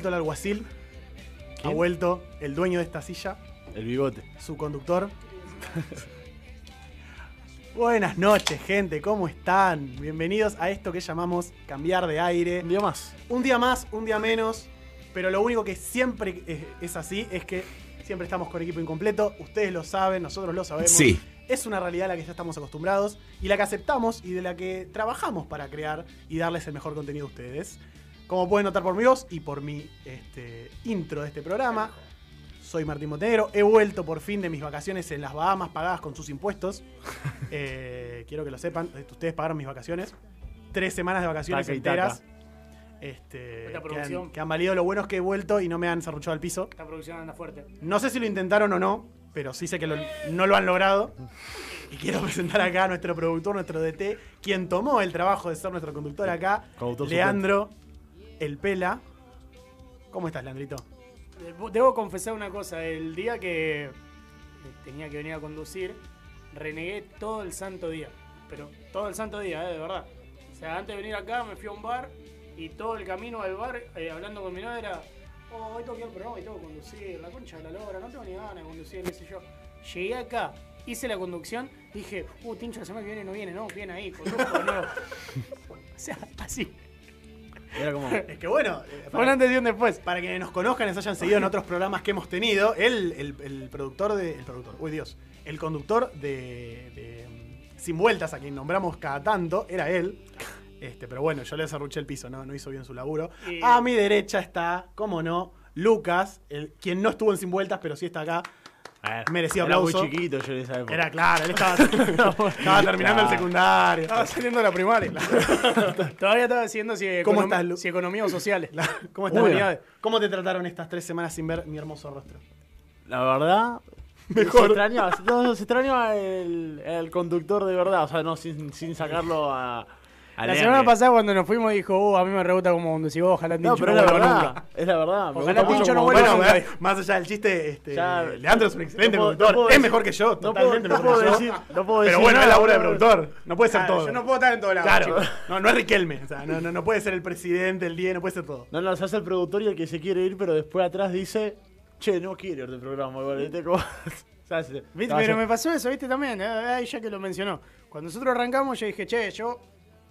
vuelto 0.00 0.08
el 0.08 0.14
alguacil, 0.14 0.66
ha 1.58 1.62
¿Quién? 1.62 1.74
vuelto 1.74 2.24
el 2.40 2.54
dueño 2.54 2.78
de 2.78 2.86
esta 2.86 3.02
silla, 3.02 3.36
El 3.74 3.84
bigote. 3.84 4.22
su 4.38 4.56
conductor. 4.56 5.10
Buenas 7.76 8.16
noches, 8.16 8.62
gente, 8.62 9.02
¿cómo 9.02 9.28
están? 9.28 9.94
Bienvenidos 10.00 10.56
a 10.58 10.70
esto 10.70 10.90
que 10.90 11.00
llamamos 11.00 11.52
cambiar 11.66 12.06
de 12.06 12.18
aire. 12.18 12.62
Un 12.62 12.68
día 12.70 12.80
más. 12.80 13.12
Un 13.28 13.42
día 13.42 13.58
más, 13.58 13.86
un 13.92 14.06
día 14.06 14.18
menos, 14.18 14.68
pero 15.12 15.30
lo 15.30 15.42
único 15.42 15.64
que 15.64 15.76
siempre 15.76 16.42
es, 16.46 16.60
es 16.80 16.96
así 16.96 17.26
es 17.30 17.44
que 17.44 17.62
siempre 18.02 18.24
estamos 18.24 18.48
con 18.48 18.62
equipo 18.62 18.80
incompleto. 18.80 19.34
Ustedes 19.38 19.70
lo 19.70 19.84
saben, 19.84 20.22
nosotros 20.22 20.54
lo 20.54 20.64
sabemos. 20.64 20.92
Sí. 20.92 21.20
Es 21.46 21.66
una 21.66 21.78
realidad 21.78 22.06
a 22.06 22.08
la 22.08 22.16
que 22.16 22.24
ya 22.24 22.30
estamos 22.30 22.56
acostumbrados 22.56 23.18
y 23.42 23.48
la 23.48 23.58
que 23.58 23.64
aceptamos 23.64 24.22
y 24.24 24.32
de 24.32 24.40
la 24.40 24.56
que 24.56 24.88
trabajamos 24.90 25.46
para 25.46 25.68
crear 25.68 26.06
y 26.30 26.38
darles 26.38 26.66
el 26.66 26.72
mejor 26.72 26.94
contenido 26.94 27.26
a 27.26 27.28
ustedes. 27.28 27.78
Como 28.30 28.48
pueden 28.48 28.64
notar 28.64 28.84
por 28.84 28.94
mi 28.94 29.02
voz 29.04 29.26
y 29.28 29.40
por 29.40 29.60
mi 29.60 29.90
este, 30.04 30.70
intro 30.84 31.22
de 31.22 31.26
este 31.26 31.42
programa, 31.42 31.90
soy 32.62 32.84
Martín 32.84 33.08
Montenegro. 33.08 33.50
He 33.52 33.64
vuelto 33.64 34.04
por 34.04 34.20
fin 34.20 34.40
de 34.40 34.48
mis 34.48 34.62
vacaciones 34.62 35.10
en 35.10 35.20
las 35.20 35.34
Bahamas 35.34 35.70
pagadas 35.70 36.00
con 36.00 36.14
sus 36.14 36.28
impuestos. 36.30 36.84
Eh, 37.52 38.24
quiero 38.28 38.44
que 38.44 38.52
lo 38.52 38.58
sepan, 38.58 38.88
ustedes 39.10 39.34
pagaron 39.34 39.56
mis 39.56 39.66
vacaciones. 39.66 40.14
Tres 40.70 40.94
semanas 40.94 41.22
de 41.22 41.26
vacaciones 41.26 41.66
Taca 41.66 41.74
y 41.74 41.76
enteras. 41.78 42.22
Este, 43.00 43.66
Esta 43.66 43.70
que, 43.72 43.76
han, 43.76 43.82
producción. 43.82 44.30
que 44.30 44.38
han 44.38 44.48
valido 44.48 44.76
lo 44.76 44.84
bueno 44.84 45.00
es 45.00 45.08
que 45.08 45.16
he 45.16 45.20
vuelto 45.20 45.60
y 45.60 45.68
no 45.68 45.76
me 45.76 45.88
han 45.88 46.00
serruchado 46.00 46.32
al 46.34 46.38
piso. 46.38 46.68
Esta 46.70 46.86
producción 46.86 47.18
anda 47.18 47.32
fuerte. 47.32 47.66
No 47.82 47.98
sé 47.98 48.08
si 48.10 48.20
lo 48.20 48.26
intentaron 48.26 48.72
o 48.72 48.78
no, 48.78 49.08
pero 49.34 49.52
sí 49.52 49.66
sé 49.66 49.80
que 49.80 49.88
lo- 49.88 49.96
no 50.30 50.46
lo 50.46 50.54
han 50.54 50.64
logrado. 50.64 51.12
Y 51.90 51.96
quiero 51.96 52.20
presentar 52.20 52.60
acá 52.60 52.84
a 52.84 52.88
nuestro 52.88 53.16
productor, 53.16 53.56
nuestro 53.56 53.80
DT, 53.82 54.16
quien 54.40 54.68
tomó 54.68 55.00
el 55.00 55.12
trabajo 55.12 55.50
de 55.50 55.56
ser 55.56 55.72
nuestro 55.72 55.92
conductor 55.92 56.30
acá, 56.30 56.62
Leandro 57.08 57.70
El 58.40 58.58
Pela. 58.58 59.00
¿Cómo 60.10 60.26
estás, 60.26 60.42
Leandrito? 60.42 60.76
Debo- 61.72 61.94
confesar 61.94 62.34
una 62.34 62.50
cosa. 62.50 62.84
El 62.84 63.14
día 63.14 63.38
que 63.38 63.90
tenía 64.84 65.08
que 65.08 65.18
venir 65.18 65.34
a 65.34 65.40
conducir, 65.40 65.94
renegué 66.54 67.02
todo 67.18 67.42
el 67.42 67.52
santo 67.52 67.88
día. 67.90 68.08
Pero 68.48 68.70
todo 68.92 69.08
el 69.08 69.14
santo 69.14 69.38
día, 69.38 69.68
eh, 69.70 69.74
de 69.74 69.78
verdad. 69.78 70.06
O 70.52 70.54
sea, 70.56 70.78
antes 70.78 70.96
de 70.96 71.02
venir 71.02 71.14
acá 71.14 71.44
me 71.44 71.54
fui 71.54 71.68
a 71.68 71.72
un 71.72 71.82
bar 71.82 72.10
y 72.56 72.68
todo 72.70 72.96
el 72.96 73.04
camino 73.06 73.40
al 73.40 73.54
bar, 73.54 73.80
eh, 73.96 74.10
hablando 74.10 74.42
con 74.42 74.52
mi 74.52 74.60
novia, 74.60 74.78
era, 74.78 75.02
oh, 75.52 75.76
hoy 75.76 75.84
tengo 75.84 75.96
que 75.96 76.02
ir 76.04 76.08
programa 76.08 76.40
y 76.40 76.42
tengo 76.42 76.56
que 76.56 76.64
conducir, 76.64 77.20
la 77.20 77.30
concha 77.30 77.56
de 77.58 77.62
la 77.64 77.70
lora, 77.70 78.00
no 78.00 78.08
tengo 78.08 78.24
ni 78.24 78.32
ganas 78.34 78.54
de 78.56 78.62
conducir, 78.62 79.02
qué 79.04 79.12
sé 79.12 79.26
yo. 79.30 79.40
Llegué 79.94 80.16
acá, 80.16 80.52
hice 80.84 81.08
la 81.08 81.16
conducción, 81.16 81.70
dije, 81.94 82.26
uh, 82.42 82.56
Tincho, 82.56 82.80
la 82.80 82.86
semana 82.86 83.06
que 83.06 83.12
viene 83.14 83.24
no 83.24 83.32
viene, 83.32 83.52
no, 83.52 83.66
viene 83.68 83.92
ahí, 83.94 84.10
conduzco 84.10 84.58
nuevo. 84.58 84.84
o 85.70 85.76
sea, 85.98 86.18
así. 86.38 86.70
Era 87.78 87.92
como. 87.92 88.08
Es 88.28 88.38
que 88.38 88.46
bueno, 88.46 88.82
eh, 88.90 89.08
un 89.12 89.28
antes 89.28 89.50
y 89.50 89.56
un 89.56 89.64
después. 89.64 89.98
para 89.98 90.20
quienes 90.20 90.40
nos 90.40 90.50
conozcan 90.50 90.86
y 90.88 90.90
nos 90.90 90.98
hayan 90.98 91.16
seguido 91.16 91.38
en 91.38 91.44
otros 91.44 91.64
programas 91.64 92.02
que 92.02 92.10
hemos 92.12 92.28
tenido, 92.28 92.74
él, 92.74 93.14
el, 93.16 93.34
el 93.42 93.68
productor 93.68 94.14
de. 94.14 94.34
El 94.38 94.44
productor, 94.44 94.76
uy 94.78 94.90
Dios. 94.90 95.16
El 95.44 95.58
conductor 95.58 96.12
de, 96.12 96.92
de, 96.94 97.26
mm, 97.74 97.78
Sin 97.78 97.96
Vueltas, 97.98 98.34
a 98.34 98.38
quien 98.38 98.54
nombramos 98.54 98.96
cada 98.98 99.22
tanto, 99.22 99.66
era 99.68 99.88
él. 99.90 100.24
Este, 100.80 101.06
pero 101.08 101.20
bueno, 101.22 101.42
yo 101.42 101.56
le 101.56 101.64
desarruché 101.64 102.00
el 102.00 102.06
piso, 102.06 102.30
no, 102.30 102.44
no 102.46 102.54
hizo 102.54 102.70
bien 102.70 102.84
su 102.84 102.94
laburo. 102.94 103.30
Y- 103.50 103.60
A 103.62 103.80
mi 103.82 103.92
derecha 103.94 104.38
está, 104.40 104.86
cómo 104.94 105.22
no, 105.22 105.52
Lucas, 105.74 106.40
el, 106.48 106.72
quien 106.80 107.02
no 107.02 107.10
estuvo 107.10 107.30
en 107.32 107.38
Sin 107.38 107.50
Vueltas, 107.50 107.78
pero 107.82 107.96
sí 107.96 108.06
está 108.06 108.22
acá. 108.22 108.42
Merecido 109.30 109.66
Era 109.66 109.78
muy 109.80 109.88
aplauso. 109.90 110.06
chiquito 110.10 110.38
yo 110.38 110.52
en 110.52 110.58
esa 110.60 110.74
época. 110.74 110.94
Era 110.94 111.10
claro, 111.10 111.44
él 111.44 111.50
estaba, 111.50 111.74
estaba 112.48 112.82
terminando 112.82 113.22
el 113.22 113.28
secundario. 113.28 114.02
Estaba 114.02 114.26
saliendo 114.26 114.58
de 114.58 114.64
la 114.64 114.72
primaria. 114.72 115.12
Todavía 116.18 116.42
estaba 116.44 116.62
diciendo 116.62 116.96
si, 116.96 117.06
¿Cómo 117.24 117.40
econom- 117.40 117.44
estás, 117.44 117.64
Lu? 117.64 117.76
si 117.76 117.88
economía 117.88 118.24
o 118.24 118.28
sociales. 118.28 118.70
¿Cómo, 119.12 119.28
estás, 119.28 119.42
Uy. 119.42 119.58
¿Cómo 120.00 120.20
te 120.20 120.28
trataron 120.28 120.66
estas 120.66 120.88
tres 120.88 121.04
semanas 121.04 121.32
sin 121.34 121.46
ver 121.46 121.66
mi 121.66 121.78
hermoso 121.78 122.10
rostro? 122.10 122.38
La 123.08 123.22
verdad. 123.24 123.80
Mejor. 124.28 124.60
Se 124.60 124.66
extrañaba, 124.66 125.10
no, 125.24 125.54
se 125.56 125.62
extrañaba 125.64 126.14
el, 126.16 126.80
el 126.84 127.10
conductor 127.10 127.64
de 127.64 127.74
verdad. 127.74 128.04
O 128.04 128.08
sea, 128.08 128.22
no, 128.22 128.36
sin, 128.36 128.72
sin 128.72 128.94
sacarlo 128.94 129.52
a. 129.52 129.86
La 130.46 130.54
semana 130.54 130.84
pasada 130.84 131.10
cuando 131.10 131.34
nos 131.34 131.46
fuimos 131.46 131.72
dijo, 131.72 131.96
uh, 132.12 132.16
a 132.16 132.24
mí 132.24 132.30
me 132.30 132.42
re 132.42 132.52
gusta 132.52 132.70
como 132.72 132.92
conducís 132.92 133.22
vos, 133.22 133.32
ojalá 133.34 133.58
No, 133.58 133.74
pero 133.76 133.92
no 133.92 133.98
es 134.00 134.04
la 134.06 134.12
vuelva 134.12 134.26
verdad. 134.28 134.46
nunca. 134.48 134.64
Es 134.74 134.86
la 134.86 134.96
verdad. 134.96 135.34
me 135.34 135.40
Ojalá 135.40 135.60
gusta 135.60 135.62
mucho 135.64 135.76
Tincho 135.76 135.94
no 135.94 136.02
vuelva. 136.04 136.20
Bueno, 136.34 136.36
nunca. 136.54 136.64
más 136.80 136.98
allá 136.98 137.14
del 137.14 137.26
chiste, 137.26 137.68
este, 137.70 137.94
Ya- 137.94 138.22
Leandro 138.22 138.68
es 138.68 138.74
un 138.74 138.82
excelente 138.82 139.16
no 139.16 139.22
puedo- 139.24 139.36
productor. 139.36 139.48
no 139.48 139.54
puedo 139.56 139.68
es 139.68 139.74
decir- 139.76 139.82
mejor 139.82 140.02
que 140.02 140.12
yo, 140.12 140.24
No 140.30 140.38
puedo, 140.40 140.52
totalmente 140.52 140.88
no 140.88 140.94
mejor 140.94 141.06
puedo 141.14 141.24
yo. 141.24 141.30
decir. 141.32 141.52
No 141.52 141.86
puedo 141.86 142.00
Pero 142.00 142.04
decir 142.04 142.22
bueno, 142.22 142.40
es 142.42 142.48
laburo 142.48 142.72
de 142.72 142.78
productor. 142.78 143.28
No 143.44 143.56
puede 143.56 143.70
ser 143.70 143.80
Claro, 143.80 143.94
todo. 143.96 144.06
yo 144.06 144.12
no 144.12 144.22
puedo 144.22 144.34
estar 144.34 144.52
en 144.54 144.60
todo 144.60 144.74
lado, 144.74 144.86
Claro, 144.86 145.16
no, 145.48 145.60
no 145.60 145.68
es 145.68 145.74
Riquelme. 145.74 146.20
O 146.24 146.28
sea, 146.28 146.46
no, 146.46 146.60
no, 146.60 146.72
no 146.72 146.84
puede 146.84 147.00
ser 147.00 147.12
el 147.14 147.22
presidente, 147.22 147.86
el 147.86 147.96
día, 147.96 148.14
no 148.14 148.20
puede 148.20 148.34
ser 148.34 148.44
todo. 148.44 148.66
No, 148.70 148.80
no, 148.80 148.96
se 148.96 149.04
hace 149.04 149.16
el 149.16 149.22
productor 149.22 149.62
y 149.62 149.66
el 149.68 149.76
que 149.76 149.86
se 149.86 150.00
quiere 150.00 150.22
ir, 150.22 150.36
pero 150.36 150.54
después 150.54 150.86
atrás 150.86 151.12
dice, 151.12 151.56
che, 151.98 152.20
no 152.20 152.36
quiero 152.36 152.64
ir 152.64 152.70
del 152.70 152.80
programa. 152.80 153.20
igual, 153.20 153.38
¿viste? 153.38 153.62
Como- 153.62 153.78
se 154.48 154.54
hace- 154.54 154.82
¿Viste? 154.94 155.14
Pero 155.14 155.36
me 155.36 155.46
pasó 155.46 155.70
eso, 155.72 155.88
¿viste? 155.90 156.08
También, 156.08 156.40
eh, 156.40 156.84
ya 156.86 157.00
que 157.00 157.10
lo 157.10 157.20
mencionó. 157.20 157.60
Cuando 157.88 158.08
nosotros 158.08 158.34
arrancamos, 158.34 158.78
yo 158.80 158.86
dije, 158.86 159.06
che, 159.06 159.30
yo 159.32 159.58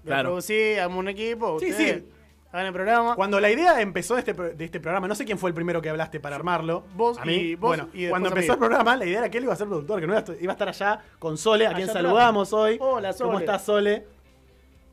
Claro. 0.05 0.29
producir, 0.29 0.79
hago 0.79 0.97
un 0.97 1.07
equipo, 1.09 1.59
Sí, 1.59 1.71
ustedes 1.71 1.97
sí. 2.03 2.09
hagan 2.51 2.65
el 2.67 2.73
programa. 2.73 3.15
Cuando 3.15 3.39
la 3.39 3.49
idea 3.51 3.79
empezó 3.81 4.15
de 4.15 4.19
este, 4.21 4.33
pro- 4.33 4.49
de 4.49 4.65
este 4.65 4.79
programa, 4.79 5.07
no 5.07 5.15
sé 5.15 5.25
quién 5.25 5.37
fue 5.37 5.49
el 5.49 5.53
primero 5.53 5.81
que 5.81 5.89
hablaste 5.89 6.19
para 6.19 6.35
armarlo. 6.35 6.83
Vos 6.95 7.17
a 7.17 7.25
mí. 7.25 7.33
y- 7.33 7.55
vos 7.55 7.69
bueno, 7.69 7.83
y 7.93 8.01
después 8.03 8.09
cuando 8.11 8.27
a 8.29 8.31
mí. 8.31 8.35
empezó 8.37 8.53
el 8.53 8.59
programa, 8.59 8.95
la 8.95 9.05
idea 9.05 9.19
era 9.19 9.29
que 9.29 9.37
él 9.37 9.43
iba 9.43 9.53
a 9.53 9.57
ser 9.57 9.67
productor, 9.67 9.99
que 9.99 10.07
no 10.07 10.13
iba 10.13 10.21
a, 10.21 10.35
iba 10.41 10.51
a 10.51 10.55
estar 10.55 10.69
allá 10.69 10.99
con 11.19 11.37
Sole, 11.37 11.65
a 11.65 11.69
Allá 11.69 11.75
quien 11.77 11.89
atrás. 11.89 12.03
saludamos 12.03 12.53
hoy. 12.53 12.77
Hola, 12.81 13.13
¿Cómo 13.17 13.31
Sole. 13.33 13.45
estás, 13.45 13.63
Sole? 13.65 14.05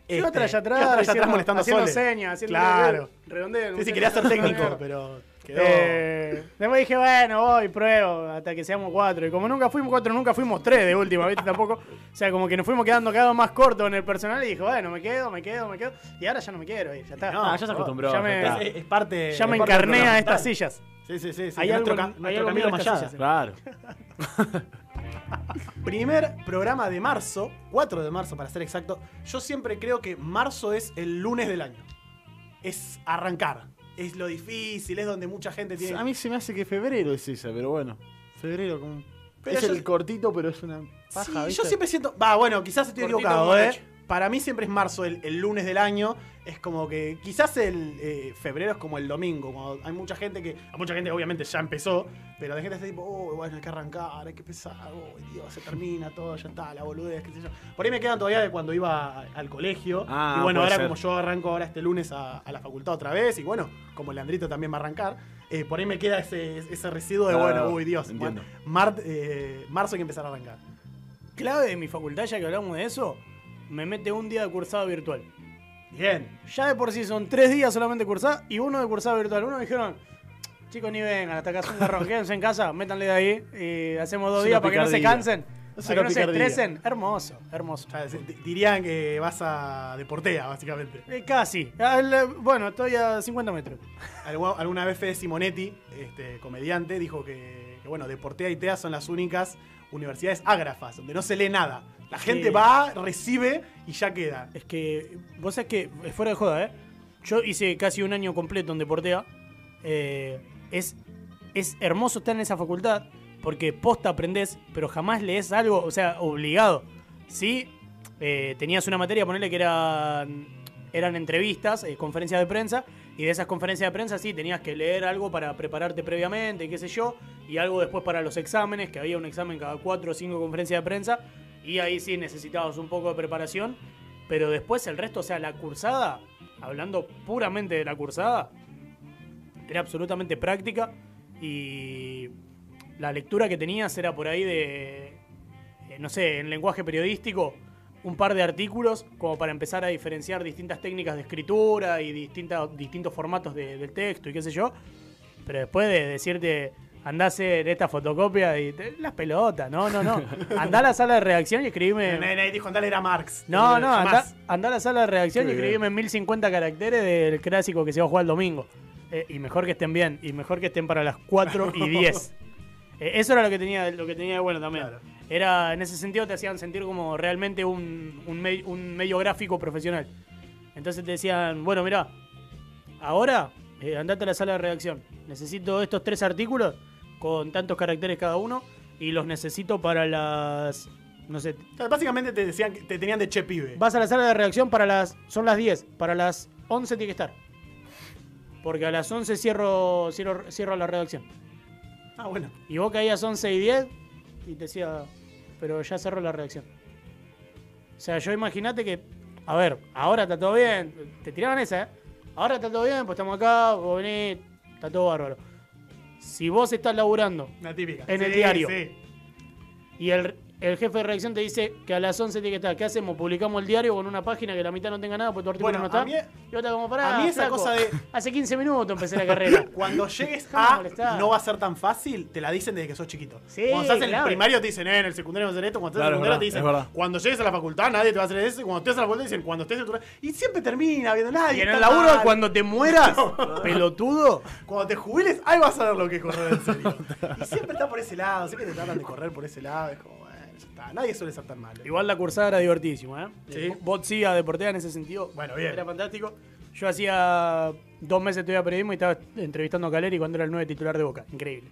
Yo 0.09 0.15
Este, 0.17 0.29
atrás, 0.29 0.45
allá 0.55 0.59
atrás, 0.61 1.09
haciendo- 1.09 1.27
molestando 1.31 1.59
a 1.59 1.63
haciendo 1.63 1.87
Sole. 1.89 1.93
señas, 1.93 2.35
haciendo 2.35 2.53
Claro. 2.59 3.11
redondeo. 3.27 3.77
Sí, 3.79 3.85
sí, 3.85 3.93
quería 3.93 4.11
ser 4.11 4.29
técnico, 4.29 4.63
pero. 4.79 5.21
Eh, 5.57 6.45
después 6.59 6.81
dije, 6.81 6.97
bueno, 6.97 7.41
voy, 7.43 7.69
pruebo, 7.69 8.29
hasta 8.29 8.55
que 8.55 8.65
seamos 8.65 8.91
cuatro. 8.93 9.27
Y 9.27 9.31
como 9.31 9.47
nunca 9.49 9.69
fuimos 9.71 9.91
cuatro, 9.91 10.13
nunca 10.13 10.33
fuimos 10.35 10.63
tres 10.63 10.87
de 10.87 10.97
última, 10.97 11.27
¿viste? 11.27 11.45
Tampoco. 11.45 11.75
O 11.75 12.17
sea, 12.17 12.31
como 12.31 12.49
que 12.49 12.57
nos 12.57 12.65
fuimos 12.67 12.85
quedando 12.85 13.13
cada 13.13 13.29
vez 13.29 13.37
más 13.37 13.51
cortos 13.53 13.87
en 13.87 13.95
el 13.95 14.05
personal 14.05 14.43
y 14.45 14.49
dije, 14.49 14.63
bueno, 14.63 14.91
me 14.91 15.01
quedo, 15.03 15.31
me 15.31 15.43
quedo, 15.43 15.69
me 15.69 15.79
quedo. 15.79 15.93
Y 16.21 16.27
ahora 16.27 16.41
ya 16.41 16.53
no 16.53 16.59
me 16.59 16.65
quiero 16.67 16.95
ir, 16.95 17.05
ya 17.07 17.15
está. 17.15 17.31
No, 17.31 17.57
ya 17.57 17.67
se 17.67 17.73
acostumbró. 17.73 18.13
ya 18.13 18.21
me- 18.21 18.43
ya. 18.43 18.57
Es, 18.61 18.77
es 18.77 18.85
parte. 18.85 19.33
ya 19.33 19.47
me 19.47 19.57
es 19.57 19.59
parte 19.61 19.73
del 19.73 19.81
encarné 19.83 19.97
a 19.97 20.01
programa. 20.01 20.19
estas 20.19 20.43
sillas. 20.43 20.83
Sí, 21.07 21.19
sí, 21.21 21.33
sí. 21.33 21.51
sí. 21.53 21.61
Hay 21.61 21.69
nuestro 21.69 21.93
algo 21.93 22.03
ca- 22.15 22.19
en- 22.19 22.27
hay 22.27 22.35
nuestro 22.35 22.39
algo 22.39 22.49
Camilo 22.49 22.69
en 22.69 22.75
estas 22.75 22.95
Mayada. 22.95 23.09
sillas. 23.09 23.15
Claro. 23.15 24.63
Primer 25.85 26.35
programa 26.45 26.91
de 26.91 27.01
marzo, 27.01 27.51
4 27.71 28.03
de 28.03 28.11
marzo 28.11 28.37
para 28.37 28.49
ser 28.49 28.63
exacto. 28.63 28.99
Yo 29.25 29.41
siempre 29.41 29.79
creo 29.79 30.01
que 30.01 30.17
marzo 30.17 30.73
es 30.73 30.93
el 30.97 31.21
lunes 31.21 31.47
del 31.49 31.63
año. 31.63 31.79
Es 32.63 32.99
arrancar. 33.07 33.67
Es 33.97 34.17
lo 34.17 34.27
difícil, 34.27 34.99
es 34.99 35.07
donde 35.07 35.27
mucha 35.27 35.51
gente 35.53 35.77
tiene. 35.77 35.99
A 35.99 36.05
mí 36.05 36.15
se 36.15 36.29
me 36.29 36.37
hace 36.37 36.55
que 36.55 36.65
febrero 36.65 37.13
es 37.13 37.27
esa, 37.29 37.51
pero 37.53 37.71
bueno. 37.71 37.97
Febrero 38.41 38.79
como... 38.81 39.03
Pero 39.43 39.59
es 39.59 39.67
yo- 39.67 39.73
el 39.73 39.83
cortito, 39.85 40.33
pero 40.33 40.49
es 40.51 40.63
una 40.63 40.81
paja, 41.15 41.49
Sí, 41.49 41.55
yo 41.57 41.65
siempre 41.65 41.87
siento. 41.89 42.15
Va, 42.21 42.37
bueno, 42.37 42.63
quizás 42.65 42.89
estoy 42.89 43.05
Cortito 43.05 43.19
equivocado, 43.21 43.59
¿eh? 43.59 43.81
Para 44.07 44.29
mí 44.29 44.41
siempre 44.41 44.67
es 44.67 44.71
marzo 44.71 45.05
el, 45.05 45.21
el 45.23 45.39
lunes 45.39 45.65
del 45.65 45.79
año. 45.79 46.17
Es 46.47 46.61
como 46.61 46.87
que 46.89 47.19
quizás 47.23 47.57
el 47.57 47.97
eh, 48.01 48.33
febrero 48.41 48.71
es 48.73 48.77
como 48.79 48.99
el 48.99 49.09
domingo. 49.09 49.53
Cuando 49.53 49.81
hay 49.85 49.93
mucha 49.93 50.15
gente 50.15 50.41
que. 50.43 50.51
Hay 50.73 50.79
mucha 50.79 50.95
gente 50.95 51.11
obviamente 51.11 51.43
ya 51.45 51.59
empezó. 51.59 52.07
Pero 52.39 52.55
hay 52.55 52.63
gente 52.63 52.79
que 52.79 52.85
está 52.85 52.87
tipo, 52.87 53.03
oh, 53.03 53.35
bueno, 53.35 53.57
hay 53.57 53.61
que 53.63 53.69
arrancar, 53.69 54.29
hay 54.29 54.33
que 54.35 54.41
empezar. 54.43 54.77
Oh, 54.95 55.19
Dios, 55.33 55.53
se 55.53 55.61
termina 55.63 56.11
todo, 56.11 56.37
ya 56.37 56.49
está, 56.49 56.73
la 56.75 56.83
boludez, 56.85 57.23
qué 57.25 57.33
sé 57.33 57.41
yo. 57.43 57.49
Por 57.75 57.85
ahí 57.85 57.91
me 57.91 57.99
quedan 57.99 58.19
todavía 58.19 58.41
de 58.41 58.51
cuando 58.51 58.73
iba 58.75 59.07
a- 59.23 59.27
al 59.35 59.49
colegio. 59.49 60.05
Ah, 60.09 60.37
y 60.39 60.43
bueno, 60.43 60.61
ahora 60.61 60.77
ser. 60.77 60.85
como 60.87 60.95
yo 60.95 61.17
arranco 61.17 61.51
ahora 61.51 61.65
este 61.65 61.83
lunes 61.83 62.13
a, 62.13 62.39
a 62.39 62.53
la 62.53 62.61
facultad 62.61 62.95
otra 62.95 63.11
vez. 63.13 63.39
Y 63.39 63.43
bueno, 63.43 63.69
como 63.95 64.13
Leandrito 64.13 64.49
también 64.49 64.73
va 64.73 64.77
a 64.77 64.81
arrancar. 64.81 65.17
eh, 65.51 65.65
por 65.65 65.79
ahí 65.81 65.87
me 65.87 65.99
queda 65.99 66.19
ese, 66.19 66.59
ese 66.59 66.91
residuo 66.91 67.29
de, 67.29 67.35
Ah, 67.35 67.39
bueno, 67.39 67.69
uy, 67.71 67.85
Dios. 67.85 68.09
entiendo. 68.11 68.43
mar- 68.67 68.97
eh, 69.05 69.65
marzo 69.71 69.95
hay 69.97 69.99
que 69.99 70.03
empezar 70.03 70.25
a 70.27 70.29
arrancar. 70.29 70.59
Clave 71.37 71.69
de 71.69 71.77
mi 71.77 71.89
facultad, 71.89 72.25
ya 72.27 72.39
que 72.39 72.45
hablamos 72.47 72.77
de 72.77 72.85
eso, 72.85 73.17
me 73.71 73.85
mete 73.87 74.13
un 74.13 74.29
día 74.29 74.47
de 74.47 74.51
cursado 74.53 74.87
virtual. 74.87 75.23
Bien. 75.97 76.39
Ya 76.55 76.67
de 76.69 76.75
por 76.75 76.93
sí 76.93 77.05
son 77.05 77.29
tres 77.29 77.51
días 77.51 77.73
solamente 77.73 78.05
cursado 78.05 78.43
y 78.49 78.59
uno 78.59 78.81
de 78.81 78.87
cursado 78.87 79.17
virtual. 79.17 79.45
Uno 79.45 79.57
me 79.57 79.63
dijeron, 79.63 79.97
chicos, 80.71 80.93
ni 80.93 81.01
vengan, 81.01 81.37
hasta 81.39 81.51
acá 81.51 81.61
es 81.61 81.71
un 81.71 81.79
garrón, 81.79 82.05
quédense 82.09 82.35
en 82.35 82.41
casa, 82.41 82.73
métanle 82.73 83.07
de 83.07 83.11
ahí 83.13 83.45
y 83.95 83.99
hacemos 83.99 84.31
dos 84.31 84.41
Es 84.45 84.49
días 84.49 84.61
para 84.61 84.73
que 84.73 84.79
no 84.81 84.87
se 84.87 85.01
cansen. 85.03 85.45
Para 85.77 85.95
que 85.95 86.03
no 86.05 86.11
se 86.11 86.23
estresen, 86.23 86.81
hermoso, 86.85 87.39
hermoso. 87.53 87.87
O 87.89 87.91
sea, 87.91 88.07
dirían 88.43 88.83
que 88.83 89.19
vas 89.21 89.43
a 89.43 89.95
Deportea, 89.99 90.47
básicamente. 90.47 91.03
Eh, 91.07 91.23
casi. 91.27 91.71
El- 91.79 92.29
bueno, 92.39 92.69
estoy 92.69 92.95
a 92.97 93.21
50 93.21 93.53
metros. 93.53 93.79
Algu- 94.27 94.55
Alguna 94.57 94.87
vez 94.87 94.97
Fede 94.97 95.15
Simonetti, 95.15 95.77
este 96.01 96.41
comediante, 96.41 96.99
dijo 96.99 97.23
que, 97.27 97.79
que, 97.83 97.89
bueno, 97.89 98.09
Deportea 98.09 98.49
y 98.49 98.57
TEA 98.57 98.79
son 98.79 98.91
las 98.93 99.11
únicas 99.11 99.59
universidades 99.93 100.41
ágrafas, 100.47 100.97
donde 100.97 101.13
no 101.13 101.21
se 101.21 101.37
lee 101.37 101.51
nada. 101.51 101.83
La 102.11 102.19
gente 102.19 102.51
va, 102.51 102.93
recibe 102.95 103.63
y 103.87 103.93
ya 103.93 104.15
queda. 104.15 104.51
Es 104.55 104.65
que, 104.65 105.19
vos 105.39 105.55
sabés 105.55 105.69
que, 105.69 105.91
es 106.05 106.15
fuera 106.15 106.31
de 106.31 106.37
joda, 106.37 106.65
¿eh? 106.65 106.71
Yo 107.25 107.43
hice 107.43 107.77
casi 107.77 108.03
un 108.03 108.13
año 108.13 108.35
completo 108.35 108.73
en 108.73 108.79
Deportea. 108.79 109.25
Eh, 109.83 110.41
es, 110.71 110.97
es 111.55 111.77
hermoso 111.81 112.21
estar 112.21 112.35
en 112.35 112.41
esa 112.41 112.57
facultad 112.57 113.05
porque 113.47 113.73
posta 113.73 114.09
aprendés, 114.09 114.59
pero 114.75 114.89
jamás 114.89 115.23
lees 115.23 115.53
algo, 115.53 115.83
o 115.83 115.91
sea, 115.93 116.21
obligado. 116.21 116.83
Sí, 117.29 117.69
eh, 118.19 118.57
tenías 118.59 118.89
una 118.89 118.99
materia, 118.99 119.25
ponerle 119.25 119.51
que 119.51 119.55
eran, 119.55 120.49
eran 120.93 121.15
entrevistas, 121.15 121.85
eh, 121.85 121.97
conferencias 121.97 122.41
de 122.41 122.47
prensa, 122.47 122.85
y 123.17 123.25
de 123.25 123.31
esas 123.31 123.47
conferencias 123.47 123.87
de 123.89 123.93
prensa 123.93 124.19
sí, 124.19 124.35
tenías 124.35 124.63
que 124.63 124.75
leer 124.75 125.05
algo 125.05 125.31
para 125.31 125.57
prepararte 125.57 126.03
previamente, 126.03 126.69
qué 126.69 126.77
sé 126.77 126.89
yo, 126.89 127.17
y 127.49 127.59
algo 127.59 127.81
después 127.81 128.03
para 128.03 128.21
los 128.21 128.37
exámenes, 128.37 128.91
que 128.91 128.99
había 128.99 129.17
un 129.17 129.27
examen 129.27 129.59
cada 129.59 129.77
cuatro 129.77 130.11
o 130.11 130.15
cinco 130.15 130.41
conferencias 130.41 130.83
de 130.83 130.85
prensa, 130.85 131.21
y 131.67 131.79
ahí 131.81 132.01
sí 132.01 132.17
necesitabas 132.17 132.79
un 132.79 132.89
poco 132.89 133.09
de 133.11 133.15
preparación, 133.15 133.77
pero 134.29 134.51
después 134.51 134.87
el 134.87 134.97
resto, 134.97 135.21
o 135.21 135.23
sea, 135.23 135.39
la 135.39 135.53
cursada, 135.55 136.21
hablando 136.61 137.07
puramente 137.27 137.75
de 137.75 137.85
la 137.85 137.95
cursada, 137.95 138.51
era 139.69 139.81
absolutamente 139.81 140.37
práctica 140.37 140.93
y 141.41 142.29
la 142.99 143.13
lectura 143.13 143.49
que 143.49 143.57
tenías 143.59 143.97
era 143.99 144.15
por 144.15 144.29
ahí 144.29 144.45
de, 144.45 145.09
eh, 145.91 145.99
no 145.99 146.09
sé, 146.09 146.39
en 146.39 146.49
lenguaje 146.51 146.83
periodístico, 146.85 147.55
un 148.05 148.17
par 148.17 148.35
de 148.35 148.43
artículos 148.43 149.05
como 149.19 149.37
para 149.37 149.51
empezar 149.53 149.85
a 149.85 149.89
diferenciar 149.89 150.45
distintas 150.45 150.81
técnicas 150.81 151.17
de 151.17 151.23
escritura 151.23 152.01
y 152.01 152.13
distintos 152.13 153.13
formatos 153.13 153.55
de- 153.55 153.77
del 153.79 153.93
texto 153.93 154.29
y 154.31 154.33
qué 154.33 154.43
sé 154.43 154.51
yo. 154.53 154.73
Pero 155.47 155.59
después 155.61 155.89
de 155.89 156.07
decirte, 156.07 156.73
andá 157.09 157.27
a 157.27 157.29
hacer 157.29 157.69
esta 157.69 157.87
fotocopia 157.89 158.59
y 158.59 158.73
te- 158.73 158.97
las 158.99 159.13
pelotas, 159.13 159.71
no, 159.71 159.89
no, 159.89 160.03
no. 160.03 160.23
Andá 160.59 160.81
a 160.81 160.83
la 160.83 160.93
sala 160.95 161.15
de 161.15 161.21
redacción 161.21 161.63
y 161.63 161.69
escribime... 161.69 162.19
Nadie 162.19 162.35
nadie 162.37 162.51
dijo 162.53 162.67
andale 162.67 162.89
era 162.89 163.01
Marx. 163.01 163.45
No, 163.49 163.77
Eh, 163.77 163.81
no, 163.81 163.95
andá, 163.95 164.11
jamás. 164.11 164.37
andá 164.49 164.69
a 164.69 164.71
la 164.73 164.81
sala 164.81 165.01
de 165.03 165.07
redacción 165.07 165.47
Qué 165.47 165.53
y 165.53 165.55
bien. 165.55 165.65
escribime 165.67 165.87
en 165.87 165.95
1050 165.95 166.51
caracteres 166.51 167.03
del 167.05 167.41
clásico 167.41 167.85
que 167.85 167.93
se 167.93 168.01
va 168.01 168.07
a 168.07 168.09
jugar 168.09 168.23
el 168.23 168.29
domingo. 168.29 168.67
Eh, 169.13 169.25
y 169.29 169.39
mejor 169.39 169.65
que 169.67 169.71
estén 169.71 169.93
bien, 169.93 170.19
y 170.21 170.33
mejor 170.33 170.59
que 170.59 170.67
estén 170.67 170.89
para 170.89 171.05
las 171.05 171.17
4 171.29 171.73
y 171.77 171.89
10. 171.89 172.35
Eh, 172.99 173.13
eso 173.15 173.35
era 173.35 173.43
lo 173.45 173.51
que 173.51 173.59
tenía 173.61 173.89
lo 173.93 174.05
que 174.05 174.15
tenía 174.17 174.35
de 174.35 174.41
bueno 174.41 174.61
también. 174.61 174.87
Claro. 174.87 175.01
Era, 175.31 175.73
en 175.75 175.83
ese 175.83 175.97
sentido 175.97 176.27
te 176.27 176.33
hacían 176.35 176.59
sentir 176.59 176.83
como 176.83 177.17
realmente 177.17 177.65
un, 177.65 178.21
un, 178.27 178.41
me- 178.43 178.65
un 178.65 178.97
medio 178.97 179.19
gráfico 179.19 179.59
profesional. 179.61 180.09
Entonces 180.75 181.05
te 181.05 181.13
decían, 181.13 181.63
bueno, 181.65 181.83
mirá, 181.85 182.09
ahora 183.01 183.51
eh, 183.81 183.97
andate 183.97 184.25
a 184.25 184.27
la 184.27 184.35
sala 184.35 184.53
de 184.53 184.59
redacción. 184.59 185.03
Necesito 185.29 185.83
estos 185.83 186.03
tres 186.05 186.23
artículos 186.23 186.75
con 187.19 187.53
tantos 187.53 187.77
caracteres 187.77 188.19
cada 188.19 188.37
uno 188.37 188.63
y 188.99 189.13
los 189.13 189.27
necesito 189.27 189.81
para 189.81 190.07
las... 190.07 190.89
No 191.29 191.41
sé, 191.41 191.57
O 191.75 191.77
sea, 191.77 191.89
básicamente 191.89 192.33
te 192.33 192.47
decían 192.47 192.73
que 192.73 192.83
te 192.83 192.99
tenían 192.99 193.19
de 193.19 193.29
che 193.29 193.43
pibe. 193.43 193.75
Vas 193.77 193.95
a 193.97 193.99
la 193.99 194.07
sala 194.07 194.29
de 194.29 194.35
reacción 194.35 194.71
para 194.71 194.87
las. 194.87 195.17
Son 195.27 195.45
las 195.45 195.57
10. 195.57 195.85
Para 195.99 196.15
las 196.15 196.49
11 196.69 196.97
tiene 196.97 197.07
que 197.07 197.11
estar. 197.11 197.35
Porque 198.63 198.87
a 198.87 198.93
las 198.93 199.11
11 199.11 199.37
cierro, 199.37 200.11
cierro, 200.13 200.49
cierro 200.53 200.77
la 200.77 200.87
redacción. 200.87 201.25
Ah, 202.17 202.29
bueno. 202.29 202.49
Y 202.69 202.79
vos 202.79 202.93
caías 202.93 203.21
11 203.25 203.53
y 203.55 203.59
10 203.59 203.87
y 204.47 204.55
te 204.55 204.65
decía. 204.65 205.03
Pero 205.59 205.83
ya 205.83 205.99
cerró 205.99 206.21
la 206.21 206.31
redacción. 206.31 206.65
O 207.97 208.01
sea, 208.01 208.19
yo 208.19 208.31
imagínate 208.31 208.85
que. 208.85 209.01
A 209.47 209.57
ver, 209.57 209.79
ahora 209.95 210.23
está 210.25 210.39
todo 210.39 210.53
bien. 210.53 210.95
Te 211.25 211.33
tiraban 211.33 211.59
esa, 211.59 211.83
¿eh? 211.83 211.89
Ahora 212.37 212.57
está 212.57 212.71
todo 212.71 212.85
bien, 212.85 213.07
pues 213.07 213.17
estamos 213.17 213.37
acá, 213.37 213.75
vos 213.75 214.03
venís, 214.03 214.39
está 214.75 214.91
todo 214.91 215.07
bárbaro. 215.07 215.39
Si 216.27 216.49
vos 216.49 216.73
estás 216.73 216.95
laburando. 216.95 217.49
En 218.09 218.23
el 218.23 218.33
diario. 218.33 218.69
sí. 218.69 218.91
y 219.99 220.11
el, 220.11 220.35
el 220.59 220.79
jefe 220.79 220.97
de 220.99 221.03
redacción 221.05 221.35
te 221.35 221.41
dice 221.41 221.75
que 221.87 221.95
a 221.95 222.01
las 222.01 222.19
11 222.19 222.41
tiene 222.41 222.51
que 222.53 222.57
estar, 222.57 222.75
¿qué 222.77 222.85
hacemos? 222.85 223.15
Publicamos 223.17 223.61
el 223.61 223.67
diario 223.69 223.95
con 223.95 224.07
una 224.07 224.23
página 224.23 224.55
que 224.55 224.63
la 224.63 224.73
mitad 224.73 224.89
no 224.91 224.99
tenga 224.99 225.19
nada, 225.19 225.33
pues 225.33 225.45
tu 225.45 225.51
artículo 225.51 225.67
Bueno, 225.71 225.79
no 225.81 225.87
está. 225.87 226.01
a 226.01 226.05
mí- 226.07 226.13
y 226.13 226.51
vos 226.51 226.57
estás 226.59 226.73
como 226.73 226.89
pará, 226.89 227.17
a 227.17 227.21
mí 227.21 227.29
esa 227.29 227.43
flaco, 227.43 227.57
cosa 227.57 227.73
de- 227.73 227.91
Hace 228.13 228.33
15 228.33 228.57
minutos 228.57 228.91
empecé 228.91 229.17
la 229.17 229.27
carrera. 229.27 229.65
Cuando 229.75 230.09
llegues 230.09 230.49
a 230.55 230.83
no 231.19 231.29
va 231.29 231.37
a 231.37 231.41
ser 231.41 231.59
tan 231.59 231.77
fácil, 231.77 232.29
te 232.31 232.41
la 232.41 232.51
dicen 232.51 232.75
desde 232.75 232.89
que 232.89 232.95
sos 232.97 233.07
chiquito. 233.07 233.41
Sí, 233.47 233.67
cuando 233.71 233.93
estás 233.93 234.09
en 234.09 234.15
el 234.15 234.25
primario 234.25 234.61
te 234.61 234.69
dicen, 234.69 234.87
eh, 234.87 234.99
en 235.01 235.07
el 235.07 235.15
secundario 235.15 235.47
vas 235.49 235.55
a 235.55 235.59
hacer 235.59 235.65
esto, 235.67 235.81
cuando 235.81 235.99
estás 235.99 236.09
Claro, 236.09 236.17
en 236.17 236.23
el 236.33 236.41
secundario 236.41 236.63
verdad, 236.63 236.81
te 236.81 236.85
dicen, 236.87 236.95
cuando 236.95 237.19
llegues 237.19 237.41
a 237.41 237.45
la 237.45 237.53
facultad 237.53 237.91
nadie 237.91 238.13
te 238.13 238.17
va 238.17 238.23
a 238.23 238.27
hacer 238.27 238.39
eso, 238.39 238.61
y 238.61 238.65
cuando 238.65 238.79
estés 238.79 238.97
a 238.97 239.01
la 239.03 239.07
facultad 239.07 239.25
dicen, 239.25 239.43
cuando 239.43 239.63
estés 239.65 239.79
en 239.81 239.87
tu... 239.87 239.93
Y 240.23 240.33
siempre 240.33 240.63
termina 240.63 241.13
viendo 241.15 241.33
nadie. 241.33 241.59
y 241.59 241.61
en 241.63 241.69
el 241.69 241.81
laburo, 241.81 242.09
mal. 242.09 242.23
cuando 242.23 242.51
te 242.51 242.63
mueras, 242.63 243.15
pelotudo, 243.63 244.43
Cuando 244.65 244.87
te 244.87 244.95
jubiles, 244.97 245.41
ahí 245.45 245.59
vas 245.59 245.79
a 245.79 245.85
ver 245.91 245.97
lo 245.97 246.09
que 246.09 246.17
es 246.17 246.23
correr 246.23 246.53
en 246.55 246.65
serio. 246.65 246.97
y 247.41 247.45
siempre 247.45 247.73
está 247.73 247.89
por 247.89 247.99
ese 247.99 248.17
lado, 248.17 248.49
siempre 248.49 248.67
te 248.67 248.73
tratan 248.75 248.97
de 248.99 249.05
correr 249.05 249.31
por 249.33 249.45
ese 249.45 249.61
lado, 249.61 249.91
es 249.93 249.99
como, 249.99 250.26
está. 250.65 250.93
Nadie 250.93 251.15
suele 251.15 251.33
ser 251.33 251.45
tan 251.45 251.59
malo. 251.61 251.85
igual 251.85 252.07
la 252.07 252.17
cursada 252.17 252.49
era 252.49 252.59
divertísima, 252.59 253.25
¿eh? 253.25 253.29
Sí. 253.51 253.73
Vos 253.83 254.01
sí 254.07 254.25
a 254.25 254.33
Deportea 254.35 254.71
en 254.71 254.77
ese 254.77 254.91
sentido. 254.91 255.31
Bueno, 255.35 255.55
bien. 255.55 255.73
Era 255.73 255.85
fantástico. 255.85 256.33
Yo 256.75 256.89
hacía 256.89 257.73
dos 258.01 258.23
meses 258.23 258.41
estudiaba 258.41 258.65
periodismo 258.65 258.93
y 258.93 258.97
estaba 258.97 259.19
entrevistando 259.37 259.87
a 259.87 259.91
Caleri 259.91 260.19
cuando 260.19 260.37
era 260.37 260.45
el 260.45 260.51
9 260.51 260.67
titular 260.67 260.97
de 260.99 261.05
Boca. 261.05 261.25
Increíble. 261.33 261.71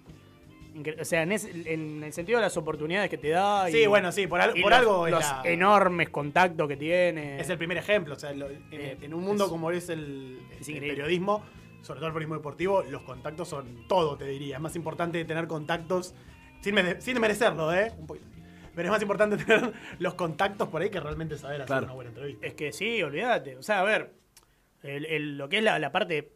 Incre- 0.75 1.00
o 1.00 1.04
sea, 1.04 1.22
en, 1.22 1.31
ese- 1.32 1.72
en 1.72 2.02
el 2.02 2.12
sentido 2.12 2.38
de 2.38 2.42
las 2.46 2.56
oportunidades 2.56 3.08
que 3.08 3.16
te 3.19 3.28
da. 3.28 3.69
Sí, 3.69 3.86
bueno, 3.86 4.10
sí, 4.10 4.26
por, 4.26 4.40
al- 4.40 4.56
y 4.56 4.62
por 4.62 4.70
los, 4.72 4.81
algo 4.81 5.06
es, 5.06 5.12
los 5.12 5.20
la- 5.22 5.42
enormes 5.44 6.08
contactos 6.08 6.66
que 6.66 6.76
tiene. 6.76 7.38
es 7.40 7.48
el 7.48 7.58
primer 7.58 7.76
ejemplo. 7.76 8.14
O 8.14 8.19
sea, 8.19 8.32
lo- 8.32 8.48
en, 8.50 8.62
Eh, 8.72 8.98
en 9.02 9.14
un 9.14 9.22
mundo 9.22 9.44
es- 9.44 9.50
como 9.50 9.70
es 9.70 9.88
el, 9.88 10.40
es 10.58 10.69
el 10.69 10.81
periodismo, 10.81 11.44
sobre 11.82 11.98
todo 12.00 12.08
el 12.08 12.12
periodismo 12.14 12.36
deportivo, 12.36 12.82
los 12.82 13.02
contactos 13.02 13.46
son 13.46 13.86
todo, 13.86 14.16
te 14.16 14.25
diría. 14.25 14.56
Es 14.56 14.62
más 14.62 14.75
importante 14.75 15.24
tener 15.26 15.46
contactos, 15.46 16.14
sin 16.62 16.74
merecerlo, 17.20 17.72
¿eh? 17.74 17.93
Un 17.98 18.06
poquito. 18.06 18.26
Pero 18.74 18.88
es 18.88 18.93
más 18.93 19.02
importante 19.02 19.36
tener 19.44 19.72
los 19.98 20.14
contactos 20.14 20.69
por 20.69 20.82
ahí 20.82 20.90
que 20.90 21.00
realmente 21.00 21.36
saber 21.38 21.56
hacer 21.62 21.66
Claro. 21.66 21.84
una 21.86 21.94
buena 21.94 22.10
entrevista. 22.10 22.46
Es 22.46 22.54
que 22.54 22.72
sí, 22.72 23.02
olvídate. 23.02 23.56
O 23.56 23.62
sea, 23.62 23.81
a 23.81 23.84
ver, 23.84 24.12
el- 24.82 25.06
el- 25.06 25.38
lo 25.38 25.48
que 25.48 25.58
es 25.58 25.64
la, 25.64 25.78
la 25.78 25.93
parte 25.93 26.32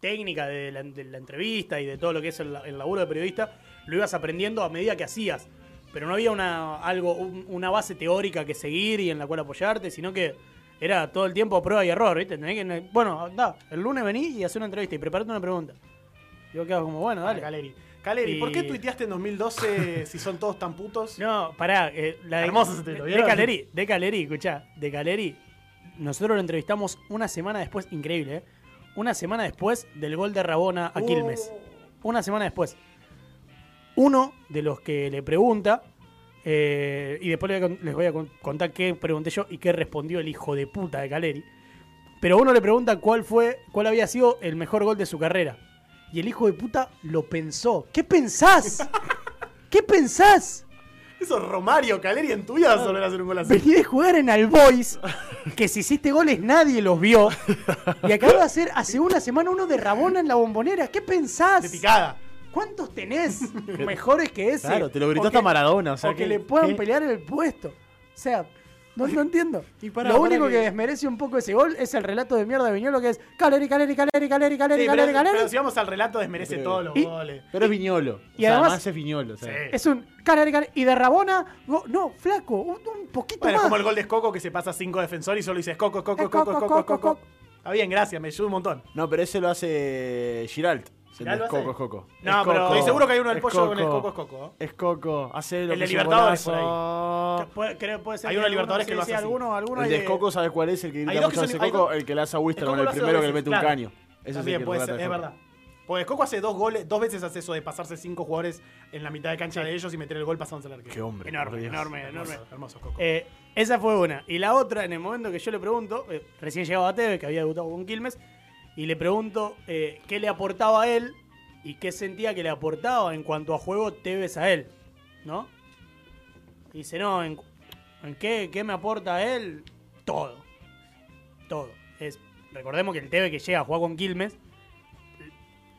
técnica 0.00 0.46
de 0.46 0.72
la, 0.72 0.82
de 0.82 1.04
la 1.04 1.18
entrevista 1.18 1.80
y 1.80 1.86
de 1.86 1.98
todo 1.98 2.12
lo 2.12 2.22
que 2.22 2.28
es 2.28 2.40
el, 2.40 2.56
el 2.64 2.78
laburo 2.78 3.00
de 3.02 3.06
periodista, 3.06 3.58
lo 3.86 3.96
ibas 3.96 4.14
aprendiendo 4.14 4.62
a 4.62 4.70
medida 4.70 4.96
que 4.96 5.04
hacías. 5.04 5.48
Pero 5.92 6.06
no 6.06 6.14
había 6.14 6.30
una, 6.30 6.76
algo, 6.76 7.14
un- 7.14 7.44
una 7.48 7.68
base 7.70 7.94
teórica 7.96 8.44
que 8.44 8.54
seguir 8.54 9.00
y 9.00 9.10
en 9.10 9.18
la 9.18 9.26
cual 9.26 9.40
apoyarte, 9.40 9.90
sino 9.90 10.12
que 10.12 10.34
era 10.80 11.10
todo 11.12 11.26
el 11.26 11.34
tiempo 11.34 11.60
prueba 11.62 11.84
y 11.84 11.90
error, 11.90 12.16
¿viste? 12.16 12.38
Tenés 12.38 12.54
que, 12.64 12.88
bueno, 12.92 13.20
anda, 13.26 13.56
el 13.70 13.80
lunes 13.80 14.02
vení 14.04 14.28
y 14.28 14.44
hacer 14.44 14.60
una 14.60 14.66
entrevista 14.66 14.94
y 14.94 14.98
preparate 14.98 15.30
una 15.30 15.40
pregunta. 15.40 15.74
Yo 16.54 16.64
quedaba 16.64 16.84
como, 16.84 17.00
bueno, 17.00 17.22
Dale, 17.22 17.40
dale. 17.40 17.74
Caleri. 18.02 18.38
¿por 18.38 18.52
qué 18.52 18.62
tuiteaste 18.62 19.04
en 19.04 19.10
2012 19.10 20.06
si 20.06 20.18
son 20.18 20.38
todos 20.38 20.58
tan 20.58 20.74
putos? 20.74 21.18
No, 21.18 21.52
pará. 21.56 21.90
eh, 21.94 22.18
la 22.24 22.38
de, 22.38 22.46
Hermoso 22.46 22.82
tuit, 22.82 22.98
¿lo 22.98 23.04
de? 23.04 23.24
Caleri, 23.24 23.68
de 23.72 23.86
Caleri, 23.86 24.22
escuchá. 24.22 24.64
De 24.76 24.90
Caleri, 24.90 25.36
nosotros 25.98 26.36
lo 26.36 26.40
entrevistamos 26.40 26.98
una 27.08 27.28
semana 27.28 27.58
después, 27.58 27.88
increíble, 27.90 28.36
¿eh? 28.36 28.44
Una 28.96 29.14
semana 29.14 29.44
después 29.44 29.86
del 29.94 30.16
gol 30.16 30.32
de 30.32 30.42
Rabona 30.42 30.90
a 30.94 31.02
Quilmes. 31.02 31.52
Una 32.02 32.22
semana 32.22 32.44
después. 32.44 32.76
Uno 33.96 34.32
de 34.48 34.62
los 34.62 34.80
que 34.80 35.10
le 35.10 35.22
pregunta, 35.22 35.82
eh, 36.44 37.18
y 37.20 37.28
después 37.28 37.52
les 37.82 37.94
voy 37.94 38.06
a 38.06 38.12
contar 38.42 38.72
qué 38.72 38.94
pregunté 38.94 39.30
yo 39.30 39.46
y 39.48 39.58
qué 39.58 39.72
respondió 39.72 40.20
el 40.20 40.28
hijo 40.28 40.54
de 40.54 40.66
puta 40.66 41.00
de 41.00 41.08
Caleri. 41.08 41.44
Pero 42.20 42.38
uno 42.38 42.52
le 42.52 42.60
pregunta 42.60 42.96
cuál 42.96 43.24
fue, 43.24 43.60
cuál 43.72 43.86
había 43.86 44.06
sido 44.06 44.38
el 44.42 44.56
mejor 44.56 44.84
gol 44.84 44.96
de 44.96 45.06
su 45.06 45.18
carrera. 45.18 45.58
Y 46.12 46.20
el 46.20 46.28
hijo 46.28 46.46
de 46.46 46.52
puta 46.52 46.90
lo 47.02 47.22
pensó. 47.24 47.86
¿Qué 47.92 48.02
pensás? 48.04 48.86
¿Qué 49.68 49.82
pensás? 49.82 50.66
Eso 51.20 51.36
es 51.36 51.44
Romario, 51.44 52.00
Caleri 52.00 52.32
en 52.32 52.46
tu 52.46 52.54
vida 52.54 52.74
vas 52.74 52.80
a 52.80 52.86
volver 52.86 53.02
a 53.04 53.06
hacer 53.08 53.20
un 53.20 53.28
gol 53.28 53.38
así. 53.38 53.52
Vení 53.52 53.74
de 53.74 53.84
jugar 53.84 54.14
en 54.16 54.30
Albois, 54.30 54.98
que 55.54 55.68
si 55.68 55.80
hiciste 55.80 56.10
goles 56.12 56.40
nadie 56.40 56.80
los 56.80 56.98
vio. 56.98 57.28
Y 58.08 58.12
acaba 58.12 58.32
de 58.32 58.42
hacer 58.42 58.70
hace 58.74 58.98
una 58.98 59.20
semana 59.20 59.50
uno 59.50 59.66
de 59.66 59.76
Rabona 59.76 60.20
en 60.20 60.28
la 60.28 60.36
bombonera. 60.36 60.88
¿Qué 60.88 61.02
pensás? 61.02 61.62
De 61.62 61.68
picada. 61.68 62.16
¿Cuántos 62.50 62.94
tenés 62.94 63.42
mejores 63.78 64.32
que 64.32 64.50
ese? 64.54 64.66
Claro, 64.66 64.88
te 64.90 64.98
lo 64.98 65.08
gritó 65.10 65.24
O 65.24 65.26
hasta 65.26 65.38
que- 65.40 65.44
Maradona. 65.44 65.92
O 65.92 65.96
sea, 65.98 66.10
o 66.10 66.12
que 66.14 66.22
que- 66.22 66.26
le 66.28 66.40
puedan 66.40 66.70
¿qué? 66.70 66.74
pelear 66.74 67.02
el 67.02 67.20
puesto. 67.20 67.68
O 67.68 67.72
sea, 68.14 68.46
no, 68.96 69.06
no 69.06 69.20
entiendo. 69.22 69.64
Y 69.80 69.90
pará, 69.90 70.10
Lo 70.10 70.16
pará 70.16 70.28
único 70.28 70.46
que... 70.46 70.52
que- 70.52 70.58
desmerece 70.60 71.06
un 71.08 71.16
poco 71.16 71.38
ese 71.38 71.54
gol 71.54 71.74
es 71.78 71.94
el 71.94 72.02
relato 72.02 72.34
de 72.36 72.44
mierda 72.46 72.66
de 72.66 72.72
Viñolo 72.72 73.00
que 73.00 73.10
es 73.10 73.20
Caleri, 73.38 73.68
Caleri, 73.68 73.94
Caleri, 73.96 74.28
Caleri, 74.28 74.58
Caleri, 74.58 74.82
Sí, 74.82 74.88
pero, 74.88 74.96
Caleri, 74.98 75.12
Caleri. 75.12 75.36
pero 75.36 75.48
si 75.48 75.56
vamos 75.56 75.76
al 75.78 75.86
relato, 75.86 76.18
desmerece 76.18 76.56
Pero- 76.56 76.70
todos 76.70 76.84
los 76.84 76.96
y- 76.96 77.04
goles. 77.04 77.42
Pero 77.52 77.64
es 77.64 77.70
Viñolo. 77.70 78.20
Y 78.36 78.44
o 78.44 78.48
sea, 78.48 78.58
además- 78.58 78.86
es 78.86 78.94
Viñolo. 78.94 79.34
o 79.34 79.36
sea. 79.36 79.52
Sí. 79.52 79.58
Es 79.72 79.86
un 79.86 80.06
Caleri, 80.24 80.52
Caleri. 80.52 80.72
Y 80.74 80.84
de 80.84 80.94
Rabona, 80.94 81.44
go- 81.66 81.84
no, 81.86 82.10
flaco, 82.10 82.56
un, 82.60 82.70
un 82.76 83.06
poquito 83.12 83.40
Bueno, 83.40 83.56
es 83.56 83.62
más. 83.62 83.64
como 83.64 83.76
el 83.76 83.82
gol 83.82 83.94
de 83.94 84.00
Escoco 84.02 84.32
que 84.32 84.40
se 84.40 84.50
pasa 84.50 84.72
cinco 84.72 85.00
defensores 85.00 85.44
y 85.44 85.46
solo 85.46 85.56
dices 85.58 85.76
Coco, 85.76 86.02
Coco, 86.04 86.24
Coco, 86.24 86.30
Coco, 86.30 86.44
Coco, 86.54 86.60
Coco, 86.68 86.84
Coco. 86.86 87.00
Coco. 87.16 87.20
Está 87.58 87.70
bien, 87.72 87.90
gracias, 87.90 88.20
me 88.22 88.28
ayuda 88.28 88.46
un 88.46 88.52
montón. 88.52 88.82
No, 88.94 89.08
pero 89.08 89.22
ese 89.22 89.38
lo 89.40 89.48
hace 89.48 90.46
Giralt. 90.48 90.88
De 91.24 91.38
Coco 91.38 91.56
hace. 91.58 91.70
es 91.70 91.76
Coco. 91.76 92.06
No, 92.22 92.30
Es 92.30 92.36
pero- 92.36 92.44
Coco. 92.44 92.64
Estoy 92.74 92.82
seguro 92.82 93.06
que 93.06 93.12
hay 93.12 93.18
uno 93.20 93.28
del 93.28 93.38
Es 93.38 93.42
pollo 93.42 93.68
con 93.68 93.78
el 93.78 93.84
Coco. 93.86 94.08
es 94.08 94.14
coco. 94.14 94.44
¿eh? 94.58 94.64
Es 94.64 94.72
Coco. 94.74 95.30
Hace 95.34 95.56
lo 95.56 95.62
El 95.62 95.68
que 95.70 95.76
de 95.78 95.84
es 95.84 95.90
un 95.90 95.96
Libertadores 95.96 96.42
por 96.44 96.54
golazo. 96.54 97.50
Puede, 97.54 97.78
creo, 97.78 98.02
puede 98.02 98.18
ser 98.18 98.28
Hay 98.30 98.34
que 98.34 98.38
uno 98.38 98.42
de 98.42 98.46
alguno- 98.46 98.50
Libertadores 98.62 98.86
que 98.86 98.92
sí, 98.92 98.96
lo 98.96 99.02
sí, 99.02 99.12
hace 99.12 99.14
así. 99.16 99.24
alguno, 99.24 99.54
alguno 99.56 99.82
El 99.84 99.92
hay 99.92 99.98
de 100.00 100.04
Coco, 100.04 100.30
¿sabes 100.30 100.50
cuál 100.50 100.68
es? 100.70 100.84
El 100.84 100.92
que 100.92 101.04
grita 101.04 101.12
dos 101.12 101.20
que 101.20 101.26
mucho 101.26 101.40
son- 101.40 101.44
ese 101.56 101.64
hay 101.64 101.70
Coco, 101.70 101.84
dos- 101.84 101.94
el 101.94 102.04
que 102.04 102.14
le 102.14 102.20
hace 102.22 102.36
a 102.36 102.40
Wister 102.40 102.62
El 102.62 102.66
con 102.68 102.72
Coco 102.74 102.80
el 102.80 102.84
lo 102.84 102.90
hace 102.90 103.00
primero 103.00 103.20
que 103.20 103.26
le 103.26 103.32
veces, 103.32 103.34
mete 103.44 103.48
un 103.50 103.52
claro. 103.60 103.68
caño. 103.68 103.92
Ese 104.24 104.30
es 104.40 104.46
el 104.46 104.58
que 104.58 104.64
puede 104.64 104.80
relata 104.80 104.86
ser, 104.86 104.94
el 104.94 105.00
es 105.00 105.06
Coco. 105.08 105.20
verdad. 105.20 105.36
Porque 105.86 106.06
Coco 106.06 106.22
hace 106.22 106.40
dos 106.40 106.54
goles, 106.56 106.86
dos 106.88 107.00
veces 107.00 107.20
hace 107.24 107.40
eso 107.40 107.52
de 107.52 107.62
pasarse 107.62 107.96
cinco 107.96 108.24
jugadores 108.24 108.62
en 108.92 109.02
la 109.02 109.10
mitad 109.10 109.30
de 109.30 109.36
cancha 109.36 109.64
de 109.64 109.74
ellos 109.74 109.92
y 109.92 109.96
meter 109.96 110.16
el 110.18 110.24
gol 110.24 110.38
pasándose 110.38 110.68
al 110.68 110.74
arquero. 110.78 110.94
Qué 110.94 111.02
hombre. 111.02 111.28
Enorme, 111.30 111.58
Dios. 111.58 111.72
enorme, 111.72 112.00
enorme. 112.08 112.34
Hermoso, 112.34 112.52
hermoso 112.52 112.80
Coco. 112.80 112.94
Eh, 112.98 113.26
esa 113.56 113.80
fue 113.80 113.98
una. 113.98 114.22
Y 114.28 114.38
la 114.38 114.54
otra, 114.54 114.84
en 114.84 114.92
el 114.92 115.00
momento 115.00 115.32
que 115.32 115.40
yo 115.40 115.50
le 115.50 115.58
pregunto, 115.58 116.06
eh, 116.08 116.24
recién 116.40 116.64
llegaba 116.64 116.90
a 116.90 116.94
Tevez, 116.94 117.18
que 117.18 117.26
había 117.26 117.40
debutado 117.40 117.68
con 117.68 117.84
Quilmes, 117.86 118.20
y 118.80 118.86
le 118.86 118.96
pregunto 118.96 119.58
eh, 119.66 120.00
qué 120.08 120.18
le 120.18 120.26
aportaba 120.26 120.84
a 120.84 120.88
él 120.88 121.12
y 121.62 121.74
qué 121.74 121.92
sentía 121.92 122.34
que 122.34 122.42
le 122.42 122.48
aportaba 122.48 123.14
en 123.14 123.22
cuanto 123.22 123.54
a 123.54 123.58
juego 123.58 123.92
Tevez 123.92 124.38
a 124.38 124.50
él, 124.50 124.68
¿no? 125.26 125.46
Y 126.72 126.78
dice, 126.78 126.98
no, 126.98 127.22
¿en, 127.22 127.38
en 128.02 128.14
qué, 128.14 128.48
qué 128.50 128.64
me 128.64 128.72
aporta 128.72 129.16
a 129.16 129.36
él? 129.36 129.64
Todo. 130.06 130.42
Todo. 131.46 131.68
Es, 131.98 132.18
recordemos 132.52 132.94
que 132.94 133.00
el 133.00 133.10
Tevez 133.10 133.30
que 133.30 133.38
llega 133.38 133.60
a 133.60 133.64
jugar 133.64 133.82
con 133.82 133.98
Quilmes 133.98 134.38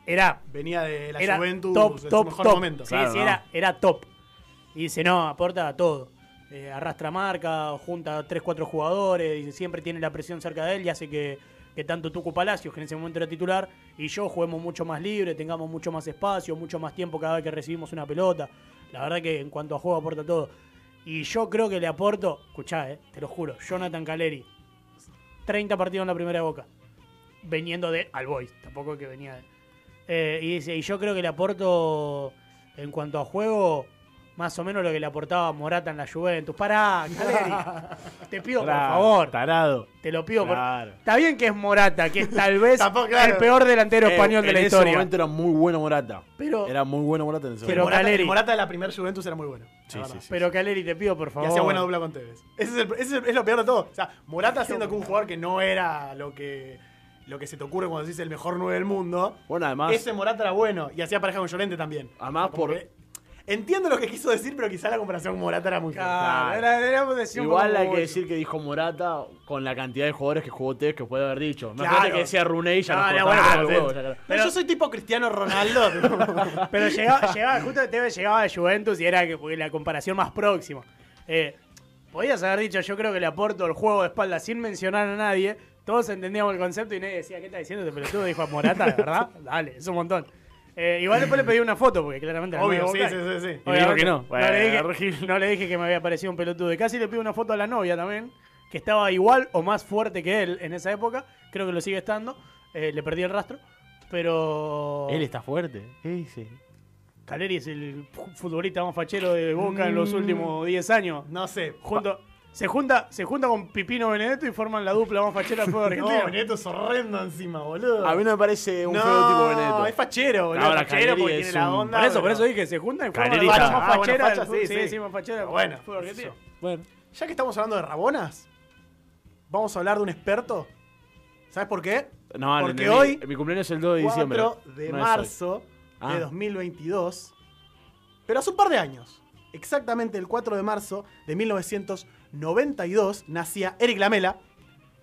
era 0.06 0.40
Venía 0.52 0.82
de 0.82 1.12
la 1.12 1.18
era 1.18 1.38
Juventus 1.38 1.74
top, 1.74 1.92
en 1.94 1.98
su 1.98 2.08
top, 2.08 2.26
mejor 2.26 2.46
top. 2.46 2.54
momento. 2.54 2.84
Sí, 2.84 2.90
Claro, 2.90 3.10
sí, 3.10 3.18
no. 3.18 3.22
era, 3.24 3.44
era 3.52 3.80
top. 3.80 4.06
Y 4.76 4.82
dice, 4.82 5.02
no, 5.02 5.26
aporta 5.26 5.66
a 5.66 5.76
todo. 5.76 6.12
Eh, 6.52 6.70
arrastra 6.70 7.10
marca, 7.10 7.76
junta 7.84 8.28
3, 8.28 8.40
4 8.40 8.64
jugadores, 8.64 9.44
y 9.44 9.50
siempre 9.50 9.82
tiene 9.82 9.98
la 9.98 10.12
presión 10.12 10.40
cerca 10.40 10.64
de 10.66 10.76
él 10.76 10.86
y 10.86 10.88
hace 10.88 11.10
que, 11.10 11.40
que 11.74 11.84
tanto 11.84 12.12
Tucu 12.12 12.32
Palacios, 12.32 12.72
que 12.72 12.80
en 12.80 12.84
ese 12.84 12.96
momento 12.96 13.18
era 13.18 13.28
titular, 13.28 13.68
y 13.96 14.08
yo 14.08 14.28
juguemos 14.28 14.60
mucho 14.60 14.84
más 14.84 15.00
libre, 15.00 15.34
tengamos 15.34 15.70
mucho 15.70 15.90
más 15.90 16.06
espacio, 16.06 16.54
mucho 16.56 16.78
más 16.78 16.94
tiempo 16.94 17.18
cada 17.18 17.36
vez 17.36 17.44
que 17.44 17.50
recibimos 17.50 17.92
una 17.92 18.06
pelota. 18.06 18.48
La 18.92 19.02
verdad 19.02 19.22
que 19.22 19.40
en 19.40 19.50
cuanto 19.50 19.74
a 19.74 19.78
juego 19.78 19.96
aporta 19.96 20.24
todo. 20.24 20.50
Y 21.04 21.22
yo 21.24 21.48
creo 21.50 21.68
que 21.68 21.80
le 21.80 21.86
aporto, 21.86 22.40
escuchá, 22.48 22.90
eh, 22.90 22.98
te 23.12 23.20
lo 23.20 23.28
juro, 23.28 23.56
Jonathan 23.58 24.04
Caleri, 24.04 24.44
30 25.46 25.76
partidos 25.76 26.04
en 26.04 26.08
la 26.08 26.14
primera 26.14 26.42
Boca, 26.42 26.66
veniendo 27.42 27.90
de 27.90 28.08
All 28.12 28.26
Boys, 28.26 28.54
tampoco 28.62 28.96
que 28.96 29.06
venía 29.06 29.34
de... 29.34 29.42
Eh, 30.08 30.40
y 30.42 30.54
dice, 30.54 30.76
y 30.76 30.82
yo 30.82 30.98
creo 30.98 31.14
que 31.14 31.22
le 31.22 31.28
aporto 31.28 32.32
en 32.76 32.90
cuanto 32.90 33.18
a 33.18 33.24
juego 33.24 33.86
más 34.36 34.58
o 34.58 34.64
menos 34.64 34.82
lo 34.82 34.90
que 34.90 34.98
le 34.98 35.06
aportaba 35.06 35.52
Morata 35.52 35.90
en 35.90 35.96
la 35.98 36.06
Juventus. 36.10 36.54
Pará, 36.56 37.06
Caleri. 37.16 37.54
Te 38.30 38.40
pido 38.40 38.60
por 38.60 38.68
Claro, 38.68 38.94
favor. 38.94 39.30
Tarado. 39.30 39.88
Te 40.02 40.10
lo 40.10 40.24
pido 40.24 40.46
Claro. 40.46 40.90
por 40.92 40.98
Está 41.00 41.16
bien 41.16 41.36
que 41.36 41.46
es 41.46 41.54
Morata, 41.54 42.08
que 42.10 42.20
es 42.20 42.30
tal 42.30 42.58
vez 42.58 42.78
Tampoco, 42.78 43.08
claro. 43.08 43.32
el 43.32 43.38
peor 43.38 43.64
delantero 43.64 44.08
Eh, 44.08 44.14
español 44.14 44.42
de 44.42 44.48
en 44.48 44.54
la 44.54 44.60
ese 44.60 44.66
historia. 44.68 44.92
momento 44.94 45.16
era 45.16 45.26
muy 45.26 45.52
bueno 45.54 45.80
Morata. 45.80 46.22
Pero- 46.38 46.66
Era 46.66 46.84
muy 46.84 47.00
bueno 47.04 47.24
Morata 47.26 47.46
en 47.48 47.54
ese 47.54 47.66
Pero 47.66 47.82
momento. 47.82 47.84
Morata, 47.90 48.02
Caleri. 48.04 48.22
el 48.22 48.26
Morata 48.26 48.50
de 48.52 48.56
la 48.56 48.68
primera 48.68 48.92
Juventus 48.92 49.26
era 49.26 49.36
muy 49.36 49.46
bueno. 49.46 49.66
Sí, 49.88 50.00
sí, 50.06 50.12
sí. 50.20 50.26
Pero 50.30 50.50
Caleri, 50.50 50.82
te 50.82 50.96
pido 50.96 51.16
por 51.16 51.28
Y 51.28 51.30
favor. 51.30 51.48
hacía 51.50 51.62
buena 51.62 51.80
dupla 51.80 51.98
con 51.98 52.12
Tevez. 52.12 52.38
Ese 52.56 52.70
es, 52.70 52.76
el- 52.86 52.92
ese 52.94 53.02
es 53.02 53.12
el- 53.12 53.26
es 53.26 53.34
lo 53.34 53.44
peor 53.44 53.58
de 53.58 53.64
todo. 53.64 53.88
O 53.90 53.94
sea, 53.94 54.10
Morata 54.26 54.64
siendo 54.64 54.88
que 54.88 54.94
un 54.94 55.02
jugador 55.02 55.26
que 55.26 55.36
no 55.36 55.60
era 55.60 56.14
lo 56.14 56.34
que, 56.34 56.78
lo 57.26 57.38
que 57.38 57.46
se 57.46 57.56
te 57.58 57.64
ocurre 57.64 57.86
cuando 57.86 58.06
decís 58.06 58.18
el 58.18 58.30
mejor 58.30 58.56
9 58.56 58.74
del 58.74 58.84
mundo. 58.86 59.36
Bueno, 59.46 59.66
además, 59.66 59.92
Ese 59.92 60.12
Morata 60.14 60.42
era 60.42 60.52
bueno 60.52 60.90
y 60.96 61.02
hacía 61.02 61.20
pareja 61.20 61.38
con 61.38 61.48
Llorente 61.48 61.76
también. 61.76 62.10
Además, 62.18 62.46
Como 62.50 62.56
por- 62.68 62.70
Entiendo 63.46 63.88
lo 63.88 63.98
que 63.98 64.06
quiso 64.06 64.30
decir, 64.30 64.54
pero 64.56 64.68
quizá 64.68 64.88
la 64.88 64.98
comparación 64.98 65.34
con 65.34 65.40
Morata 65.40 65.68
era 65.68 65.80
muy. 65.80 65.92
Claro, 65.92 66.58
era- 66.58 66.80
igual 67.34 67.76
hay 67.76 67.90
que 67.90 68.00
decir 68.00 68.28
que 68.28 68.34
dijo 68.36 68.58
Morata 68.60 69.24
con 69.44 69.64
la 69.64 69.74
cantidad 69.74 70.06
de 70.06 70.12
jugadores 70.12 70.44
que 70.44 70.50
jugó 70.50 70.76
Tevez 70.76 70.94
que 70.94 71.04
puede 71.04 71.24
haber 71.24 71.40
dicho. 71.40 71.72
Claro. 71.72 71.84
Imagínate 71.84 72.12
que 72.12 72.18
decía 72.20 72.44
Runei 72.44 72.82
ya 72.82 72.94
No, 72.94 73.18
no, 73.18 73.26
bueno, 73.26 73.42
pero- 73.54 73.86
ya, 73.88 73.92
claro. 73.92 74.16
Pero 74.28 74.44
yo 74.44 74.50
soy 74.50 74.64
tipo 74.64 74.88
Cristiano 74.90 75.28
Ronaldo. 75.28 75.90
Pero 76.70 76.88
llegaba, 76.88 77.32
llegaba 77.32 77.60
justo 77.60 77.88
Tevez 77.88 78.14
llegaba 78.16 78.42
de 78.42 78.48
Juventus 78.54 79.00
y 79.00 79.06
era 79.06 79.24
la 79.24 79.70
comparación 79.70 80.16
más 80.16 80.30
próxima. 80.30 80.82
Eh, 81.26 81.56
podías 82.12 82.42
haber 82.44 82.60
dicho, 82.60 82.80
yo 82.80 82.96
creo 82.96 83.12
que 83.12 83.20
le 83.20 83.26
aporto 83.26 83.66
el 83.66 83.72
juego 83.72 84.02
de 84.02 84.08
espalda 84.08 84.38
sin 84.38 84.60
mencionar 84.60 85.08
a 85.08 85.16
nadie. 85.16 85.56
Todos 85.84 86.08
entendíamos 86.10 86.52
el 86.54 86.60
concepto 86.60 86.94
y 86.94 87.00
nadie 87.00 87.16
decía, 87.16 87.40
¿qué 87.40 87.46
está 87.46 87.58
diciendo 87.58 87.84
este 87.84 87.92
pelotudo? 87.92 88.24
Dijo 88.24 88.42
a 88.42 88.46
Morata, 88.46 88.86
¿de 88.86 88.92
verdad? 88.92 89.30
Dale, 89.40 89.74
es 89.76 89.86
un 89.88 89.96
montón. 89.96 90.24
Eh, 90.74 91.00
igual 91.02 91.20
después 91.20 91.38
le 91.38 91.44
pedí 91.44 91.58
una 91.60 91.76
foto, 91.76 92.02
porque 92.02 92.18
claramente 92.18 92.56
la 92.56 92.64
Obvio, 92.64 92.88
sí, 92.88 92.98
sí, 92.98 93.14
sí, 93.14 93.40
sí. 93.40 93.60
Y 93.66 93.72
dijo 93.72 93.94
que 93.94 94.04
no. 94.04 94.24
le 94.30 94.70
dije, 95.00 95.16
no 95.26 95.38
le 95.38 95.46
dije 95.48 95.68
que 95.68 95.76
me 95.76 95.84
había 95.84 96.00
parecido 96.00 96.30
un 96.30 96.36
pelotudo. 96.36 96.72
Y 96.72 96.76
casi 96.78 96.98
le 96.98 97.08
pido 97.08 97.20
una 97.20 97.34
foto 97.34 97.52
a 97.52 97.56
la 97.58 97.66
novia 97.66 97.94
también, 97.96 98.32
que 98.70 98.78
estaba 98.78 99.12
igual 99.12 99.48
o 99.52 99.62
más 99.62 99.84
fuerte 99.84 100.22
que 100.22 100.42
él 100.42 100.58
en 100.62 100.72
esa 100.72 100.90
época. 100.90 101.26
Creo 101.50 101.66
que 101.66 101.72
lo 101.72 101.80
sigue 101.82 101.98
estando. 101.98 102.36
Eh, 102.72 102.90
le 102.94 103.02
perdí 103.02 103.22
el 103.22 103.30
rastro. 103.30 103.58
Pero. 104.10 105.08
Él 105.10 105.22
está 105.22 105.42
fuerte. 105.42 105.82
¿Qué 106.02 106.08
dice? 106.10 106.48
Caleri 107.24 107.56
es 107.56 107.66
el 107.66 108.06
fu- 108.12 108.26
futbolista 108.34 108.84
más 108.84 108.94
fachero 108.94 109.32
de 109.34 109.54
Boca 109.54 109.86
en 109.88 109.94
los 109.94 110.12
Mm. 110.12 110.16
últimos 110.16 110.66
10 110.66 110.90
años. 110.90 111.28
No 111.28 111.46
sé. 111.48 111.74
Junto, 111.82 112.20
se, 112.52 112.66
junta, 112.66 113.06
se 113.10 113.24
junta 113.24 113.48
con 113.48 113.68
Pipino 113.68 114.10
Benedetto 114.10 114.46
y 114.46 114.52
forman 114.52 114.84
la 114.84 114.92
dupla 114.92 115.22
más 115.22 115.32
fachera 115.34 115.64
del 115.64 115.72
fútbol 115.72 115.86
argentino. 115.92 116.18
No, 116.18 116.24
Benedetto 116.26 116.54
es 116.54 116.66
horrendo 116.66 117.22
encima, 117.22 117.62
boludo. 117.62 118.06
A 118.06 118.14
mí 118.14 118.22
no 118.24 118.30
me 118.32 118.36
parece 118.38 118.86
un 118.86 118.94
no, 118.94 119.02
feo 119.02 119.26
tipo 119.28 119.48
Benedetto. 119.48 119.86
es 119.86 119.94
fachero, 119.94 120.46
boludo. 120.48 120.64
Ahora, 120.66 120.80
fachero 120.84 121.16
porque 121.16 121.38
es 121.40 121.46
tiene 121.50 121.60
la 121.60 121.74
onda. 121.74 121.98
por 121.98 122.06
eso, 122.08 122.20
por 122.20 122.30
eso 122.30 122.42
dije, 122.44 122.66
se 122.66 122.78
juntan 122.78 123.08
y 123.08 123.12
forman 123.14 123.36
la 123.38 123.42
más 123.44 123.60
Ah, 123.60 123.86
bueno, 123.96 124.00
fachera 124.04 124.28
facha, 124.28 124.46
sí, 124.46 124.66
sí, 124.66 124.88
sí. 124.88 124.98
más 124.98 125.12
fachera 125.12 125.38
del 125.40 125.46
Bueno, 125.48 125.78
fútbol 125.84 125.98
argentino. 125.98 126.34
Bueno. 126.60 126.82
Ya 127.14 127.26
que 127.26 127.32
estamos 127.32 127.56
hablando 127.58 127.76
de 127.76 127.82
Rabonas, 127.82 128.48
vamos 129.50 129.74
a 129.74 129.78
hablar 129.80 129.96
de 129.96 130.02
un 130.04 130.08
experto. 130.08 130.66
¿Sabes 131.50 131.68
por 131.68 131.82
qué? 131.82 132.08
No, 132.38 132.54
no 132.60 132.66
Porque 132.66 132.84
entendí. 132.84 132.90
hoy, 133.18 133.26
Mi 133.26 133.34
cumpleaños 133.36 133.66
es 133.66 133.70
el 133.72 133.80
2 133.82 133.96
de 133.96 134.02
diciembre. 134.02 134.38
4 134.42 134.72
de 134.76 134.92
No 134.92 134.98
marzo 134.98 135.62
Ah. 136.00 136.14
de 136.14 136.20
2022, 136.20 137.34
pero 138.26 138.40
hace 138.40 138.50
un 138.50 138.56
par 138.56 138.68
de 138.70 138.78
años, 138.78 139.22
exactamente 139.52 140.16
el 140.18 140.26
4 140.26 140.56
de 140.56 140.62
marzo 140.62 141.04
de 141.26 141.36
1992, 141.36 142.06
nacía 142.32 143.76
Eric 143.78 143.98
Lamela, 143.98 144.36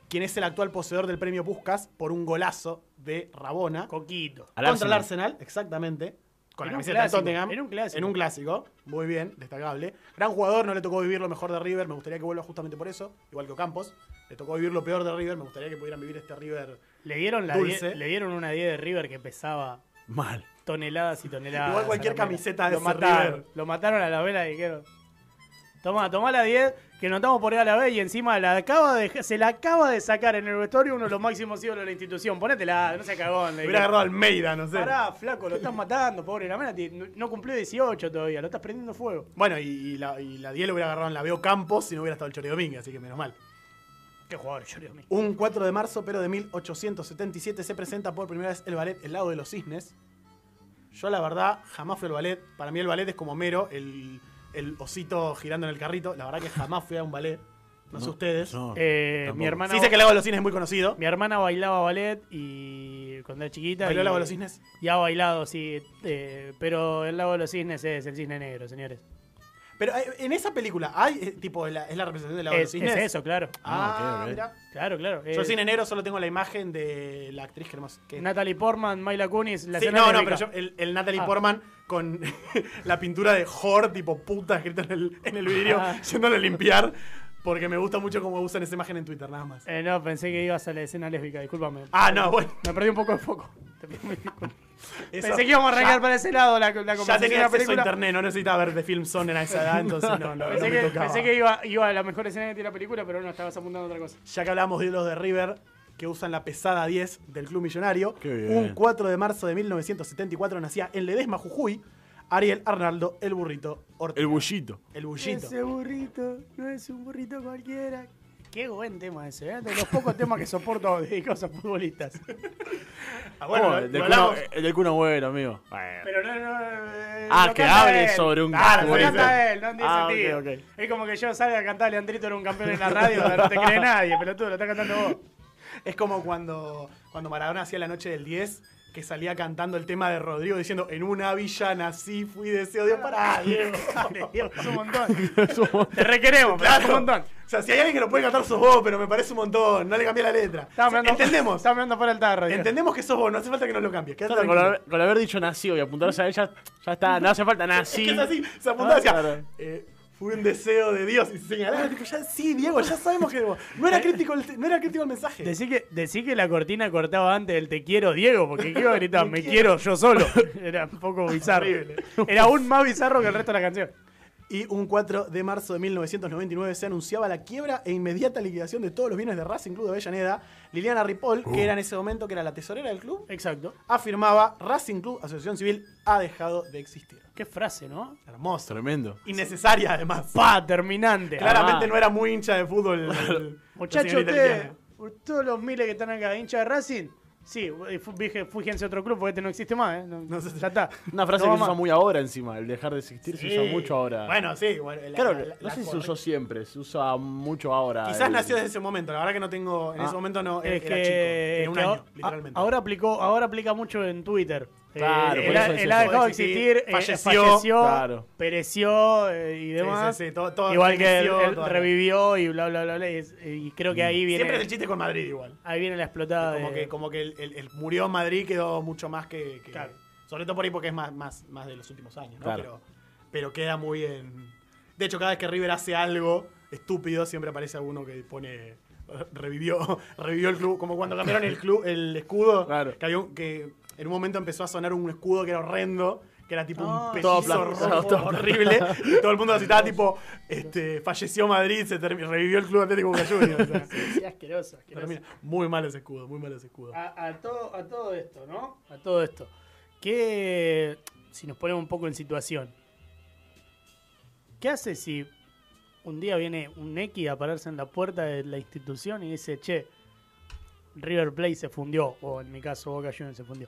quien 0.09 0.23
es 0.23 0.35
el 0.37 0.43
actual 0.43 0.71
poseedor 0.71 1.07
del 1.07 1.19
premio 1.19 1.43
Puskas 1.43 1.87
por 1.97 2.11
un 2.11 2.25
golazo 2.25 2.83
de 2.97 3.29
Rabona 3.33 3.87
Coquito. 3.87 4.47
Al 4.55 4.65
contra 4.65 4.87
el 4.87 4.93
Arsenal. 4.93 5.25
Arsenal, 5.31 5.37
exactamente. 5.39 6.15
Con 6.55 6.67
En 6.67 6.73
la 6.73 6.77
un 6.77 6.83
camiseta 6.83 6.97
de 6.97 7.03
clásico, 7.03 7.19
Tottenham. 7.19 7.51
en 7.51 7.61
un 7.61 7.67
clásico. 7.69 7.97
En 7.97 8.03
un 8.03 8.13
clásico. 8.13 8.65
Muy 8.85 9.07
bien, 9.07 9.33
destacable. 9.37 9.93
Gran 10.17 10.31
jugador, 10.31 10.65
no 10.65 10.73
le 10.73 10.81
tocó 10.81 10.99
vivir 10.99 11.21
lo 11.21 11.29
mejor 11.29 11.51
de 11.53 11.59
River. 11.59 11.87
Me 11.87 11.93
gustaría 11.93 12.17
que 12.19 12.25
vuelva 12.25 12.43
justamente 12.43 12.75
por 12.75 12.89
eso. 12.89 13.13
Igual 13.31 13.45
que 13.45 13.53
Ocampos. 13.53 13.93
Le 14.29 14.35
tocó 14.35 14.55
vivir 14.55 14.73
lo 14.73 14.83
peor 14.83 15.05
de 15.05 15.15
River. 15.15 15.37
Me 15.37 15.43
gustaría 15.43 15.69
que 15.69 15.77
pudieran 15.77 16.01
vivir 16.01 16.17
este 16.17 16.35
River. 16.35 16.77
Le 17.05 17.15
dieron, 17.15 17.47
la 17.47 17.55
Dulce. 17.55 17.89
die- 17.89 17.95
le 17.95 18.07
dieron 18.07 18.33
una 18.33 18.49
10 18.51 18.71
de 18.71 18.77
River 18.77 19.07
que 19.07 19.19
pesaba 19.19 19.79
Mal. 20.07 20.43
toneladas 20.65 21.23
y 21.23 21.29
toneladas. 21.29 21.69
Igual 21.69 21.85
cualquier 21.85 22.15
camiseta 22.15 22.65
de 22.65 22.71
lo 22.71 22.77
ese 22.79 22.85
mataron. 22.85 23.33
River. 23.35 23.45
Lo 23.55 23.65
mataron 23.65 24.01
a 24.01 24.09
la 24.09 24.21
vela 24.21 24.45
y 24.47 24.51
dijeron. 24.51 24.83
Toma, 25.81 26.11
toma 26.11 26.29
la 26.33 26.43
10, 26.43 26.73
que 26.99 27.07
nos 27.07 27.17
estamos 27.17 27.39
por 27.39 27.53
ir 27.53 27.59
a 27.59 27.63
la 27.63 27.77
B 27.77 27.91
y 27.91 27.99
encima 27.99 28.37
la 28.39 28.57
acaba 28.57 28.95
de, 28.95 29.23
se 29.23 29.37
la 29.37 29.47
acaba 29.47 29.89
de 29.89 30.01
sacar 30.01 30.35
en 30.35 30.47
el 30.47 30.57
vestuario 30.57 30.95
uno 30.95 31.05
de 31.05 31.11
los 31.11 31.21
máximos 31.21 31.63
ídolos 31.63 31.81
de 31.81 31.85
la 31.85 31.91
institución. 31.91 32.37
Ponétela, 32.37 32.95
no 32.97 33.03
se 33.03 33.15
cagón. 33.15 33.55
le 33.55 33.63
Hubiera 33.63 33.79
agarrado 33.79 33.99
a 33.99 34.01
Almeida, 34.01 34.55
no 34.55 34.67
sé. 34.67 34.79
Pará, 34.79 35.13
flaco, 35.13 35.47
lo 35.47 35.55
estás 35.55 35.73
matando, 35.73 36.25
pobre. 36.25 36.47
La 36.49 36.57
no, 36.57 37.05
no 37.15 37.29
cumplió 37.29 37.55
18 37.55 38.11
todavía, 38.11 38.41
lo 38.41 38.47
estás 38.47 38.61
prendiendo 38.61 38.93
fuego. 38.93 39.27
Bueno, 39.35 39.57
y, 39.57 39.63
y 39.63 39.97
la, 39.97 40.19
y 40.19 40.39
la 40.39 40.51
10 40.51 40.67
lo 40.67 40.73
hubiera 40.73 40.87
agarrado 40.87 41.07
en 41.07 41.13
la 41.13 41.23
Veo 41.23 41.41
Campos 41.41 41.85
si 41.85 41.95
no 41.95 42.01
hubiera 42.01 42.15
estado 42.15 42.27
el 42.27 42.33
Chori 42.33 42.49
Domínguez, 42.49 42.81
así 42.81 42.91
que 42.91 42.99
menos 42.99 43.17
mal. 43.17 43.33
Qué 44.29 44.35
jugador, 44.35 44.63
Dios 44.65 44.93
mío. 44.93 45.05
Un 45.09 45.35
4 45.35 45.65
de 45.65 45.71
marzo, 45.71 46.03
pero 46.03 46.21
de 46.21 46.27
1877, 46.29 47.63
se 47.63 47.75
presenta 47.75 48.13
por 48.13 48.27
primera 48.27 48.49
vez 48.49 48.61
el 48.67 48.75
ballet 48.75 49.03
El 49.03 49.13
lado 49.13 49.29
de 49.29 49.35
los 49.37 49.49
cisnes. 49.49 49.95
Yo, 50.91 51.09
la 51.09 51.21
verdad, 51.21 51.59
jamás 51.71 51.97
fui 51.97 52.07
al 52.07 52.13
ballet. 52.13 52.39
Para 52.57 52.71
mí, 52.71 52.79
el 52.79 52.87
ballet 52.87 53.07
es 53.07 53.15
como 53.15 53.33
mero, 53.35 53.69
el, 53.71 54.19
el 54.53 54.75
osito 54.79 55.35
girando 55.35 55.67
en 55.67 55.73
el 55.73 55.79
carrito. 55.79 56.15
La 56.15 56.25
verdad 56.25 56.41
que 56.41 56.49
jamás 56.49 56.83
fui 56.83 56.97
a 56.97 57.03
un 57.03 57.11
ballet. 57.11 57.39
No, 57.91 57.99
sé 57.99 58.05
No, 58.05 58.11
ustedes. 58.11 58.53
no. 58.53 58.73
Eh, 58.77 59.23
tampoco. 59.27 59.39
mi 59.39 59.45
hermana. 59.47 59.73
Sí 59.73 59.79
sé 59.79 59.89
que 59.89 59.95
el 59.95 59.99
lago 59.99 60.09
de 60.11 60.15
los 60.15 60.23
cisnes 60.23 60.37
es 60.37 60.43
muy 60.43 60.51
conocido. 60.51 60.95
Mi 60.99 61.05
hermana 61.07 61.39
bailaba 61.39 61.79
ballet 61.81 62.21
y 62.29 63.21
cuando 63.23 63.45
era 63.45 63.51
chiquita. 63.51 63.85
¿Bailó 63.85 63.99
y- 63.99 64.01
el 64.01 64.05
lago 64.05 64.17
de 64.17 64.19
los 64.21 64.29
cisnes? 64.29 64.61
Y 64.81 64.87
ha 64.89 64.95
bailado, 64.97 65.45
sí. 65.47 65.81
eh, 66.03 66.51
pero 66.59 67.05
el 67.05 67.17
lago 67.17 67.31
de 67.31 67.37
los 67.39 67.49
cisnes 67.49 67.83
es 67.83 68.05
el 68.05 68.15
cisne 68.15 68.37
negro, 68.37 68.67
señores. 68.67 68.99
Pero 69.79 69.95
eh, 69.95 70.03
en 70.19 70.31
esa 70.33 70.53
película, 70.53 70.91
¿hay 70.93 71.17
eh, 71.19 71.31
tipo 71.39 71.67
la- 71.67 71.87
es 71.89 71.97
la 71.97 72.05
representación 72.05 72.37
de 72.37 72.43
los 72.43 72.53
Es, 72.53 72.75
es 72.75 72.95
eso, 72.97 73.23
claro. 73.23 73.49
Ah, 73.63 74.21
Ah, 74.21 74.25
mira. 74.29 74.53
Claro, 74.73 74.97
claro. 74.97 75.23
Yo 75.25 75.41
eh, 75.41 75.45
cine 75.45 75.65
negro 75.65 75.85
solo 75.85 76.03
tengo 76.03 76.19
la 76.19 76.27
imagen 76.27 76.71
de 76.71 77.29
la 77.31 77.45
actriz 77.45 77.67
que 77.69 77.77
hermosa. 77.77 78.01
que- 78.07 78.21
Natalie 78.21 78.53
Portman, 78.55 79.01
Mayla 79.01 79.27
Kunis, 79.29 79.65
la 79.67 79.79
Sí, 79.79 79.87
no, 79.91 80.11
no, 80.13 80.23
pero 80.23 80.35
yo, 80.35 80.49
el, 80.53 80.75
el 80.77 80.93
Natalie 80.93 81.21
Ah. 81.21 81.25
Portman 81.25 81.61
con 81.87 82.19
la 82.83 82.99
pintura 82.99 83.33
de 83.33 83.47
Hor, 83.61 83.91
tipo 83.93 84.19
puta, 84.19 84.57
escrita 84.57 84.81
en 84.83 84.91
el, 84.91 85.17
en 85.23 85.37
el 85.37 85.45
vidrio, 85.47 85.77
Ah. 85.79 85.99
yéndole 86.01 86.35
a 86.35 86.39
limpiar, 86.39 86.93
porque 87.41 87.69
me 87.69 87.77
gusta 87.77 87.99
mucho 87.99 88.21
cómo 88.21 88.41
usan 88.41 88.61
esa 88.63 88.75
imagen 88.75 88.97
en 88.97 89.05
Twitter, 89.05 89.29
nada 89.29 89.45
más. 89.45 89.65
Eh, 89.65 89.81
no, 89.81 90.03
pensé 90.03 90.29
que 90.29 90.43
ibas 90.43 90.67
a 90.67 90.73
la 90.73 90.81
escena 90.81 91.09
lésbica, 91.09 91.39
discúlpame. 91.39 91.85
Ah, 91.93 92.11
no, 92.11 92.29
bueno. 92.29 92.53
Me 92.67 92.73
perdí 92.73 92.89
un 92.89 92.95
poco 92.95 93.13
de 93.13 93.17
foco. 93.17 93.49
Te 93.79 93.87
pido 93.87 93.99
Pensé 95.11 95.35
que 95.35 95.49
íbamos 95.49 95.71
a 95.71 95.75
arrancar 95.75 95.95
ya- 95.97 96.01
para 96.01 96.15
ese 96.15 96.31
lado 96.31 96.59
la, 96.59 96.71
la 96.71 96.95
Ya 96.95 97.17
tenía 97.19 97.39
de 97.39 97.43
acceso 97.45 97.71
a 97.71 97.75
internet, 97.75 98.13
no 98.13 98.21
necesitaba 98.21 98.65
ver 98.65 98.73
The 98.75 98.83
Film 98.83 99.05
Zone 99.05 99.31
en 99.31 99.37
esa 99.39 99.61
edad, 99.63 99.79
entonces 99.81 100.09
no, 100.11 100.17
no, 100.17 100.35
no 100.35 100.45
Pensé, 100.49 100.69
me 100.69 100.71
que, 100.71 100.87
tocaba. 100.87 101.05
pensé 101.05 101.23
que 101.23 101.35
iba, 101.35 101.59
iba 101.65 101.87
a 101.87 101.93
la 101.93 102.03
mejor 102.03 102.27
escena 102.27 102.47
que 102.49 102.55
tiene 102.55 102.69
la 102.69 102.73
película, 102.73 103.05
pero 103.05 103.21
no, 103.21 103.29
estabas 103.29 103.55
apuntando 103.57 103.83
a 103.85 103.87
otra 103.87 103.99
cosa. 103.99 104.17
Ya 104.25 104.43
que 104.43 104.49
hablamos 104.49 104.79
de 104.79 104.87
los 104.91 105.05
de 105.05 105.15
River, 105.15 105.55
que 105.97 106.07
usan 106.07 106.31
la 106.31 106.43
pesada 106.45 106.85
10 106.85 107.19
del 107.27 107.45
Club 107.47 107.61
Millonario. 107.61 108.15
Qué 108.15 108.33
bien. 108.33 108.57
Un 108.57 108.69
4 108.73 109.09
de 109.09 109.17
marzo 109.17 109.47
de 109.47 109.55
1974 109.55 110.61
nacía 110.61 110.89
en 110.93 111.05
Ledesma, 111.05 111.37
Jujuy, 111.37 111.81
Ariel 112.29 112.61
Arnaldo, 112.65 113.17
el 113.21 113.33
burrito 113.33 113.83
Ortega. 113.97 114.21
El 114.21 114.27
bullito. 114.27 114.79
El 114.93 115.05
bullito. 115.07 115.47
Ese 115.47 115.61
burrito 115.63 116.37
no 116.57 116.69
es 116.69 116.89
un 116.89 117.03
burrito 117.03 117.41
cualquiera. 117.43 118.07
Qué 118.51 118.67
buen 118.67 118.97
tema 118.97 119.27
ese, 119.27 119.47
¿eh? 119.49 119.61
De 119.61 119.75
los 119.75 119.85
pocos 119.85 120.17
temas 120.17 120.39
que 120.39 120.47
soporto 120.47 121.01
dedicados 121.01 121.43
a 121.43 121.49
futbolistas. 121.49 122.19
Ah, 123.39 123.45
bueno, 123.47 123.67
Oh, 123.69 123.77
el, 123.77 123.91
del. 123.91 124.01
Kun- 124.03 124.09
el 124.51 124.63
del 124.63 124.73
amigo. 125.23 125.59
Bueno. 125.69 126.01
Pero 126.03 126.23
no, 126.23 126.35
no. 126.35 126.59
eh, 126.65 127.27
Ah, 127.31 127.51
que 127.53 127.63
hable 127.63 128.03
él. 128.05 128.09
sobre 128.09 128.41
un 128.43 128.51
lo 128.51 128.57
futbolista. 128.81 129.11
canta 129.13 129.51
él, 129.53 129.61
no 129.61 129.67
tiene 129.69 129.83
Ah, 129.85 130.07
sentido. 130.09 130.63
Es 130.77 130.89
como 130.89 131.05
que 131.05 131.15
yo 131.15 131.33
salga 131.35 131.59
a 131.59 131.63
cantar 131.63 131.91
Leandrito 131.91 132.25
era 132.25 132.35
un 132.35 132.43
campeón 132.43 132.71
en 132.71 132.79
la 132.79 132.89
radio, 132.89 133.37
no 133.37 133.47
te 133.49 133.55
cree 133.55 133.79
nadie, 133.79 134.17
pelotudo, 134.17 134.47
lo 134.49 134.55
está 134.55 134.65
cantando 134.67 134.95
vos. 134.95 135.15
Es 135.85 135.95
como 135.95 136.23
cuando, 136.23 136.89
cuando 137.11 137.29
Maradona 137.29 137.61
hacía 137.61 137.77
la 137.79 137.87
noche 137.87 138.09
del 138.09 138.25
10, 138.25 138.63
que 138.93 139.03
salía 139.03 139.35
cantando 139.35 139.77
el 139.77 139.85
tema 139.85 140.09
de 140.09 140.19
Rodrigo 140.19 140.57
diciendo, 140.57 140.87
en 140.89 141.03
una 141.03 141.33
villa 141.35 141.75
nací, 141.75 142.25
fui 142.25 142.49
deseo 142.49 142.85
de 142.85 142.97
Diego. 143.45 143.71
Dale, 143.95 144.27
Diego, 144.33 144.49
es 144.57 144.65
un 144.65 144.75
montón. 144.75 145.87
Te 145.93 146.03
requeremos, 146.03 146.59
pero 146.61 146.71
es 146.73 146.85
un 146.85 146.91
montón. 146.91 147.21
O 147.21 147.49
sea, 147.49 147.61
si 147.63 147.71
hay 147.71 147.79
alguien 147.79 147.95
que 147.95 147.99
lo 148.01 148.09
puede 148.09 148.23
cantar 148.23 148.43
sos 148.43 148.59
vos, 148.59 148.81
pero 148.83 148.99
me 148.99 149.07
parece 149.07 149.33
un 149.33 149.37
montón, 149.37 149.89
no 149.89 149.97
le 149.97 150.03
cambié 150.05 150.23
la 150.23 150.31
letra. 150.31 150.67
O 150.71 150.89
sea, 150.89 150.99
entendemos, 150.99 151.57
Estaba 151.57 151.75
mirando 151.75 151.97
fuera 151.97 152.11
el 152.13 152.19
tarro. 152.19 152.47
Entendemos 152.47 152.93
que 152.93 153.01
sos 153.01 153.17
vos, 153.17 153.31
no 153.31 153.39
hace 153.39 153.49
falta 153.49 153.65
que 153.65 153.73
nos 153.73 153.81
lo 153.81 153.91
cambies. 153.91 154.17
Claro, 154.17 154.35
con, 154.45 154.57
haber, 154.57 154.81
con 154.89 155.01
haber 155.01 155.17
dicho 155.17 155.39
nació 155.39 155.75
y 155.75 155.79
apuntarse 155.79 156.21
a 156.21 156.27
ella, 156.27 156.51
ya 156.85 156.93
está, 156.93 157.19
no 157.19 157.29
hace 157.29 157.43
falta 157.45 157.65
nací. 157.65 158.01
Es 158.07 158.07
que 158.07 158.13
es 158.13 158.19
así, 158.19 158.43
se 158.59 158.69
apuntaba 158.69 159.01
Claro. 159.01 159.41
eh, 159.57 159.85
fue 160.19 160.33
un 160.35 160.43
deseo 160.43 160.91
de 160.91 161.05
Dios. 161.05 161.29
Y 161.33 161.37
señalaba, 161.37 161.87
tipo, 161.87 162.03
ya, 162.03 162.23
sí, 162.25 162.53
Diego, 162.53 162.81
ya 162.81 162.97
sabemos 162.97 163.31
que 163.31 163.41
no 163.77 163.87
era 163.87 164.01
crítico 164.01 164.33
el, 164.33 164.59
no 164.59 164.67
era 164.67 164.79
crítico 164.81 165.03
el 165.03 165.07
mensaje. 165.07 165.43
Decí 165.43 165.69
que, 165.69 165.87
decí 165.91 166.25
que 166.25 166.35
la 166.35 166.49
cortina 166.49 166.91
cortaba 166.91 167.33
antes 167.33 167.55
del 167.55 167.69
te 167.69 167.85
quiero 167.85 168.11
Diego, 168.11 168.49
porque 168.49 168.73
¿qué 168.73 168.81
iba 168.81 168.91
a 168.91 168.95
gritar? 168.95 169.25
Me 169.29 169.31
Me 169.31 169.41
quiero. 169.41 169.77
quiero 169.77 169.77
yo 169.77 169.95
solo. 169.95 170.25
Era 170.61 170.89
un 170.91 170.99
poco 170.99 171.25
bizarro. 171.27 171.65
Horrible. 171.65 171.95
Era 172.27 172.43
aún 172.43 172.67
más 172.67 172.83
bizarro 172.83 173.21
que 173.21 173.27
el 173.27 173.33
resto 173.33 173.53
de 173.53 173.59
la 173.59 173.65
canción. 173.65 173.91
Y 174.51 174.65
un 174.73 174.87
4 174.87 175.25
de 175.25 175.43
marzo 175.43 175.73
de 175.73 175.79
1999 175.79 176.73
se 176.73 176.87
anunciaba 176.87 177.27
la 177.27 177.43
quiebra 177.43 177.83
e 177.85 177.91
inmediata 177.91 178.41
liquidación 178.41 178.81
de 178.81 178.89
todos 178.89 179.09
los 179.09 179.17
bienes 179.17 179.35
de 179.37 179.43
Racing 179.43 179.73
Club 179.73 179.85
de 179.85 179.91
Avellaneda. 179.91 180.41
Liliana 180.71 181.03
Ripoll, 181.03 181.43
que 181.43 181.63
era 181.63 181.73
en 181.73 181.79
ese 181.79 181.95
momento 181.95 182.27
que 182.27 182.33
era 182.33 182.41
la 182.41 182.51
tesorera 182.53 182.89
del 182.89 182.99
club, 182.99 183.25
Exacto. 183.29 183.75
afirmaba 183.87 184.55
Racing 184.59 185.01
Club, 185.01 185.19
Asociación 185.21 185.55
Civil, 185.55 185.85
ha 186.05 186.19
dejado 186.19 186.63
de 186.63 186.79
existir. 186.79 187.19
Qué 187.35 187.45
frase, 187.45 187.87
¿no? 187.87 188.17
Hermoso. 188.25 188.73
Tremendo. 188.73 189.17
Innecesaria 189.27 189.93
además. 189.93 190.31
Pa, 190.33 190.65
terminante. 190.65 191.37
Claramente 191.37 191.85
Ah. 191.85 191.87
no 191.87 191.95
era 191.95 192.09
muy 192.09 192.33
hincha 192.33 192.55
de 192.55 192.65
fútbol. 192.65 193.07
Muchachos, 193.75 194.13
ustedes, 194.15 194.71
todos 195.23 195.45
los 195.45 195.61
miles 195.61 195.85
que 195.85 195.91
están 195.91 196.09
acá, 196.09 196.35
hincha 196.35 196.57
de 196.59 196.65
Racing, 196.65 197.07
sí, 197.43 197.69
fu- 198.01 198.11
fije- 198.13 198.45
fíjense 198.45 198.85
otro 198.85 199.03
club 199.03 199.17
porque 199.19 199.29
este 199.29 199.41
no 199.41 199.49
existe 199.49 199.75
más, 199.75 199.97
¿eh? 199.97 200.03
No, 200.07 200.21
No 200.21 200.39
sé- 200.41 200.57
ya 200.59 200.67
está. 200.67 200.89
Una 201.11 201.25
frase 201.25 201.45
No 201.45 201.51
que 201.51 201.57
se 201.57 201.63
usa 201.63 201.67
más. 201.73 201.77
muy 201.77 201.89
ahora 201.89 202.19
encima, 202.19 202.57
el 202.57 202.67
dejar 202.67 202.93
de 202.93 202.99
existir 202.99 203.37
se 203.37 203.47
usa 203.47 203.71
mucho 203.71 203.95
ahora. 203.95 204.25
Bueno, 204.27 204.55
sí. 204.55 204.77
bueno, 204.79 205.01
la- 205.09 205.15
claro, 205.15 205.33
la- 205.33 205.37
que- 205.39 205.45
la- 205.49 205.55
no 205.55 205.61
la 205.61 205.69
sé 205.75 205.83
si 205.83 205.89
se 205.89 205.97
usó 205.97 206.15
siempre, 206.15 206.65
se 206.65 206.79
usa 206.79 207.17
mucho 207.17 207.73
ahora. 207.73 208.05
Quizás 208.07 208.27
el- 208.27 208.33
nació 208.33 208.55
desde 208.55 208.67
ese 208.69 208.79
momento. 208.79 209.11
La 209.13 209.19
verdad 209.19 209.33
que 209.33 209.39
no 209.39 209.49
tengo. 209.49 209.93
En 209.93 210.01
Ah. 210.01 210.05
ese 210.05 210.13
momento 210.15 210.43
no. 210.43 210.61
Es 210.63 210.83
era 210.83 210.95
que, 210.95 211.03
chico. 211.03 211.15
Tenía 211.55 211.69
un 211.69 211.73
que 211.75 211.79
año, 211.81 211.89
ahora- 211.89 212.03
literalmente. 212.15 212.59
ahora 212.59 212.77
aplicó, 212.77 213.21
ahora 213.21 213.45
aplica 213.47 213.73
mucho 213.73 214.03
en 214.05 214.23
Twitter. 214.23 214.67
Claro, 214.93 215.41
Eh, 215.41 215.47
él, 215.49 215.57
ha- 215.57 215.65
él 215.67 215.91
ha 215.91 215.99
dejado 216.01 216.23
de 216.23 216.29
Existir, 216.29 216.77
existir, 216.77 216.77
eh, 216.87 216.91
falleció. 216.91 217.43
falleció, 217.43 217.81
Claro. 217.81 218.27
pereció 218.37 219.29
eh, 219.29 219.57
y 219.59 219.71
demás. 219.71 220.17
Sí, 220.17 220.23
sí, 220.23 220.29
sí, 220.29 220.33
todo- 220.33 220.53
todo 220.53 220.73
Igual 220.73 220.97
que 220.97 221.03
él, 221.19 221.25
envejeció, 221.27 221.41
él 221.49 221.55
todo- 221.55 221.69
revivió 221.69 222.37
y 222.37 222.47
bla 222.47 222.69
bla 222.69 222.83
bla 222.83 222.95
bla. 222.97 223.09
Y, 223.09 223.71
creo 223.75 223.93
que 223.93 224.03
ahí 224.03 224.25
viene, 224.25 224.39
Siempre 224.39 224.57
es 224.57 224.63
el 224.63 224.67
chiste 224.67 224.87
con 224.87 224.97
Madrid 224.97 225.27
igual. 225.27 225.57
ahí 225.63 225.79
viene 225.79 225.95
la 225.95 226.05
explotada. 226.05 226.55
Como 226.55 226.69
de- 226.71 226.73
que, 226.75 226.87
como 226.87 227.09
que 227.11 227.21
el, 227.21 227.35
el- 227.39 227.53
el 227.55 227.69
murió 227.73 228.05
en 228.07 228.11
Madrid 228.11 228.47
quedó 228.47 228.81
mucho 228.81 229.09
más 229.09 229.27
que. 229.27 229.61
que- 229.63 229.71
Claro. 229.71 229.93
Sobre 230.25 230.45
todo 230.45 230.55
por 230.55 230.65
ahí 230.65 230.71
porque 230.71 230.87
es 230.87 230.93
más, 230.93 231.13
más, 231.13 231.45
más 231.49 231.67
de 231.67 231.75
los 231.75 231.89
últimos 231.91 232.17
años, 232.17 232.39
¿no? 232.39 232.45
Claro. 232.45 232.63
Pero, 232.63 232.81
pero 233.31 233.53
queda 233.53 233.77
muy 233.77 234.03
en. 234.05 234.47
De 234.97 235.05
hecho, 235.05 235.19
cada 235.19 235.31
vez 235.31 235.37
que 235.39 235.47
River 235.47 235.69
hace 235.71 235.95
algo 235.95 236.47
estúpido, 236.71 237.25
siempre 237.27 237.51
aparece 237.51 237.77
alguno 237.77 238.05
que 238.05 238.13
pone. 238.23 238.75
Revivió, 239.33 239.77
revivió 240.17 240.49
el 240.49 240.57
club. 240.57 240.77
Como 240.77 240.95
cuando 240.97 241.15
cambiaron 241.15 241.43
el 241.43 241.57
club, 241.57 241.83
el 241.85 242.15
escudo. 242.15 242.65
Claro. 242.67 242.97
Que, 242.97 243.05
había 243.05 243.17
un- 243.19 243.33
que 243.33 243.71
en 243.99 244.07
un 244.07 244.13
momento 244.13 244.37
empezó 244.39 244.63
a 244.63 244.67
sonar 244.67 244.93
un 244.93 245.09
escudo 245.09 245.43
que 245.45 245.51
era 245.51 245.59
horrendo. 245.59 246.21
Que 246.47 246.55
era 246.55 246.65
tipo 246.65 246.81
Ah, 246.83 247.07
un 247.09 247.11
pellizo 247.11 247.29
todo 247.29 247.41
plan- 247.43 247.59
rojo 247.59 248.03
todo- 248.07 248.25
horrible. 248.25 248.79
Y 249.05 249.21
todo 249.21 249.29
el 249.31 249.37
mundo 249.37 249.53
así 249.53 249.65
estaba 249.65 249.83
tipo. 249.83 250.17
Este, 250.47 250.99
falleció 251.01 251.47
Madrid, 251.47 251.85
se 251.85 251.99
revivió 251.99 252.57
el 252.57 252.65
club 252.65 252.81
Atlético 252.81 253.09
Boca 253.09 253.23
Juniors. 253.27 253.61
o 253.61 253.65
sea. 253.67 253.85
Sí, 254.15 254.23
asqueroso, 254.25 254.77
asqueroso. 254.77 254.83
Pero 254.95 255.07
mira, 255.07 255.21
muy 255.43 255.69
mal 255.69 255.85
ese 255.85 255.99
escudo, 255.99 256.27
muy 256.27 256.39
mal 256.39 256.51
ese 256.53 256.65
escudo. 256.65 256.95
a, 256.95 257.13
a 257.27 257.39
todo, 257.39 257.75
a 257.75 257.83
todo 257.87 258.15
esto, 258.15 258.47
¿no? 258.47 258.81
A 258.89 258.97
todo 258.97 259.21
esto. 259.21 259.47
¿Qué, 260.01 260.97
si 261.29 261.45
nos 261.45 261.55
ponemos 261.55 261.83
un 261.83 261.87
poco 261.87 262.07
en 262.07 262.15
situación, 262.15 262.73
qué 264.59 264.69
hace 264.69 264.95
si 264.95 265.27
un 266.03 266.19
día 266.19 266.35
viene 266.37 266.69
un 266.77 266.97
X 266.97 267.29
a 267.29 267.35
pararse 267.37 267.69
en 267.69 267.77
la 267.77 267.85
puerta 267.85 268.23
de 268.23 268.43
la 268.43 268.57
institución 268.57 269.21
y 269.23 269.29
dice, 269.31 269.59
che, 269.59 269.87
River 270.95 271.31
Plate 271.33 271.55
se 271.55 271.69
fundió, 271.69 272.15
o 272.21 272.41
en 272.41 272.51
mi 272.51 272.59
caso 272.61 272.91
Boca 272.91 273.11
Juniors 273.15 273.37
se 273.37 273.43
fundió? 273.43 273.67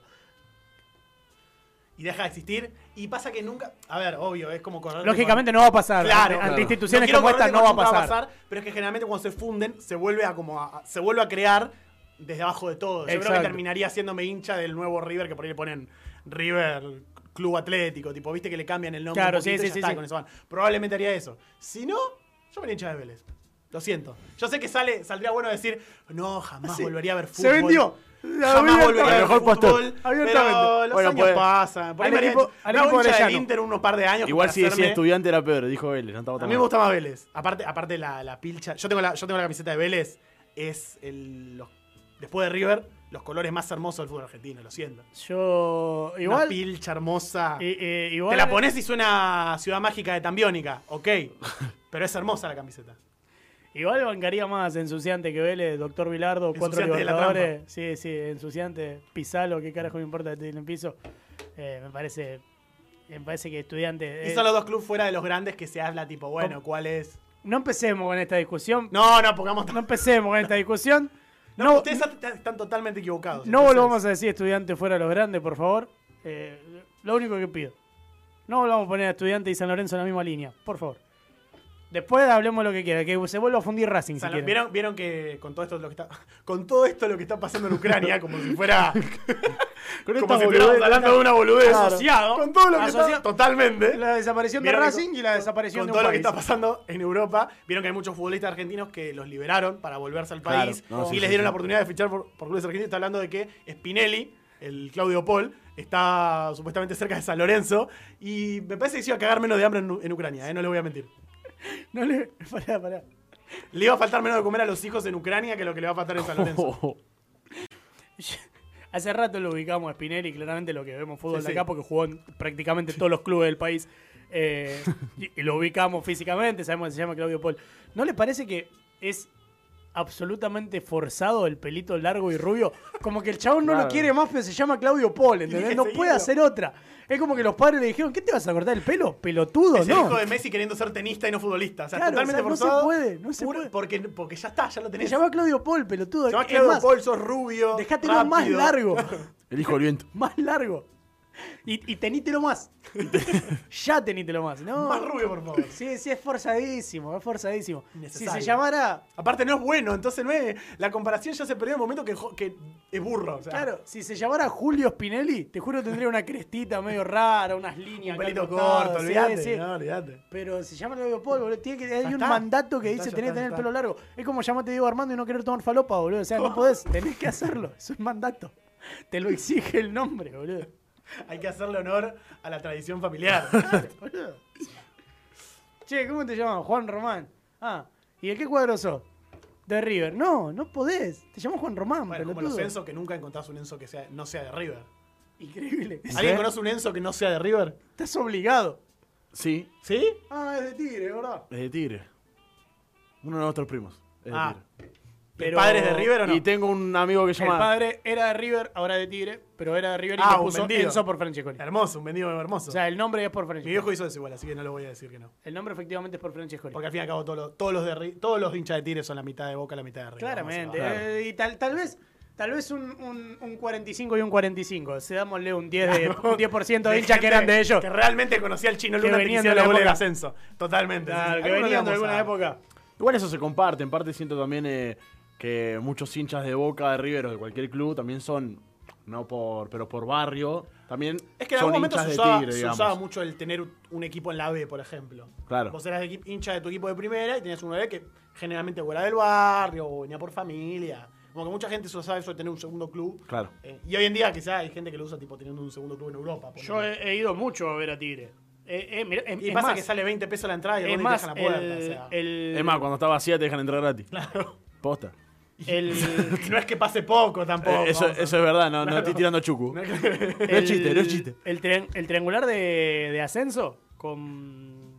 Y 2.02 2.04
deja 2.04 2.22
de 2.24 2.28
existir. 2.30 2.72
Y 2.96 3.06
pasa 3.06 3.30
que 3.30 3.44
nunca. 3.44 3.74
A 3.86 3.96
ver, 4.00 4.16
obvio, 4.16 4.50
es 4.50 4.60
como 4.60 4.80
correr. 4.80 5.06
Lógicamente 5.06 5.52
no 5.52 5.60
va 5.60 5.68
a 5.68 5.72
pasar. 5.72 6.04
Claro, 6.04 6.34
ante, 6.34 6.46
claro. 6.48 6.60
instituciones 6.60 7.06
quiero 7.06 7.20
como 7.20 7.30
esta 7.30 7.46
no 7.46 7.62
va 7.62 7.70
a 7.70 7.74
porque 7.76 7.84
nunca 7.92 8.00
pasar. 8.00 8.28
Pero 8.48 8.58
es 8.58 8.64
que 8.64 8.72
generalmente 8.72 9.06
cuando 9.06 9.22
se 9.22 9.30
funden, 9.30 9.80
se 9.80 9.94
vuelve 9.94 10.24
a 10.24 10.34
como 10.34 10.60
a- 10.60 10.84
se 10.84 10.98
vuelve 10.98 11.22
a 11.22 11.28
crear 11.28 11.70
desde 12.18 12.42
abajo 12.42 12.68
de 12.68 12.74
todo. 12.74 13.06
Yo 13.06 13.20
creo 13.20 13.32
que 13.34 13.38
terminaría 13.38 13.86
haciéndome 13.86 14.24
hincha 14.24 14.56
del 14.56 14.74
nuevo 14.74 15.00
River 15.00 15.28
que 15.28 15.36
por 15.36 15.44
ahí 15.44 15.50
le 15.50 15.54
ponen 15.54 15.88
River 16.26 16.82
Club 17.34 17.56
Atlético, 17.56 18.12
tipo, 18.12 18.32
viste 18.32 18.50
que 18.50 18.56
le 18.56 18.66
cambian 18.66 18.96
el 18.96 19.04
nombre. 19.04 19.22
Claro, 19.22 19.38
un 19.38 19.44
sí, 19.44 19.50
y 19.50 19.58
sí, 19.58 19.66
ya 19.68 19.72
sí, 19.72 19.78
está, 19.78 19.90
sí. 19.90 19.94
con 19.94 20.04
eso 20.04 20.16
van. 20.16 20.26
Probablemente 20.48 20.96
haría 20.96 21.12
eso. 21.14 21.38
Si 21.60 21.86
no, 21.86 21.96
yo 22.52 22.60
me 22.62 22.72
hincha 22.72 22.88
de 22.88 22.96
Vélez. 22.96 23.24
Lo 23.70 23.80
siento. 23.80 24.16
Yo 24.38 24.48
sé 24.48 24.58
que 24.58 24.66
sale, 24.66 25.04
saldría 25.04 25.30
bueno 25.30 25.48
decir, 25.50 25.80
no, 26.08 26.40
jamás 26.40 26.76
Sí. 26.76 26.82
volvería 26.82 27.12
a 27.12 27.14
ver 27.14 27.28
Se 27.28 27.60
fútbol. 27.60 27.72
Vendió. 28.22 28.46
Jamás 28.46 28.84
volvería 28.84 29.16
a 29.16 29.20
Mejor 29.20 29.38
fútbol. 29.40 29.94
Pero 30.02 30.86
los 30.86 30.92
Bueno, 30.92 31.08
años 31.10 31.20
puede- 31.20 31.34
pasan. 31.34 31.96
Por 31.96 32.06
ahí 32.06 32.12
me 32.12 32.18
hincha 32.26 33.24
del. 33.26 33.34
Inter 33.34 33.60
unos 33.60 33.80
par 33.80 33.96
de 33.96 34.06
años. 34.06 34.28
Igual 34.28 34.50
si 34.50 34.62
decía 34.62 34.86
estudiante 34.86 35.28
era 35.28 35.42
peor, 35.42 35.66
dijo 35.66 35.90
Vélez, 35.90 36.12
no 36.14 36.20
estaba 36.20 36.36
A 36.36 36.40
tan 36.40 36.48
mí 36.48 36.54
me 36.54 36.60
gusta 36.60 36.78
más 36.78 36.90
Vélez. 36.90 37.26
Aparte, 37.34 37.64
aparte 37.64 37.98
la, 37.98 38.22
la 38.24 38.40
pilcha. 38.40 38.74
Yo 38.74 38.88
tengo 38.88 39.00
la, 39.02 39.14
yo 39.14 39.26
tengo 39.26 39.36
la 39.38 39.44
camiseta 39.44 39.70
de 39.72 39.76
Vélez. 39.76 40.18
Es 40.56 40.98
el. 41.02 41.56
los- 41.56 41.68
después 42.20 42.46
de 42.46 42.50
River, 42.52 42.88
los 43.10 43.22
colores 43.22 43.50
más 43.52 43.70
hermosos 43.70 43.98
del 44.04 44.08
fútbol 44.08 44.24
argentino, 44.24 44.62
lo 44.62 44.70
siento. 44.70 45.02
Yo, 45.28 46.12
Una 46.14 46.22
igual, 46.22 46.48
pilcha 46.48 46.92
hermosa. 46.92 47.56
eh, 47.60 47.76
eh, 47.80 48.10
igual 48.12 48.30
Te 48.32 48.36
la 48.36 48.48
pones 48.48 48.76
y 48.76 48.82
suena 48.82 49.56
Ciudad 49.58 49.80
Mágica 49.80 50.14
de 50.14 50.20
Tambiónica, 50.20 50.82
ok. 50.88 51.08
Pero 51.90 52.04
es 52.04 52.14
hermosa 52.14 52.48
la 52.48 52.54
camiseta. 52.54 52.94
Igual 53.74 54.04
bancaría 54.04 54.46
más 54.46 54.76
ensuciante 54.76 55.32
que 55.32 55.40
Vélez, 55.40 55.78
Doctor 55.78 56.10
Vilardo, 56.10 56.52
cuatro 56.58 56.84
libertadores. 56.84 57.62
Sí, 57.66 57.96
sí, 57.96 58.10
ensuciante. 58.14 59.00
Pisalo, 59.14 59.60
qué 59.60 59.72
carajo 59.72 59.96
me 59.96 60.04
importa 60.04 60.30
que 60.30 60.36
te 60.36 60.48
en 60.50 60.64
piso. 60.64 60.96
Eh, 61.56 61.80
me 61.82 61.90
parece. 61.90 62.40
Me 63.08 63.20
parece 63.20 63.50
que 63.50 63.60
estudiante. 63.60 64.24
Y 64.26 64.30
eh, 64.30 64.34
son 64.34 64.44
los 64.44 64.52
dos 64.52 64.64
clubes 64.64 64.86
fuera 64.86 65.04
de 65.06 65.12
los 65.12 65.22
grandes 65.24 65.54
que 65.56 65.66
se 65.66 65.80
habla, 65.80 66.06
tipo, 66.06 66.28
bueno, 66.30 66.56
¿Cómo? 66.56 66.62
¿cuál 66.62 66.86
es? 66.86 67.18
No 67.44 67.56
empecemos 67.58 68.06
con 68.06 68.18
esta 68.18 68.36
discusión. 68.36 68.88
No, 68.92 69.20
no, 69.22 69.34
pongamos. 69.34 69.66
No 69.72 69.80
empecemos 69.80 70.30
con 70.30 70.38
esta 70.38 70.54
discusión. 70.54 71.10
No, 71.54 71.64
No, 71.66 71.76
ustedes 71.76 72.00
están, 72.00 72.32
están 72.32 72.56
totalmente 72.56 73.00
equivocados. 73.00 73.46
no 73.46 73.58
entonces- 73.58 73.76
volvamos 73.76 74.04
a 74.06 74.08
decir 74.08 74.30
estudiante 74.30 74.74
fuera 74.74 74.94
de 74.94 75.00
los 75.00 75.10
grandes, 75.10 75.42
por 75.42 75.54
favor. 75.54 75.86
Eh, 76.24 76.58
lo 77.02 77.14
único 77.14 77.36
que 77.36 77.46
pido. 77.46 77.72
No 78.46 78.60
volvamos 78.60 78.86
a 78.86 78.88
poner 78.88 79.06
a 79.08 79.10
estudiante 79.10 79.50
y 79.50 79.54
San 79.54 79.68
Lorenzo 79.68 79.96
en 79.96 79.98
la 80.00 80.04
misma 80.06 80.24
línea, 80.24 80.54
por 80.64 80.78
favor. 80.78 80.96
Después 81.92 82.26
hablemos 82.28 82.64
lo 82.64 82.72
que 82.72 82.82
quiera, 82.84 83.04
que 83.04 83.18
se 83.28 83.36
vuelva 83.38 83.58
a 83.58 83.62
fundir 83.62 83.88
Racing 83.88 84.14
O 84.16 84.18
sea, 84.20 84.28
si 84.30 84.32
quieren. 84.32 84.46
¿vieron, 84.46 84.72
vieron 84.72 84.94
que 84.96 85.36
con 85.40 85.54
todo 85.54 85.62
esto 85.64 85.78
lo 85.78 85.88
que 85.88 85.92
está 85.92 86.08
con 86.44 86.66
todo 86.66 86.86
esto 86.86 87.06
lo 87.06 87.16
que 87.18 87.22
está 87.24 87.38
pasando 87.38 87.68
en 87.68 87.74
Ucrania 87.74 88.18
como 88.18 88.38
si 88.38 88.54
fuera 88.56 88.92
Con 90.06 90.18
como 90.20 90.36
si 90.38 90.42
estuviéramos 90.44 90.80
hablando 90.82 91.12
de 91.12 91.18
una 91.18 91.32
boludez 91.32 91.68
Claro. 91.68 91.86
Asociado. 91.88 92.36
con 92.36 92.52
todo 92.52 92.70
lo 92.70 92.78
que 92.78 92.84
Asociado. 92.84 93.08
está 93.10 93.22
totalmente 93.22 93.96
La 93.98 94.14
desaparición 94.14 94.62
de 94.62 94.70
que 94.70 94.76
Racing 94.76 95.08
con- 95.10 95.16
y 95.16 95.22
la 95.22 95.34
desaparición 95.34 95.80
con 95.80 95.86
de 95.88 95.92
todo 95.92 96.00
un 96.00 96.04
lo 96.06 96.10
que 96.10 96.16
está 96.16 96.34
pasando 96.34 96.84
en 96.88 97.00
Europa 97.02 97.48
vieron 97.68 97.82
que 97.82 97.88
hay 97.88 97.94
muchos 97.94 98.16
futbolistas 98.16 98.50
argentinos 98.52 98.88
que 98.88 99.12
los 99.12 99.28
liberaron 99.28 99.76
para 99.82 99.98
volverse 99.98 100.32
al 100.34 100.40
Claro. 100.42 100.58
país 100.70 100.84
No, 100.88 101.06
y 101.06 101.10
sí, 101.10 101.20
les 101.20 101.28
dieron 101.28 101.42
sí. 101.42 101.44
la 101.44 101.50
oportunidad 101.50 101.78
de 101.80 101.86
fichar 101.86 102.08
por, 102.08 102.30
por 102.38 102.48
clubes 102.48 102.64
argentinos 102.64 102.84
está 102.86 102.96
hablando 102.96 103.18
de 103.18 103.28
que 103.28 103.48
Spinelli 103.70 104.34
el 104.60 104.90
Claudio 104.92 105.24
Paul 105.24 105.54
está 105.76 106.52
supuestamente 106.54 106.94
cerca 106.94 107.16
de 107.16 107.22
San 107.22 107.36
Lorenzo 107.38 107.88
y 108.20 108.60
me 108.66 108.76
parece 108.78 108.96
que 108.98 109.02
se 109.02 109.10
iba 109.10 109.16
a 109.16 109.18
cagar 109.18 109.40
menos 109.40 109.58
de 109.58 109.64
hambre 109.64 109.80
en, 109.80 109.98
en 110.02 110.12
Ucrania, 110.12 110.48
eh, 110.48 110.54
no 110.54 110.62
le 110.62 110.68
voy 110.68 110.78
a 110.78 110.82
mentir. 110.82 111.06
No 111.92 112.04
le... 112.04 112.30
Pará, 112.50 112.80
pará. 112.80 113.02
Le 113.72 113.84
iba 113.84 113.94
a 113.94 113.98
faltar 113.98 114.22
menos 114.22 114.38
de 114.38 114.42
comer 114.44 114.62
a 114.62 114.66
los 114.66 114.82
hijos 114.84 115.04
en 115.06 115.14
Ucrania 115.14 115.56
que 115.56 115.64
lo 115.64 115.74
que 115.74 115.80
le 115.80 115.86
va 115.86 115.92
a 115.92 115.96
faltar 115.96 116.16
en 116.16 116.24
San 116.24 116.36
Lorenzo. 116.38 116.96
Hace 118.92 119.12
rato 119.12 119.40
lo 119.40 119.50
ubicamos 119.50 119.90
a 119.90 119.94
Spinelli, 119.94 120.32
claramente 120.34 120.72
lo 120.74 120.84
que 120.84 120.94
vemos 120.96 121.18
fútbol 121.18 121.40
Sí, 121.40 121.46
de 121.46 121.52
sí. 121.52 121.58
acá, 121.58 121.64
porque 121.66 121.82
jugó 121.82 122.04
en 122.04 122.18
prácticamente 122.36 122.92
todos 122.92 123.10
los 123.10 123.22
clubes 123.22 123.46
del 123.46 123.56
país. 123.56 123.88
eh, 124.30 124.82
y, 125.16 125.30
y 125.34 125.42
lo 125.42 125.56
ubicamos 125.56 126.04
físicamente, 126.04 126.62
sabemos 126.64 126.88
que 126.88 126.92
se 126.92 126.98
llama 126.98 127.14
Claudio 127.14 127.40
Paul. 127.40 127.56
¿No 127.94 128.04
les 128.04 128.14
parece 128.14 128.46
que 128.46 128.68
es 129.00 129.28
absolutamente 129.94 130.80
forzado, 130.80 131.46
el 131.46 131.56
pelito 131.58 131.96
largo 131.98 132.30
y 132.32 132.36
rubio. 132.36 132.72
Como 133.00 133.22
que 133.22 133.30
el 133.30 133.38
chabón 133.38 133.66
no 133.66 133.74
lo 133.74 133.88
quiere 133.88 134.12
más, 134.12 134.28
pero 134.30 134.42
se 134.42 134.52
llama 134.52 134.78
Claudio 134.78 135.12
Paul, 135.14 135.42
¿entendés? 135.42 135.76
No 135.76 135.84
puede 135.86 136.10
hacer 136.10 136.38
otra. 136.40 136.72
Es 137.08 137.18
como 137.18 137.34
que 137.36 137.42
los 137.42 137.54
padres 137.56 137.80
le 137.80 137.88
dijeron, 137.88 138.10
¿qué 138.12 138.22
te 138.22 138.32
vas 138.32 138.46
a 138.48 138.52
cortar 138.54 138.74
el 138.74 138.82
pelo? 138.82 139.16
Pelotudo, 139.20 139.76
Es 139.76 139.88
el 139.88 139.94
¿no? 139.94 140.06
hijo 140.06 140.16
de 140.16 140.26
Messi 140.26 140.50
queriendo 140.50 140.74
ser 140.74 140.92
tenista 140.92 141.28
y 141.28 141.30
no 141.32 141.40
futbolista. 141.40 141.84
O 141.84 141.88
sea, 141.88 141.98
Claro, 141.98 142.12
totalmente 142.12 142.40
o 142.40 142.44
sea, 142.44 142.48
no 142.50 142.56
se 142.56 142.62
forzado. 142.62 142.84
puede, 142.84 143.18
no 143.18 143.32
se 143.34 143.44
puro- 143.44 143.58
puede. 143.58 143.70
Porque, 143.70 144.00
porque 144.00 144.36
ya 144.36 144.48
está, 144.48 144.68
ya 144.70 144.80
lo 144.80 144.86
Se 144.86 144.92
tenés. 144.92 145.10
llama 145.10 145.30
Claudio 145.30 145.62
Paul, 145.62 145.86
pelotudo. 145.86 146.26
Se 146.26 146.30
llama 146.32 146.44
Es 146.44 146.48
Claudio 146.48 146.68
más, 146.70 146.82
Paul, 146.82 147.02
sos 147.02 147.18
rubio. 147.18 147.74
Dejátelo 147.76 148.24
más 148.24 148.40
rápido. 148.44 148.58
largo. 148.58 148.96
El 149.50 149.60
hijo 149.60 149.72
del 149.72 149.82
viento. 149.82 150.06
más 150.14 150.32
largo. 150.38 150.86
Y, 151.64 151.92
y 151.92 151.96
tenítelo 151.96 152.40
más. 152.40 152.70
ya 153.84 154.04
tenítelo 154.04 154.42
más. 154.42 154.60
No. 154.60 154.88
Más 154.88 155.02
rubio, 155.02 155.28
por 155.28 155.44
favor. 155.44 155.64
Sí, 155.70 155.98
sí, 155.98 156.10
es 156.10 156.20
forzadísimo, 156.20 157.16
es 157.16 157.22
forzadísimo. 157.22 157.84
Si 158.08 158.26
se 158.26 158.40
llamara. 158.40 159.02
Aparte 159.16 159.44
no 159.44 159.56
es 159.56 159.60
bueno, 159.60 159.94
entonces 159.94 160.24
no 160.24 160.30
es. 160.32 160.56
La 160.78 160.90
comparación 160.90 161.34
ya 161.34 161.46
se 161.46 161.54
perdió 161.54 161.74
en 161.74 161.80
el 161.80 161.88
momento 161.88 162.04
que, 162.04 162.54
es 162.90 163.00
burro. 163.00 163.36
O 163.36 163.42
sea, 163.42 163.50
Claro, 163.50 163.80
si 163.84 164.02
se 164.02 164.14
llamara 164.14 164.48
Julio 164.48 164.90
Spinelli, 164.90 165.44
te 165.46 165.60
juro 165.60 165.78
que 165.78 165.84
tendría 165.84 166.08
una 166.08 166.24
crestita 166.24 166.82
medio 166.82 167.04
rara, 167.04 167.56
unas 167.56 167.76
líneas. 167.78 168.18
Un 168.18 168.24
pelito 168.24 168.48
corto, 168.48 168.98
olvídate. 168.98 169.42
sí. 169.42 169.56
No, 169.56 169.74
olvídate. 169.74 170.22
Pero 170.30 170.62
se 170.62 170.76
llama 170.76 170.96
Claudio 170.96 171.22
Paul, 171.22 171.40
boludo. 171.40 171.58
Tiene 171.58 171.78
que, 171.78 171.94
hay 171.94 172.06
un 172.06 172.14
está. 172.14 172.28
mandato 172.28 172.80
que 172.80 172.90
dice 172.90 173.10
tenés 173.10 173.30
que 173.30 173.34
tener 173.34 173.50
el 173.50 173.56
pelo 173.56 173.70
largo. 173.70 173.96
Es 174.16 174.24
como 174.24 174.42
llamarte 174.42 174.70
Diego 174.70 174.86
Armando 174.86 175.14
y 175.14 175.16
no 175.16 175.24
querer 175.24 175.44
tomar 175.44 175.62
falopa, 175.62 175.98
boludo. 175.98 176.20
O 176.20 176.24
sea, 176.24 176.38
no 176.38 176.54
podés, 176.54 176.84
tenés 176.84 177.16
que 177.16 177.28
hacerlo. 177.28 177.72
Es 177.76 177.90
un 177.90 177.96
mandato. 178.00 178.52
Te 179.10 179.20
lo 179.20 179.30
exige 179.30 179.78
el 179.78 179.94
nombre, 179.94 180.36
boludo. 180.36 180.66
Hay 181.28 181.38
que 181.38 181.48
hacerle 181.48 181.78
honor 181.78 182.14
a 182.42 182.50
la 182.50 182.60
tradición 182.60 183.00
familiar. 183.00 183.48
Che, 185.86 186.06
¿cómo 186.08 186.24
te 186.24 186.36
llamas? 186.36 186.64
Juan 186.64 186.88
Román. 186.88 187.28
Ah, 187.60 187.84
¿y 188.20 188.28
de 188.28 188.36
qué 188.36 188.46
cuadro 188.46 188.76
sos? 188.78 189.02
De 189.66 189.80
River. 189.80 190.14
No, 190.14 190.52
no 190.52 190.66
podés. 190.66 191.22
Te 191.32 191.40
llamas 191.40 191.60
Juan 191.60 191.76
Román, 191.76 192.08
bueno, 192.08 192.24
como 192.26 192.40
los 192.42 192.58
Enzo 192.58 192.84
que 192.84 192.92
nunca 192.92 193.14
encontrás 193.14 193.48
un 193.48 193.58
Enzo 193.58 193.78
que 193.78 193.86
sea, 193.86 194.06
no 194.10 194.26
sea 194.26 194.44
de 194.44 194.52
River. 194.52 194.82
Increíble. 195.38 196.00
¿Alguien 196.16 196.36
conoce 196.36 196.60
un 196.60 196.66
Enzo 196.68 196.92
que 196.92 197.00
no 197.00 197.12
sea 197.12 197.30
de 197.30 197.38
River? 197.38 197.76
Estás 197.90 198.14
obligado. 198.16 198.80
Sí, 199.32 199.70
¿Sí? 199.82 200.06
Ah, 200.30 200.56
es 200.58 200.64
de 200.64 200.72
Tigre, 200.74 201.10
¿verdad? 201.12 201.44
es 201.50 201.58
de 201.58 201.70
Tigre. 201.70 202.02
Uno 203.24 203.38
de 203.38 203.42
nuestros 203.44 203.66
primos. 203.66 204.00
Es 204.24 204.32
de 204.32 204.38
Ah. 204.38 204.54
Tigre. 204.54 204.66
¿El 205.38 205.54
padre 205.54 205.78
es 205.78 205.84
de 205.86 205.94
River 205.94 206.20
o 206.22 206.26
no? 206.28 206.34
Y 206.34 206.40
tengo 206.40 206.66
un 206.66 206.94
amigo 206.94 207.26
que 207.26 207.34
se 207.34 207.42
El 207.42 207.48
llama. 207.48 207.58
padre 207.58 208.00
era 208.04 208.26
de 208.28 208.34
River, 208.34 208.70
ahora 208.74 208.96
de 208.96 209.06
Tigre, 209.06 209.40
pero 209.56 209.76
era 209.76 209.92
de 209.92 209.98
River 209.98 210.18
y 210.18 210.22
Ah, 210.24 210.38
un 210.38 210.46
puso 210.46 210.58
vendido. 210.66 210.82
Enzo 210.82 211.04
por 211.04 211.16
Francescoli. 211.18 211.56
Hermoso, 211.58 211.98
un 211.98 212.04
vendido 212.04 212.38
hermoso. 212.40 212.68
O 212.70 212.72
sea, 212.72 212.86
el 212.86 212.96
nombre 212.96 213.24
es 213.24 213.30
por 213.30 213.44
Mi 213.44 213.48
Francescoli. 213.48 213.72
viejo 213.72 213.92
hizo 213.92 214.06
eso 214.06 214.18
igual, 214.18 214.34
así 214.34 214.46
que 214.46 214.54
no 214.54 214.62
lo 214.62 214.72
voy 214.72 214.84
a 214.84 214.88
decir 214.90 215.10
que 215.10 215.18
no. 215.18 215.32
El 215.42 215.54
nombre 215.54 215.72
efectivamente 215.74 216.16
es 216.18 216.20
por 216.20 216.32
Francescoli. 216.32 216.72
Porque 216.72 216.86
al 216.86 216.92
fin 216.92 216.98
y 216.98 217.02
al 217.02 217.08
cabo 217.08 217.24
todos 217.24 217.38
los, 217.38 217.56
todos 217.56 217.72
los, 217.72 217.84
de 217.84 218.12
todos 218.12 218.40
los 218.40 218.54
hinchas 218.54 218.76
de 218.76 218.82
Tigre 218.82 219.02
son 219.02 219.16
la 219.16 219.22
mitad 219.22 219.48
de 219.48 219.56
Boca, 219.56 219.74
la 219.74 219.82
mitad 219.82 220.02
de 220.04 220.10
River. 220.10 220.20
Claramente. 220.20 220.78
Eh, 220.80 221.28
y 221.28 221.32
tal, 221.32 221.58
tal 221.58 221.74
vez. 221.74 221.98
Tal 222.36 222.50
vez 222.50 222.70
un, 222.70 222.82
un, 223.02 223.36
un 223.42 223.56
45 223.56 224.16
y 224.16 224.20
un 224.22 224.30
45. 224.30 225.00
Se 225.00 225.14
dámosle 225.14 225.52
un 225.52 225.70
10%, 225.70 225.70
de, 225.70 226.08
un 226.30 226.36
10 226.38 226.82
de 226.82 226.98
hinchas 226.98 227.18
que 227.18 227.26
eran 227.26 227.46
de 227.46 227.60
ellos. 227.60 227.80
Que 227.80 227.90
realmente 227.90 228.40
conocía 228.40 228.70
al 228.70 228.78
chino 228.78 228.98
Que 228.98 229.06
Luna 229.06 229.18
que 229.18 229.24
venían 229.24 229.42
de 229.44 229.54
la 229.54 229.64
época. 229.64 229.90
ascenso. 229.92 230.34
Totalmente. 230.56 231.10
Claro, 231.10 231.36
sí. 231.36 231.42
que 231.42 231.50
venían 231.52 231.84
de 231.84 231.90
alguna 231.92 232.18
época. 232.18 232.58
Igual 232.98 233.16
eso 233.16 233.28
se 233.28 233.38
comparte. 233.38 233.82
En 233.82 233.90
parte 233.90 234.12
siento 234.14 234.38
también 234.40 234.64
eh, 234.64 234.96
que 235.42 235.80
muchos 235.82 236.16
hinchas 236.16 236.44
de 236.44 236.54
Boca, 236.54 236.92
de 236.92 236.98
River 236.98 237.26
o 237.26 237.30
de 237.32 237.36
cualquier 237.36 237.68
club 237.68 237.96
también 237.96 238.20
son, 238.20 238.60
no 239.06 239.26
por, 239.26 239.68
pero 239.70 239.88
por 239.88 240.06
barrio, 240.06 240.66
también 240.88 241.16
Es 241.36 241.48
que 241.48 241.54
en 241.56 241.60
son 241.60 241.66
algún 241.66 241.72
momento 241.72 241.96
hinchas 241.96 242.04
se 242.04 242.08
de 242.10 242.14
usaba, 242.20 242.38
Tigre, 242.38 242.52
se 242.52 242.58
digamos. 242.58 242.76
usaba 242.76 242.94
mucho 242.94 243.22
el 243.22 243.34
tener 243.36 243.64
un 243.90 244.04
equipo 244.04 244.30
en 244.30 244.38
la 244.38 244.50
B, 244.52 244.68
por 244.68 244.78
ejemplo. 244.78 245.28
Claro. 245.46 245.72
Vos 245.72 245.84
eras 245.84 246.00
equi- 246.04 246.20
hincha 246.26 246.52
de 246.52 246.60
tu 246.60 246.68
equipo 246.68 246.86
de 246.86 246.94
primera 246.94 247.36
y 247.38 247.40
tenías 247.40 247.60
uno 247.64 247.74
B 247.74 247.88
que 247.88 248.04
generalmente 248.34 248.80
o 248.80 248.92
era 248.92 249.02
del 249.02 249.14
barrio 249.16 249.84
o 249.88 250.00
venía 250.02 250.16
por 250.18 250.30
familia. 250.30 251.08
Como 251.32 251.46
que 251.46 251.50
mucha 251.50 251.68
gente 251.68 251.88
se 251.88 252.00
sabe 252.04 252.20
eso 252.20 252.30
de 252.30 252.36
tener 252.36 252.50
un 252.50 252.58
segundo 252.58 252.88
club. 252.88 253.24
Claro. 253.26 253.50
Eh, 253.64 253.80
y 253.84 253.96
hoy 253.96 254.04
en 254.04 254.14
día 254.14 254.30
quizá 254.30 254.58
hay 254.58 254.68
gente 254.70 254.92
que 254.92 254.96
lo 254.98 255.04
usa 255.04 255.18
tipo 255.18 255.36
teniendo 255.36 255.60
un 255.60 255.72
segundo 255.72 255.96
club 255.96 256.10
en 256.10 256.14
Europa. 256.14 256.52
Yo 256.56 256.80
he, 256.84 257.02
he 257.10 257.16
ido 257.16 257.34
mucho 257.34 257.68
a 257.68 257.76
ver 257.76 257.90
a 257.90 257.98
Tigre. 257.98 258.32
Eh, 258.64 259.00
eh, 259.00 259.04
mirá, 259.04 259.22
es, 259.22 259.42
y 259.42 259.48
es 259.48 259.54
pasa 259.54 259.68
más, 259.68 259.76
que 259.76 259.82
sale 259.82 260.04
20 260.04 260.28
pesos 260.28 260.46
la 260.46 260.54
entrada 260.54 260.80
y 260.80 260.84
es 260.84 260.90
el 260.90 260.96
te 260.98 261.02
más, 261.02 261.20
dejan 261.22 261.36
la 261.36 261.42
puerta. 261.42 261.60
el, 261.64 261.72
o 261.72 261.80
sea. 261.84 262.08
el- 262.12 262.54
Es 262.56 262.64
más, 262.64 262.78
cuando 262.78 262.94
está 262.94 263.08
vacía 263.08 263.36
te 263.38 263.44
dejan 263.46 263.58
entrar 263.58 263.80
gratis. 263.80 264.06
Claro. 264.08 264.56
Posta. 264.80 265.10
El- 265.66 265.94
no 266.50 266.58
es 266.58 266.66
que 266.66 266.76
pase 266.76 267.02
poco 267.02 267.44
tampoco. 267.46 267.84
Eh, 267.84 267.90
eso, 267.90 268.08
eso 268.08 268.22
es 268.36 268.42
verdad, 268.42 268.70
no, 268.70 268.84
no 268.84 268.98
estoy 268.98 269.14
tirando 269.14 269.40
chucu. 269.40 269.72
No 269.74 269.82
No 269.82 269.82
es 269.82 270.00
que- 270.00 270.36
es 270.58 270.64
chiste, 270.64 270.94
no 270.94 271.00
es 271.00 271.08
chiste. 271.08 271.34
El, 271.44 271.60
trian- 271.60 271.88
el 271.94 272.06
triangular 272.06 272.46
de, 272.46 273.10
de 273.12 273.20
ascenso 273.22 273.78
con, 273.96 274.92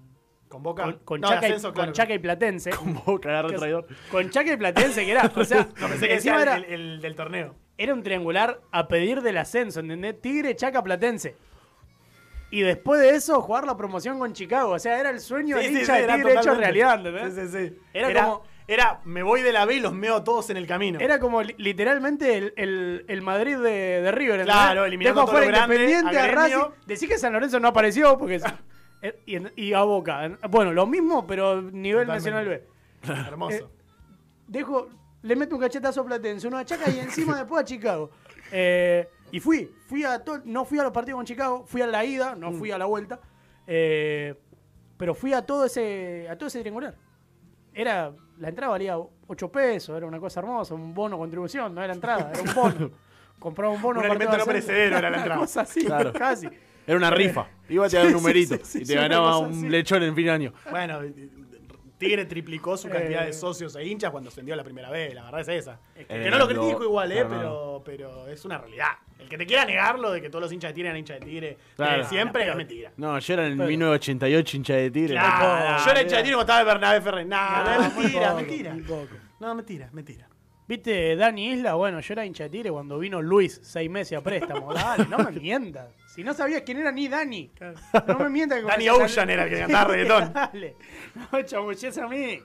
Con 0.47 0.63
Boca. 0.63 0.83
con, 0.83 0.93
con 1.03 1.21
No, 1.21 1.27
Chaca, 1.29 1.47
y, 1.49 1.61
con. 1.73 1.91
Chaca 1.93 2.13
y 2.13 2.19
Platense. 2.19 2.69
Con 2.77 2.93
Boca, 3.05 3.29
agarra 3.29 3.47
Que 3.49 3.53
el 3.53 3.55
es- 3.55 3.59
traidor. 3.61 3.87
Con 4.11 4.29
Chaca 4.29 4.53
y 4.53 4.57
Platense, 4.57 5.05
que 5.05 5.11
era. 5.11 5.31
O 5.35 5.43
sea, 5.43 5.67
No, 5.81 5.87
pensé 5.87 6.07
que 6.07 6.13
encima 6.15 6.41
era, 6.41 6.55
el, 6.57 6.63
el 6.65 7.01
del 7.01 7.15
torneo. 7.15 7.55
era 7.77 7.93
un 7.93 8.03
triangular 8.03 8.61
a 8.71 8.87
pedir 8.87 9.21
del 9.21 9.37
ascenso, 9.37 9.79
¿entendés? 9.81 10.19
Tigre, 10.21 10.55
Chaca, 10.55 10.83
Platense. 10.83 11.35
Y 12.51 12.61
después 12.61 13.01
de 13.01 13.09
eso, 13.15 13.41
jugar 13.41 13.65
la 13.65 13.75
promoción 13.75 14.19
con 14.19 14.31
Chicago. 14.33 14.73
O 14.73 14.79
sea, 14.79 14.99
era 14.99 15.09
el 15.09 15.19
sueño 15.19 15.57
del 15.57 15.71
hincha 15.75 15.95
de 15.95 16.07
Tigre 16.13 16.33
hecho 16.35 16.53
realidad, 16.53 17.03
¿entendés? 17.03 17.33
Sí, 17.33 17.57
sí, 17.57 17.69
sí. 17.69 17.77
Era 17.93 18.09
Era, 18.11 18.23
como- 18.25 18.43
era, 18.67 19.01
me 19.05 19.23
voy 19.23 19.41
de 19.41 19.51
la 19.51 19.65
B 19.65 19.75
y 19.75 19.79
los 19.79 19.93
meo 19.93 20.15
a 20.17 20.23
todos 20.23 20.49
en 20.49 20.57
el 20.57 20.65
camino. 20.67 20.99
Era 20.99 21.19
como 21.19 21.41
li- 21.43 21.55
literalmente 21.57 22.37
el, 22.37 22.53
el- 22.57 23.05
el 23.07 23.21
Madrid 23.21 23.57
de, 23.57 24.01
de 24.01 24.11
River. 24.11 24.39
¿entendés? 24.41 24.55
Claro, 24.55 24.85
eliminando 24.85 25.21
a 25.21 25.25
todo 25.25 25.39
lo 25.41 25.47
grande, 25.47 25.75
Independiente, 25.75 26.17
a 26.19 26.23
a 26.23 26.27
Gremio. 26.27 26.59
Racing. 26.69 26.87
Decí 26.87 27.07
que 27.07 27.17
San 27.17 27.33
Lorenzo 27.33 27.59
no 27.59 27.67
apareció 27.67 28.17
porque... 28.17 28.35
es- 28.35 28.43
eh, 29.01 29.19
y, 29.25 29.61
y 29.65 29.73
a 29.73 29.81
Boca. 29.83 30.37
Bueno, 30.49 30.71
lo 30.71 30.85
mismo, 30.85 31.25
pero 31.27 31.61
nivel 31.61 32.05
Totalmente. 32.07 32.31
Nacional 32.31 32.47
B. 32.47 32.67
Hermoso. 33.27 33.55
Eh, 33.57 33.65
Dejo, 34.47 34.89
le 35.23 35.35
meto 35.35 35.55
un 35.55 35.61
cachetazo 35.61 36.01
a 36.01 36.05
Platense, 36.05 36.47
uno 36.47 36.57
a 36.57 36.65
Chaca 36.65 36.89
y 36.89 36.99
encima 36.99 37.37
después 37.39 37.61
a 37.61 37.65
Chicago. 37.65 38.11
Eh, 38.51 39.07
y 39.31 39.39
fui, 39.39 39.71
fui 39.87 40.03
a 40.03 40.19
todo, 40.23 40.41
no 40.45 40.63
fui 40.63 40.77
a 40.79 40.83
los 40.83 40.91
partidos 40.91 41.17
con 41.17 41.25
Chicago, 41.25 41.65
fui 41.65 41.81
a 41.81 41.87
la 41.87 42.05
ida, 42.05 42.35
no 42.35 42.51
fui 42.51 42.71
a 42.71 42.77
la 42.77 42.85
vuelta. 42.85 43.19
eh, 43.67 44.35
pero 44.97 45.15
fui 45.15 45.33
a 45.33 45.41
todo 45.45 45.65
ese, 45.65 46.27
a 46.29 46.37
todo 46.37 46.47
ese 46.47 46.59
triangular. 46.61 46.95
Era, 47.73 48.11
la 48.39 48.49
entrada 48.49 48.71
valía 48.71 48.95
8 49.27 49.51
pesos, 49.51 49.95
era 49.97 50.05
una 50.05 50.19
cosa 50.19 50.39
hermosa, 50.39 50.73
un 50.75 50.93
bono 50.93 51.17
contribución, 51.17 51.73
no 51.73 51.83
era 51.83 51.93
entrada, 51.93 52.31
era 52.33 52.41
un 52.41 52.53
bono. 52.53 52.91
Compraba 53.39 53.73
un 53.73 53.81
bono 53.81 53.99
Un 53.99 54.05
alimento 54.05 54.37
no 54.37 54.45
perecedero 54.45 54.97
era 54.97 55.09
la 55.09 55.17
Una 55.17 55.17
entrada. 55.17 55.41
cosa 55.41 55.61
así, 55.61 55.83
Claro. 55.85 56.13
casi. 56.13 56.47
Era 56.85 56.97
una 56.97 57.09
rifa. 57.09 57.47
Iba 57.69 57.85
a 57.85 57.89
te 57.89 57.97
dar 57.97 58.05
un 58.05 58.11
sí, 58.13 58.17
numerito 58.17 58.55
sí, 58.57 58.61
sí, 58.63 58.79
y 58.81 58.85
te 58.85 58.95
ganaba 58.95 59.37
un 59.39 59.51
así. 59.51 59.69
lechón 59.69 60.03
en 60.03 60.15
fin 60.15 60.25
de 60.25 60.31
año. 60.31 60.53
Bueno, 60.69 60.99
Tigre 62.03 62.25
triplicó 62.25 62.75
su 62.77 62.89
cantidad 62.89 63.23
Eh. 63.23 63.27
de 63.27 63.33
socios 63.33 63.75
e 63.75 63.85
hinchas 63.85 64.11
cuando 64.11 64.29
ascendió 64.29 64.55
la 64.55 64.63
primera 64.63 64.89
vez, 64.89 65.13
la 65.13 65.23
verdad 65.23 65.41
es 65.41 65.47
esa. 65.49 65.79
Eh, 65.95 66.05
que 66.07 66.29
no 66.29 66.37
lo 66.37 66.45
lo- 66.45 66.47
critico 66.47 66.83
igual, 66.83 67.11
eh, 67.11 67.15
claro, 67.25 67.81
pero, 67.83 67.83
pero 67.85 68.27
es 68.27 68.43
una 68.45 68.57
realidad. 68.57 68.89
El 69.19 69.29
que 69.29 69.37
te 69.37 69.45
quiera 69.45 69.63
negarlo 69.65 70.11
de 70.11 70.21
que 70.21 70.29
todos 70.29 70.41
los 70.43 70.51
hinchas 70.51 70.69
de 70.71 70.73
Tigre 70.73 70.89
eran 70.89 70.99
hinchas 70.99 71.19
de 71.19 71.25
Tigre 71.25 71.57
Claro. 71.75 72.01
eh, 72.01 72.05
siempre 72.05 72.47
es 72.49 72.55
mentira. 72.55 72.91
No, 72.97 73.17
yo 73.19 73.33
era 73.33 73.45
en 73.45 73.51
el 73.53 73.57
Pero- 73.57 73.69
1988 73.69 74.57
hincha 74.57 74.73
de 74.75 74.91
Tigre. 74.91 75.13
Claro, 75.13 75.85
yo 75.85 75.91
era 75.91 76.01
hincha 76.01 76.17
de 76.17 76.23
Tigre 76.23 76.35
cuando 76.35 76.41
estaba 76.53 76.59
en 76.61 76.67
Bernabé 76.67 77.01
Ferrer. 77.01 77.25
No, 77.25 77.37
No, 77.37 77.63
no, 77.63 77.85
es 77.85 77.93
muy 77.93 78.03
mentira, 78.03 78.33
mentira. 78.33 78.75
No, 79.39 79.55
mentira, 79.55 79.89
mentira. 79.93 80.27
¿Viste 80.67 81.15
Dani 81.15 81.51
Isla? 81.53 81.73
Bueno, 81.73 81.99
yo 81.99 82.13
era 82.13 82.25
hincha 82.25 82.43
de 82.45 82.49
Tigre 82.49 82.71
cuando 82.71 82.97
vino 82.97 83.21
Luis, 83.21 83.59
seis 83.63 83.89
meses 83.89 84.17
a 84.17 84.21
préstamo. 84.21 84.73
Dale, 84.73 85.05
no 85.07 85.17
me 85.17 85.31
mientas. 85.31 85.89
Si 86.07 86.23
no 86.23 86.33
sabías 86.33 86.61
quién 86.61 86.77
era 86.79 86.91
ni 86.91 87.07
Dani. 87.07 87.51
No 88.07 88.19
me 88.19 88.29
mientas 88.29 88.59
que 88.59 88.63
cuando- 88.65 88.95
Ocean 89.03 89.29
era 89.29 89.43
el 89.43 89.49
que 89.49 89.59
cantaba 89.59 89.91
reggaetón. 89.93 90.33
Dale, 90.33 90.75
no 91.31 91.41
chamuches 91.41 91.97
a 91.97 92.07
mí. 92.07 92.39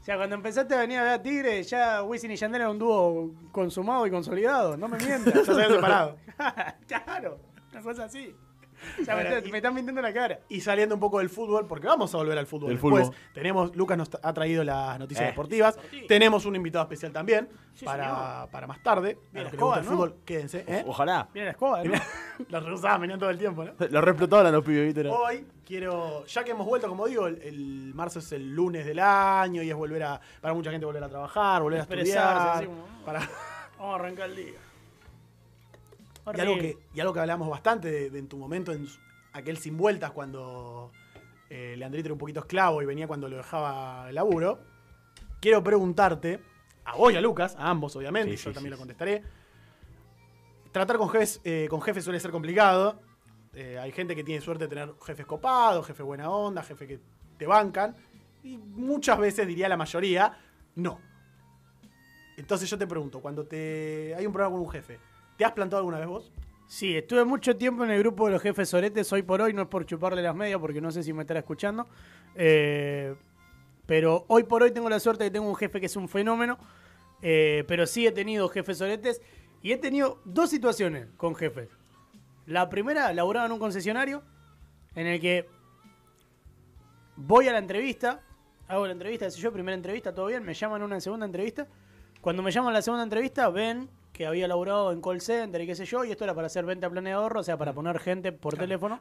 O 0.00 0.04
sea, 0.04 0.16
cuando 0.16 0.34
empezaste 0.36 0.74
a 0.74 0.80
venir 0.80 0.98
a 0.98 1.02
ver 1.04 1.12
a 1.12 1.22
Tigre, 1.22 1.62
ya 1.62 2.02
Wisin 2.02 2.30
y 2.32 2.36
Yandel 2.36 2.60
era 2.62 2.70
un 2.70 2.78
dúo 2.78 3.32
consumado 3.52 4.06
y 4.06 4.10
consolidado. 4.10 4.76
No 4.76 4.88
me 4.88 4.98
mientas. 4.98 5.32
Ya 5.34 5.44
se 5.44 5.52
habían 5.52 5.70
separado. 5.70 6.18
claro, 6.86 7.38
una 7.72 7.80
cosa 7.82 8.04
así. 8.04 8.34
O 9.00 9.04
sea, 9.04 9.16
me, 9.16 9.22
Bueno, 9.24 9.46
y- 9.46 9.50
me 9.50 9.58
están 9.58 9.74
mintiendo 9.74 10.00
la 10.02 10.12
cara. 10.12 10.40
Y 10.48 10.60
saliendo 10.60 10.94
un 10.94 11.00
poco 11.00 11.18
del 11.18 11.28
fútbol, 11.30 11.66
porque 11.66 11.86
vamos 11.86 12.12
a 12.14 12.16
volver 12.18 12.38
al 12.38 12.46
fútbol 12.46 12.70
después. 12.70 13.06
fútbol. 13.06 13.16
Tenemos, 13.32 13.74
Lucas 13.76 13.98
nos 13.98 14.10
ha 14.22 14.32
traído 14.32 14.64
las 14.64 14.98
noticias 14.98 15.24
Eh. 15.24 15.30
deportivas. 15.30 15.78
Tenemos 16.08 16.44
un 16.46 16.56
invitado 16.56 16.84
especial 16.84 17.12
también 17.12 17.48
Sí, 17.74 17.84
para, 17.84 18.46
para 18.50 18.66
más 18.66 18.82
tarde. 18.82 19.18
A 19.30 19.32
Bien 19.32 19.44
los 19.44 19.50
que 19.52 19.56
les 19.58 19.76
el 19.78 19.84
¿no? 19.84 19.90
fútbol, 19.90 20.14
quédense. 20.24 20.64
¿eh? 20.66 20.84
Ojalá. 20.86 21.28
Viene 21.32 21.46
la 21.46 21.50
escoba, 21.52 21.82
¿no? 21.82 21.92
Los 22.48 22.64
rehusaban, 22.64 23.00
venían 23.00 23.18
todo 23.18 23.30
el 23.30 23.38
tiempo, 23.38 23.64
¿no? 23.64 23.72
Lo 23.90 24.00
reexplotaban 24.00 24.46
a 24.46 24.50
los 24.50 24.64
pibes, 24.64 24.92
¿viste? 24.94 25.08
Hoy 25.08 25.46
quiero, 25.64 26.24
ya 26.26 26.42
que 26.44 26.50
hemos 26.52 26.66
vuelto, 26.66 26.88
como 26.88 27.06
digo, 27.06 27.26
el, 27.28 27.40
el 27.42 27.92
marzo 27.94 28.18
es 28.18 28.32
el 28.32 28.52
lunes 28.54 28.84
del 28.86 28.98
año 28.98 29.62
y 29.62 29.70
es 29.70 29.76
volver 29.76 30.02
a, 30.02 30.20
para 30.40 30.52
mucha 30.54 30.70
gente 30.70 30.84
volver 30.86 31.02
a 31.04 31.08
trabajar, 31.08 31.62
volver 31.62 31.80
a 31.80 31.82
estudiar. 31.84 32.36
así 32.56 32.66
como, 32.66 32.84
para- 33.04 33.20
Vamos 33.78 33.92
a 33.92 33.94
arrancar 33.96 34.30
el 34.30 34.36
día. 34.36 34.52
Y, 36.34 36.40
algo 36.40 36.58
que, 36.58 36.78
y 36.94 37.00
algo 37.00 37.12
que 37.12 37.20
hablamos 37.20 37.48
bastante 37.50 37.90
de, 37.90 38.10
de 38.10 38.18
en 38.18 38.28
tu 38.28 38.36
momento, 38.38 38.72
en 38.72 38.86
su- 38.86 39.00
aquel 39.32 39.56
sin 39.58 39.76
vueltas 39.76 40.12
cuando 40.12 40.92
eh, 41.50 41.74
Leandrito 41.76 42.06
era 42.06 42.12
un 42.14 42.18
poquito 42.18 42.40
esclavo 42.40 42.80
y 42.82 42.86
venía 42.86 43.06
cuando 43.06 43.28
lo 43.28 43.36
dejaba 43.36 44.08
el 44.08 44.14
laburo. 44.14 44.60
Quiero 45.40 45.62
preguntarte, 45.62 46.40
a 46.84 46.96
vos 46.96 47.12
y 47.12 47.16
a 47.16 47.20
Lucas, 47.20 47.56
a 47.58 47.68
ambos 47.68 47.94
obviamente, 47.96 48.30
Sí, 48.30 48.34
y 48.34 48.44
yo 48.44 48.50
sí, 48.50 48.54
también 48.54 48.70
sí, 48.72 48.76
lo 48.76 48.78
contestaré. 48.78 49.22
Tratar 50.72 50.96
con 50.98 51.08
jefes, 51.08 51.40
eh, 51.44 51.66
con 51.70 51.80
jefes 51.82 52.04
suele 52.04 52.18
ser 52.20 52.30
complicado. 52.30 53.00
Eh, 53.52 53.78
hay 53.78 53.92
gente 53.92 54.16
que 54.16 54.24
tiene 54.24 54.40
suerte 54.40 54.64
de 54.64 54.68
tener 54.68 54.92
jefes 55.04 55.26
copados, 55.26 55.86
jefes 55.86 56.04
buena 56.04 56.30
onda, 56.30 56.62
jefes 56.62 56.88
que 56.88 57.00
te 57.38 57.46
bancan. 57.46 57.94
Y 58.42 58.56
muchas 58.58 59.18
veces, 59.18 59.46
diría 59.46 59.68
la 59.68 59.76
mayoría, 59.76 60.36
no. 60.74 60.98
Entonces 62.36 62.68
yo 62.68 62.76
te 62.76 62.86
pregunto, 62.86 63.20
cuando 63.20 63.46
te 63.46 64.14
hay 64.16 64.26
un 64.26 64.32
problema 64.32 64.50
con 64.56 64.60
un 64.66 64.70
jefe, 64.70 64.98
¿te 65.36 65.44
has 65.44 65.52
plantado 65.52 65.78
alguna 65.78 65.98
vez 65.98 66.06
vos? 66.06 66.32
Sí, 66.66 66.96
estuve 66.96 67.24
mucho 67.24 67.56
tiempo 67.56 67.84
en 67.84 67.90
el 67.90 67.98
grupo 67.98 68.26
de 68.26 68.32
los 68.32 68.42
jefes 68.42 68.68
soretes. 68.68 69.12
Hoy 69.12 69.22
por 69.22 69.40
hoy 69.40 69.52
no 69.52 69.62
es 69.62 69.68
por 69.68 69.84
chuparle 69.86 70.22
las 70.22 70.34
medias 70.34 70.58
porque 70.58 70.80
no 70.80 70.90
sé 70.90 71.02
si 71.02 71.12
me 71.12 71.22
estará 71.22 71.40
escuchando. 71.40 71.86
Eh, 72.34 73.14
pero 73.86 74.24
hoy 74.28 74.44
por 74.44 74.62
hoy 74.62 74.70
tengo 74.72 74.88
la 74.88 74.98
suerte 74.98 75.24
de 75.24 75.30
que 75.30 75.34
tengo 75.34 75.48
un 75.48 75.56
jefe 75.56 75.78
que 75.78 75.86
es 75.86 75.96
un 75.96 76.08
fenómeno. 76.08 76.58
eh, 77.22 77.64
pero 77.68 77.86
sí 77.86 78.06
he 78.06 78.12
tenido 78.12 78.48
jefes 78.48 78.78
soretes 78.78 79.20
y 79.62 79.72
he 79.72 79.78
tenido 79.78 80.20
dos 80.24 80.50
situaciones 80.50 81.08
con 81.16 81.34
jefes. 81.34 81.68
La 82.46 82.68
primera, 82.68 83.12
laburaba 83.12 83.46
en 83.46 83.52
un 83.52 83.58
concesionario 83.58 84.22
en 84.94 85.06
el 85.06 85.20
que 85.20 85.48
voy 87.16 87.48
a 87.48 87.52
la 87.52 87.58
entrevista, 87.58 88.20
hago 88.68 88.86
la 88.86 88.92
entrevista, 88.92 89.30
sé 89.30 89.40
yo, 89.40 89.52
primera 89.52 89.74
entrevista, 89.74 90.14
todo 90.14 90.26
bien, 90.26 90.44
me 90.44 90.52
llaman 90.54 90.82
a 90.82 90.84
una 90.84 91.00
segunda 91.00 91.24
entrevista. 91.24 91.66
Cuando 92.20 92.42
me 92.42 92.50
llaman 92.50 92.70
a 92.70 92.74
la 92.74 92.82
segunda 92.82 93.04
entrevista, 93.04 93.48
ven 93.48 93.88
que 94.14 94.26
había 94.28 94.46
laburado 94.46 94.92
en 94.92 95.00
call 95.02 95.20
center 95.20 95.60
y 95.60 95.66
qué 95.66 95.74
sé 95.74 95.84
yo, 95.86 96.04
y 96.04 96.12
esto 96.12 96.22
era 96.22 96.32
para 96.34 96.46
hacer 96.46 96.64
venta 96.64 96.86
a 96.86 96.90
plan 96.90 97.02
de 97.02 97.10
ahorro, 97.10 97.40
o 97.40 97.42
sea, 97.42 97.58
para 97.58 97.72
poner 97.72 97.98
gente 97.98 98.30
por 98.30 98.56
teléfono. 98.56 99.00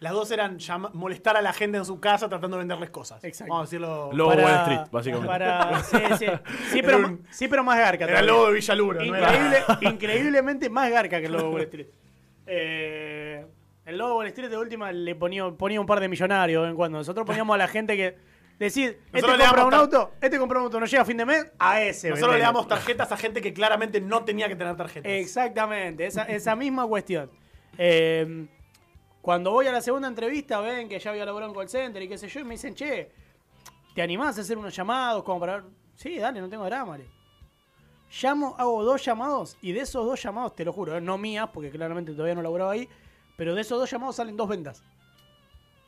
Las 0.00 0.12
dos 0.14 0.30
eran 0.30 0.56
molestar 0.94 1.36
a 1.36 1.42
la 1.42 1.52
gente 1.52 1.76
en 1.76 1.84
su 1.84 2.00
casa 2.00 2.30
tratando 2.30 2.56
de 2.56 2.62
venderles 2.62 2.88
cosas. 2.88 3.22
Exacto. 3.22 3.52
Vamos 3.52 3.64
a 3.64 3.66
decirlo. 3.66 4.10
Lobo 4.14 4.30
Para- 4.30 4.42
Wall 4.42 4.54
Street, 4.62 4.80
básicamente. 4.90 5.28
para- 5.28 5.82
sí, 5.84 5.98
sí. 6.18 6.26
Sí, 6.72 6.80
pero, 6.82 6.96
un- 6.96 7.22
sí, 7.30 7.46
pero 7.46 7.62
más 7.62 7.76
garca. 7.78 8.06
Era 8.06 8.20
el 8.20 8.26
lobo 8.26 8.46
de 8.46 8.54
Villaluro, 8.54 9.04
¿no? 9.04 9.14
Era- 9.14 9.28
Increíble, 9.34 9.58
increíblemente 9.94 10.70
más 10.70 10.90
garca 10.90 11.20
que 11.20 11.26
el 11.26 11.32
lobo 11.32 11.48
de 11.48 11.52
Wall 11.54 11.62
Street. 11.64 11.86
Eh, 12.46 13.44
el 13.84 13.98
lobo 13.98 14.10
de 14.10 14.16
Wall 14.16 14.26
Street 14.28 14.48
de 14.50 14.56
última 14.56 14.92
le 14.92 15.14
ponía, 15.14 15.50
ponía 15.50 15.78
un 15.80 15.86
par 15.86 16.00
de 16.00 16.08
millonarios 16.08 16.62
de 16.62 16.66
vez 16.66 16.70
en 16.70 16.76
cuando. 16.76 16.98
Nosotros 16.98 17.26
poníamos 17.26 17.54
a 17.54 17.58
la 17.58 17.68
gente 17.68 17.96
que. 17.96 18.16
Decir, 18.58 19.00
este 19.12 19.20
le 19.20 19.22
compra 19.22 19.46
damos 19.46 19.64
un 19.64 19.70
tar- 19.70 19.80
auto, 19.80 20.12
este 20.20 20.38
compra 20.38 20.58
un 20.60 20.64
auto, 20.66 20.78
no 20.80 20.86
llega 20.86 21.02
a 21.02 21.04
fin 21.04 21.16
de 21.16 21.26
mes, 21.26 21.46
a 21.58 21.82
ese. 21.82 22.10
Nosotros 22.10 22.36
le 22.36 22.40
damos 22.42 22.68
tarjetas 22.68 23.10
a 23.10 23.16
gente 23.16 23.40
que 23.42 23.52
claramente 23.52 24.00
no 24.00 24.24
tenía 24.24 24.48
que 24.48 24.54
tener 24.56 24.76
tarjetas. 24.76 25.10
Exactamente, 25.10 26.06
esa, 26.06 26.22
esa 26.24 26.54
misma 26.54 26.86
cuestión. 26.86 27.30
Eh, 27.76 28.46
cuando 29.20 29.50
voy 29.50 29.66
a 29.66 29.72
la 29.72 29.80
segunda 29.80 30.06
entrevista, 30.06 30.60
ven 30.60 30.88
que 30.88 30.98
ya 31.00 31.10
había 31.10 31.24
laburado 31.24 31.50
en 31.50 31.56
call 31.58 31.68
center 31.68 32.02
y 32.02 32.08
qué 32.08 32.16
sé 32.16 32.28
yo, 32.28 32.40
y 32.40 32.44
me 32.44 32.52
dicen, 32.54 32.74
che, 32.74 33.10
¿te 33.94 34.02
animás 34.02 34.38
a 34.38 34.42
hacer 34.42 34.56
unos 34.56 34.74
llamados 34.74 35.24
como 35.24 35.40
para 35.40 35.54
ver? 35.56 35.64
Sí, 35.96 36.18
dale, 36.18 36.40
no 36.40 36.48
tengo 36.48 36.64
drama. 36.64 36.96
le. 36.98 37.06
Llamo, 38.22 38.54
hago 38.58 38.84
dos 38.84 39.04
llamados 39.04 39.56
y 39.60 39.72
de 39.72 39.80
esos 39.80 40.06
dos 40.06 40.22
llamados, 40.22 40.54
te 40.54 40.64
lo 40.64 40.72
juro, 40.72 40.96
eh, 40.96 41.00
no 41.00 41.18
mías, 41.18 41.48
porque 41.52 41.70
claramente 41.70 42.12
todavía 42.12 42.36
no 42.36 42.42
laburaba 42.42 42.70
ahí, 42.72 42.88
pero 43.36 43.54
de 43.56 43.62
esos 43.62 43.78
dos 43.80 43.90
llamados 43.90 44.14
salen 44.16 44.36
dos 44.36 44.48
ventas. 44.48 44.84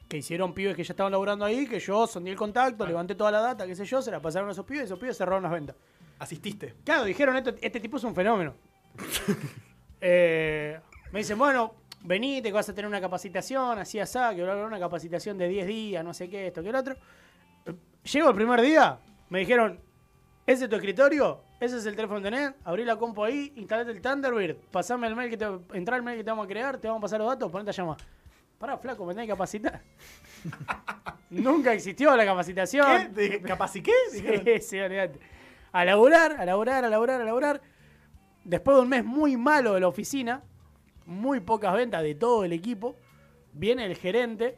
Que 0.09 0.19
hicieron 0.19 0.55
pibes 0.55 0.77
que 0.77 0.85
ya 0.85 0.93
estaban 0.93 1.11
laburando 1.13 1.45
ahí, 1.45 1.67
que 1.67 1.81
yo 1.81 2.07
sondé 2.07 2.31
el 2.31 2.37
contacto, 2.37 2.87
levanté 2.87 3.15
toda 3.17 3.31
la 3.33 3.41
data, 3.41 3.67
qué 3.67 3.75
sé 3.75 3.85
yo, 3.85 4.01
se 4.01 4.11
la 4.11 4.21
pasaron 4.21 4.49
a 4.49 4.53
esos 4.53 4.65
pibes 4.65 4.83
y 4.83 4.85
esos 4.87 4.99
pibes 4.99 5.17
cerraron 5.17 5.43
las 5.43 5.53
ventas. 5.53 5.75
Asististe. 6.19 6.75
Claro, 6.85 7.05
dijeron, 7.05 7.37
"Esto- 7.37 7.55
este 7.61 7.81
tipo 7.81 7.97
es 7.97 8.05
un 8.05 8.15
fenómeno. 8.15 8.55
Eh, 10.01 10.79
me 11.11 11.21
dicen, 11.21 11.39
bueno, 11.39 11.75
venite, 12.03 12.49
que 12.49 12.53
vas 12.53 12.69
a 12.69 12.75
tener 12.75 12.87
una 12.87 13.01
capacitación, 13.01 13.79
así 13.79 13.99
asá, 13.99 14.35
que 14.35 14.43
va 14.43 14.51
a 14.51 14.53
haber 14.53 14.67
una 14.67 14.79
capacitación 14.79 15.39
de 15.39 15.49
10 15.49 15.67
días, 15.67 16.05
no 16.05 16.13
sé 16.13 16.29
qué, 16.29 16.49
esto, 16.49 16.63
que 16.63 16.69
el 16.69 16.77
otro. 16.77 16.95
Eh, 17.65 17.75
Llego 18.13 18.29
el 18.29 18.35
primer 18.37 18.61
día, 18.61 18.99
me 19.31 19.39
dijeron, 19.41 19.81
¿ese 20.47 20.65
es 20.65 20.71
tu 20.71 20.77
escritorio? 20.77 21.41
¿Ese 21.59 21.79
es 21.79 21.87
el 21.87 21.97
teléfono 21.97 22.21
que 22.21 22.25
tenés? 22.31 22.53
Abrí 22.65 22.85
la 22.85 22.97
compu 22.97 23.25
ahí, 23.25 23.53
instalate 23.57 23.91
el 23.91 24.01
Thunderbird, 24.03 24.57
pasame 24.71 25.07
el 25.07 25.17
mail 25.17 25.31
que 25.31 25.39
te, 25.39 25.47
entra 25.73 25.97
el 25.97 26.03
mail 26.03 26.19
que 26.19 26.25
te 26.25 26.31
vamos 26.31 26.45
a 26.45 26.49
crear, 26.49 26.77
te 26.79 26.87
vamos 26.89 27.01
a 27.01 27.03
pasar 27.03 27.19
los 27.19 27.29
datos, 27.29 27.51
ponete 27.51 27.71
a 27.71 27.73
llamar. 27.73 27.97
Pará, 28.59 28.79
flaco, 28.79 29.05
me 29.05 29.13
tenés 29.13 29.27
que 29.27 29.33
capacitar. 29.33 29.83
Nunca 31.31 31.73
existió 31.73 32.17
la 32.17 32.25
capacitación. 32.25 32.87
¿Qué? 32.87 33.09
Te 33.15 33.21
dije, 33.21 33.43
¿Capaz 33.43 33.77
y 33.77 33.83
qué? 33.83 33.93
Dijeron. 34.13 34.45
Sí, 34.45 34.61
sí, 34.61 34.81
olvidate. 34.81 35.19
A 35.73 35.85
laburar, 35.85 36.33
a 36.41 36.45
laburar, 36.45 36.85
a 36.85 36.89
laburar, 36.89 37.21
a 37.21 37.25
laburar. 37.25 37.61
Después 38.45 38.77
de 38.77 38.83
un 38.83 38.89
mes 38.89 39.05
muy 39.05 39.37
malo 39.37 39.75
de 39.75 39.81
la 39.81 39.89
oficina, 39.89 40.43
muy 41.05 41.41
pocas 41.41 41.75
ventas 41.75 42.03
de 42.03 42.15
todo 42.15 42.45
el 42.45 42.53
equipo, 42.53 42.97
viene 43.53 43.85
el 43.85 43.97
gerente 43.97 44.57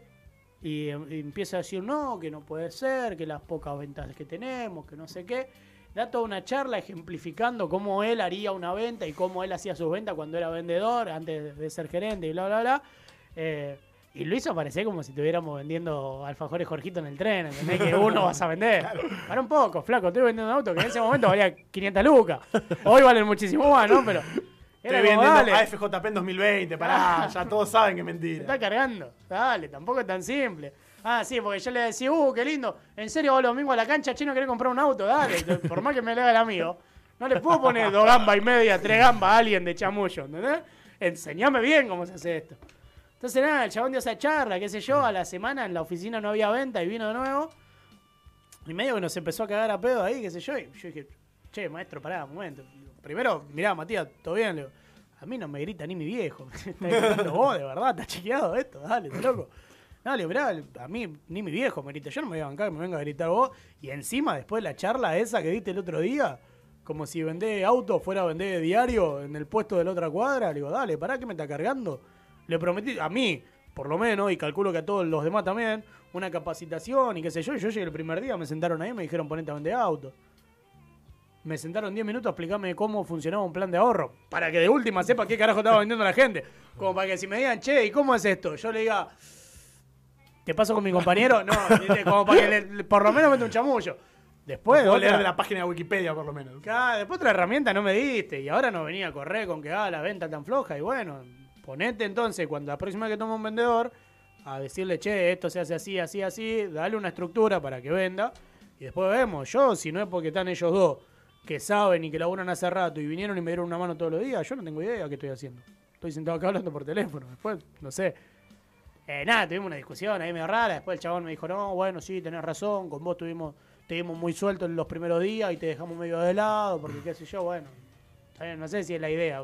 y, 0.63 0.91
y 0.91 1.21
empieza 1.21 1.57
a 1.57 1.59
decir, 1.59 1.83
no, 1.83 2.21
que 2.21 2.31
no 2.31 2.41
puede 2.45 2.71
ser, 2.71 3.17
que 3.17 3.27
las 3.27 3.41
pocas 3.41 3.77
ventas 3.79 4.15
que 4.15 4.25
tenemos, 4.25 4.87
que 4.87 4.95
no 4.95 5.09
sé 5.09 5.25
qué. 5.25 5.49
Da 5.95 6.11
toda 6.11 6.23
una 6.23 6.45
charla 6.45 6.79
ejemplificando 6.79 7.69
cómo 7.69 8.05
él 8.05 8.21
haría 8.21 8.53
una 8.53 8.73
venta 8.75 9.07
y 9.07 9.13
cómo 9.13 9.43
él 9.43 9.53
hacía 9.53 9.75
sus 9.75 9.91
ventas 9.91 10.15
cuando 10.15 10.39
era 10.39 10.51
vendedor, 10.51 11.09
antes 11.09 11.57
de 11.57 11.71
ser 11.71 11.89
gerente 11.89 12.29
y 12.29 12.33
bla, 12.33 12.47
bla, 12.47 12.61
bla. 12.61 12.83
Eh, 13.35 13.79
y 14.19 14.25
lo 14.25 14.35
hizo 14.35 14.53
parecer 14.53 14.85
como 14.85 15.01
si 15.05 15.13
estuviéramos 15.13 15.59
vendiendo 15.59 16.27
alfajores 16.27 16.67
Jorgito 16.67 16.99
en 16.99 17.07
el 17.07 17.17
tren, 17.17 17.47
¿entendés? 17.47 17.81
Que 17.81 17.95
uno 17.95 18.25
vas 18.25 18.43
a 18.43 18.49
vender. 18.49 18.85
Para 19.29 19.41
un 19.41 19.47
poco, 19.47 19.81
flaco, 19.81 20.09
estoy 20.09 20.25
vendiendo 20.25 20.51
un 20.51 20.59
auto 20.59 20.75
que 20.75 20.81
en 20.81 20.87
ese 20.87 21.01
momento 21.01 21.29
valía 21.29 21.55
500 21.55 22.05
lucas. 22.05 22.41
Hoy 22.85 23.03
valen 23.03 23.25
muchísimo 23.25 23.71
más, 23.71 23.89
¿no? 23.89 24.05
Pero 24.05 24.21
era 24.83 24.99
Estoy 24.99 25.11
como, 25.15 25.23
vendiendo 25.23 25.53
dale, 25.53 25.53
AFJP 25.53 26.07
en 26.07 26.15
2020, 26.15 26.79
pará, 26.79 27.29
ya 27.29 27.45
todos 27.49 27.69
saben 27.69 27.95
que 27.95 28.01
es 28.01 28.07
mentira. 28.07 28.41
está 28.41 28.59
cargando. 28.59 29.13
Dale, 29.29 29.69
tampoco 29.69 30.01
es 30.01 30.07
tan 30.07 30.21
simple. 30.21 30.73
Ah, 31.05 31.23
sí, 31.25 31.41
porque 31.41 31.61
yo 31.61 31.71
le 31.71 31.81
decía, 31.81 32.11
uh, 32.11 32.33
qué 32.33 32.45
lindo. 32.45 32.77
En 32.97 33.09
serio, 33.09 33.33
vos 33.33 33.43
los 33.43 33.51
domingos 33.53 33.75
a 33.75 33.77
la 33.77 33.87
cancha, 33.87 34.15
chino, 34.15 34.35
querés 34.35 34.49
comprar 34.49 34.73
un 34.73 34.81
auto, 34.81 35.07
dale. 35.07 35.43
Por 35.69 35.81
más 35.81 35.95
que 35.95 36.03
me 36.03 36.13
le 36.13 36.23
haga 36.23 36.33
el 36.33 36.37
amigo. 36.39 36.77
No 37.21 37.29
le 37.29 37.39
puedo 37.41 37.61
poner 37.61 37.93
dos 37.93 38.05
gambas 38.05 38.37
y 38.37 38.41
media, 38.41 38.83
tres 38.83 38.99
gambas 38.99 39.31
a 39.31 39.39
alguien 39.39 39.65
de 39.65 39.77
chamullo, 39.77 40.25
¿entendés? 40.25 40.59
Enseñame 40.99 41.61
bien 41.61 41.89
cómo 41.89 42.05
se 42.05 42.15
hace 42.15 42.39
esto. 42.39 42.57
Entonces, 43.19 43.43
nada, 43.43 43.65
el 43.65 43.71
chabón 43.73 43.91
dio 43.91 43.99
esa 43.99 44.17
charla, 44.17 44.61
qué 44.61 44.69
sé 44.69 44.81
yo, 44.81 45.05
a 45.05 45.11
la 45.11 45.25
semana 45.25 45.67
en 45.67 45.75
la 45.75 45.83
oficina 45.83 46.21
no 46.21 46.29
había 46.29 46.51
venta 46.51 46.81
y 46.85 46.87
vino 46.87 47.09
de 47.09 47.15
nuevo. 47.15 47.51
Y 48.65 48.73
medio 48.73 48.95
que 48.95 49.01
nos 49.01 49.17
empezó 49.17 49.43
a 49.43 49.49
cagar 49.49 49.73
a 49.73 49.81
pedo 49.81 50.05
ahí, 50.05 50.23
qué 50.23 50.31
sé 50.31 50.39
yo. 50.39 50.57
Y 50.57 50.71
yo 50.71 50.87
dije, 50.87 51.09
che, 51.51 51.69
maestro, 51.69 52.01
pará, 52.01 52.25
un 52.25 52.35
momento. 52.35 52.63
Primero, 53.03 53.45
mirá, 53.53 53.75
Matías, 53.75 54.07
todo 54.23 54.35
bien. 54.35 54.55
Le 54.55 54.63
digo, 54.63 54.75
a 55.21 55.27
mí 55.27 55.37
no 55.37 55.49
me 55.49 55.61
grita 55.63 55.85
ni 55.85 55.97
mi 55.97 56.05
viejo. 56.05 56.47
Estás 56.81 57.29
vos, 57.33 57.59
de 57.59 57.65
verdad, 57.65 57.91
está 57.91 58.07
chequeado 58.07 58.55
esto, 58.55 58.79
dale, 58.79 59.09
está 59.09 59.21
loco. 59.21 59.49
Dale, 60.05 60.25
mirá, 60.25 60.55
a 60.79 60.87
mí 60.87 61.13
ni 61.27 61.43
mi 61.43 61.51
viejo 61.51 61.83
me 61.83 61.91
grita. 61.91 62.11
Yo 62.11 62.21
no 62.21 62.29
me 62.29 62.37
voy 62.37 62.43
a 62.43 62.47
bancar 62.47 62.69
que 62.69 62.75
me 62.77 62.81
venga 62.81 62.99
a 62.99 63.01
gritar 63.01 63.31
vos. 63.31 63.51
Y 63.81 63.91
encima, 63.91 64.37
después 64.37 64.63
de 64.63 64.71
la 64.71 64.77
charla 64.77 65.19
esa 65.19 65.43
que 65.43 65.51
diste 65.51 65.73
el 65.73 65.79
otro 65.79 65.99
día, 65.99 66.39
como 66.85 67.05
si 67.05 67.21
vendé 67.25 67.65
auto 67.65 67.99
fuera 67.99 68.23
a 68.23 68.27
vender 68.27 68.61
diario 68.61 69.23
en 69.23 69.35
el 69.35 69.49
puesto 69.49 69.77
de 69.77 69.83
la 69.83 69.91
otra 69.91 70.09
cuadra, 70.09 70.49
le 70.49 70.55
digo, 70.55 70.71
dale, 70.71 70.97
pará 70.97 71.19
que 71.19 71.27
me 71.27 71.33
está 71.33 71.49
cargando. 71.49 72.01
Le 72.49 72.59
prometí, 72.59 72.99
a 72.99 73.09
mí, 73.09 73.45
por 73.75 73.89
lo 73.89 73.97
menos, 73.97 74.33
y 74.33 74.37
calculo 74.37 74.73
que 74.73 74.79
a 74.79 74.85
todos 74.85 75.07
los 75.07 75.23
demás 75.23 75.45
también, 75.45 75.85
una 76.13 76.31
capacitación 76.31 77.17
y 77.19 77.23
qué 77.23 77.31
sé 77.31 77.43
yo. 77.43 77.55
Y 77.55 77.59
yo 77.61 77.69
llegué 77.69 77.85
el 77.85 77.93
primer 77.93 78.21
día, 78.21 78.37
me 78.37 78.45
sentaron 78.47 78.83
ahí 78.83 78.91
y 78.91 78.95
me 78.95 79.03
dijeron, 79.03 79.29
ponete 79.29 79.51
a 79.51 79.55
vender 79.55 79.75
auto. 79.75 80.13
Me 81.45 81.57
sentaron 81.57 81.95
10 81.95 82.05
minutos 82.05 82.27
a 82.27 82.31
explicarme 82.31 82.75
cómo 82.75 83.05
funcionaba 83.05 83.43
un 83.45 83.53
plan 83.53 83.71
de 83.71 83.79
ahorro. 83.79 84.13
Para 84.29 84.51
que 84.51 84.59
de 84.59 84.69
última 84.69 85.03
sepa 85.03 85.27
qué 85.27 85.39
carajo 85.39 85.61
estaba 85.61 85.79
vendiendo 85.79 86.05
la 86.05 86.13
gente. 86.13 86.45
Como 86.77 86.95
para 86.95 87.07
que 87.07 87.17
si 87.17 87.27
me 87.27 87.37
digan, 87.39 87.61
che, 87.61 87.87
¿y 87.87 87.91
cómo 87.91 88.15
es 88.15 88.25
esto? 88.25 88.57
Yo 88.57 88.73
le 88.73 88.81
diga, 88.81 89.09
¿te 90.45 90.55
paso 90.55 90.75
con 90.75 90.83
mi 90.85 90.91
compañero? 90.93 91.43
No, 91.45 91.53
como 92.05 92.27
para 92.27 92.41
que 92.41 92.49
le- 92.61 92.85
por 92.85 93.03
lo 93.03 93.13
menos 93.13 93.31
mete 93.31 93.45
un 93.45 93.51
chamullo. 93.51 93.97
Después, 94.45 94.81
Puedo 94.83 94.97
leer 94.99 95.19
de 95.19 95.23
la 95.23 95.37
página 95.37 95.61
de 95.61 95.67
Wikipedia, 95.67 96.15
por 96.15 96.25
lo 96.25 96.33
menos. 96.33 96.61
Claro, 96.63 96.99
después 96.99 97.19
otra 97.19 97.31
herramienta 97.31 97.73
no 97.75 97.83
me 97.83 97.93
diste 97.93 98.41
y 98.41 98.49
ahora 98.49 98.71
no 98.71 98.85
venía 98.85 99.09
a 99.09 99.13
correr 99.13 99.47
con 99.47 99.61
que 99.61 99.71
ah, 99.71 99.91
la 99.91 100.01
venta 100.01 100.29
tan 100.29 100.43
floja 100.45 100.77
y 100.79 100.81
bueno, 100.81 101.23
ponete 101.69 102.07
entonces 102.07 102.47
cuando 102.47 102.73
la 102.73 102.79
próxima 102.79 103.07
vez 103.07 103.13
que 103.13 103.19
toma 103.19 103.35
un 103.35 103.43
vendedor 103.43 103.93
a 104.47 104.59
decirle, 104.59 104.99
che, 104.99 105.33
esto 105.33 105.51
se 105.51 105.61
hace 105.61 105.75
así, 105.75 105.99
así, 105.99 106.23
así, 106.23 106.67
dale 106.69 106.97
una 106.97 107.09
estructura 107.09 107.61
para 107.61 107.83
que 107.83 107.91
venda 107.91 108.33
y 108.81 108.85
después 108.85 109.11
vemos, 109.11 109.53
yo 109.53 109.77
si 109.77 109.93
no 109.93 110.01
es 110.01 110.07
porque 110.07 110.29
están 110.29 110.49
ellos 110.49 110.73
dos 110.73 110.99
que 111.45 111.61
saben 111.61 112.05
y 112.05 112.11
que 112.11 112.19
laburan 112.19 112.49
hace 112.49 112.71
rato 112.71 113.03
y 113.03 113.07
vinieron 113.07 113.37
y 113.37 113.43
me 113.43 113.51
dieron 113.51 113.67
una 113.67 113.77
mano 113.77 113.99
todos 113.99 114.13
los 114.13 114.23
días, 114.23 114.49
yo 114.49 114.57
no 114.57 114.65
tengo 114.65 114.83
idea 114.83 115.07
qué 115.09 115.15
estoy 115.17 115.29
haciendo. 115.29 115.61
Estoy 115.93 116.11
sentado 116.11 116.39
acá 116.39 116.49
hablando 116.49 116.73
por 116.73 116.87
teléfono, 116.87 117.27
después, 117.29 117.59
no 117.83 117.91
sé. 117.91 118.15
Eh, 119.07 119.25
nada, 119.27 119.47
tuvimos 119.47 119.67
una 119.67 119.77
discusión 119.77 120.23
ahí 120.23 120.33
medio 120.33 120.47
rara. 120.47 120.75
Después 120.75 120.97
el 120.97 121.01
chabón 121.01 121.25
me 121.25 121.31
dijo, 121.33 121.47
no, 121.49 121.75
bueno, 121.75 122.01
sí, 122.01 122.23
tenés 122.23 122.43
razón. 122.43 122.89
Con 122.89 123.05
vos 123.05 123.19
tuvimos, 123.19 123.55
te 123.87 123.97
dimos 123.97 124.17
muy 124.17 124.33
suelto 124.33 124.65
en 124.65 124.75
los 124.75 124.87
primeros 124.87 125.23
días 125.23 125.53
y 125.53 125.59
te 125.59 125.67
dejamos 125.67 125.99
medio 125.99 126.19
de 126.21 126.33
lado, 126.33 126.81
porque 126.81 127.01
qué 127.01 127.13
sé 127.13 127.27
yo, 127.27 127.43
bueno. 127.43 127.67
No 128.57 128.69
sé 128.69 128.85
si 128.85 128.95
es 128.95 129.01
la 129.01 129.11
idea. 129.11 129.43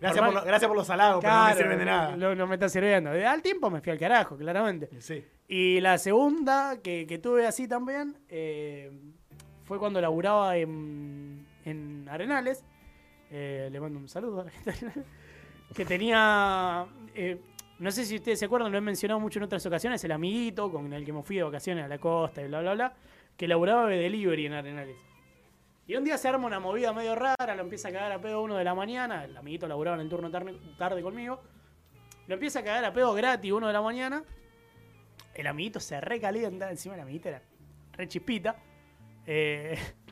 Gracias 0.00 0.18
Por 0.18 0.26
por, 0.26 0.34
más- 0.34 0.42
lo- 0.44 0.46
gracias 0.48 0.68
por 0.68 0.76
los 0.76 0.90
halagos, 0.90 1.22
pero 1.22 1.32
no 1.34 1.38
me 1.40 1.44
Claro, 1.46 1.58
sirven 1.60 1.78
de 1.78 1.84
nada. 1.84 2.16
No, 2.16 2.34
no 2.34 2.46
me 2.46 2.54
está 2.56 2.68
sirviendo. 2.68 3.10
Al 3.10 3.42
tiempo 3.42 3.70
me 3.70 3.80
fui 3.80 3.92
al 3.92 3.98
carajo, 3.98 4.36
claramente. 4.36 4.88
Sí. 5.00 5.24
Y 5.48 5.80
la 5.80 5.96
segunda 5.98 6.78
que, 6.82 7.06
que 7.06 7.18
tuve 7.18 7.46
así 7.46 7.66
también 7.68 8.16
eh, 8.28 8.90
fue 9.64 9.78
cuando 9.78 10.00
laburaba 10.00 10.56
en, 10.56 11.46
en 11.64 12.08
Arenales. 12.10 12.64
Eh, 13.30 13.68
le 13.72 13.80
mando 13.80 13.98
un 13.98 14.08
saludo 14.08 14.42
a 14.42 14.44
la 14.44 14.50
gente 14.50 14.70
de 14.72 14.76
Arenales. 14.76 15.04
Que 15.74 15.84
tenía. 15.84 16.86
eh, 17.14 17.40
no 17.78 17.90
sé 17.90 18.04
si 18.06 18.16
ustedes 18.16 18.38
se 18.38 18.44
acuerdan, 18.46 18.72
lo 18.72 18.78
he 18.78 18.80
mencionado 18.80 19.20
mucho 19.20 19.38
en 19.38 19.42
otras 19.44 19.64
ocasiones, 19.66 20.02
el 20.04 20.12
amiguito 20.12 20.70
con 20.70 20.92
el 20.92 21.04
que 21.04 21.12
me 21.12 21.22
fui 21.22 21.36
de 21.36 21.42
vacaciones 21.42 21.84
a 21.84 21.88
la 21.88 21.98
costa 21.98 22.40
y 22.42 22.46
bla, 22.48 22.60
bla, 22.60 22.72
bla, 22.74 22.94
que 23.36 23.46
laburaba 23.48 23.86
de 23.88 23.96
delivery 23.98 24.46
en 24.46 24.52
Arenales. 24.54 24.96
Y 25.86 25.94
un 25.94 26.04
día 26.04 26.18
se 26.18 26.28
arma 26.28 26.46
una 26.46 26.58
movida 26.58 26.92
medio 26.92 27.14
rara, 27.14 27.54
lo 27.54 27.62
empieza 27.62 27.88
a 27.88 27.92
cagar 27.92 28.12
a 28.12 28.20
pedo 28.20 28.42
uno 28.42 28.56
de 28.56 28.64
la 28.64 28.74
mañana, 28.74 29.24
el 29.24 29.36
amiguito 29.36 29.68
laburaba 29.68 29.96
en 29.96 30.02
el 30.02 30.08
turno 30.08 30.30
tarde, 30.30 31.02
conmigo, 31.02 31.40
lo 32.26 32.34
empieza 32.34 32.58
a 32.58 32.64
cagar 32.64 32.84
a 32.84 32.92
pedo 32.92 33.14
gratis 33.14 33.52
uno 33.52 33.68
de 33.68 33.72
la 33.72 33.82
mañana, 33.82 34.24
el 35.34 35.46
amiguito 35.46 35.78
se 35.78 36.00
recalienta, 36.00 36.70
encima 36.70 36.96
el 36.96 37.02
amiguito 37.02 37.28
era 37.28 37.42
re 37.92 38.08
chispita, 38.08 38.56
eh, 39.26 39.78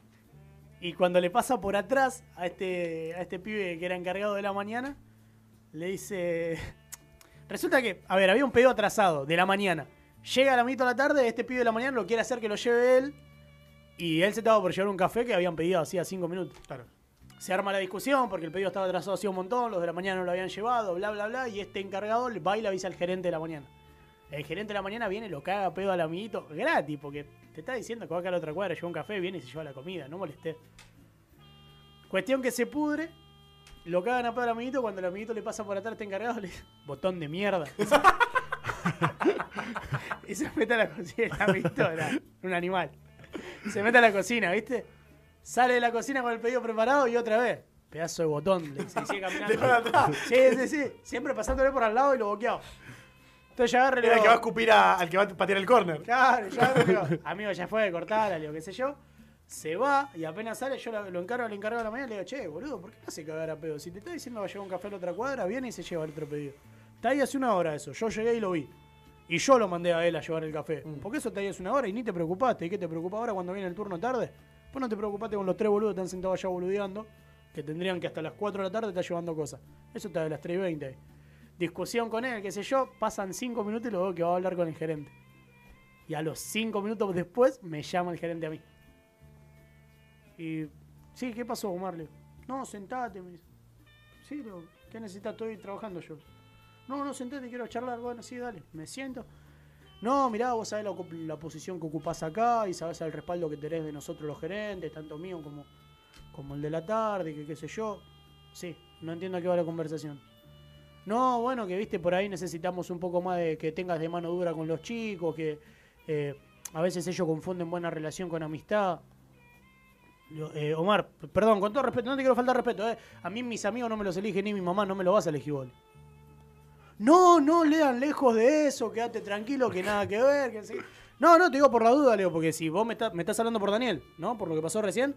Y 0.85 0.93
cuando 0.93 1.19
le 1.19 1.31
pasa 1.31 1.59
por 1.63 1.77
atrás 1.77 2.23
a 2.37 2.45
este, 2.45 3.15
a 3.15 3.23
este 3.23 3.39
pibe 3.39 3.79
que 3.79 3.87
era 3.87 3.97
encargado 3.97 4.35
de 4.35 4.43
la 4.43 4.53
mañana, 4.53 4.99
le 5.73 5.87
dice. 5.87 6.59
Resulta 7.49 7.81
que, 7.81 8.03
a 8.07 8.17
ver, 8.17 8.29
había 8.29 8.45
un 8.45 8.51
pedido 8.51 8.69
atrasado 8.69 9.25
de 9.25 9.35
la 9.35 9.47
mañana. 9.47 9.87
Llega 10.35 10.53
a 10.53 10.57
la 10.57 10.63
mitad 10.63 10.85
de 10.85 10.91
la 10.91 10.95
tarde, 10.97 11.27
este 11.27 11.43
pibe 11.43 11.61
de 11.61 11.65
la 11.65 11.73
mañana 11.73 11.93
lo 11.93 12.07
quiere 12.07 12.21
hacer 12.21 12.39
que 12.39 12.51
lo 12.51 12.57
lleve 12.57 12.99
él. 12.99 13.15
Y 13.97 14.23
él 14.23 14.33
se 14.33 14.41
estaba 14.41 14.61
por 14.61 14.73
llevar 14.73 14.89
un 14.89 14.97
café 14.97 15.25
que 15.25 15.35
habían 15.35 15.55
pedido 15.55 15.81
hacía 15.81 16.05
cinco 16.05 16.29
minutos. 16.29 16.59
Claro. 16.67 16.85
Se 17.39 17.53
arma 17.53 17.73
la 17.73 17.79
discusión 17.79 18.29
porque 18.29 18.47
el 18.47 18.53
pedido 18.53 18.69
estaba 18.69 18.87
atrasado 18.87 19.15
hacía 19.15 19.31
un 19.31 19.37
montón, 19.37 19.71
los 19.71 19.81
de 19.81 19.87
la 19.87 19.93
mañana 19.93 20.21
no 20.21 20.25
lo 20.25 20.31
habían 20.31 20.49
llevado, 20.49 20.95
bla, 20.95 21.11
bla, 21.11 21.27
bla. 21.27 21.49
Y 21.49 21.61
este 21.61 21.81
encargado 21.81 22.29
le 22.29 22.41
va 22.41 22.57
y 22.57 22.63
le 22.63 22.69
avisa 22.69 22.89
al 22.89 22.95
gerente 22.95 23.29
de 23.29 23.33
la 23.33 23.39
mañana. 23.39 23.67
El 24.31 24.45
gerente 24.45 24.69
de 24.69 24.75
la 24.75 24.83
mañana 24.83 25.07
viene 25.09 25.27
y 25.27 25.31
lo 25.31 25.43
caga 25.43 25.67
a 25.67 25.75
pedo 25.75 25.93
al 25.93 26.01
amiguito 26.01 26.47
gratis, 26.51 26.99
porque 27.01 27.27
te 27.53 27.61
está 27.61 27.75
diciendo 27.75 28.09
que 28.09 28.15
va 28.15 28.21
acá 28.21 28.29
a 28.29 28.33
la 28.33 28.39
otra 28.39 28.53
cuadra, 28.53 28.75
lleva 28.75 28.89
un 28.89 28.93
café, 28.93 29.21
viene 29.21 29.39
y 29.39 29.43
se 29.43 29.49
lleva 29.49 29.63
la 29.63 29.73
comida, 29.73 30.09
no 30.09 30.19
molesté. 30.19 30.57
Cuestión 32.09 32.43
que 32.43 32.51
se 32.51 32.67
pudre, 32.67 33.11
lo 33.85 34.03
cagan 34.03 34.27
a 34.27 34.33
pedo 34.33 34.45
al 34.45 34.51
amiguito, 34.51 34.81
cuando 34.81 35.01
el 35.01 35.07
amiguito 35.07 35.35
le 35.35 35.43
pasa 35.43 35.65
por 35.65 35.77
atrás 35.77 35.93
este 35.93 36.05
encargado, 36.05 36.41
le 36.41 36.49
dice, 36.49 36.65
botón 36.87 37.21
de 37.21 37.29
mierda. 37.29 37.65
y 40.27 40.35
se 40.35 40.51
mete 40.57 40.75
a 40.75 40.79
la 40.79 40.91
cocina, 40.91 41.37
el 41.37 41.43
amiguito 41.43 41.91
era 41.91 42.11
un 42.43 42.55
animal. 42.55 42.91
Se 43.73 43.83
mete 43.83 43.99
a 43.99 44.01
la 44.01 44.13
cocina, 44.13 44.53
¿viste? 44.53 44.85
Sale 45.43 45.75
de 45.75 45.81
la 45.81 45.93
cocina 45.93 46.23
con 46.23 46.33
el 46.33 46.41
pedido 46.41 46.63
preparado 46.63 47.07
y 47.09 47.17
otra 47.17 47.39
vez. 47.39 47.61
Pedazo 47.91 48.23
de 48.23 48.27
botón, 48.29 48.75
le 48.75 48.89
se 48.89 49.07
sigue 49.07 49.21
caminando. 49.21 50.13
Sí, 50.27 50.37
sí, 50.59 50.69
sí. 50.69 50.93
Siempre 51.03 51.35
pasándole 51.35 51.71
por 51.71 51.83
al 51.85 51.95
lado 51.95 52.15
y 52.15 52.19
lo 52.19 52.27
boqueado. 52.27 52.61
Entonces 53.51 53.71
ya 53.71 53.91
le 53.91 54.05
Era 54.07 54.17
el 54.17 54.23
que 54.23 54.27
va 54.27 54.33
a 54.33 54.37
escupir 54.37 54.71
a- 54.73 54.95
al 54.95 55.09
que 55.09 55.17
va 55.17 55.23
a 55.23 55.29
patear 55.29 55.59
el 55.59 55.67
córner. 55.67 56.03
Claro, 56.03 56.49
ya 56.49 56.75
digo, 56.85 57.03
amigo, 57.25 57.53
ya 57.53 57.69
fue 57.69 57.85
de 57.85 57.93
cortar, 57.93 58.33
le 58.33 58.41
digo, 58.41 58.53
qué 58.53 58.61
sé 58.61 58.73
yo. 58.73 58.97
Se 59.47 59.77
va 59.77 60.11
y 60.15 60.25
apenas 60.25 60.59
sale, 60.59 60.79
yo 60.79 60.91
lo, 60.91 61.09
lo 61.11 61.21
encargo, 61.21 61.47
le 61.47 61.55
encargo 61.55 61.79
a 61.79 61.85
la 61.85 61.91
mañana 61.91 62.07
y 62.07 62.11
le 62.11 62.15
digo, 62.17 62.27
che, 62.27 62.49
boludo, 62.49 62.81
¿por 62.81 62.91
qué 62.91 62.97
no 63.03 63.05
hace 63.09 63.25
cagar 63.25 63.51
a 63.51 63.57
pedo? 63.57 63.79
Si 63.79 63.91
te 63.93 63.99
está 63.99 64.11
diciendo 64.11 64.39
que 64.41 64.41
va 64.41 64.47
a 64.47 64.49
llevar 64.49 64.65
un 64.67 64.71
café 64.71 64.89
a 64.89 64.91
la 64.91 64.97
otra 64.97 65.13
cuadra, 65.13 65.45
viene 65.45 65.69
y 65.69 65.73
se 65.73 65.83
lleva 65.83 66.05
el 66.05 66.11
otro 66.11 66.27
pedido. 66.27 66.55
Está 66.97 67.11
ahí 67.11 67.21
hace 67.21 67.37
una 67.37 67.55
hora 67.55 67.75
eso. 67.75 67.93
Yo 67.93 68.09
llegué 68.09 68.35
y 68.35 68.41
lo 68.41 68.53
vi. 68.53 68.69
Y 69.29 69.39
yo 69.39 69.59
lo 69.59 69.69
mandé 69.69 69.93
a 69.93 70.07
él 70.07 70.17
a 70.17 70.21
llevar 70.21 70.45
el 70.45 70.53
café. 70.53 70.83
Porque 71.01 71.19
eso 71.19 71.33
ahí 71.35 71.47
hace 71.47 71.63
una 71.63 71.73
hora 71.73 71.89
y 71.89 71.93
ni 71.93 72.03
te 72.03 72.13
preocupaste. 72.13 72.67
¿Y 72.67 72.71
qué 72.71 72.79
te 72.79 72.89
preocupa 72.89 73.17
ahora 73.17 73.33
cuando 73.33 73.53
viene 73.53 73.69
el 73.69 73.75
turno 73.75 73.99
tarde? 73.99 74.31
Pues 74.71 74.81
no 74.81 74.89
te 74.89 74.97
preocupaste 74.97 75.37
con 75.37 75.47
los 75.47 75.57
tres 75.57 75.71
boludos 75.71 75.95
que 75.95 76.01
están 76.01 76.09
sentados 76.09 76.41
allá 76.41 76.49
boludeando, 76.49 77.07
que 77.55 77.63
tendrían 77.63 78.01
que 78.01 78.07
hasta 78.07 78.21
las 78.21 78.33
4 78.33 78.63
de 78.63 78.69
la 78.69 78.73
tarde 78.73 78.89
estar 78.89 79.05
llevando 79.05 79.35
cosas. 79.35 79.61
Eso 79.95 80.09
está 80.09 80.25
de 80.25 80.31
las 80.31 80.41
3 80.41 80.57
y 80.57 80.61
20 80.61 80.87
ahí. 80.87 80.95
Discusión 81.59 82.11
con 82.11 82.25
él, 82.25 82.43
qué 82.43 82.51
sé 82.51 82.63
yo, 82.63 82.91
pasan 82.99 83.33
5 83.33 83.65
minutos 83.65 83.89
y 83.89 83.93
lo 83.93 84.03
veo 84.03 84.15
que 84.15 84.23
va 84.23 84.33
a 84.33 84.37
hablar 84.37 84.57
con 84.57 84.69
el 84.69 84.75
gerente. 84.75 85.11
Y 86.09 86.15
a 86.15 86.23
los 86.23 86.39
5 86.41 86.83
minutos 86.83 87.15
después 87.15 87.63
me 87.63 87.81
llama 87.83 88.13
el 88.13 88.19
gerente 88.19 88.47
a 88.47 88.51
mí. 88.51 88.61
Y, 90.37 90.67
sí, 91.15 91.33
¿qué 91.33 91.45
pasó, 91.45 91.71
Omar? 91.71 91.97
No, 92.49 92.65
sentate, 92.65 93.23
me 93.23 93.31
dice. 93.31 93.45
Sí, 94.29 94.43
digo, 94.43 94.65
¿qué 94.91 94.99
necesitas? 94.99 95.33
Estoy 95.33 95.57
trabajando 95.57 96.01
yo. 96.01 96.17
No, 96.89 97.05
no, 97.05 97.15
sentate, 97.15 97.49
quiero 97.49 97.67
charlar. 97.67 97.99
Bueno, 97.99 98.23
sí, 98.23 98.37
dale. 98.37 98.63
Me 98.73 98.87
siento. 98.87 99.25
No, 100.03 100.29
mirá, 100.29 100.53
vos 100.53 100.69
sabés 100.69 100.85
la, 101.13 101.37
posición 101.39 101.81
que 101.81 101.87
ocupás 101.87 102.23
acá 102.23 102.69
y 102.69 102.75
sabés 102.75 103.01
el 103.01 103.13
respaldo 103.13 103.49
que 103.49 103.57
tenés 103.57 103.85
de 103.85 103.93
nosotros 103.93 104.27
los 104.27 104.39
gerentes, 104.39 104.93
tanto 104.93 105.17
mío 105.17 105.41
como, 105.43 105.65
como 106.33 106.55
el 106.55 106.63
de 106.63 106.69
la 106.69 106.85
tarde, 106.85 107.35
que 107.35 107.47
qué 107.47 107.57
sé 107.57 107.69
yo. 107.69 108.03
Sí, 108.53 108.77
no 109.01 109.13
entiendo 109.13 109.39
a 109.39 109.41
qué 109.41 109.49
va 109.49 109.57
la 109.57 109.65
conversación. 109.65 110.21
No, 111.07 111.41
bueno, 111.41 111.67
que 111.67 111.77
viste, 111.77 111.99
por 111.99 112.15
ahí 112.15 112.29
necesitamos 112.29 112.91
un 112.91 112.99
poco 112.99 113.21
más 113.23 113.39
de 113.39 113.57
que 113.57 113.73
tengas 113.73 113.99
de 113.99 114.09
mano 114.09 114.31
dura 114.31 114.53
con 114.53 114.67
los 114.69 114.83
chicos, 114.83 115.35
que 115.35 115.59
eh, 116.07 116.35
a 116.73 116.83
veces 116.83 117.07
ellos 117.07 117.27
confunden 117.27 117.71
buena 117.71 117.91
relación 117.91 118.29
con 118.29 118.43
amistad. 118.43 119.01
Eh, 120.55 120.75
Omar, 120.75 121.09
perdón, 121.33 121.61
con 121.61 121.73
todo 121.73 121.83
respeto, 121.83 122.11
no 122.11 122.17
te 122.17 122.23
quiero 122.23 122.35
faltar 122.35 122.57
respeto, 122.57 122.91
eh. 122.91 122.99
A 123.23 123.31
mí 123.31 123.43
mis 123.43 123.65
amigos 123.65 123.89
no 123.91 123.97
me 123.97 124.05
los 124.05 124.17
elige 124.17 124.43
ni 124.43 124.53
mi 124.53 124.61
mamá, 124.61 124.85
no 124.85 124.95
me 124.95 125.05
lo 125.05 125.13
vas 125.13 125.27
a 125.27 125.31
elegir 125.31 125.53
vos. 125.53 125.69
No, 126.99 127.41
no, 127.41 127.65
lean 127.65 127.99
lejos 128.01 128.35
de 128.35 128.69
eso, 128.69 128.93
quédate 128.93 129.21
tranquilo, 129.21 129.69
que 129.71 129.83
nada 129.83 130.07
que 130.07 130.21
ver. 130.23 130.53
Que 130.53 130.63
sí. 130.65 130.75
No, 131.19 131.39
no, 131.39 131.51
te 131.51 131.57
digo 131.57 131.71
por 131.71 131.83
la 131.83 131.91
duda, 131.91 132.17
Leo, 132.17 132.33
porque 132.33 132.53
si 132.53 132.69
vos 132.69 132.87
me, 132.87 132.95
estás- 132.95 133.39
hablando 133.39 133.61
por 133.61 133.71
Daniel, 133.71 134.03
¿no? 134.19 134.37
Por 134.39 134.49
lo 134.49 134.55
que 134.55 134.63
pasó 134.63 134.81
recién, 134.83 135.15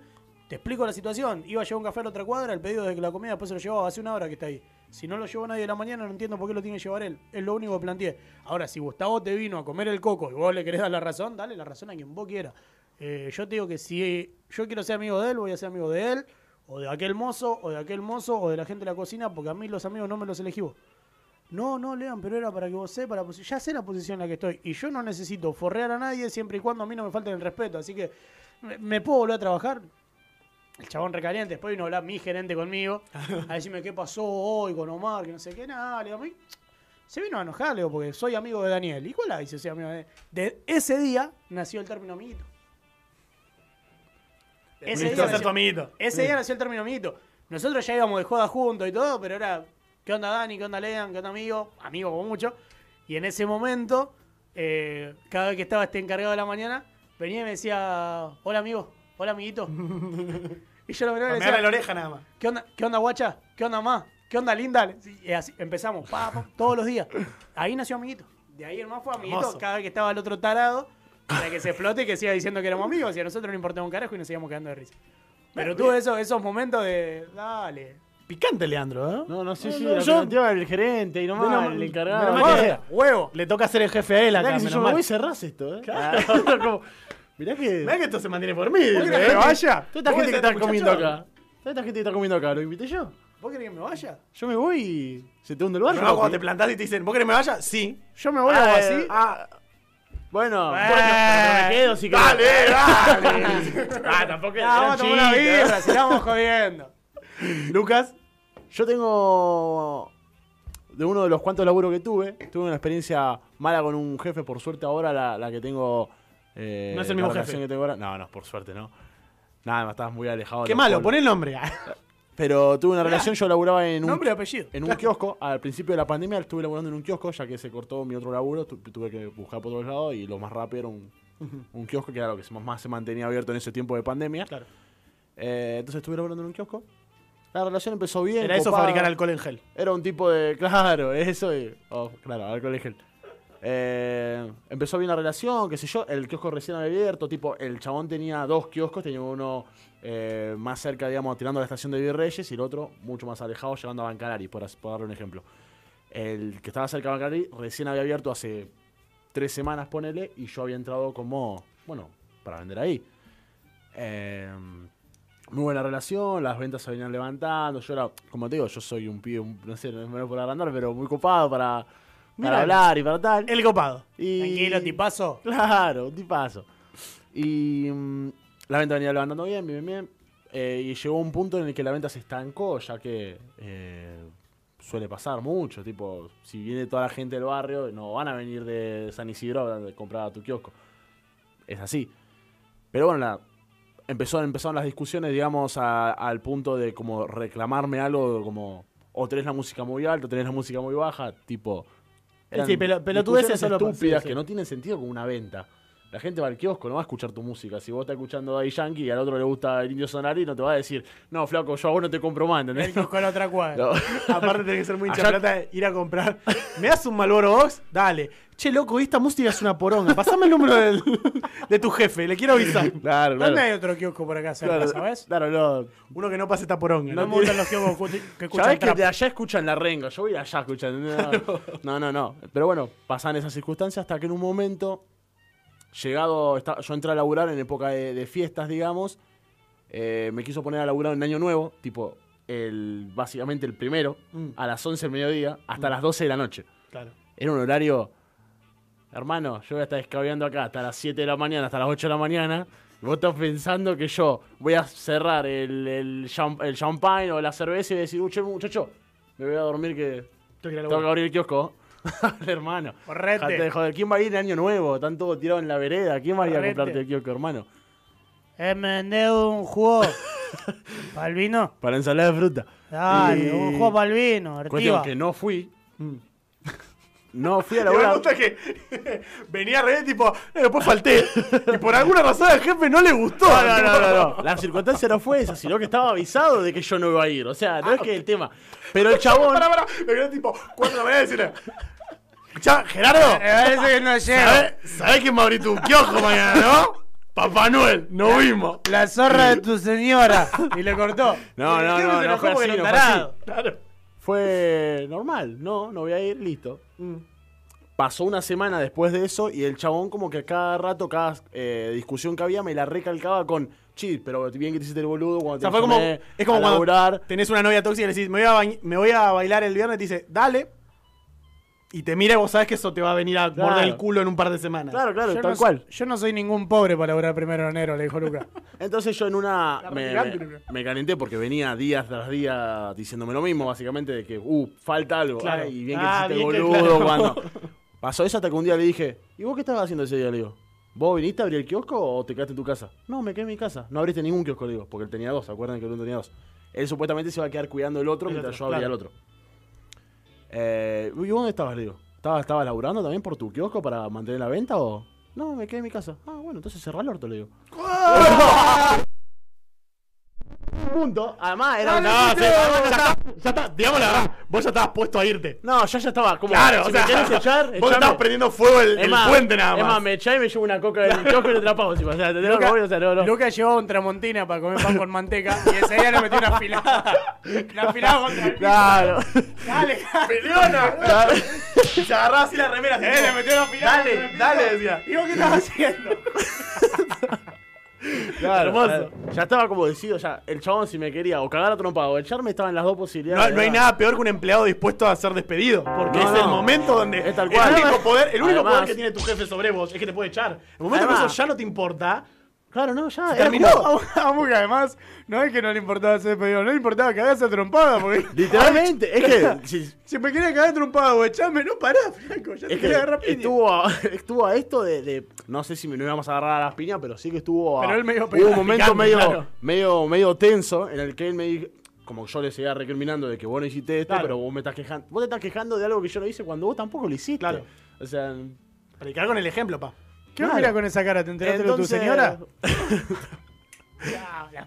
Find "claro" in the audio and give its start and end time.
85.82-86.20, 134.46-134.66, 140.60-141.12, 142.22-142.46, 175.44-176.08, 222.92-223.36, 223.54-223.68, 224.78-224.92, 225.28-225.52, 246.90-247.12, 303.46-303.78, 323.54-323.70, 324.94-325.14, 325.14-325.34, 335.40-335.64, 336.72-337.00, 348.90-348.94, 366.54-366.84, 378.60-379.20, 388.40-388.70, 388.88-389.12, 402.70-402.94, 419.18-419.48, 424.14-424.24, 427.40-427.66, 430.50-430.56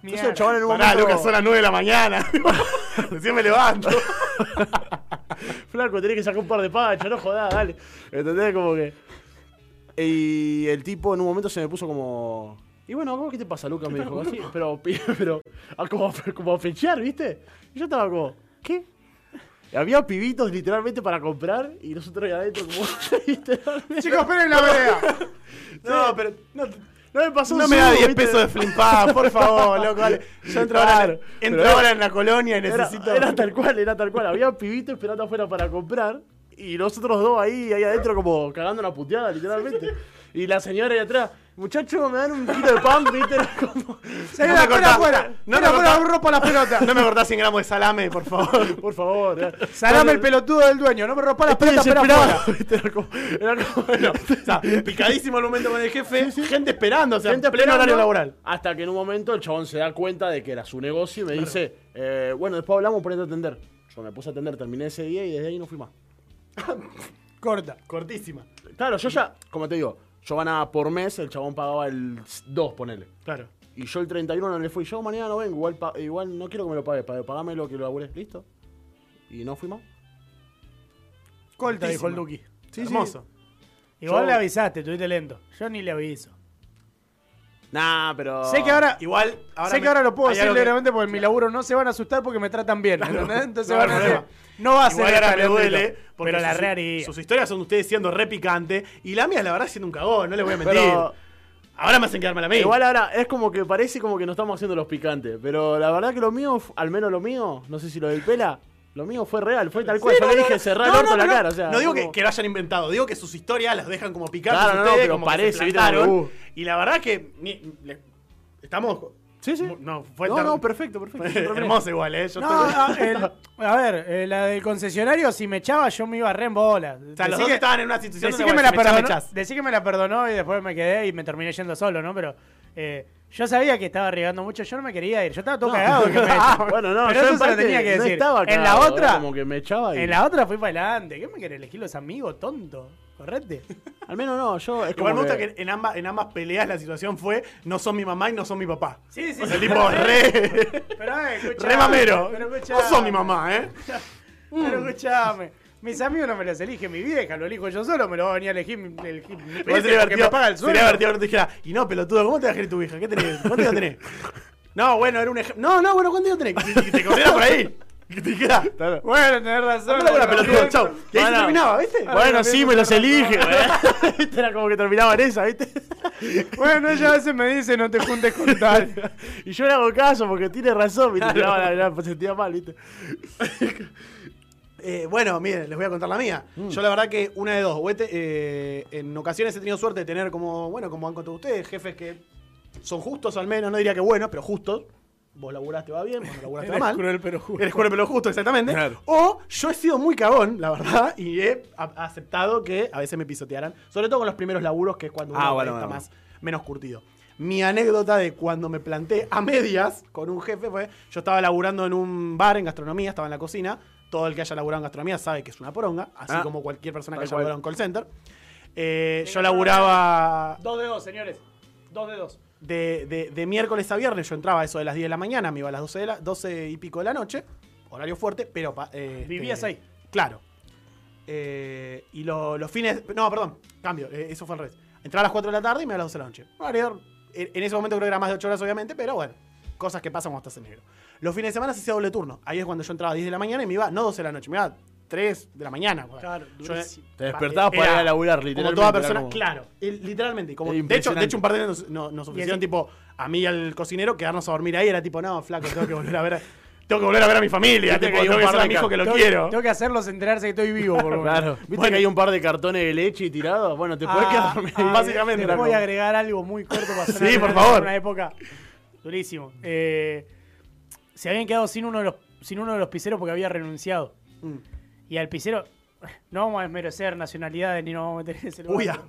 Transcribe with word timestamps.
Entonces 0.03 0.25
el 0.29 0.35
chabón 0.35 0.57
en 0.57 0.65
un 0.65 0.69
Pará, 0.71 0.87
momento. 0.87 1.03
Lucas, 1.05 1.23
son 1.23 1.31
las 1.33 1.43
9 1.43 1.57
de 1.59 1.63
la 1.63 1.71
mañana. 1.71 2.27
Recién 3.11 3.33
me 3.35 3.43
levanto. 3.45 3.89
Flaco, 5.71 6.01
tenés 6.03 6.17
que 6.17 6.23
sacar 6.25 6.41
un 6.41 6.49
par 6.49 6.61
de 6.61 6.69
pachas, 6.71 7.09
no 7.09 7.17
jodás, 7.17 7.51
dale. 7.55 7.77
¿Entendés? 8.11 8.53
Como 8.53 8.75
que. 8.75 8.93
Y 9.97 10.67
el 10.67 10.83
tipo 10.83 11.15
en 11.15 11.21
un 11.21 11.27
momento 11.29 11.49
se 11.49 11.61
me 11.61 11.69
puso 11.69 11.87
como. 11.87 12.57
Y 12.89 12.95
bueno, 12.95 13.17
¿vos 13.17 13.31
qué 13.31 13.39
te 13.39 13.47
pasa, 13.47 13.69
Lucas? 13.69 13.89
Me 13.91 14.01
dijo 14.01 14.21
así, 14.21 14.41
pero, 14.53 14.81
pero 15.17 15.41
a 15.77 15.87
como, 15.87 16.13
como 16.35 16.55
a 16.55 16.59
fechear, 16.59 17.01
¿viste? 17.01 17.41
Y 17.73 17.79
yo 17.79 17.85
estaba 17.85 18.11
como, 18.11 18.35
¿qué? 18.65 18.85
Había 19.75 20.05
pibitos 20.07 20.51
literalmente 20.51 21.01
para 21.01 21.21
comprar 21.21 21.71
y 21.81 21.95
nosotros 21.95 22.25
ahí 22.25 22.33
adentro 22.33 22.65
como. 22.67 22.87
Chicos, 24.01 24.21
esperen 24.21 24.51
la 24.51 24.61
vereda. 24.61 25.01
No, 25.85 26.15
pero. 26.17 26.33
No, 26.55 26.65
No 27.13 27.21
me 27.23 27.31
pasó 27.31 27.57
No 27.57 27.65
un 27.65 27.71
me 27.71 27.77
da 27.77 27.89
subo, 27.91 27.97
10 27.99 28.09
¿viste? 28.09 28.23
pesos 28.27 28.41
de 28.43 28.49
Flimpá, 28.49 29.13
por 29.13 29.31
favor, 29.31 29.79
loco. 29.85 30.01
dale. 30.01 30.21
Yo 30.45 30.61
entro, 30.61 30.79
ahora, 30.81 31.19
entro 31.41 31.69
ahora 31.69 31.91
en 31.93 31.99
la 32.01 32.11
colonia 32.11 32.57
y 32.57 32.59
Era, 32.65 32.77
necesito. 32.77 33.13
era 33.15 33.35
tal 33.35 33.53
cual, 33.55 33.79
era 33.79 33.97
tal 33.97 34.11
cual. 34.13 34.27
Había 34.27 34.53
pibitos 34.53 34.95
esperando 34.95 35.25
afuera 35.25 35.49
para 35.49 35.69
comprar 35.71 36.21
y 36.57 36.77
nosotros 36.77 37.21
dos 37.21 37.41
ahí, 37.41 37.73
ahí 37.73 37.83
adentro 37.85 38.15
como 38.15 38.53
cagando 38.53 38.81
una 38.81 38.93
puteada, 38.93 39.31
literalmente. 39.33 39.89
Y 40.35 40.47
la 40.47 40.61
señora 40.61 40.93
ahí 40.95 41.01
atrás, 41.01 41.31
muchachos, 41.57 42.11
me 42.11 42.19
dan 42.19 42.33
un 42.33 42.47
kilo 42.47 42.75
de 42.75 42.81
pan, 42.81 43.05
¿viste? 43.13 43.35
Era 43.35 43.49
como... 43.61 43.99
Señora, 44.33 44.55
me 44.55 44.61
espera 44.63 44.67
cortás. 44.69 44.93
afuera. 44.95 45.33
No 45.47 45.61
me 45.61 45.67
afuera, 45.67 45.99
rompo 45.99 46.31
la 46.31 46.41
pelota. 46.41 46.81
No 46.81 46.95
me 46.95 47.03
cortás 47.03 47.29
100 47.29 47.39
gramos 47.41 47.61
de 47.61 47.65
salame, 47.65 48.11
por 48.11 48.25
favor. 48.25 48.77
Por 48.81 48.95
favor. 48.95 49.43
eh. 49.43 49.53
Salame 49.73 50.13
el 50.13 50.21
pelotudo 50.21 50.61
del 50.67 50.79
dueño, 50.79 51.07
no 51.07 51.15
me 51.15 51.23
rompa 51.23 51.47
la 51.47 51.59
pelota, 51.59 51.83
desesperado, 51.83 52.23
afuera. 52.23 52.67
Era 52.71 52.91
como... 52.91 53.09
Era 53.41 53.57
como 53.65 53.87
Bueno, 53.87 54.13
o 54.13 54.45
sea, 54.45 54.61
picadísimo 54.85 55.39
el 55.39 55.45
momento 55.45 55.71
con 55.71 55.81
el 55.81 55.91
jefe, 55.91 56.31
gente 56.33 56.71
esperando, 56.71 57.17
o 57.17 57.21
sea, 57.21 57.33
Gente 57.33 57.51
pleno 57.51 57.75
horario 57.75 57.97
laboral. 57.97 58.35
Hasta 58.45 58.75
que 58.75 58.83
en 58.85 58.89
un 58.89 58.95
momento 58.95 59.35
el 59.35 59.41
chabón 59.41 59.67
se 59.67 59.79
da 59.79 59.93
cuenta 59.93 60.29
de 60.31 60.43
que 60.43 60.53
era 60.53 60.65
su 60.65 60.81
negocio 60.81 61.25
y 61.25 61.27
me 61.27 61.33
dice, 61.35 61.75
eh, 61.95 62.35
bueno, 62.37 62.57
después 62.57 62.77
hablamos, 62.77 63.03
ponete 63.03 63.23
a 63.23 63.25
atender. 63.25 63.59
Yo 63.95 64.03
me 64.03 64.13
puse 64.13 64.29
a 64.29 64.33
atender, 64.33 64.57
terminé 64.57 64.87
ese 64.87 65.03
día 65.03 65.25
y 65.27 65.33
desde 65.33 65.49
ahí 65.49 65.59
no 65.59 65.67
fui 65.67 65.77
más. 65.77 65.91
Corta. 67.41 67.77
Cortísima. 67.87 68.45
Claro, 68.77 68.97
yo 68.97 69.09
ya, 69.09 69.35
como 69.51 69.69
te 69.69 69.75
digo, 69.77 69.99
yo 70.25 70.37
ganaba 70.37 70.71
por 70.71 70.91
mes, 70.91 71.19
el 71.19 71.29
chabón 71.29 71.55
pagaba 71.55 71.87
el 71.87 72.21
2, 72.47 72.73
ponele. 72.75 73.07
Claro. 73.25 73.49
Y 73.77 73.87
yo 73.87 74.01
el 74.01 74.07
31 74.09 74.49
no 74.49 74.59
le 74.59 74.69
fui, 74.69 74.85
yo 74.85 75.01
mañana 75.03 75.29
no 75.29 75.37
vengo, 75.39 75.55
igual, 75.57 75.77
pa- 75.77 75.99
igual 75.99 76.37
no 76.39 76.49
quiero 76.49 76.65
que 76.65 76.71
me 76.71 76.77
lo 76.77 76.85
pague, 76.85 77.03
pa- 77.03 77.23
pagame 77.23 77.55
lo 77.55 77.69
que 77.69 77.75
lo 77.77 77.81
laburé, 77.85 78.11
listo. 78.15 78.45
Y 79.31 79.45
no 79.45 79.57
fui 79.57 79.69
más. 79.69 79.81
Corta, 81.57 81.89
dijo 81.89 82.09
el. 82.09 82.15
Duki. 82.15 82.41
Sí, 82.71 82.83
Hermoso. 82.83 83.25
Igual 84.01 84.23
Yo- 84.23 84.27
le 84.27 84.33
avisaste, 84.33 84.83
tuviste 84.83 85.07
lento. 85.09 85.39
Yo 85.59 85.69
ni 85.69 85.83
le 85.83 85.91
aviso. 85.91 86.31
Nah, 87.73 88.15
pero... 88.17 88.45
Sé 88.47 88.63
que 88.65 88.71
ahora, 88.71 88.97
Igual, 89.01 89.39
ahora 89.55 89.71
sé 89.71 89.77
me- 89.77 89.83
que 89.83 89.89
ahora 89.89 90.03
lo 90.03 90.15
puedo 90.15 90.31
decir 90.31 90.45
que- 90.45 90.55
libremente 90.55 90.91
porque 90.91 91.05
en 91.07 91.13
mi 91.13 91.21
laburo 91.21 91.51
no 91.51 91.63
se 91.63 91.75
van 91.75 91.87
a 91.87 91.91
asustar 91.91 92.23
porque 92.23 92.39
me 92.41 92.51
tratan 92.51 92.83
bien. 92.83 93.01
¿entendés? 93.03 93.45
Entonces 93.45 93.73
no 93.73 93.79
van 93.79 93.91
a 93.91 93.99
decir, 94.01 94.21
no 94.59 94.75
va 94.75 94.87
a 94.87 94.91
ser 94.91 95.15
ahora 95.15 95.37
me 95.37 95.45
duele. 95.45 95.97
porque 96.17 96.33
Pero 96.33 96.43
la 96.43 96.51
sus- 96.53 96.61
rearía. 96.61 97.05
Sus 97.05 97.19
historias 97.19 97.49
son 97.49 97.59
de 97.59 97.63
ustedes 97.63 97.87
siendo 97.89 98.11
re 98.11 98.27
picante. 98.27 98.85
Y 99.05 99.15
la 99.15 99.29
mía, 99.29 99.43
la 99.43 99.53
verdad, 99.53 99.69
siendo 99.69 99.87
un 99.87 99.93
cagón, 99.93 100.31
no 100.31 100.37
le 100.37 100.43
voy 100.43 100.55
a 100.55 100.57
mentir. 100.57 100.77
Pero- 100.81 101.15
Ahora 101.83 101.99
me 101.99 102.07
hacen 102.07 102.21
quedarme 102.21 102.41
a 102.41 102.43
la 102.43 102.49
mía. 102.51 102.59
Igual 102.61 102.83
ahora 102.83 103.11
es 103.15 103.27
como 103.27 103.51
que 103.51 103.65
parece 103.65 104.01
como 104.01 104.19
que 104.19 104.27
nos 104.27 104.35
estamos 104.35 104.57
haciendo 104.57 104.77
los 104.77 104.87
picantes. 104.87 105.39
Pero 105.41 105.79
la 105.79 105.91
verdad 105.91 106.13
que 106.13 106.21
lo 106.21 106.31
mío, 106.31 106.61
al 106.77 106.91
menos 106.91 107.11
lo 107.11 107.21
mío, 107.21 107.63
no 107.69 107.79
sé 107.79 107.89
si 107.89 108.01
lo 108.01 108.09
del 108.09 108.21
pela, 108.21 108.59
lo 108.95 109.07
mío 109.07 109.25
fue 109.25 109.41
real, 109.41 109.71
fue 109.71 109.85
tal 109.85 110.01
cual. 110.01 110.15
Sí, 110.17 110.21
Yo 110.21 110.27
no, 110.29 110.33
le 110.35 110.39
dije 110.39 110.59
cerrar 110.59 110.89
No, 110.89 110.95
el 110.95 111.01
orto 111.01 111.17
no, 111.17 111.25
la 111.25 111.27
cara. 111.33 111.49
O 111.49 111.53
sea, 111.53 111.71
no 111.71 111.79
digo 111.79 111.95
que, 111.95 112.01
como- 112.03 112.13
que 112.13 112.21
lo 112.23 112.29
hayan 112.29 112.47
inventado, 112.47 112.91
digo 112.91 113.07
que 113.07 113.15
sus 113.17 113.35
historias 113.35 113.77
las 113.77 113.87
dejan 113.87 114.13
como 114.13 114.27
picantes 114.27 114.63
Claro, 114.63 114.77
no, 114.79 114.85
ustedes, 114.85 115.01
pero 115.05 115.15
como 115.15 115.27
que 115.27 115.31
parece, 115.31 115.71
se 115.71 115.73
como, 116.03 116.13
uh. 116.23 116.31
Y 116.57 116.65
la 116.65 116.77
verdad 116.77 117.01
que 117.01 117.33
ni- 117.41 117.63
le- 117.85 117.99
estamos... 118.63 118.99
Sí, 119.41 119.57
sí. 119.57 119.67
No, 119.81 120.05
fue 120.05 120.29
no, 120.29 120.43
no, 120.43 120.61
perfecto, 120.61 121.01
perfecto. 121.01 121.55
hermoso 121.57 121.89
igual, 121.89 122.15
¿eh? 122.15 122.29
Yo 122.29 122.43
No, 122.43 122.69
estoy- 122.69 122.75
ah, 122.77 122.97
el- 123.59 123.65
a 123.67 123.77
ver, 123.77 124.05
eh, 124.07 124.27
la 124.27 124.45
del 124.47 124.63
concesionario, 124.63 125.33
si 125.33 125.47
me 125.47 125.59
echaba, 125.59 125.89
yo 125.89 126.07
me 126.07 126.19
iba 126.19 126.31
re 126.33 126.45
en 126.45 126.53
bola. 126.55 126.99
O 127.01 127.17
sea, 127.17 127.27
los 127.29 127.39
Decí 127.39 127.41
dos 127.41 127.49
que- 127.49 127.55
estaban 127.55 127.81
en 127.81 127.87
una 127.87 127.99
situación 128.03 128.33
Decí 128.33 128.45
que 128.45 128.53
me 128.53 128.63
la 128.63 128.69
si 128.69 128.77
me 128.77 128.83
me 128.85 128.85
perdonó, 128.85 129.23
decí 129.33 129.55
que 129.55 129.63
me 129.63 129.71
la 129.71 129.83
perdonó 129.83 130.29
y 130.29 130.35
después 130.35 130.63
me 130.63 130.75
quedé 130.75 131.07
y 131.07 131.13
me 131.15 131.25
terminé 131.25 131.53
yendo 131.53 131.75
solo, 131.75 132.03
¿no? 132.03 132.13
Pero 132.13 132.35
eh, 132.77 133.07
yo 133.33 133.47
sabía 133.47 133.79
que 133.79 133.87
estaba 133.87 134.09
arriesgando 134.09 134.43
mucho, 134.43 134.63
yo 134.63 134.77
no 134.77 134.83
me 134.83 134.93
quería 134.93 135.25
ir, 135.25 135.33
yo 135.33 135.41
estaba 135.41 135.59
todo 135.59 135.71
No. 135.71 135.77
cagado 135.77 136.05
que 136.05 136.11
me 136.13 136.21
bueno, 136.71 136.95
no, 136.95 137.09
Pero 137.09 137.21
yo 137.21 137.29
eso 137.29 137.39
se 137.39 137.51
lo 137.51 137.57
tenía 137.57 137.83
que 137.83 137.97
no 137.97 138.03
decir. 138.03 138.13
estaba 138.15 138.45
en 138.47 138.63
la 138.63 138.79
otra, 138.81 139.15
como 139.15 139.33
que 139.33 139.45
me 139.45 139.59
echaba 139.59 139.95
y... 139.97 140.01
en 140.01 140.11
la 140.11 140.25
otra 140.25 140.47
fui 140.47 140.57
para 140.57 140.91
adelante. 140.93 141.21
¿Qué 141.21 141.29
me 141.29 141.39
querés 141.39 141.57
elegir 141.57 141.81
los 141.81 141.95
amigos, 141.95 142.39
tonto? 142.41 142.91
Correte. 143.17 143.63
Al 144.09 144.17
menos 144.17 144.37
no, 144.37 144.59
yo 144.59 144.85
es 144.87 144.97
Igual 144.97 145.15
me 145.15 145.21
gusta 145.21 145.37
que 145.37 145.55
en 145.57 145.69
ambas, 145.71 145.95
en 145.95 146.07
ambas 146.07 146.27
peleas 146.33 146.67
la 146.67 146.79
situación 146.79 147.17
fue 147.17 147.45
no 147.65 147.79
son 147.79 147.95
mi 147.95 148.05
mamá 148.05 148.31
y 148.31 148.33
no 148.33 148.45
son 148.45 148.59
mi 148.59 148.67
papá. 148.67 148.99
Sí, 149.11 149.33
sí, 149.33 149.43
O 149.43 149.47
sí. 149.47 149.53
sea, 149.53 149.61
tipo, 149.61 149.89
re, 149.91 150.83
Pero, 150.99 151.19
eh, 151.29 151.57
re 151.59 151.77
mamero. 151.77 152.31
Pero 152.33 152.49
No 152.49 152.81
son 152.89 153.05
mi 153.05 153.13
mamá, 153.13 153.55
¿eh? 153.55 153.69
Pero 154.51 154.89
escuchame. 154.89 155.53
Mis 155.83 156.01
amigos 156.03 156.29
no 156.29 156.37
me 156.37 156.45
los 156.45 156.61
elige 156.61 156.89
mi 156.89 157.03
vieja, 157.03 157.37
lo 157.39 157.47
elijo 157.47 157.69
yo 157.71 157.83
solo, 157.85 158.07
me 158.09 158.17
lo 158.19 158.25
va 158.27 158.31
a 158.33 158.35
venir 158.35 158.49
a 158.49 158.53
elegir 158.53 158.77
mi, 158.77 158.95
elegir 159.09 159.37
mi 159.37 159.53
sería 159.55 159.81
divertido, 159.81 160.27
me 160.27 160.31
paga 160.31 160.49
el 160.49 160.59
sueldo. 160.59 160.75
sería 160.79 160.83
divertido 160.89 161.13
que 161.13 161.19
te 161.19 161.25
dijera, 161.25 161.49
y 161.65 161.73
no, 161.73 161.89
pelotudo, 161.89 162.25
¿cómo 162.25 162.39
te 162.39 162.47
va 162.47 162.53
a 162.53 162.55
querer 162.55 162.69
tu 162.69 162.83
hija? 162.83 162.99
¿Qué 162.99 163.09
tenés? 163.09 163.39
¿Cuántos 163.41 163.61
años 163.61 163.75
tenés? 163.75 163.97
No, 164.73 164.99
bueno, 164.99 165.21
era 165.21 165.29
un 165.31 165.37
ejemplo. 165.37 165.61
No, 165.69 165.83
no, 165.83 165.95
bueno, 165.95 166.11
¿cuántos 166.11 166.31
años 166.31 166.39
tenés? 166.39 166.65
Que 166.65 166.91
te, 166.93 166.93
que 167.03 167.05
corriera 167.05 167.33
por 167.33 167.43
ahí. 167.43 167.77
Que 168.09 168.21
te 168.23 168.31
dijera. 168.31 168.63
Bueno, 169.03 169.39
tenés 169.43 169.65
razón. 169.65 170.01
Con 170.01 170.19
la 170.19 170.31
pelotudo, 170.31 170.69
chau. 170.69 170.91
Y 171.13 171.19
ahí 171.19 171.25
se 171.25 171.31
Bueno. 171.31 171.37
terminaba, 171.39 171.79
¿viste? 171.79 172.05
Bueno, 172.05 172.45
sí, 172.45 172.65
me 172.65 172.77
los 172.77 172.91
elige, 172.93 173.37
güey. 173.37 174.15
Viste, 174.19 174.39
Era 174.39 174.53
como 174.53 174.69
que 174.69 174.77
terminaba 174.77 175.15
en 175.15 175.21
esa, 175.21 175.45
¿viste? 175.45 175.69
Bueno, 176.57 176.89
ella 176.91 177.09
a 177.09 177.13
veces 177.13 177.35
me 177.35 177.53
dice 177.55 177.77
no 177.77 177.91
te 177.91 177.99
juntes 177.99 178.33
con 178.35 178.57
tal. 178.59 179.13
Y 179.45 179.51
yo 179.53 179.67
le 179.67 179.73
hago 179.73 179.93
caso 179.93 180.29
porque 180.29 180.49
tiene 180.51 180.73
razón, 180.73 181.15
¿viste? 181.15 181.35
No, 181.35 181.57
la, 181.59 181.73
la, 181.75 181.95
se 181.97 182.03
sentía 182.11 182.35
mal, 182.35 182.53
¿viste? 182.53 182.75
Eh, 184.83 185.07
bueno, 185.11 185.41
miren, 185.41 185.69
les 185.69 185.77
voy 185.77 185.87
a 185.87 185.91
contar 185.91 186.09
la 186.09 186.19
mía. 186.19 186.45
Yo 186.57 186.83
la 186.83 186.89
verdad 186.89 187.09
que 187.09 187.33
una 187.35 187.55
de 187.55 187.63
dos. 187.63 187.79
o 187.81 187.91
este, 187.91 188.09
eh, 188.11 188.87
en 188.91 189.17
ocasiones 189.17 189.55
he 189.57 189.59
tenido 189.61 189.77
suerte 189.79 190.01
de 190.01 190.07
tener 190.07 190.31
como, 190.31 190.71
bueno, 190.71 190.91
como 190.91 191.09
han 191.09 191.15
contado 191.15 191.35
ustedes, 191.37 191.67
jefes 191.69 191.95
que 191.97 192.19
son 192.83 193.01
justos 193.01 193.37
al 193.37 193.47
menos, 193.47 193.71
no 193.71 193.79
diría 193.79 193.95
que 193.95 194.01
buenos, 194.01 194.29
pero 194.31 194.43
justos. 194.43 194.85
Vos 195.33 195.53
laburaste 195.53 195.93
va 195.93 196.03
bien, 196.03 196.23
vos 196.25 196.37
no 196.37 196.43
laburaste 196.43 196.71
va 196.71 196.77
Eres 196.77 196.81
mal. 196.81 196.97
cruel 196.97 197.21
pero 197.21 197.39
justo. 197.41 197.63
Eres 197.63 197.73
cruel 197.73 197.91
pero 197.91 198.07
justo, 198.07 198.29
exactamente. 198.29 198.73
Claro. 198.73 199.01
O 199.07 199.39
yo 199.49 199.71
he 199.71 199.75
sido 199.75 199.97
muy 199.97 200.17
cagón, 200.17 200.61
la 200.61 200.71
verdad, 200.71 201.15
y 201.17 201.41
he 201.41 201.63
aceptado 201.77 202.65
que 202.65 202.91
a 202.93 202.99
veces 202.99 203.17
me 203.19 203.25
pisotearan. 203.25 203.73
Sobre 203.89 204.09
todo 204.09 204.19
con 204.19 204.27
los 204.27 204.35
primeros 204.35 204.63
laburos, 204.63 204.97
que 204.97 205.07
es 205.07 205.13
cuando 205.13 205.35
uno 205.35 205.43
Ah, 205.43 205.53
bueno, 205.53 205.71
está 205.73 205.87
bueno, 205.87 205.95
más, 205.95 206.11
menos 206.41 206.63
curtido. 206.63 207.03
Mi 207.39 207.63
anécdota 207.63 208.17
de 208.19 208.35
cuando 208.35 208.69
me 208.69 208.81
planté 208.81 209.29
a 209.31 209.41
medias 209.41 210.05
con 210.13 210.29
un 210.29 210.43
jefe 210.43 210.69
fue, 210.69 210.91
yo 211.11 211.21
estaba 211.21 211.41
laburando 211.41 211.87
en 211.87 211.95
un 211.95 212.37
bar 212.37 212.59
en 212.59 212.67
gastronomía, 212.67 213.11
estaba 213.11 213.27
en 213.27 213.31
la 213.31 213.39
cocina. 213.39 213.79
Todo 214.11 214.27
el 214.27 214.35
que 214.35 214.41
haya 214.43 214.57
laburado 214.57 214.81
en 214.81 214.83
gastronomía 214.83 215.17
sabe 215.19 215.43
que 215.43 215.51
es 215.53 215.61
una 215.61 215.73
poronga, 215.73 216.11
así 216.17 216.35
Ah. 216.37 216.43
como 216.43 216.63
cualquier 216.63 216.93
persona 216.93 217.17
que 217.17 217.23
haya 217.23 217.31
cual. 217.31 217.43
laburado 217.45 217.59
en 217.59 217.63
call 217.63 217.77
center. 217.77 218.07
Eh, 218.77 219.25
yo 219.33 219.41
laburaba 219.43 220.59
Dos 220.61 220.79
de 220.79 220.85
dos, 220.87 221.03
señores. 221.03 221.39
Dos 221.93 222.09
de 222.09 222.17
dos. 222.17 222.39
de, 222.61 223.07
de- 223.09 223.31
de 223.31 223.47
miércoles 223.47 223.91
a 223.91 223.97
viernes, 223.97 224.29
yo 224.29 224.35
entraba 224.35 224.61
a 224.61 224.65
eso 224.65 224.79
de 224.79 224.85
las 224.85 224.95
10 224.95 225.05
de 225.07 225.09
la 225.09 225.17
mañana, 225.17 225.51
me 225.51 225.61
iba 225.61 225.69
a 225.71 225.73
las 225.73 225.81
12, 225.81 225.99
de 226.01 226.07
la, 226.07 226.19
12 226.21 226.69
y 226.69 226.77
pico 226.77 226.99
de 227.01 227.07
la 227.07 227.15
noche, 227.15 227.45
horario 227.89 228.17
fuerte, 228.17 228.47
pero... 228.47 228.75
pa- 228.75 228.91
eh, 228.93 229.25
Vivías 229.29 229.59
este, 229.61 229.67
ahí. 229.67 229.81
Claro. 230.11 230.41
Eh, 231.27 232.05
y 232.13 232.25
lo- 232.25 232.59
los 232.59 232.71
fines... 232.71 233.03
No, 233.15 233.29
perdón, 233.31 233.59
cambio, 233.83 234.09
eh, 234.11 234.27
eso 234.31 234.47
fue 234.47 234.55
al 234.55 234.59
revés. 234.61 234.77
Entraba 235.03 235.21
a 235.23 235.25
las 235.25 235.33
4 235.33 235.51
de 235.51 235.57
la 235.59 235.63
tarde 235.63 235.83
y 235.83 235.87
me 235.87 235.93
iba 235.93 235.97
a 235.97 235.99
las 235.99 236.13
12 236.13 236.19
de 236.19 236.23
la 236.23 236.29
noche. 236.29 236.47
Horario- 236.59 237.01
en, 237.33 237.51
en 237.55 237.63
ese 237.63 237.75
momento 237.75 237.97
creo 237.97 238.07
que 238.07 238.09
era 238.09 238.19
más 238.19 238.29
de 238.31 238.35
8 238.35 238.49
horas, 238.49 238.63
obviamente, 238.63 238.95
pero 238.95 239.15
bueno, 239.15 239.35
cosas 239.79 240.03
que 240.03 240.11
pasan 240.11 240.33
cuando 240.33 240.49
estás 240.49 240.57
en 240.59 240.65
negro. 240.65 240.83
Los 241.21 241.35
fines 241.35 241.51
de 241.51 241.53
semana 241.55 241.73
se 241.75 241.81
hacía 241.81 241.95
doble 241.95 242.11
turno. 242.11 242.41
Ahí 242.45 242.59
es 242.59 242.65
cuando 242.65 242.83
yo 242.85 242.93
entraba 242.93 243.13
a 243.13 243.15
10 243.15 243.25
de 243.27 243.31
la 243.31 243.39
mañana 243.39 243.63
y 243.63 243.67
me 243.67 243.75
iba, 243.75 243.91
no 243.91 244.03
12 244.05 244.19
de 244.23 244.25
la 244.25 244.33
noche, 244.33 244.51
me 244.51 244.57
iba 244.57 244.75
3 245.09 245.51
de 245.55 245.65
la 245.65 245.71
mañana. 245.71 246.05
bueno. 246.07 246.21
Claro, 246.21 246.47
Yo- 246.59 246.67
durísimo. 246.75 247.07
Te 247.17 247.25
despertabas 247.25 247.71
para 247.73 247.85
era 247.85 247.93
ir 247.95 247.99
a 248.01 248.05
laburar, 248.05 248.39
Como 248.39 248.49
literalmente. 248.49 248.77
toda 248.77 248.89
era 248.89 248.99
persona, 249.01 249.21
como- 249.21 249.31
claro, 249.31 249.67
literalmente. 249.81 250.55
Como, 250.55 250.73
Era 250.73 250.75
de, 250.75 250.79
hecho, 250.79 250.89
de 250.89 250.95
impresionante. 250.95 251.25
hecho, 251.27 251.37
un 251.37 251.43
par 251.43 251.53
de 251.53 251.59
años 251.63 251.79
nos, 251.81 251.91
nos- 251.91 252.13
nos 252.13 252.29
ofrecieron, 252.29 252.55
así- 252.59 252.61
tipo, 252.67 252.89
a 253.17 253.29
mí 253.29 253.41
y 253.41 253.47
al 253.47 253.75
cocinero, 253.75 254.17
quedarnos 254.17 254.49
a 254.49 254.53
dormir 254.53 254.77
ahí. 254.77 254.89
Era 254.89 255.03
tipo, 255.03 255.21
no, 255.21 255.43
flaco, 255.43 255.67
tengo 255.69 255.87
que 255.87 255.95
volver 255.95 256.17
a 256.17 256.23
ver 256.23 256.35
a, 256.35 256.39
tengo 256.87 257.01
que, 257.01 257.07
volver 257.07 257.23
a, 257.23 257.27
ver 257.27 257.37
a 257.37 257.41
mi 257.41 257.49
familia. 257.49 257.93
Viste 257.99 258.07
tipo, 258.07 258.13
que 258.17 258.21
hay 258.21 258.23
tengo 258.29 258.35
un 258.37 258.41
que 258.41 258.47
par 258.47 258.57
a 258.57 258.63
de 258.63 258.69
mi 258.69 258.75
hijo 258.75 258.83
ca- 258.85 258.89
que 258.89 258.97
lo 258.97 259.05
Tengo, 259.05 259.17
quiero. 259.17 259.49
tengo 259.51 259.63
que 259.63 259.69
hacerlos 259.69 260.09
enterarse 260.09 260.47
que 260.47 260.51
estoy 260.51 260.73
vivo, 260.73 260.97
por 260.97 261.11
lo 261.13 261.23
menos. 261.23 261.39
Claro. 261.39 261.57
¿Viste 261.61 261.77
Bueno. 261.77 261.91
que 261.91 261.97
hay 261.99 262.07
un 262.07 262.15
par 262.15 262.31
de 262.31 262.41
cartones 262.41 262.83
de 262.83 262.95
leche 262.95 263.29
tirados? 263.31 263.77
Bueno, 263.77 263.99
te 263.99 264.07
podés 264.07 264.27
Ah, 264.27 264.31
quedar 264.31 264.55
dormido. 264.55 264.77
ah, 264.79 264.93
básicamente, 264.93 265.39
Te 265.39 265.45
era 265.45 265.57
voy 265.57 265.69
a 265.71 265.73
como- 265.73 265.79
agregar 265.79 266.15
algo 266.15 266.45
muy 266.45 266.65
corto 266.65 266.87
para 266.87 267.05
Sí, 267.07 267.13
sonar 267.13 267.41
por 267.41 267.49
en 267.51 267.55
favor. 267.57 267.83
una 267.83 267.95
época 267.97 268.33
durísimo. 269.03 269.53
Eh, 269.63 270.27
se 271.21 271.29
habían 271.29 271.47
quedado 271.47 271.69
sin 271.69 271.85
uno 271.85 271.99
de 271.99 272.05
los 272.05 272.15
sin 272.41 272.59
uno 272.61 272.73
de 272.73 272.79
los 272.79 272.89
piseros 272.89 273.19
porque 273.19 273.33
había 273.33 273.51
renunciado. 273.51 274.15
Mm. 274.41 274.55
Y 275.11 275.19
al 275.19 275.29
pisero 275.29 275.65
no 276.31 276.47
vamos 276.47 276.61
a 276.61 276.63
desmerecer 276.63 277.15
nacionalidades 277.17 277.85
ni 277.85 277.93
nos 277.93 278.05
vamos 278.05 278.15
a 278.15 278.25
meter 278.25 278.37
en 278.43 278.49
ese 278.49 278.63
lugar. 278.63 278.77
Uy, 278.79 278.89
ah, 278.89 279.03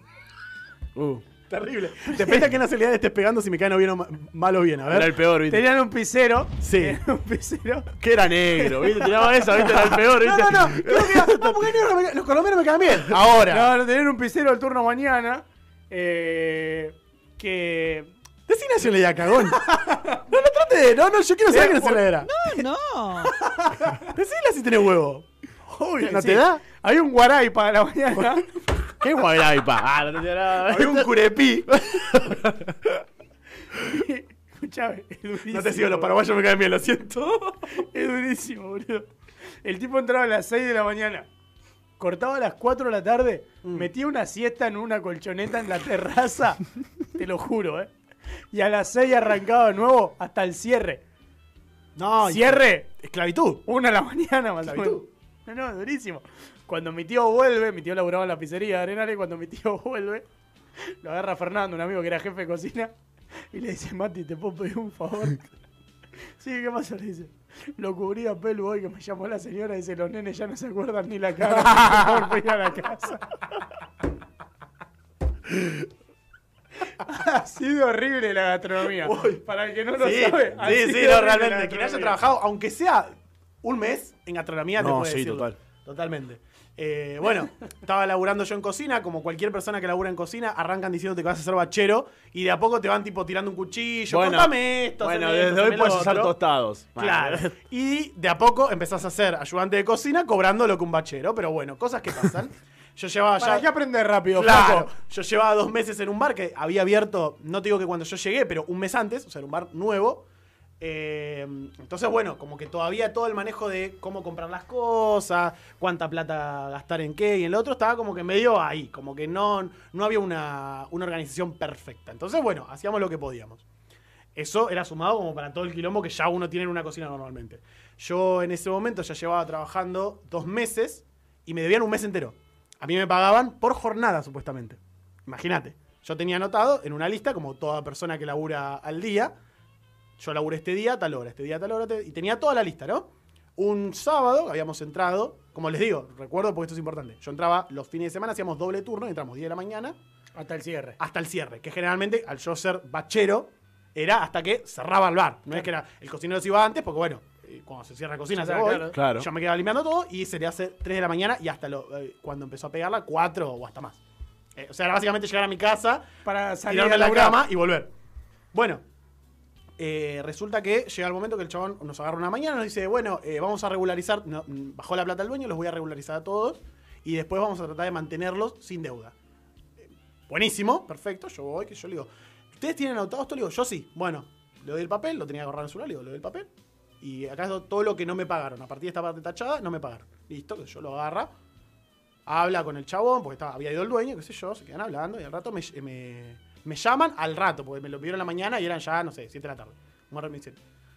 Uh, 0.93 1.21
terrible. 1.47 1.89
Depende 2.17 2.47
a 2.47 2.49
qué 2.49 2.59
nacionalidad 2.59 2.93
estés 2.95 3.11
pegando 3.11 3.41
si 3.41 3.49
me 3.49 3.57
caen 3.57 3.71
o 3.71 3.77
bien 3.77 3.91
o 3.91 3.95
ma- 3.95 4.09
mal 4.33 4.53
o 4.57 4.61
bien. 4.61 4.81
A 4.81 4.87
era 4.87 4.95
ver. 4.95 5.03
el 5.07 5.13
peor, 5.13 5.41
¿viste? 5.41 5.55
Tenían 5.55 5.79
un 5.79 5.89
pisero. 5.89 6.47
Sí. 6.59 6.79
tenían 6.81 7.01
un 7.07 7.19
pisero. 7.19 7.83
Que 8.01 8.11
era 8.11 8.27
negro, 8.27 8.81
¿viste? 8.81 8.99
Tiraba 9.05 9.33
esa, 9.37 9.55
¿viste? 9.55 9.71
Era 9.71 9.83
el 9.83 9.89
peor, 9.91 10.25
No, 10.25 10.35
¿viste? 10.35 10.51
no, 10.51 10.67
no. 10.67 10.75
Creo 10.83 11.07
que, 11.07 11.15
no, 11.37 11.53
porque 11.53 11.71
no, 11.89 11.95
me- 11.95 12.13
los 12.13 12.25
colombianos 12.25 12.59
me 12.59 12.65
caen 12.65 12.79
bien. 12.81 12.99
Ahora. 13.15 13.55
No, 13.55 13.77
no, 13.77 13.85
tenían 13.85 14.09
un 14.09 14.17
pisero 14.17 14.49
al 14.49 14.59
turno 14.59 14.83
mañana. 14.83 15.45
eh, 15.89 16.91
que. 17.37 18.03
Decí 18.49 18.65
nacionalidad, 18.73 19.15
cagón. 19.15 19.45
No, 19.49 20.40
no. 20.95 20.95
No, 20.95 21.09
no, 21.09 21.21
yo 21.21 21.35
quiero 21.35 21.51
saber 21.51 21.67
qué 21.69 21.73
nacionalidad 21.75 22.07
era. 22.07 22.27
No. 22.63 23.23
Decila 24.15 24.51
si 24.53 24.63
tenés 24.63 24.79
huevo. 24.79 25.25
Uy, 25.79 26.09
¿no 26.11 26.21
sí, 26.21 26.27
te 26.27 26.35
da? 26.35 26.59
Había 26.83 27.01
un 27.01 27.11
guaray 27.11 27.49
para 27.49 27.71
la 27.71 27.85
mañana. 27.85 28.35
¿Qué 29.01 29.13
guayraipa? 29.13 29.81
Ah, 29.83 30.11
no 30.11 30.21
te. 30.21 30.31
Había 30.39 30.87
un 30.89 31.03
curepí. 31.03 31.65
Escuchame, 34.53 35.03
es 35.09 35.21
durísimo. 35.23 35.53
No 35.55 35.63
te 35.63 35.73
sigo, 35.73 35.89
los 35.89 35.99
paraguayos 35.99 36.35
me 36.37 36.43
caen 36.43 36.59
bien, 36.59 36.71
lo 36.71 36.79
siento. 36.79 37.27
Es 37.93 38.07
durísimo, 38.07 38.69
boludo. 38.69 39.05
El 39.63 39.79
tipo 39.79 39.97
entraba 39.97 40.25
a 40.25 40.27
las 40.27 40.45
6 40.47 40.67
de 40.67 40.73
la 40.73 40.83
mañana, 40.83 41.25
cortaba 41.97 42.35
a 42.35 42.39
las 42.39 42.53
4 42.55 42.85
de 42.85 42.91
la 42.91 43.03
tarde, 43.03 43.43
Mm. 43.63 43.75
metía 43.77 44.07
una 44.07 44.25
siesta 44.25 44.67
en 44.67 44.77
una 44.77 45.01
colchoneta 45.01 45.59
en 45.59 45.69
la 45.69 45.79
terraza, 45.79 46.57
te 47.17 47.25
lo 47.27 47.37
juro, 47.37 47.81
¿eh? 47.81 47.89
Y 48.51 48.61
a 48.61 48.69
las 48.69 48.91
6 48.93 49.13
arrancaba 49.13 49.67
de 49.67 49.73
nuevo 49.73 50.15
hasta 50.19 50.43
el 50.43 50.53
cierre. 50.53 51.03
No, 51.97 52.29
y- 52.29 52.33
Cierre, 52.33 52.87
Esclavitud. 53.01 53.59
una 53.65 53.89
de 53.89 53.93
la 53.93 54.01
mañana 54.03 54.53
más 54.53 54.67
Esclavitud. 54.67 55.03
No, 55.47 55.55
no, 55.55 55.75
durísimo. 55.75 56.21
Cuando 56.65 56.91
mi 56.91 57.03
tío 57.03 57.29
vuelve, 57.31 57.71
mi 57.71 57.81
tío 57.81 57.93
laburaba 57.95 58.23
en 58.23 58.29
la 58.29 58.39
pizzería 58.39 58.77
de 58.77 58.83
Arenales, 58.83 59.17
cuando 59.17 59.37
mi 59.37 59.47
tío 59.47 59.77
vuelve, 59.83 60.23
lo 61.03 61.11
agarra 61.11 61.35
Fernando, 61.35 61.75
un 61.75 61.81
amigo 61.81 61.99
que 62.01 62.07
era 62.07 62.19
jefe 62.19 62.41
de 62.41 62.47
cocina, 62.47 62.89
y 63.51 63.59
le 63.59 63.71
dice, 63.71 63.93
Mati, 63.93 64.23
¿te 64.23 64.37
puedo 64.37 64.55
pedir 64.55 64.77
un 64.77 64.91
favor? 64.91 65.27
sí, 66.37 66.61
¿qué 66.61 66.69
pasa? 66.71 66.95
Le 66.95 67.03
dice, 67.03 67.27
lo 67.77 67.93
cubrí 67.95 68.27
a 68.27 68.35
Pelu 68.39 68.67
hoy 68.67 68.81
que 68.81 68.89
me 68.89 69.01
llamó 69.01 69.27
la 69.27 69.39
señora, 69.39 69.75
dice, 69.75 69.95
los 69.97 70.09
nenes 70.09 70.37
ya 70.37 70.47
no 70.47 70.55
se 70.55 70.67
acuerdan 70.67 71.09
ni 71.09 71.19
la 71.19 71.35
cara, 71.35 72.29
por 72.29 72.49
a 72.49 72.55
la 72.57 72.73
casa. 72.73 73.19
ha 76.99 77.45
sido 77.45 77.87
horrible 77.87 78.33
la 78.33 78.41
gastronomía. 78.43 79.07
Para 79.45 79.65
el 79.65 79.73
que 79.73 79.83
no 79.85 79.97
lo 79.97 80.07
Sí, 80.09 80.21
sabe. 80.23 80.55
ha 80.57 80.69
sí, 80.69 80.75
sido 80.75 80.87
sí, 80.99 81.07
no, 81.09 81.21
realmente. 81.21 81.67
Quien 81.69 81.81
haya 81.81 81.99
trabajado, 81.99 82.39
aunque 82.43 82.69
sea 82.69 83.09
un 83.61 83.79
mes 83.79 84.13
en 84.25 84.35
gastronomía, 84.35 84.81
te 84.81 84.87
No, 84.89 84.99
puede 84.99 85.11
sí, 85.11 85.17
decirlo. 85.19 85.37
total. 85.37 85.57
Totalmente. 85.85 86.39
Eh, 86.77 87.19
bueno, 87.21 87.49
estaba 87.81 88.07
laburando 88.07 88.43
yo 88.43 88.55
en 88.55 88.61
cocina, 88.61 89.03
como 89.03 89.21
cualquier 89.21 89.51
persona 89.51 89.81
que 89.81 89.87
labura 89.87 90.09
en 90.09 90.15
cocina, 90.15 90.49
arrancan 90.51 90.91
diciéndote 90.91 91.21
que 91.21 91.27
vas 91.27 91.39
a 91.39 91.43
ser 91.43 91.53
bachero 91.53 92.07
y 92.31 92.43
de 92.45 92.51
a 92.51 92.59
poco 92.59 92.79
te 92.79 92.87
van 92.87 93.03
tipo 93.03 93.25
tirando 93.25 93.51
un 93.51 93.57
cuchillo, 93.57 94.17
Bueno, 94.17 94.31
cortame 94.37 94.85
esto, 94.87 95.03
Bueno, 95.03 95.31
esto, 95.31 95.55
desde 95.55 95.69
hoy 95.69 95.77
puedes 95.77 95.93
usar 95.95 96.21
tostados. 96.21 96.87
Claro. 96.95 97.37
Y 97.69 98.13
de 98.15 98.29
a 98.29 98.37
poco 98.37 98.71
empezás 98.71 99.03
a 99.05 99.09
ser 99.11 99.35
ayudante 99.35 99.75
de 99.75 99.83
cocina 99.85 100.25
cobrando 100.25 100.65
lo 100.65 100.77
que 100.77 100.83
un 100.83 100.91
bachero. 100.91 101.35
Pero 101.35 101.51
bueno, 101.51 101.77
cosas 101.77 102.01
que 102.01 102.11
pasan. 102.11 102.49
Yo 103.01 103.07
llevaba 103.07 103.39
¿Para 103.39 103.55
ya. 103.55 103.61
qué 103.61 103.67
aprender 103.67 104.07
rápido, 104.07 104.41
Claro, 104.43 104.85
flaco? 104.85 104.91
yo 105.09 105.21
llevaba 105.23 105.55
dos 105.55 105.71
meses 105.71 105.99
en 105.99 106.07
un 106.09 106.19
bar 106.19 106.35
que 106.35 106.53
había 106.55 106.83
abierto, 106.83 107.37
no 107.41 107.59
te 107.61 107.69
digo 107.69 107.79
que 107.79 107.85
cuando 107.87 108.05
yo 108.05 108.15
llegué, 108.15 108.45
pero 108.45 108.63
un 108.67 108.77
mes 108.77 108.93
antes, 108.93 109.25
o 109.25 109.29
sea, 109.31 109.39
era 109.39 109.45
un 109.45 109.51
bar 109.51 109.69
nuevo. 109.73 110.27
Eh, 110.79 111.41
entonces, 111.79 112.07
bueno, 112.09 112.37
como 112.37 112.57
que 112.57 112.67
todavía 112.67 113.11
todo 113.11 113.25
el 113.25 113.33
manejo 113.33 113.69
de 113.69 113.97
cómo 113.99 114.21
comprar 114.21 114.49
las 114.51 114.65
cosas, 114.65 115.53
cuánta 115.79 116.07
plata 116.09 116.69
gastar 116.69 117.01
en 117.01 117.15
qué 117.15 117.39
y 117.39 117.43
en 117.45 117.51
lo 117.51 117.59
otro, 117.59 117.73
estaba 117.73 117.95
como 117.95 118.13
que 118.13 118.23
medio 118.23 118.61
ahí, 118.61 118.87
como 118.89 119.15
que 119.15 119.27
no, 119.27 119.67
no 119.93 120.05
había 120.05 120.19
una, 120.19 120.85
una 120.91 121.05
organización 121.05 121.53
perfecta. 121.57 122.11
Entonces, 122.11 122.41
bueno, 122.43 122.67
hacíamos 122.69 122.99
lo 122.99 123.09
que 123.09 123.17
podíamos. 123.17 123.65
Eso 124.35 124.69
era 124.69 124.85
sumado 124.85 125.17
como 125.17 125.33
para 125.33 125.51
todo 125.53 125.63
el 125.65 125.73
quilombo 125.73 126.01
que 126.03 126.09
ya 126.09 126.27
uno 126.29 126.49
tiene 126.49 126.65
en 126.65 126.69
una 126.69 126.83
cocina 126.83 127.07
normalmente. 127.07 127.59
Yo 127.97 128.43
en 128.43 128.51
ese 128.51 128.69
momento 128.69 129.01
ya 129.01 129.13
llevaba 129.15 129.43
trabajando 129.45 130.21
dos 130.29 130.45
meses 130.45 131.03
y 131.45 131.53
me 131.55 131.61
debían 131.63 131.81
un 131.81 131.89
mes 131.89 132.03
entero. 132.03 132.33
A 132.81 132.87
mí 132.87 132.95
me 132.95 133.07
pagaban 133.07 133.59
por 133.59 133.73
jornada, 133.73 134.23
supuestamente. 134.23 134.77
Imagínate. 135.27 135.75
Yo 136.03 136.17
tenía 136.17 136.37
anotado 136.37 136.81
en 136.83 136.93
una 136.93 137.07
lista, 137.07 137.33
como 137.33 137.53
toda 137.53 137.83
persona 137.83 138.17
que 138.17 138.25
labura 138.25 138.75
al 138.75 138.99
día, 138.99 139.35
yo 140.17 140.33
laburé 140.33 140.57
este 140.57 140.73
día 140.73 140.93
a 140.93 140.99
tal 140.99 141.13
hora, 141.13 141.29
este 141.29 141.43
día 141.43 141.57
a 141.57 141.59
tal 141.59 141.71
hora, 141.71 142.01
y 142.03 142.11
tenía 142.11 142.39
toda 142.39 142.55
la 142.55 142.63
lista, 142.63 142.87
¿no? 142.87 143.07
Un 143.55 143.93
sábado 143.93 144.49
habíamos 144.49 144.81
entrado, 144.81 145.37
como 145.53 145.69
les 145.69 145.79
digo, 145.79 146.09
recuerdo 146.17 146.55
porque 146.55 146.65
esto 146.65 146.73
es 146.73 146.79
importante. 146.79 147.17
Yo 147.21 147.29
entraba 147.29 147.67
los 147.69 147.87
fines 147.87 148.07
de 148.07 148.09
semana, 148.11 148.33
hacíamos 148.33 148.57
doble 148.57 148.81
turno, 148.81 149.07
entramos 149.07 149.35
10 149.35 149.45
de 149.45 149.49
la 149.49 149.55
mañana 149.55 149.93
Hasta 150.33 150.55
el 150.55 150.63
cierre. 150.63 150.95
hasta 150.97 151.19
el 151.19 151.27
cierre, 151.27 151.59
que 151.59 151.69
generalmente 151.69 152.23
al 152.27 152.37
yo 152.39 152.55
ser 152.55 152.81
bachero 152.85 153.49
era 153.93 154.23
hasta 154.23 154.41
que 154.41 154.63
cerraba 154.65 155.09
el 155.09 155.15
bar. 155.15 155.39
No 155.45 155.55
es 155.55 155.61
que 155.61 155.69
era 155.69 155.85
el 155.99 156.09
cocinero 156.09 156.41
se 156.41 156.47
iba 156.47 156.65
antes, 156.65 156.81
porque 156.81 156.97
bueno, 156.97 157.21
eh, 157.57 157.61
cuando 157.65 157.83
se 157.83 157.95
cierra 157.95 158.13
la 158.13 158.17
cocina 158.17 158.45
se 158.45 158.51
Claro, 158.51 158.61
voy. 158.65 158.75
claro. 158.75 158.91
Claro. 158.91 159.19
Yo 159.21 159.31
me 159.31 159.39
quedaba 159.41 159.57
limpiando 159.57 159.83
todo 159.83 160.05
y 160.09 160.25
se 160.25 160.39
le 160.39 160.47
hace 160.47 160.67
3 160.67 160.97
de 160.97 161.01
la 161.01 161.07
mañana 161.07 161.37
y 161.39 161.47
hasta 161.47 161.67
lo, 161.69 161.97
eh, 161.97 162.15
cuando 162.21 162.45
empezó 162.45 162.67
a 162.67 162.71
pegarla, 162.71 163.01
4 163.03 163.51
o 163.51 163.65
hasta 163.67 163.81
más. 163.81 163.95
Eh, 164.55 164.67
o 164.69 164.73
sea, 164.73 164.85
era 164.85 164.93
básicamente 164.95 165.27
llegar 165.27 165.43
a 165.43 165.47
mi 165.47 165.57
casa, 165.57 166.03
Para 166.23 166.55
salir 166.55 166.77
tirarme 166.79 166.95
a 166.95 166.97
la 166.97 167.05
laburar. 167.05 167.25
cama 167.25 167.47
y 167.49 167.55
volver. 167.55 167.89
Bueno, 168.53 168.81
eh, 169.77 170.21
resulta 170.23 170.61
que 170.61 170.81
llega 170.83 171.07
el 171.07 171.13
momento 171.13 171.37
que 171.37 171.43
el 171.43 171.49
chabón 171.49 171.77
nos 171.81 171.99
agarra 171.99 172.17
una 172.17 172.29
mañana 172.29 172.55
y 172.55 172.57
nos 172.57 172.65
dice, 172.65 172.85
bueno, 172.87 173.19
eh, 173.23 173.39
vamos 173.39 173.63
a 173.63 173.69
regularizar, 173.69 174.27
no, 174.27 174.43
mm, 174.45 174.75
bajó 174.75 174.95
la 174.95 175.05
plata 175.05 175.23
al 175.23 175.29
dueño, 175.29 175.47
los 175.47 175.57
voy 175.57 175.67
a 175.67 175.71
regularizar 175.71 176.17
a 176.17 176.23
todos 176.23 176.61
y 177.03 177.15
después 177.15 177.41
vamos 177.41 177.59
a 177.61 177.65
tratar 177.65 177.85
de 177.85 177.91
mantenerlos 177.91 178.55
sin 178.59 178.81
deuda. 178.83 179.13
Eh, 179.79 179.89
buenísimo, 180.29 180.85
perfecto, 180.85 181.29
yo 181.29 181.43
voy, 181.43 181.65
que 181.65 181.73
yo 181.73 181.87
le 181.87 181.93
digo, 181.95 182.07
¿ustedes 182.53 182.75
tienen 182.75 182.97
anotado 182.97 183.23
esto? 183.23 183.35
Le 183.35 183.39
digo, 183.41 183.49
yo 183.49 183.65
sí. 183.65 183.89
Bueno, 183.95 184.25
le 184.65 184.71
doy 184.73 184.81
el 184.81 184.89
papel, 184.89 185.17
lo 185.17 185.25
tenía 185.25 185.41
que 185.41 185.43
agarrar 185.43 185.61
en 185.61 185.65
el 185.65 185.69
celular, 185.69 185.87
le 185.87 185.93
digo, 185.93 186.03
le 186.03 186.09
doy 186.09 186.15
el 186.17 186.21
papel. 186.21 186.47
Y 187.01 187.25
acá 187.27 187.45
es 187.45 187.49
todo 187.67 187.83
lo 187.83 187.95
que 187.95 188.05
no 188.05 188.13
me 188.15 188.25
pagaron. 188.25 188.61
A 188.61 188.67
partir 188.67 188.83
de 188.83 188.89
esta 188.89 189.01
parte 189.01 189.21
tachada, 189.21 189.59
no 189.61 189.71
me 189.71 189.79
pagaron. 189.79 190.07
Listo, 190.29 190.63
yo 190.65 190.81
lo 190.81 190.93
agarra, 190.99 191.29
habla 192.25 192.63
con 192.63 192.77
el 192.77 192.85
chabón, 192.85 193.23
porque 193.23 193.43
había 193.43 193.71
ido 193.71 193.83
el 193.83 193.89
dueño, 193.89 194.15
qué 194.15 194.21
sé 194.21 194.33
yo, 194.33 194.53
se 194.55 194.63
quedan 194.65 194.81
hablando 194.81 195.19
y 195.19 195.23
al 195.23 195.31
rato 195.31 195.51
me, 195.51 195.61
me- 195.81 196.51
me 196.63 196.75
llaman 196.75 197.13
al 197.17 197.35
rato, 197.35 197.65
porque 197.65 197.81
me 197.81 197.89
lo 197.89 197.97
pidieron 197.97 198.19
la 198.19 198.25
mañana 198.25 198.59
y 198.59 198.65
eran 198.65 198.79
ya, 198.79 199.03
no 199.03 199.11
sé, 199.11 199.27
7 199.27 199.39
de 199.47 199.47
la 199.53 199.57
tarde. 199.57 199.71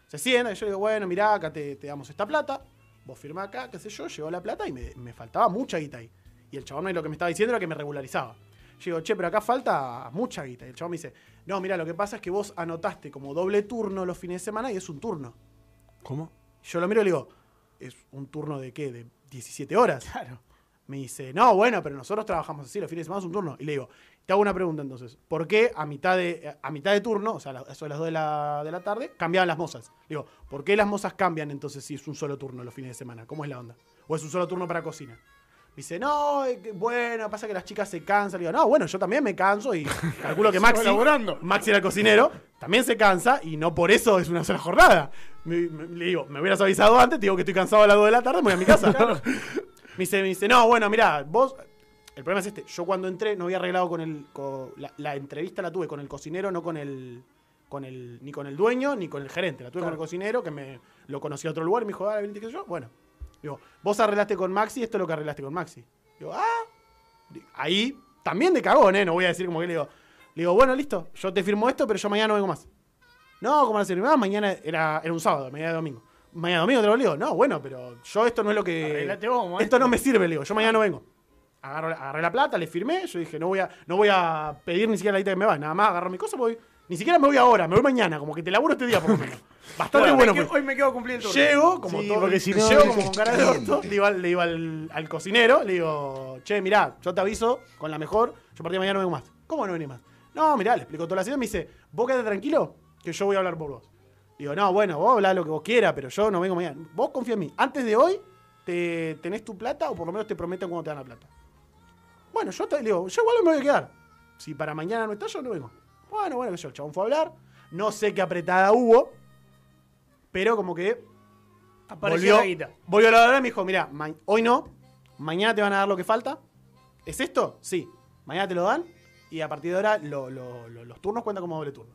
Se 0.07 0.19
sientan 0.19 0.53
y 0.53 0.57
yo 0.57 0.67
digo, 0.67 0.79
bueno, 0.79 1.07
mirá, 1.07 1.35
acá 1.35 1.51
te, 1.53 1.77
te 1.77 1.87
damos 1.87 2.09
esta 2.11 2.27
plata, 2.27 2.61
vos 3.07 3.19
firmá 3.19 3.45
acá, 3.45 3.71
qué 3.71 3.79
sé 3.79 3.89
yo, 3.89 4.07
llegó 4.07 4.31
la 4.31 4.43
plata 4.43 4.69
y 4.69 4.73
me, 4.73 4.93
me 4.97 5.13
faltaba 5.15 5.49
mucha 5.49 5.79
guita 5.79 5.99
ahí. 5.99 6.11
Y 6.51 6.57
el 6.59 6.65
chabón 6.65 6.93
lo 6.93 7.03
que 7.03 7.09
me 7.09 7.15
estaba 7.15 7.31
diciendo 7.31 7.53
era 7.53 7.59
que 7.59 7.67
me 7.67 7.75
regularizaba. 7.75 8.35
Yo 8.79 8.85
digo, 8.85 9.01
che, 9.01 9.17
pero 9.17 9.29
acá 9.29 9.41
falta 9.41 10.11
mucha 10.13 10.45
guita. 10.45 10.67
Y 10.67 10.69
el 10.69 10.75
chabón 10.75 10.91
me 10.93 10.97
dice, 10.99 11.15
no, 11.47 11.61
mira, 11.61 11.77
lo 11.77 11.87
que 11.87 11.95
pasa 11.95 12.17
es 12.17 12.23
que 12.23 12.31
vos 12.31 12.53
anotaste 12.57 13.11
como 13.11 13.33
doble 13.33 13.63
turno 13.63 14.05
los 14.05 14.19
fines 14.19 14.43
de 14.43 14.45
semana 14.45 14.71
y 14.71 14.77
es 14.77 14.89
un 14.89 15.01
turno. 15.01 15.35
¿Cómo? 16.05 16.31
Yo 16.63 16.81
lo 16.81 16.87
miro 16.87 17.01
y 17.01 17.05
le 17.05 17.11
digo, 17.11 17.29
¿es 17.81 17.97
un 18.13 18.27
turno 18.29 18.61
de 18.61 18.73
qué? 18.73 18.93
¿De 18.93 19.07
17 19.31 19.77
horas? 19.77 20.05
Claro. 20.05 20.39
Me 20.87 20.99
dice, 20.99 21.33
no, 21.33 21.57
bueno, 21.57 21.83
pero 21.83 21.97
nosotros 21.97 22.27
trabajamos 22.27 22.67
así, 22.67 22.79
los 22.79 22.91
fines 22.91 23.01
de 23.01 23.05
semana 23.07 23.21
es 23.21 23.25
un 23.25 23.33
turno. 23.33 23.57
Y 23.59 23.65
le 23.65 23.73
digo, 23.73 23.89
te 24.27 24.35
hago 24.35 24.43
una 24.43 24.53
pregunta 24.53 24.83
entonces. 24.83 25.19
¿Por 25.29 25.47
qué 25.47 25.73
a 25.75 25.87
mitad 25.87 26.17
de, 26.17 26.57
a 26.61 26.71
mitad 26.71 26.93
de 26.93 27.01
turno, 27.01 27.33
o 27.33 27.41
sea, 27.41 27.53
a 27.53 27.73
eso 27.73 27.87
de 27.87 27.89
las 27.89 27.99
2 27.99 28.07
de 28.07 28.11
la, 28.13 28.63
de 28.65 28.71
la 28.71 28.81
tarde, 28.81 29.13
cambiaban 29.17 29.49
las 29.49 29.57
mozas? 29.57 29.91
Le 30.03 30.17
digo, 30.17 30.27
¿por 30.49 30.63
qué 30.63 30.77
las 30.77 30.87
mozas 30.87 31.15
cambian 31.15 31.51
entonces 31.51 31.83
si 31.83 31.95
es 31.95 32.07
un 32.07 32.15
solo 32.15 32.37
turno 32.37 32.63
los 32.63 32.75
fines 32.75 32.91
de 32.91 32.95
semana? 32.95 33.27
¿Cómo 33.27 33.45
es 33.45 33.51
la 33.51 33.59
onda? 33.59 33.77
¿O 34.07 34.15
es 34.15 34.23
un 34.23 34.31
solo 34.31 34.47
turno 34.47 34.69
para 34.69 34.83
cocina? 34.83 35.19
Dice, 35.77 35.99
no, 35.99 36.45
bueno, 36.75 37.29
pasa 37.29 37.49
que 37.49 37.53
las 37.53 37.64
chicas 37.64 37.89
se 37.89 38.05
cansan. 38.05 38.41
Le 38.41 38.47
digo, 38.49 38.57
no, 38.57 38.68
bueno, 38.68 38.87
yo 38.87 38.99
también 38.99 39.25
me 39.25 39.35
canso 39.35 39.75
y 39.75 39.85
calculo 40.22 40.53
que 40.53 40.61
Maxi. 40.61 40.85
Maxi 41.43 41.70
era 41.70 41.79
el 41.79 41.83
cocinero, 41.83 42.31
también 42.61 42.85
se 42.85 42.97
cansa 42.97 43.41
y 43.43 43.57
no 43.57 43.75
por 43.75 43.91
eso 43.91 44.20
es 44.20 44.29
una 44.29 44.45
sola 44.45 44.59
jornada. 44.61 45.11
Me- 45.45 45.68
me- 45.68 45.87
le 45.89 46.05
digo, 46.05 46.27
me 46.27 46.41
hubieras 46.41 46.61
avisado 46.61 46.99
antes, 46.99 47.18
te 47.18 47.25
digo 47.25 47.35
que 47.35 47.43
estoy 47.43 47.55
cansado 47.55 47.83
a 47.83 47.87
las 47.89 47.97
2 47.97 48.07
de 48.07 48.11
la 48.12 48.22
tarde, 48.22 48.39
me 48.39 48.45
voy 48.45 48.53
a 48.53 48.57
mi 48.57 48.64
casa. 48.64 48.95
Me 49.97 50.03
dice, 50.03 50.20
me 50.22 50.29
dice, 50.29 50.49
no, 50.49 50.66
bueno, 50.66 50.91
mirá, 50.91 51.22
vos. 51.22 51.55
El 52.16 52.25
problema 52.25 52.41
es 52.41 52.47
este. 52.47 52.64
Yo 52.66 52.85
cuando 52.85 53.07
entré 53.07 53.37
no 53.37 53.45
había 53.45 53.59
arreglado 53.59 53.89
con 53.89 54.01
el. 54.01 54.27
con- 54.33 54.72
la, 54.77 54.93
la 54.97 55.14
entrevista 55.14 55.62
la 55.62 55.70
tuve 55.70 55.87
con 55.87 56.01
el 56.01 56.09
cocinero, 56.09 56.51
no 56.51 56.64
con 56.64 56.77
el. 56.77 57.22
Con 57.68 57.85
el, 57.85 58.18
ni 58.22 58.33
con 58.33 58.47
el 58.49 58.57
dueño, 58.57 58.97
ni 58.97 59.09
con 59.09 59.22
el 59.22 59.29
gerente. 59.31 59.62
La 59.62 59.70
tuve 59.70 59.83
con 59.83 59.93
el 59.93 59.99
cocinero, 59.99 60.43
que 60.43 60.51
me 60.51 60.81
lo 61.07 61.20
conocí 61.20 61.47
a 61.47 61.53
otro 61.53 61.62
lugar 61.62 61.85
y 61.85 61.87
me 61.87 61.91
dijo, 61.93 62.09
ah, 62.09 62.20
venite, 62.20 62.41
qué 62.41 62.47
sé 62.47 62.53
yo. 62.53 62.64
Bueno. 62.66 62.89
Digo, 63.45 63.61
vos 63.82 64.01
arreglaste 64.01 64.36
con 64.36 64.51
Maxi, 64.51 64.82
esto 64.82 64.97
es 64.97 65.01
lo 65.01 65.07
que 65.07 65.12
arreglaste 65.12 65.42
con 65.42 65.53
Maxi. 65.53 65.84
Digo, 66.18 66.32
ah. 66.32 66.62
Ahí, 67.57 67.95
también 68.22 68.55
de 68.55 68.62
cagón, 68.62 68.97
¿eh? 68.97 69.05
No 69.05 69.12
voy 69.12 69.26
a 69.26 69.28
decir 69.28 69.45
como 69.45 69.61
que 69.61 69.66
le 69.66 69.74
digo. 69.74 69.86
Le 70.34 70.42
digo, 70.45 70.55
bueno, 70.55 70.74
listo, 70.74 71.09
yo 71.14 71.30
te 71.30 71.42
firmo 71.42 71.68
esto, 71.68 71.86
pero 71.86 71.99
yo 71.99 72.09
mañana 72.09 72.28
no 72.28 72.34
vengo 72.34 72.47
más. 72.47 72.66
No, 73.42 73.66
como 73.66 73.78
la 73.78 73.84
firmás, 73.84 74.16
mañana 74.16 74.53
era, 74.64 75.03
era 75.05 75.12
un 75.12 75.20
sábado, 75.20 75.51
mañana 75.51 75.72
de 75.72 75.76
domingo. 75.76 76.03
Mañana 76.32 76.62
domingo 76.62 76.80
te 76.80 76.86
lo 76.86 76.97
digo, 76.97 77.16
no, 77.18 77.34
bueno, 77.34 77.61
pero 77.61 78.03
yo 78.03 78.26
esto 78.26 78.42
no 78.42 78.49
es 78.49 78.57
lo 78.57 78.64
que. 78.64 79.14
Vos. 79.28 79.62
Esto 79.62 79.78
no 79.78 79.88
me 79.88 79.99
sirve, 79.99 80.26
le 80.26 80.36
digo, 80.36 80.45
yo 80.45 80.55
mañana 80.55 80.72
no 80.72 80.80
vengo. 80.80 81.03
Agarro, 81.61 81.88
agarré 81.88 82.22
la 82.22 82.32
plata, 82.32 82.57
le 82.57 82.66
firmé, 82.66 83.07
yo 83.07 83.18
dije, 83.18 83.38
no 83.38 83.49
voy 83.49 83.59
a, 83.59 83.68
no 83.86 83.99
voy 83.99 84.09
a 84.11 84.59
pedir 84.64 84.88
ni 84.88 84.97
siquiera 84.97 85.12
la 85.12 85.18
guita 85.18 85.32
que 85.32 85.36
me 85.36 85.45
va, 85.45 85.59
nada 85.59 85.74
más 85.74 85.90
agarro 85.90 86.09
mi 86.09 86.16
cosa, 86.16 86.38
voy. 86.38 86.57
Ni 86.88 86.97
siquiera 86.97 87.18
me 87.18 87.26
voy 87.26 87.36
ahora, 87.36 87.68
me 87.68 87.74
voy 87.74 87.82
mañana, 87.82 88.18
como 88.18 88.34
que 88.34 88.42
te 88.42 88.51
laburo 88.51 88.72
este 88.72 88.86
día 88.86 89.01
por 89.03 89.11
lo 89.11 89.18
menos. 89.18 89.38
Bastante 89.79 90.12
Bueno, 90.12 90.33
bueno, 90.33 90.49
hoy, 90.53 90.62
me 90.62 90.77
quedo 90.77 90.93
turno. 90.93 91.33
Llego, 91.33 91.81
como 91.81 92.01
Sí, 92.01 92.09
todo, 92.09 92.21
porque 92.21 92.41
si 92.41 92.53
no, 92.53 92.69
llego 92.69 92.87
como 92.87 93.03
con 93.03 93.15
cara 93.15 93.37
de 93.37 93.45
orto, 93.45 93.81
le 93.83 93.89
digo, 93.89 94.05
al, 94.05 94.23
le 94.23 94.29
digo 94.29 94.41
al, 94.41 94.91
al 94.93 95.09
cocinero, 95.09 95.65
le 95.65 95.73
digo, 95.75 96.39
che, 96.45 96.61
mirá, 96.61 96.97
yo 97.03 97.12
te 97.15 97.21
aviso 97.21 97.61
con 97.79 97.91
la 97.91 97.99
mejor, 97.99 98.35
yo 98.35 98.61
a 98.61 98.62
partir 98.62 98.73
de 98.73 98.79
mañana 98.79 98.95
no 98.95 99.01
vengo 99.01 99.11
más. 99.11 99.25
¿Cómo 99.47 99.67
no 99.67 99.73
venís 99.73 99.89
más? 99.89 100.01
No, 100.35 100.57
mirá, 100.57 100.77
le 100.77 100.83
explico 100.83 101.05
toda 101.05 101.17
la 101.17 101.23
situación, 101.23 101.41
me 101.41 101.47
dice, 101.47 101.69
vos 101.93 102.07
quedate 102.07 102.25
tranquilo, 102.25 102.77
que 103.03 103.12
yo 103.12 103.27
voy 103.27 103.37
a 103.37 103.39
hablar 103.39 103.57
por 103.57 103.71
vos. 103.71 103.91
Digo, 104.39 104.55
no, 104.55 104.73
bueno, 104.73 104.99
vos 104.99 105.12
hablá 105.15 105.33
lo 105.33 105.45
que 105.45 105.51
vos 105.51 105.62
quieras, 105.62 105.93
pero 105.93 106.09
yo 106.09 106.31
no 106.31 106.41
vengo 106.41 106.57
mañana. 106.57 106.77
Vos 106.93 107.11
confía 107.11 107.35
en 107.35 107.41
mí. 107.41 107.55
Antes 107.57 107.85
de 107.85 107.97
hoy, 107.97 108.21
te, 108.65 109.17
tenés 109.23 109.45
tu 109.45 109.57
plata, 109.57 109.91
o 109.91 109.95
por 109.95 110.07
lo 110.07 110.12
menos 110.12 110.27
te 110.27 110.35
prometen 110.35 110.69
cuando 110.69 110.83
te 110.85 110.91
dan 110.91 110.99
la 110.99 111.05
plata. 111.05 111.29
Bueno, 112.33 112.51
yo 112.51 112.67
te 112.67 112.77
le 112.79 112.83
digo, 112.83 113.07
yo 113.07 113.23
igual 113.23 113.37
me 113.45 113.51
voy 113.51 113.61
a 113.61 113.62
quedar. 113.62 113.91
Si 114.39 114.55
para 114.55 114.75
mañana 114.75 115.07
no 115.07 115.12
está, 115.12 115.27
yo 115.27 115.41
no 115.41 115.51
vengo. 115.51 115.71
Bueno, 116.11 116.37
bueno, 116.37 116.57
yo, 116.57 116.69
el 116.69 116.75
chabón 116.75 116.93
fue 116.93 117.03
a 117.03 117.05
hablar. 117.05 117.33
No 117.71 117.93
sé 117.93 118.12
qué 118.12 118.23
apretada 118.23 118.73
hubo, 118.73 119.12
pero 120.35 120.57
como 120.57 120.74
que 120.74 121.01
Apareció 121.89 122.35
volvió, 122.35 122.37
la 122.39 122.45
guita. 122.47 122.70
volvió 122.87 123.09
a 123.09 123.12
la 123.12 123.28
hora 123.28 123.39
y 123.39 123.41
me 123.43 123.49
dijo, 123.49 123.64
mira, 123.64 123.89
hoy 124.24 124.43
no, 124.43 124.68
mañana 125.18 125.55
te 125.55 125.62
van 125.62 125.72
a 125.72 125.76
dar 125.76 125.89
lo 125.89 125.97
que 125.97 126.03
falta. 126.03 126.41
¿Es 127.07 127.20
esto? 127.20 127.59
Sí. 127.61 127.89
Mañana 128.26 128.49
te 128.49 128.55
lo 128.57 128.64
dan 128.64 128.85
y 129.30 129.41
a 129.41 129.49
partir 129.49 129.70
de 129.70 129.76
ahora 129.76 129.99
lo- 129.99 130.28
lo- 130.28 130.68
lo- 130.68 130.85
los 130.85 131.01
turnos 131.01 131.22
cuentan 131.22 131.43
como 131.43 131.57
doble 131.57 131.70
turno. 131.70 131.95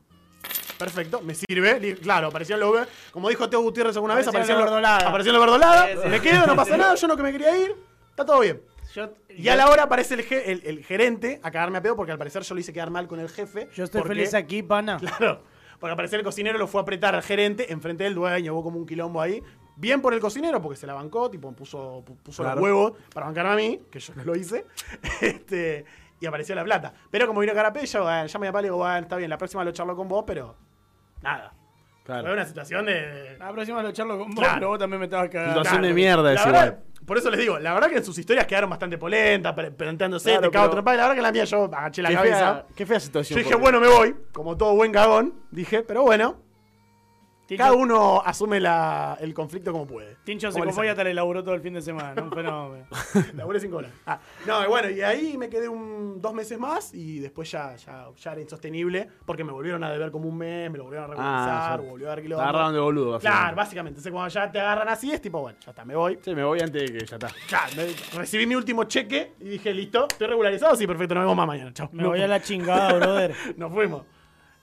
Perfecto, 0.77 1.19
me 1.21 1.35
sirve. 1.35 1.95
Claro, 2.01 2.27
aparecían 2.27 2.61
los... 2.61 2.87
Como 3.11 3.27
dijo 3.27 3.49
Teo 3.49 3.59
Gutiérrez 3.61 3.95
alguna 3.97 4.15
vez, 4.15 4.25
verdolaga. 4.31 5.09
Aparecían 5.09 5.35
los 5.35 5.41
verdolaga. 5.41 5.87
Sí, 5.87 5.99
sí. 6.01 6.07
Me 6.09 6.21
quedo, 6.21 6.47
no 6.47 6.55
pasa 6.55 6.77
nada, 6.77 6.95
yo 6.95 7.07
no 7.09 7.17
que 7.17 7.23
me 7.23 7.31
quería 7.33 7.57
ir. 7.57 7.75
Está 8.11 8.25
todo 8.25 8.39
bien. 8.39 8.61
Yo, 8.95 9.09
Y 9.29 9.49
a 9.49 9.55
la 9.57 9.69
hora 9.69 9.83
aparece 9.83 10.13
el, 10.15 10.23
ge- 10.23 10.51
el- 10.51 10.61
el 10.65 10.83
gerente 10.85 11.39
a 11.43 11.51
cagarme 11.51 11.77
a 11.79 11.81
pedo 11.81 11.95
porque 11.97 12.11
al 12.13 12.17
parecer 12.17 12.41
yo 12.43 12.55
lo 12.55 12.61
hice 12.61 12.71
quedar 12.73 12.89
mal 12.89 13.07
con 13.07 13.19
el 13.19 13.27
jefe. 13.29 13.67
yo 13.75 13.83
estoy 13.83 13.99
porque- 14.01 14.15
feliz 14.15 14.33
aquí, 14.33 14.63
pana. 14.63 14.97
Claro. 14.99 15.43
Porque 15.79 15.91
al 15.91 15.95
parecer 15.95 16.19
el 16.19 16.25
cocinero 16.25 16.57
lo 16.59 16.67
fue 16.67 16.81
a 16.81 16.83
apretar 16.83 17.15
al 17.15 17.23
gerente 17.23 17.71
enfrente 17.71 18.03
del 18.03 18.15
dueño, 18.15 18.53
hubo 18.53 18.63
como 18.63 18.77
un 18.79 18.85
quilombo 18.85 19.21
ahí. 19.21 19.41
Bien 19.77 20.01
por 20.01 20.13
el 20.13 20.19
cocinero, 20.19 20.61
porque 20.61 20.75
se 20.77 20.85
la 20.85 20.93
bancó, 20.93 21.29
tipo, 21.29 21.51
puso, 21.53 22.03
pu- 22.05 22.17
puso 22.17 22.43
Claro. 22.43 22.55
los 22.59 22.63
huevos 22.65 22.93
para 23.13 23.27
bancarme 23.27 23.51
a 23.51 23.55
mí, 23.55 23.79
que 23.89 23.99
yo 23.99 24.13
no 24.15 24.23
lo 24.25 24.35
hice. 24.35 24.65
Este, 25.21 25.85
y 26.19 26.25
apareció 26.25 26.53
la 26.53 26.65
plata. 26.65 26.93
Pero 27.09 27.27
como 27.27 27.39
vino 27.39 27.53
Carapé, 27.53 27.85
yo 27.85 28.03
bueno, 28.03 28.25
ya 28.25 28.39
me 28.39 28.51
le 28.51 28.61
digo, 28.63 28.75
bueno, 28.77 28.97
está 28.97 29.15
bien, 29.15 29.29
la 29.29 29.37
próxima 29.37 29.63
lo 29.63 29.71
charlo 29.71 29.95
con 29.95 30.07
vos, 30.09 30.25
pero 30.27 30.55
nada. 31.21 31.53
Fue 32.03 32.15
Claro. 32.15 32.33
una 32.33 32.43
situación 32.45 32.85
de. 32.87 33.37
La 33.37 33.51
próxima 33.53 33.81
lo 33.83 33.91
charlo 33.91 34.17
con 34.17 34.29
vos, 34.31 34.39
Claro. 34.39 34.55
pero 34.55 34.67
vos 34.69 34.79
también 34.79 34.99
me 34.99 35.05
estabas 35.05 35.29
cagando. 35.29 35.59
Situación 35.59 35.81
de 35.83 35.93
mierda, 35.93 36.23
la 36.23 36.33
es 36.33 36.45
verdad. 36.45 36.79
Por 37.09 37.17
eso 37.17 37.31
les 37.31 37.39
digo, 37.39 37.57
la 37.57 37.73
verdad 37.73 37.89
que 37.89 37.97
en 37.97 38.05
sus 38.05 38.15
historias 38.19 38.45
quedaron 38.45 38.69
bastante 38.69 38.99
polentas, 38.99 39.55
planteándose, 39.75 40.29
Claro, 40.29 40.41
te 40.43 40.51
cago 40.51 40.69
trompada, 40.69 40.95
la 40.95 41.03
verdad 41.05 41.15
que 41.15 41.21
la 41.23 41.31
mía 41.31 41.43
yo 41.45 41.63
agaché 41.65 42.03
la 42.03 42.09
Qué 42.09 42.15
cabeza. 42.15 42.37
fea, 42.37 42.65
qué 42.75 42.85
fea 42.85 42.97
Yo 42.97 43.01
situación. 43.01 43.37
dije, 43.39 43.49
porque- 43.49 43.61
bueno, 43.63 43.79
me 43.79 43.87
voy, 43.87 44.15
como 44.31 44.55
todo 44.55 44.75
buen 44.75 44.91
cagón, 44.91 45.33
dije, 45.49 45.81
pero 45.81 46.03
bueno, 46.03 46.37
Tincho, 47.49 47.63
cada 47.63 47.73
uno 47.75 48.21
asume 48.23 48.59
la- 48.59 49.17
el 49.19 49.33
conflicto 49.33 49.71
como 49.71 49.85
puede. 49.87 50.15
Tincho 50.23 50.51
se 50.51 50.59
copó 50.63 50.83
y 50.83 50.87
hasta 50.87 51.03
le 51.03 51.13
laburó 51.13 51.43
todo 51.43 51.55
el 51.55 51.61
fin 51.61 51.73
de 51.73 51.81
semana. 51.81 52.21
Un 52.21 52.31
fenómeno. 52.31 52.85
Laburé 53.35 53.59
cinco 53.59 53.77
horas. 53.77 53.91
Ah, 54.05 54.19
no, 54.45 54.63
y 54.63 54.67
bueno, 54.67 54.89
y 54.89 55.01
ahí 55.01 55.37
me 55.37 55.49
quedé 55.49 55.67
un, 55.67 56.21
dos 56.21 56.33
meses 56.33 56.57
más 56.59 56.93
y 56.93 57.19
después 57.19 57.49
ya, 57.51 57.75
ya, 57.75 58.07
ya 58.15 58.31
era 58.31 58.41
insostenible 58.41 59.09
porque 59.25 59.43
me 59.43 59.51
volvieron 59.51 59.83
a 59.83 59.91
deber 59.91 60.11
como 60.11 60.29
un 60.29 60.37
mes, 60.37 60.69
me 60.71 60.77
lo 60.77 60.83
volvieron 60.85 61.05
a 61.05 61.13
regularizar, 61.13 61.79
Ah, 61.79 61.83
volvió 61.83 62.05
a 62.07 62.09
dar 62.09 62.17
Te 62.19 62.23
quilombo. 62.23 62.41
agarraron 62.43 62.73
de 62.73 62.79
boludo. 62.79 63.19
Claro, 63.19 63.55
básicamente. 63.55 63.97
Entonces 63.99 64.11
cuando 64.11 64.29
ya 64.29 64.51
te 64.51 64.59
agarran 64.59 64.87
así 64.89 65.11
es 65.11 65.21
tipo, 65.21 65.41
bueno, 65.41 65.57
ya 65.65 65.71
está, 65.71 65.83
me 65.83 65.95
voy. 65.95 66.19
Sí, 66.21 66.35
me 66.35 66.43
voy 66.43 66.59
antes 66.61 66.83
de 66.91 66.99
que 66.99 67.05
ya 67.05 67.15
está. 67.15 67.29
Claro, 67.47 67.71
me- 67.75 68.17
recibí 68.19 68.45
mi 68.45 68.55
último 68.55 68.83
cheque 68.83 69.33
y 69.39 69.45
dije, 69.49 69.73
listo, 69.73 70.07
estoy 70.09 70.27
regularizado, 70.27 70.75
sí, 70.75 70.85
perfecto, 70.85 71.15
nos 71.15 71.23
vemos 71.23 71.35
más 71.35 71.47
mañana. 71.47 71.73
Chao. 71.73 71.89
Me 71.93 72.05
voy 72.05 72.21
a 72.21 72.27
la 72.27 72.39
chingada, 72.43 72.93
brother. 72.93 73.33
Nos 73.57 73.71
fuimos. 73.73 74.03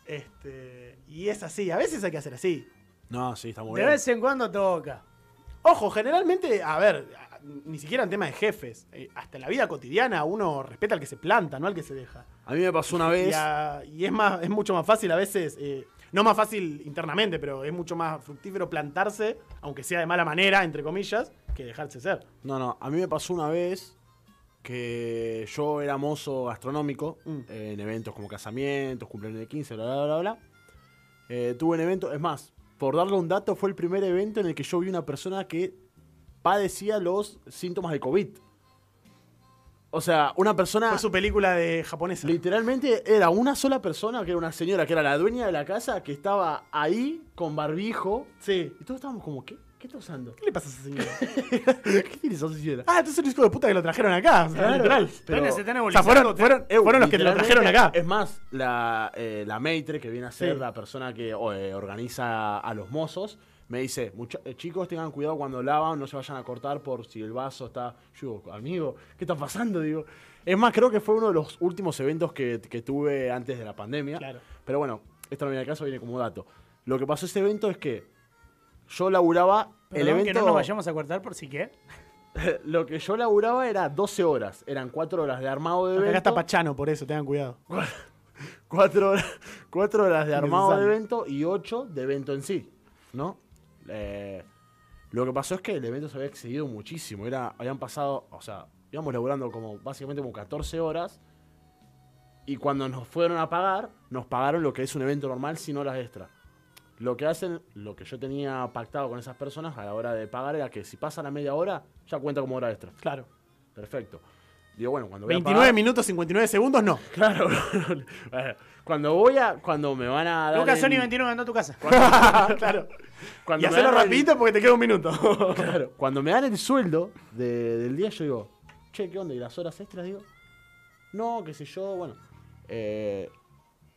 Este, 0.07 0.99
y 1.09 1.29
es 1.29 1.43
así, 1.43 1.71
a 1.71 1.77
veces 1.77 2.03
hay 2.05 2.11
que 2.11 2.19
hacer 2.19 2.35
así. 2.35 2.69
No, 3.11 3.37
sí, 3.37 3.51
está 3.51 3.63
muy 3.63 3.75
De 3.79 3.83
bien. 3.83 3.91
vez 3.95 4.09
en 4.09 4.21
cuando 4.21 4.51
toca. 4.51 5.03
Ojo, 5.63 5.91
generalmente, 5.91 6.63
a 6.63 6.79
ver, 6.79 7.07
ni 7.65 7.79
siquiera 7.79 8.05
en 8.05 8.11
tema 8.11 8.27
de 8.27 8.33
jefes, 8.33 8.87
eh, 8.93 9.09
hasta 9.15 9.37
en 9.39 9.43
la 9.43 9.49
vida 9.49 9.67
cotidiana 9.69 10.23
uno 10.25 10.63
respeta 10.63 10.95
al 10.95 11.01
que 11.01 11.07
se 11.07 11.17
planta, 11.17 11.59
no 11.59 11.67
al 11.67 11.75
que 11.75 11.83
se 11.83 11.95
deja. 11.95 12.25
A 12.45 12.53
mí 12.55 12.61
me 12.61 12.73
pasó 12.73 12.97
una 12.97 13.07
Y, 13.09 13.11
vez. 13.11 13.35
a- 13.37 13.83
y 13.85 14.05
es 14.05 14.13
más, 14.13 14.43
es 14.43 14.49
mucho 14.51 14.75
más 14.75 14.87
fácil 14.87 15.11
a 15.13 15.17
veces, 15.17 15.57
eh, 15.61 15.87
no 16.13 16.23
más 16.25 16.37
fácil 16.37 16.83
internamente, 16.85 17.39
pero 17.41 17.65
es 17.65 17.73
mucho 17.73 17.97
más 17.97 18.23
fructífero 18.23 18.71
plantarse, 18.71 19.39
aunque 19.61 19.83
sea 19.83 19.99
de 20.01 20.07
mala 20.07 20.25
manera, 20.25 20.63
entre 20.63 20.83
comillas, 20.85 21.33
que 21.55 21.65
dejarse 21.65 22.01
ser. 22.01 22.25
No, 22.45 22.59
no, 22.61 22.77
a 22.81 22.89
mí 22.91 22.99
me 23.01 23.09
pasó 23.09 23.35
una 23.35 23.49
vez 23.49 23.97
que 24.63 25.47
yo 25.55 25.81
era 25.81 25.97
mozo 25.97 26.45
gastronómico 26.45 27.19
Mm. 27.25 27.39
eh, 27.49 27.71
en 27.75 27.81
eventos 27.81 28.15
como 28.15 28.29
casamientos, 28.29 29.09
cumpleaños 29.09 29.41
de 29.41 29.47
15, 29.49 29.75
bla, 29.75 29.85
bla, 29.85 30.05
bla, 30.07 30.19
bla. 30.19 30.39
Eh, 31.29 31.55
tuve 31.59 31.77
un 31.77 31.83
evento, 31.83 32.13
es 32.13 32.21
más, 32.21 32.53
por 32.79 32.97
darle 32.97 33.17
un 33.17 33.29
dato, 33.29 33.57
fue 33.57 33.69
el 33.69 33.75
primer 33.75 34.05
evento 34.05 34.41
en 34.41 34.47
el 34.47 34.55
que 34.55 34.63
yo 34.63 34.79
vi 34.81 34.89
una 34.89 35.05
persona 35.05 35.47
que 35.47 35.75
padecía 36.43 36.99
los 36.99 37.39
síntomas 37.49 37.93
de 37.93 38.01
COVID. 38.01 38.29
O 39.91 40.01
sea, 40.01 40.33
una 40.37 40.55
persona... 40.55 40.91
Fue 40.91 40.99
su 40.99 41.11
película 41.11 41.55
de 41.55 41.83
japonesa. 41.83 42.27
Literalmente 42.27 43.03
era 43.07 43.31
una 43.31 43.55
sola 43.55 43.81
persona, 43.81 44.25
que 44.25 44.33
era 44.33 44.39
una 44.39 44.53
señora, 44.53 44.87
que 44.87 44.93
era 44.93 45.03
la 45.03 45.17
dueña 45.17 45.47
de 45.47 45.53
la 45.53 45.65
casa, 45.65 46.03
que 46.03 46.13
estaba 46.13 46.65
ahí 46.71 47.25
con 47.35 47.57
barbijo. 47.57 48.27
Sí. 48.39 48.73
Y 48.79 48.85
todos 48.85 48.99
estábamos 48.99 49.25
como, 49.25 49.45
¿qué? 49.45 49.57
¿Qué 49.87 49.89
está 49.89 49.99
usando? 49.99 50.35
¿Qué 50.35 50.47
le 50.47 50.51
pasa 50.53 50.67
a 50.67 50.73
esa 50.73 50.83
señora? 50.83 51.11
¿Qué 51.85 52.19
tiene 52.21 52.35
esa 52.35 52.49
señora? 52.49 52.83
ah, 52.89 52.99
entonces 52.99 53.19
es 53.19 53.25
un 53.25 53.31
hijo 53.31 53.43
de 53.45 53.51
puta 53.51 53.69
que 53.69 53.75
lo 53.75 53.83
trajeron 53.83 54.13
acá. 54.13 54.47
o 54.47 54.49
sea, 54.51 54.59
Claro, 54.59 54.77
literal. 54.79 55.11
pero- 55.25 55.53
se 55.53 55.61
están 55.61 55.77
O 55.77 55.91
sea, 55.93 56.03
fueron, 56.03 56.37
fueron, 56.37 56.67
Eh, 56.69 56.79
fueron 56.81 57.01
los 57.03 57.11
que 57.11 57.19
lo 57.19 57.33
trajeron 57.35 57.65
acá. 57.69 57.93
Es 57.95 58.05
más, 58.05 58.41
la, 58.51 59.13
eh, 59.15 59.45
la 59.47 59.61
maitre 59.61 60.01
que 60.01 60.11
viene 60.11 60.27
a 60.27 60.33
ser 60.33 60.55
Sí. 60.55 60.59
la 60.61 60.73
persona 60.73 61.15
que 61.15 61.29
eh, 61.31 61.35
organiza 61.75 62.59
a 62.59 62.75
los 62.75 62.91
mozos, 62.91 63.39
me 63.69 63.79
dice, 63.81 64.11
"Mucha- 64.17 64.41
eh, 64.45 64.55
chicos, 64.57 64.89
tengan 64.89 65.13
cuidado 65.13 65.37
cuando 65.37 65.63
lavan, 65.63 66.01
no 66.01 66.09
se 66.09 66.17
vayan 66.17 66.37
a 66.37 66.43
cortar 66.43 66.81
por 66.81 67.07
si 67.07 67.23
el 67.23 67.33
vaso 67.33 67.67
está... 67.67 67.95
Yo 68.21 68.41
digo, 68.43 68.53
amigo, 68.53 68.97
¿qué 69.17 69.23
está 69.25 69.37
pasando? 69.37 69.81
Digo, 69.81 70.05
es 70.45 70.59
más, 70.59 70.73
creo 70.73 70.91
que 70.91 70.99
fue 71.01 71.15
uno 71.15 71.29
de 71.29 71.35
los 71.35 71.57
últimos 71.61 71.99
eventos 72.01 72.33
que, 72.33 72.61
que 72.61 72.83
tuve 72.83 73.31
antes 73.31 73.57
de 73.57 73.65
la 73.65 73.77
pandemia. 73.77 74.19
Claro. 74.19 74.41
Pero 74.65 74.79
bueno, 74.81 75.01
esto 75.31 75.45
no 75.45 75.53
viene 75.53 75.61
al 75.61 75.67
caso, 75.67 75.85
viene 75.85 76.01
como 76.01 76.19
dato. 76.19 76.45
Lo 76.87 76.99
que 76.99 77.07
pasó 77.07 77.27
ese 77.27 77.39
evento 77.39 77.71
es 77.71 77.79
que 77.79 78.05
yo 78.89 79.11
laburaba... 79.11 79.71
el 79.91 79.99
Perdón, 79.99 80.09
evento, 80.09 80.25
que 80.25 80.35
no 80.35 80.47
nos 80.47 80.55
vayamos 80.55 80.87
a 80.87 80.93
cortar 80.93 81.23
por 81.23 81.35
si 81.35 81.49
qué. 81.49 81.71
lo 82.65 82.87
que 82.87 82.99
yo 82.99 83.17
laburaba 83.17 83.69
era 83.69 83.89
12 83.89 84.25
horas. 84.25 84.65
Eran 84.67 84.91
4 84.91 85.23
horas 85.23 85.41
de 85.41 85.49
armado 85.49 85.87
de 85.87 85.95
evento. 85.95 86.11
Acá 86.11 86.19
está 86.19 86.35
Pachano, 86.35 86.75
por 86.75 86.89
eso, 86.89 87.07
tengan 87.07 87.25
cuidado. 87.25 87.59
cuatro 88.69 89.11
horas, 89.11 89.25
cuatro 89.71 90.05
horas 90.05 90.27
de 90.27 90.35
armado 90.35 90.77
de 90.77 90.85
evento 90.85 91.25
y 91.27 91.45
ocho 91.45 91.87
de 91.87 92.03
evento 92.03 92.35
en 92.35 92.43
sí, 92.43 92.71
¿no? 93.13 93.39
Eh, 93.89 94.45
lo 95.11 95.25
que 95.25 95.33
pasó 95.33 95.55
es 95.55 95.61
que 95.61 95.77
el 95.77 95.85
evento 95.85 96.09
se 96.09 96.17
había 96.17 96.29
excedido 96.29 96.67
muchísimo. 96.67 97.27
Era, 97.27 97.55
habían 97.59 97.79
pasado, 97.79 98.27
o 98.31 98.41
sea, 98.41 98.67
íbamos 98.91 99.13
laburando 99.13 99.51
como 99.51 99.79
básicamente 99.79 100.21
como 100.21 100.33
14 100.33 100.81
horas. 100.81 101.21
Y 102.45 102.57
cuando 102.57 102.89
nos 102.89 103.09
fueron 103.09 103.39
a 103.39 103.49
pagar, 103.49 103.91
nos 104.11 104.27
pagaron 104.27 104.63
lo 104.63 104.73
que 104.73 104.83
es 104.83 104.95
un 104.95 105.03
evento 105.03 105.29
normal 105.29 105.57
sin 105.57 105.77
horas 105.77 105.97
extra. 105.97 106.29
Lo 106.99 107.17
que 107.17 107.27
hacen, 107.27 107.61
lo 107.75 107.95
que 107.95 108.05
yo 108.05 108.19
tenía 108.19 108.69
pactado 108.73 109.09
con 109.11 109.19
esas 109.19 109.37
personas 109.37 109.77
a 109.77 109.85
la 109.85 109.93
hora 109.95 110.15
de 110.15 110.27
pagar 110.27 110.57
era 110.57 110.71
que 110.71 110.83
si 110.85 110.97
pasan 110.97 111.25
la 111.25 111.31
media 111.31 111.55
hora, 111.55 111.83
ya 112.07 112.19
cuenta 112.19 112.41
como 112.41 112.57
hora 112.57 112.71
extra. 112.71 112.91
Claro. 113.01 113.27
Perfecto. 113.75 114.21
Digo, 114.79 114.91
bueno, 114.91 115.07
cuando 115.09 115.27
voy 115.27 115.35
a 115.35 115.37
29 115.37 115.61
pagar- 115.67 115.75
minutos 115.75 116.07
59 116.07 116.49
segundos, 116.49 116.83
no. 116.83 116.99
Claro, 117.15 117.49
cuando 118.85 119.15
voy 119.15 119.39
a. 119.39 119.55
Cuando 119.55 119.95
me 119.95 120.07
van 120.07 120.27
a 120.27 120.51
dar. 120.51 120.61
Lucas 120.61 120.77
el- 120.77 120.81
Sony 120.93 120.99
29 120.99 121.31
anda 121.31 121.43
a 121.43 121.47
tu 121.47 121.53
casa. 121.53 121.75
claro. 122.59 122.87
Cuando 123.45 123.65
y 123.67 123.69
hacerlo 123.69 123.91
el- 123.91 123.97
rapidito 123.97 124.37
porque 124.39 124.53
te 124.53 124.61
queda 124.61 124.75
un 124.75 124.81
minuto. 124.81 125.11
Claro, 125.55 125.93
cuando 125.97 126.23
me 126.23 126.31
dan 126.31 126.45
el 126.45 126.59
sueldo 126.59 127.11
de- 127.33 127.79
del 127.79 127.97
día, 127.97 128.09
yo 128.11 128.25
digo, 128.25 128.51
che, 128.93 129.11
¿qué 129.11 129.19
onda? 129.19 129.35
¿Y 129.35 129.39
las 129.39 129.57
horas 129.59 129.79
extras? 129.81 130.05
Digo, 130.05 130.21
no, 131.13 131.43
qué 131.45 131.55
sé 131.55 131.65
yo, 131.65 131.97
bueno. 131.97 132.15
eh, 132.69 133.31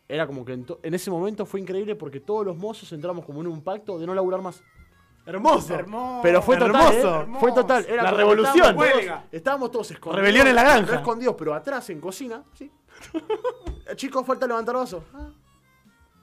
era 0.10 0.28
como 0.28 0.44
que 0.44 0.52
en, 0.54 0.66
to- 0.66 0.80
en 0.84 0.94
ese 0.94 1.10
momento 1.10 1.46
fue 1.46 1.62
increíble 1.62 1.96
porque 1.96 2.20
todos 2.20 2.46
los 2.46 2.58
mozos 2.58 2.92
entramos 2.92 3.24
como 3.26 3.40
en 3.42 3.48
un 3.48 3.62
pacto 3.64 3.98
de 3.98 4.06
no 4.06 4.14
laburar 4.14 4.42
más. 4.42 4.62
Hermoso. 5.26 5.76
Hermoso. 5.76 6.22
Pero 6.24 6.42
fue 6.42 6.58
total, 6.58 6.94
hermoso, 6.96 7.22
¿eh? 7.22 7.38
Fue 7.40 7.52
total. 7.52 7.86
Era 7.88 8.04
La 8.04 8.12
revolución. 8.12 8.56
Estábamos 8.56 8.84
todos, 8.86 8.96
Huelga. 8.96 9.26
estábamos 9.32 9.72
todos 9.72 9.92
escondidos. 9.92 10.20
Rebelión 10.26 10.48
en 10.48 10.56
la 10.56 10.64
granja. 10.64 10.92
No 10.94 10.98
escondidos, 11.00 11.36
pero 11.38 11.54
atrás, 11.54 11.90
en 11.92 12.02
cocina. 12.02 12.44
Sí. 12.54 12.72
Eh, 13.86 13.96
Chicos, 13.96 14.26
falta 14.26 14.48
levantar 14.48 14.76
vaso. 14.76 15.04
Ah. 15.14 15.30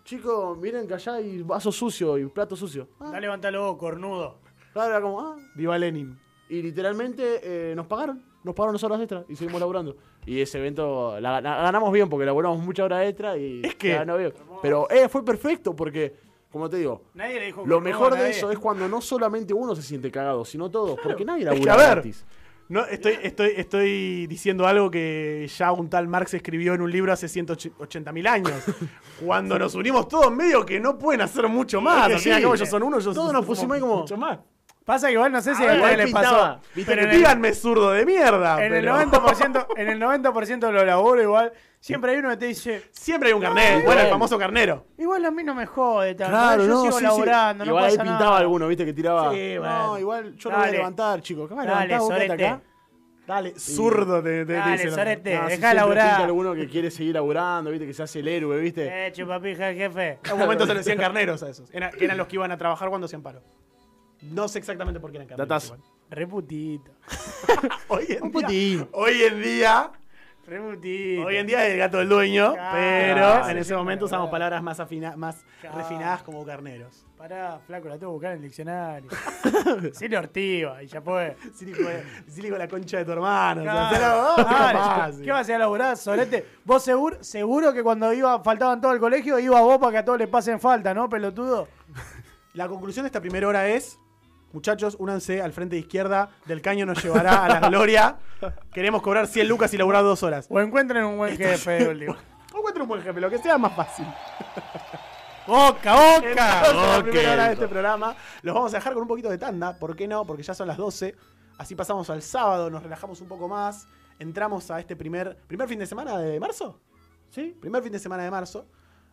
Chicos, 0.04 0.56
miren 0.58 0.86
que 0.88 0.94
allá 0.94 1.14
hay 1.14 1.42
vaso 1.42 1.70
sucio 1.70 2.18
y 2.18 2.26
plato 2.26 2.56
sucio. 2.56 2.88
Ah. 2.98 3.06
Dale, 3.06 3.20
levántalo, 3.22 3.76
cornudo. 3.78 4.38
Claro, 4.72 4.90
era 4.90 5.00
como, 5.00 5.20
ah. 5.20 5.36
Viva 5.54 5.78
Lenin. 5.78 6.18
Y 6.48 6.62
literalmente 6.62 7.40
eh, 7.42 7.74
nos 7.76 7.86
pagaron. 7.86 8.24
Nos 8.42 8.54
pagaron 8.54 8.74
las 8.74 8.84
horas 8.84 9.00
extras 9.00 9.24
y 9.28 9.36
seguimos 9.36 9.60
laburando. 9.60 9.96
Y 10.26 10.40
ese 10.40 10.58
evento 10.58 11.18
la, 11.20 11.40
la 11.40 11.56
ganamos 11.62 11.92
bien 11.92 12.08
porque 12.08 12.26
laburamos 12.26 12.58
muchas 12.58 12.84
horas 12.84 13.06
extra 13.06 13.36
y 13.38 13.62
Es 13.64 13.74
que- 13.76 13.92
la 13.92 13.98
ganó 14.00 14.16
bien. 14.18 14.34
Pero 14.60 14.90
eh, 14.90 15.08
fue 15.08 15.24
perfecto 15.24 15.74
porque, 15.76 16.14
como 16.50 16.68
te 16.68 16.78
digo, 16.78 17.04
Nadie 17.14 17.38
le 17.38 17.46
dijo 17.46 17.64
lo 17.64 17.80
mejor 17.80 18.12
de 18.14 18.18
nadie. 18.18 18.30
eso 18.30 18.50
es 18.50 18.58
cuando 18.58 18.88
no 18.88 19.00
solamente 19.00 19.54
uno 19.54 19.74
se 19.76 19.82
siente 19.82 20.10
cagado, 20.10 20.44
sino 20.44 20.70
todos. 20.70 20.98
Porque 21.02 21.24
nadie 21.24 21.42
Es 21.42 21.46
labura 21.46 21.62
que, 21.64 21.70
a 21.70 21.76
ver, 21.86 21.94
gratis. 21.96 22.24
No, 22.68 22.84
estoy, 22.84 23.16
estoy, 23.22 23.52
estoy 23.56 24.26
diciendo 24.26 24.66
algo 24.66 24.90
que 24.90 25.48
ya 25.56 25.70
un 25.70 25.88
tal 25.88 26.08
Marx 26.08 26.34
escribió 26.34 26.74
en 26.74 26.80
un 26.80 26.90
libro 26.90 27.12
hace 27.12 27.28
180 27.28 28.10
mil 28.10 28.26
años. 28.26 28.52
Cuando 29.24 29.56
nos 29.56 29.76
unimos 29.76 30.08
todos, 30.08 30.32
medio 30.34 30.66
que 30.66 30.80
no 30.80 30.98
pueden 30.98 31.20
hacer 31.20 31.46
mucho 31.48 31.80
más. 31.80 32.10
Es 32.10 32.26
ellos 32.26 32.68
son 32.68 32.82
uno, 32.82 32.98
yo 32.98 33.12
Todos 33.14 33.32
nos 33.32 33.46
pusimos 33.46 33.76
ahí 33.76 33.80
como- 33.80 33.98
mucho 33.98 34.16
más. 34.16 34.40
Pasa 34.86 35.08
que 35.08 35.14
igual 35.14 35.32
no 35.32 35.42
sé 35.42 35.54
si 35.56 35.64
A 35.64 35.66
a 35.72 35.74
ustedes 35.74 35.84
ahí 35.90 35.96
les 35.96 36.12
pasó. 36.12 36.60
Pero 36.86 37.02
el, 37.02 37.10
Díganme 37.10 37.52
zurdo 37.52 37.90
de 37.90 38.06
mierda. 38.06 38.64
en 38.64 38.72
el 38.72 38.84
pero- 38.84 38.96
90%, 38.96 39.66
en 39.76 39.88
el 39.88 40.00
90% 40.00 40.58
de 40.60 40.72
los 40.72 40.86
laburo 40.86 41.20
igual, 41.20 41.52
siempre 41.80 42.12
hay 42.12 42.18
uno 42.18 42.30
que 42.30 42.36
te 42.36 42.46
dice, 42.46 42.84
Siempre 42.92 43.30
hay 43.30 43.34
un 43.34 43.42
carnero. 43.42 43.84
Bueno, 43.84 44.00
el 44.00 44.06
famoso 44.08 44.38
carnero. 44.38 44.86
igual 44.96 45.24
a 45.24 45.30
mí 45.32 45.42
no 45.42 45.56
me 45.56 45.66
jode, 45.66 46.14
tal, 46.14 46.30
Claro, 46.30 46.62
yo 46.62 46.68
no, 46.68 46.80
sigo 46.82 46.92
sí, 46.92 46.98
sí. 46.98 47.04
laburando, 47.04 47.64
no 47.64 47.70
igual 47.72 47.84
ahí 47.84 47.90
pasa 47.96 48.02
pintaba 48.04 48.24
nada. 48.30 48.38
alguno, 48.38 48.68
viste, 48.68 48.84
que 48.84 48.92
tiraba. 48.92 49.32
Sí, 49.32 49.54
no, 49.56 49.60
bueno. 49.60 49.98
igual 49.98 50.36
yo 50.36 50.50
lo 50.50 50.56
voy 50.56 50.68
a 50.68 50.70
levantar, 50.70 51.20
chicos. 51.20 51.48
¿Qué 51.48 51.54
vas 51.56 51.66
a 51.66 51.70
Dale, 51.70 51.88
levantar? 51.88 52.16
Sorete. 52.18 52.44
acá. 52.46 52.60
Dale, 53.26 53.58
zurdo 53.58 54.22
te, 54.22 54.46
te 54.46 54.52
Dale, 54.52 54.72
dicen. 54.72 54.90
sorete. 54.92 55.34
No, 55.34 55.40
sí, 55.48 55.50
dejá 55.50 55.50
de 55.50 55.50
siempre 55.56 55.74
laburar. 55.74 56.20
alguno 56.22 56.54
que 56.54 56.68
quiere 56.68 56.92
seguir 56.92 57.14
laburando, 57.16 57.72
viste, 57.72 57.84
que 57.88 57.92
se 57.92 58.04
hace 58.04 58.20
el 58.20 58.28
héroe, 58.28 58.60
viste. 58.60 59.08
Eh, 59.08 59.10
chupapija, 59.10 59.72
jefe. 59.74 60.20
En 60.24 60.32
un 60.34 60.38
momento 60.38 60.64
se 60.64 60.72
le 60.74 60.78
decían 60.78 60.96
carneros 60.98 61.42
a 61.42 61.48
esos. 61.48 61.68
Era- 61.74 61.90
que 61.90 62.04
eran 62.04 62.16
los 62.18 62.28
que 62.28 62.36
iban 62.36 62.52
a 62.52 62.56
trabajar 62.56 62.88
cuando 62.88 63.06
hacían 63.06 63.22
paro. 63.22 63.42
No 64.30 64.48
sé 64.48 64.58
exactamente 64.58 65.00
por 65.00 65.10
qué 65.10 65.16
eran 65.18 65.28
carneros. 65.28 65.48
Datazo. 65.48 65.76
Re 66.10 66.26
putito. 66.26 66.92
Hoy 67.88 68.06
en 68.10 68.22
Un 68.24 68.30
día, 68.32 68.40
putín. 68.42 68.88
hoy 68.92 69.22
en 69.22 69.42
día 69.42 69.90
Remutito. 70.46 71.26
Hoy 71.26 71.36
en 71.38 71.46
día 71.48 71.66
es 71.66 71.72
el 71.72 71.78
gato 71.80 71.98
del 71.98 72.08
dueño, 72.08 72.52
Claro, 72.52 72.76
pero 72.78 73.44
sí, 73.44 73.50
en 73.50 73.56
sí, 73.56 73.60
ese 73.62 73.74
momento 73.74 74.04
usamos 74.04 74.30
palabras 74.30 74.62
más, 74.62 74.78
afina- 74.78 75.16
más 75.16 75.44
Claro. 75.60 75.78
refinadas 75.78 76.22
como 76.22 76.44
carneros. 76.46 77.04
Pará, 77.18 77.58
flaco, 77.66 77.88
la 77.88 77.98
tengo 77.98 78.12
que 78.12 78.14
buscar 78.14 78.30
en 78.32 78.36
el 78.36 78.42
diccionario. 78.44 79.10
Silvio 79.92 80.20
Ortiva, 80.20 80.80
y 80.84 80.86
ya 80.86 81.00
fue. 81.02 81.36
Cílico 81.52 82.56
la 82.56 82.68
concha 82.68 82.98
de 82.98 83.04
tu 83.04 83.10
hermano. 83.10 83.62
o 83.62 83.64
sea, 83.64 83.88
Claro. 84.36 85.16
¿Qué 85.20 85.32
vas 85.32 85.48
a 85.48 85.50
ir 85.50 85.56
a 85.56 85.58
laburar, 85.58 85.96
Solete? 85.96 86.46
Vos 86.64 86.84
seguro, 86.84 87.24
seguro 87.24 87.72
que 87.72 87.82
cuando 87.82 88.12
iba, 88.12 88.40
faltaban 88.44 88.80
todo 88.80 88.92
el 88.92 89.00
colegio, 89.00 89.40
iba 89.40 89.60
vos 89.62 89.78
para 89.78 89.90
que 89.90 89.98
a 89.98 90.04
todos 90.04 90.18
les 90.20 90.28
pasen 90.28 90.60
falta, 90.60 90.94
¿no, 90.94 91.08
pelotudo? 91.08 91.66
La 92.54 92.68
conclusión 92.68 93.02
de 93.02 93.08
esta 93.08 93.20
primera 93.20 93.48
hora 93.48 93.66
es, 93.68 93.98
muchachos, 94.56 94.96
únanse 94.98 95.40
al 95.42 95.52
frente 95.52 95.76
de 95.76 95.80
izquierda, 95.80 96.30
del 96.46 96.62
caño 96.62 96.86
nos 96.86 97.02
llevará 97.04 97.44
a 97.44 97.48
la 97.60 97.68
gloria. 97.68 98.16
Queremos 98.72 99.02
cobrar 99.02 99.26
100 99.26 99.46
lucas 99.48 99.72
y 99.74 99.76
laburar 99.78 100.02
dos 100.02 100.22
horas. 100.22 100.46
O 100.50 100.58
encuentren 100.60 101.04
un 101.04 101.18
buen 101.18 101.36
jefe 101.36 101.70
de 101.72 101.88
último. 101.88 102.16
Encuentra 102.56 102.82
un 102.82 102.88
buen 102.88 103.02
jefe, 103.02 103.20
lo 103.20 103.28
que 103.30 103.38
sea 103.38 103.58
más 103.58 103.74
fácil. 103.76 104.06
¡Boca, 105.46 106.16
Entonces, 106.16 106.30
boca! 106.30 106.72
la 106.96 107.02
primera 107.02 107.32
hora 107.34 107.42
de 107.44 107.48
Ok. 107.50 107.54
este 107.54 107.68
programa 107.68 108.16
los 108.42 108.54
vamos 108.54 108.74
a 108.74 108.78
dejar 108.78 108.94
con 108.94 109.02
un 109.02 109.08
poquito 109.08 109.28
de 109.30 109.38
tanda. 109.38 109.76
¿Por 109.78 109.94
qué 109.94 110.08
no? 110.08 110.24
Porque 110.24 110.42
ya 110.42 110.54
son 110.54 110.66
las 110.66 110.76
12. 110.76 111.14
Así 111.58 111.74
pasamos 111.74 112.10
al 112.10 112.22
sábado, 112.22 112.68
nos 112.70 112.82
relajamos 112.82 113.20
un 113.20 113.28
poco 113.28 113.46
más. 113.48 113.86
Entramos 114.18 114.70
a 114.70 114.80
este 114.80 114.96
primer, 114.96 115.36
primer 115.46 115.68
fin 115.68 115.78
de 115.78 115.86
semana 115.86 116.18
de 116.18 116.40
marzo. 116.40 116.80
¿Sí? 117.30 117.56
Primer 117.60 117.82
fin 117.82 117.92
de 117.92 117.98
semana 117.98 118.24
de 118.24 118.30
marzo. 118.30 118.66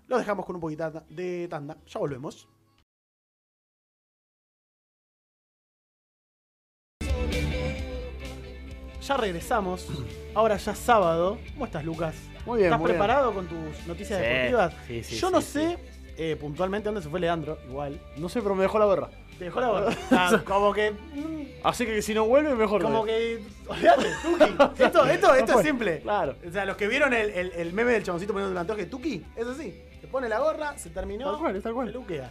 Los 0.08 0.20
dejamos 0.20 0.46
con 0.46 0.56
un 0.56 0.62
poquito 0.62 1.04
de 1.10 1.48
tanda. 1.50 1.78
Ya 1.86 2.00
volvemos. 2.00 2.48
Ya 9.08 9.18
regresamos. 9.18 9.88
Ahora 10.34 10.58
ya 10.58 10.72
es 10.72 10.78
sábado. 10.80 11.38
¿Cómo 11.54 11.66
estás, 11.66 11.84
Lucas? 11.84 12.16
Muy 12.46 12.60
bien, 12.60 12.68
¿Estás 12.68 12.80
muy 12.80 12.88
bien. 12.90 13.00
preparado 13.00 13.34
con 13.34 13.48
tus 13.48 13.88
noticias 13.88 14.20
Sí, 14.20 14.26
deportivas? 14.26 14.74
sí, 14.88 15.04
sí, 15.04 15.16
Yo 15.18 15.28
sí, 15.28 15.34
no 15.34 15.42
sí. 15.42 15.48
sé 15.48 15.78
eh, 16.18 16.36
puntualmente 16.40 16.86
dónde 16.86 17.02
se 17.02 17.10
fue 17.10 17.20
Leandro, 17.20 17.58
igual. 17.68 18.00
No 18.18 18.30
sé, 18.30 18.42
pero 18.42 18.56
me 18.56 18.64
dejó 18.64 18.80
la 18.80 18.86
gorra. 18.86 19.10
Te 19.38 19.46
dejó 19.46 19.60
la 19.62 19.70
bola. 19.70 19.98
Ah, 20.12 20.42
como 20.46 20.72
que. 20.74 20.92
mm, 20.92 21.44
Así 21.64 21.86
que 21.86 22.02
si 22.02 22.14
no 22.14 22.26
vuelve, 22.26 22.54
mejor. 22.56 22.82
Como 22.82 23.04
que. 23.04 23.44
Olvídate, 23.68 24.06
Tuki. 24.22 24.84
Esto, 24.84 25.06
esto, 25.06 25.34
esto 25.36 25.60
es 25.60 25.66
simple. 25.66 26.00
Claro. 26.02 26.36
O 26.48 26.52
sea, 26.52 26.66
los 26.66 26.78
que 26.78 26.88
vieron 26.88 27.14
el, 27.14 27.30
el, 27.32 27.52
el 27.54 27.74
meme 27.74 27.92
del 27.94 28.04
chaboncito 28.04 28.32
poniendo 28.32 28.52
el 28.52 28.58
antoje, 28.58 28.86
Tuki, 28.86 29.24
es 29.36 29.48
así. 29.48 29.74
Se 30.02 30.08
pone 30.08 30.30
la 30.30 30.40
gorra, 30.40 30.78
se 30.78 30.90
terminó. 30.92 31.32
Tal 31.32 31.40
cual, 31.40 31.62
tal 31.62 31.74
cual. 31.74 31.88
Se 31.88 31.94
luquea. 31.94 32.30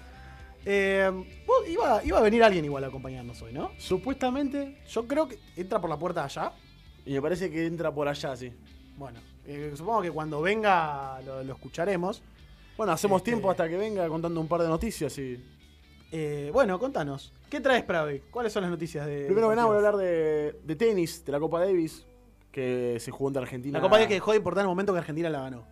Eh, 0.65 1.11
vos- 1.45 1.69
iba, 1.69 2.01
iba 2.05 2.19
a 2.19 2.23
venir 2.23 2.45
alguien 2.45 2.65
igual 2.65 2.85
a 2.85 2.87
acompañarnos 2.87 3.43
hoy, 3.43 3.53
¿no? 3.53 3.73
Supuestamente, 3.79 4.79
Yo 4.89 5.09
creo 5.09 5.27
que 5.27 5.41
entra 5.57 5.81
por 5.81 5.91
la 5.91 5.99
puerta 5.99 6.21
de 6.21 6.27
allá. 6.27 6.53
Y 7.07 7.13
me 7.15 7.23
parece 7.23 7.51
que 7.51 7.67
entra 7.67 7.93
por 7.93 8.09
allá, 8.09 8.37
sí. 8.37 8.53
Bueno, 8.97 9.19
eh, 9.47 9.73
supongo 9.77 10.03
que 10.03 10.11
cuando 10.11 10.41
venga 10.43 11.21
lo, 11.23 11.43
lo 11.43 11.53
escucharemos. 11.55 12.23
Bueno, 12.77 12.93
hacemos 12.93 13.19
Este- 13.21 13.31
tiempo 13.33 13.51
hasta 13.51 13.69
que 13.69 13.77
venga 13.77 14.09
contando 14.09 14.41
un 14.41 14.49
par 14.49 14.63
de 14.63 14.69
noticias 14.69 15.17
y... 15.19 15.43
Eh, 16.11 16.51
bueno, 16.53 16.79
contanos. 16.79 17.33
¿Qué 17.49 17.61
traes 17.61 17.85
para 17.85 18.05
hoy? 18.05 18.23
¿Cuáles 18.31 18.53
son 18.53 18.63
las 18.63 18.71
noticias 18.71 19.07
de. 19.07 19.25
Primero 19.25 19.49
que 19.49 19.57
nada 19.57 19.67
voy 19.67 19.75
a 19.75 19.79
hablar 19.79 19.97
de, 19.97 20.61
de 20.63 20.77
tenis, 20.77 21.25
de 21.25 21.33
la 21.33 21.41
Copa 21.41 21.61
Davis, 21.61 22.05
que 22.51 22.99
se 23.01 23.11
jugó 23.11 23.31
entre 23.31 23.43
Argentina. 23.43 23.79
La 23.79 23.83
Copa 23.83 23.97
de 23.99 24.07
que 24.09 24.15
dejó 24.15 24.33
de 24.33 24.37
importar 24.37 24.61
en 24.63 24.67
el 24.67 24.69
momento 24.69 24.93
que 24.93 24.99
Argentina 24.99 25.31
la 25.31 25.41
ganó. 25.41 25.65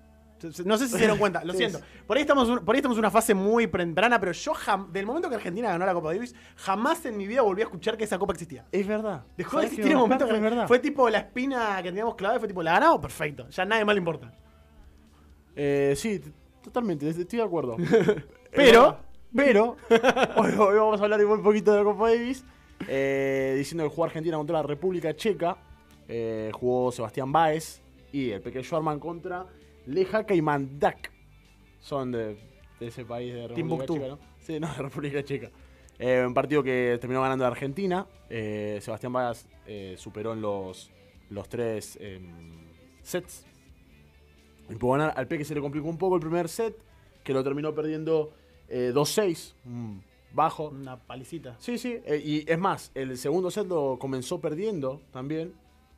No 0.64 0.76
sé 0.78 0.86
si 0.86 0.92
se 0.92 0.98
dieron 0.98 1.18
cuenta, 1.18 1.44
lo 1.44 1.52
Sí, 1.54 1.58
siento. 1.58 1.80
Por 2.06 2.16
ahí, 2.16 2.22
estamos, 2.22 2.60
por 2.60 2.74
ahí 2.74 2.78
estamos 2.78 2.96
en 2.96 3.00
una 3.00 3.10
fase 3.10 3.34
muy 3.34 3.66
temprana, 3.66 4.18
pero 4.20 4.32
yo 4.32 4.52
jam- 4.54 4.88
del 4.90 5.06
momento 5.06 5.28
que 5.28 5.34
Argentina 5.36 5.68
ganó 5.70 5.84
la 5.86 5.92
Copa 5.94 6.12
Davis, 6.12 6.34
jamás 6.56 7.04
en 7.06 7.16
mi 7.16 7.26
vida 7.26 7.42
volví 7.42 7.60
a 7.62 7.64
escuchar 7.64 7.96
que 7.96 8.04
esa 8.04 8.18
copa 8.18 8.32
existía. 8.32 8.64
Es 8.72 8.86
verdad. 8.86 9.24
Dejó 9.36 9.58
de 9.58 9.66
¿Sabés 9.66 9.72
existir 9.72 9.92
en 9.92 9.96
un 9.98 10.02
me 10.02 10.08
momento 10.08 10.26
que 10.28 10.34
es 10.36 10.40
verdad. 10.42 10.66
fue 10.68 10.78
tipo 10.78 11.08
la 11.10 11.18
espina 11.18 11.76
que 11.82 11.88
teníamos 11.90 12.14
clavada 12.14 12.36
y 12.36 12.40
fue 12.40 12.48
tipo, 12.48 12.62
¿la 12.62 12.72
ganamos? 12.72 13.00
Perfecto. 13.00 13.48
Ya 13.50 13.64
nadie 13.64 13.84
más 13.84 13.94
le 13.94 13.98
importa. 13.98 14.32
Eh, 15.56 15.94
sí, 15.96 16.20
totalmente, 16.62 17.08
estoy 17.08 17.38
de 17.38 17.44
acuerdo. 17.44 17.76
Pero- 18.52 18.98
pero, 19.32 19.76
hoy, 20.36 20.50
hoy 20.58 20.76
vamos 20.76 21.00
a 21.00 21.04
hablar 21.04 21.24
un 21.24 21.40
poquito 21.40 21.70
de 21.70 21.78
la 21.78 21.84
Copa 21.84 22.08
Davis, 22.10 22.44
eh, 22.88 23.54
diciendo 23.56 23.84
que 23.84 23.90
jugó 23.90 24.04
Argentina 24.06 24.36
contra 24.36 24.56
la 24.56 24.62
República 24.64 25.14
Checa, 25.14 25.56
eh, 26.08 26.50
jugó 26.52 26.90
Sebastián 26.90 27.30
Báez 27.30 27.80
y 28.10 28.30
el 28.30 28.40
pequeño 28.40 28.64
Schwarman 28.64 28.98
contra 28.98 29.46
Lejaka 29.86 30.34
y 30.34 30.42
Mandak. 30.42 31.10
Son 31.80 32.12
de, 32.12 32.36
de 32.78 32.86
ese 32.86 33.04
país 33.04 33.32
de 33.32 33.48
República 33.48 33.54
Timbuktu. 33.56 33.94
Checa, 33.94 34.08
¿no? 34.08 34.18
Sí, 34.40 34.60
no, 34.60 34.68
de 34.76 34.82
República 34.82 35.24
Checa. 35.24 35.50
Eh, 35.98 36.24
un 36.26 36.34
partido 36.34 36.62
que 36.62 36.96
terminó 37.00 37.20
ganando 37.22 37.44
Argentina. 37.46 38.06
eh, 38.30 38.78
Sebastián 38.80 39.12
Báez 39.12 39.46
eh, 39.66 39.94
superó 39.98 40.32
en 40.32 40.40
los, 40.40 40.90
los 41.28 41.48
tres 41.48 41.98
em, 42.00 42.68
sets. 43.02 43.44
Y 44.68 44.76
pudo 44.76 44.92
ganar 44.92 45.12
al 45.16 45.26
Peque 45.26 45.44
se 45.44 45.54
le 45.54 45.60
complicó 45.60 45.88
un 45.88 45.98
poco 45.98 46.14
el 46.14 46.20
primer 46.20 46.48
set, 46.48 46.76
que 47.24 47.32
lo 47.34 47.42
terminó 47.42 47.74
perdiendo 47.74 48.32
eh, 48.68 48.92
2-6, 48.94 49.54
mm, 49.64 49.98
bajo. 50.32 50.68
Una 50.68 50.96
palicita. 50.96 51.56
Sí, 51.58 51.76
sí, 51.76 51.98
y 52.24 52.50
es 52.50 52.58
más, 52.58 52.92
el 52.94 53.18
segundo 53.18 53.50
set 53.50 53.66
lo 53.66 53.98
comenzó 53.98 54.40
perdiendo 54.40 55.02
también. 55.12 55.52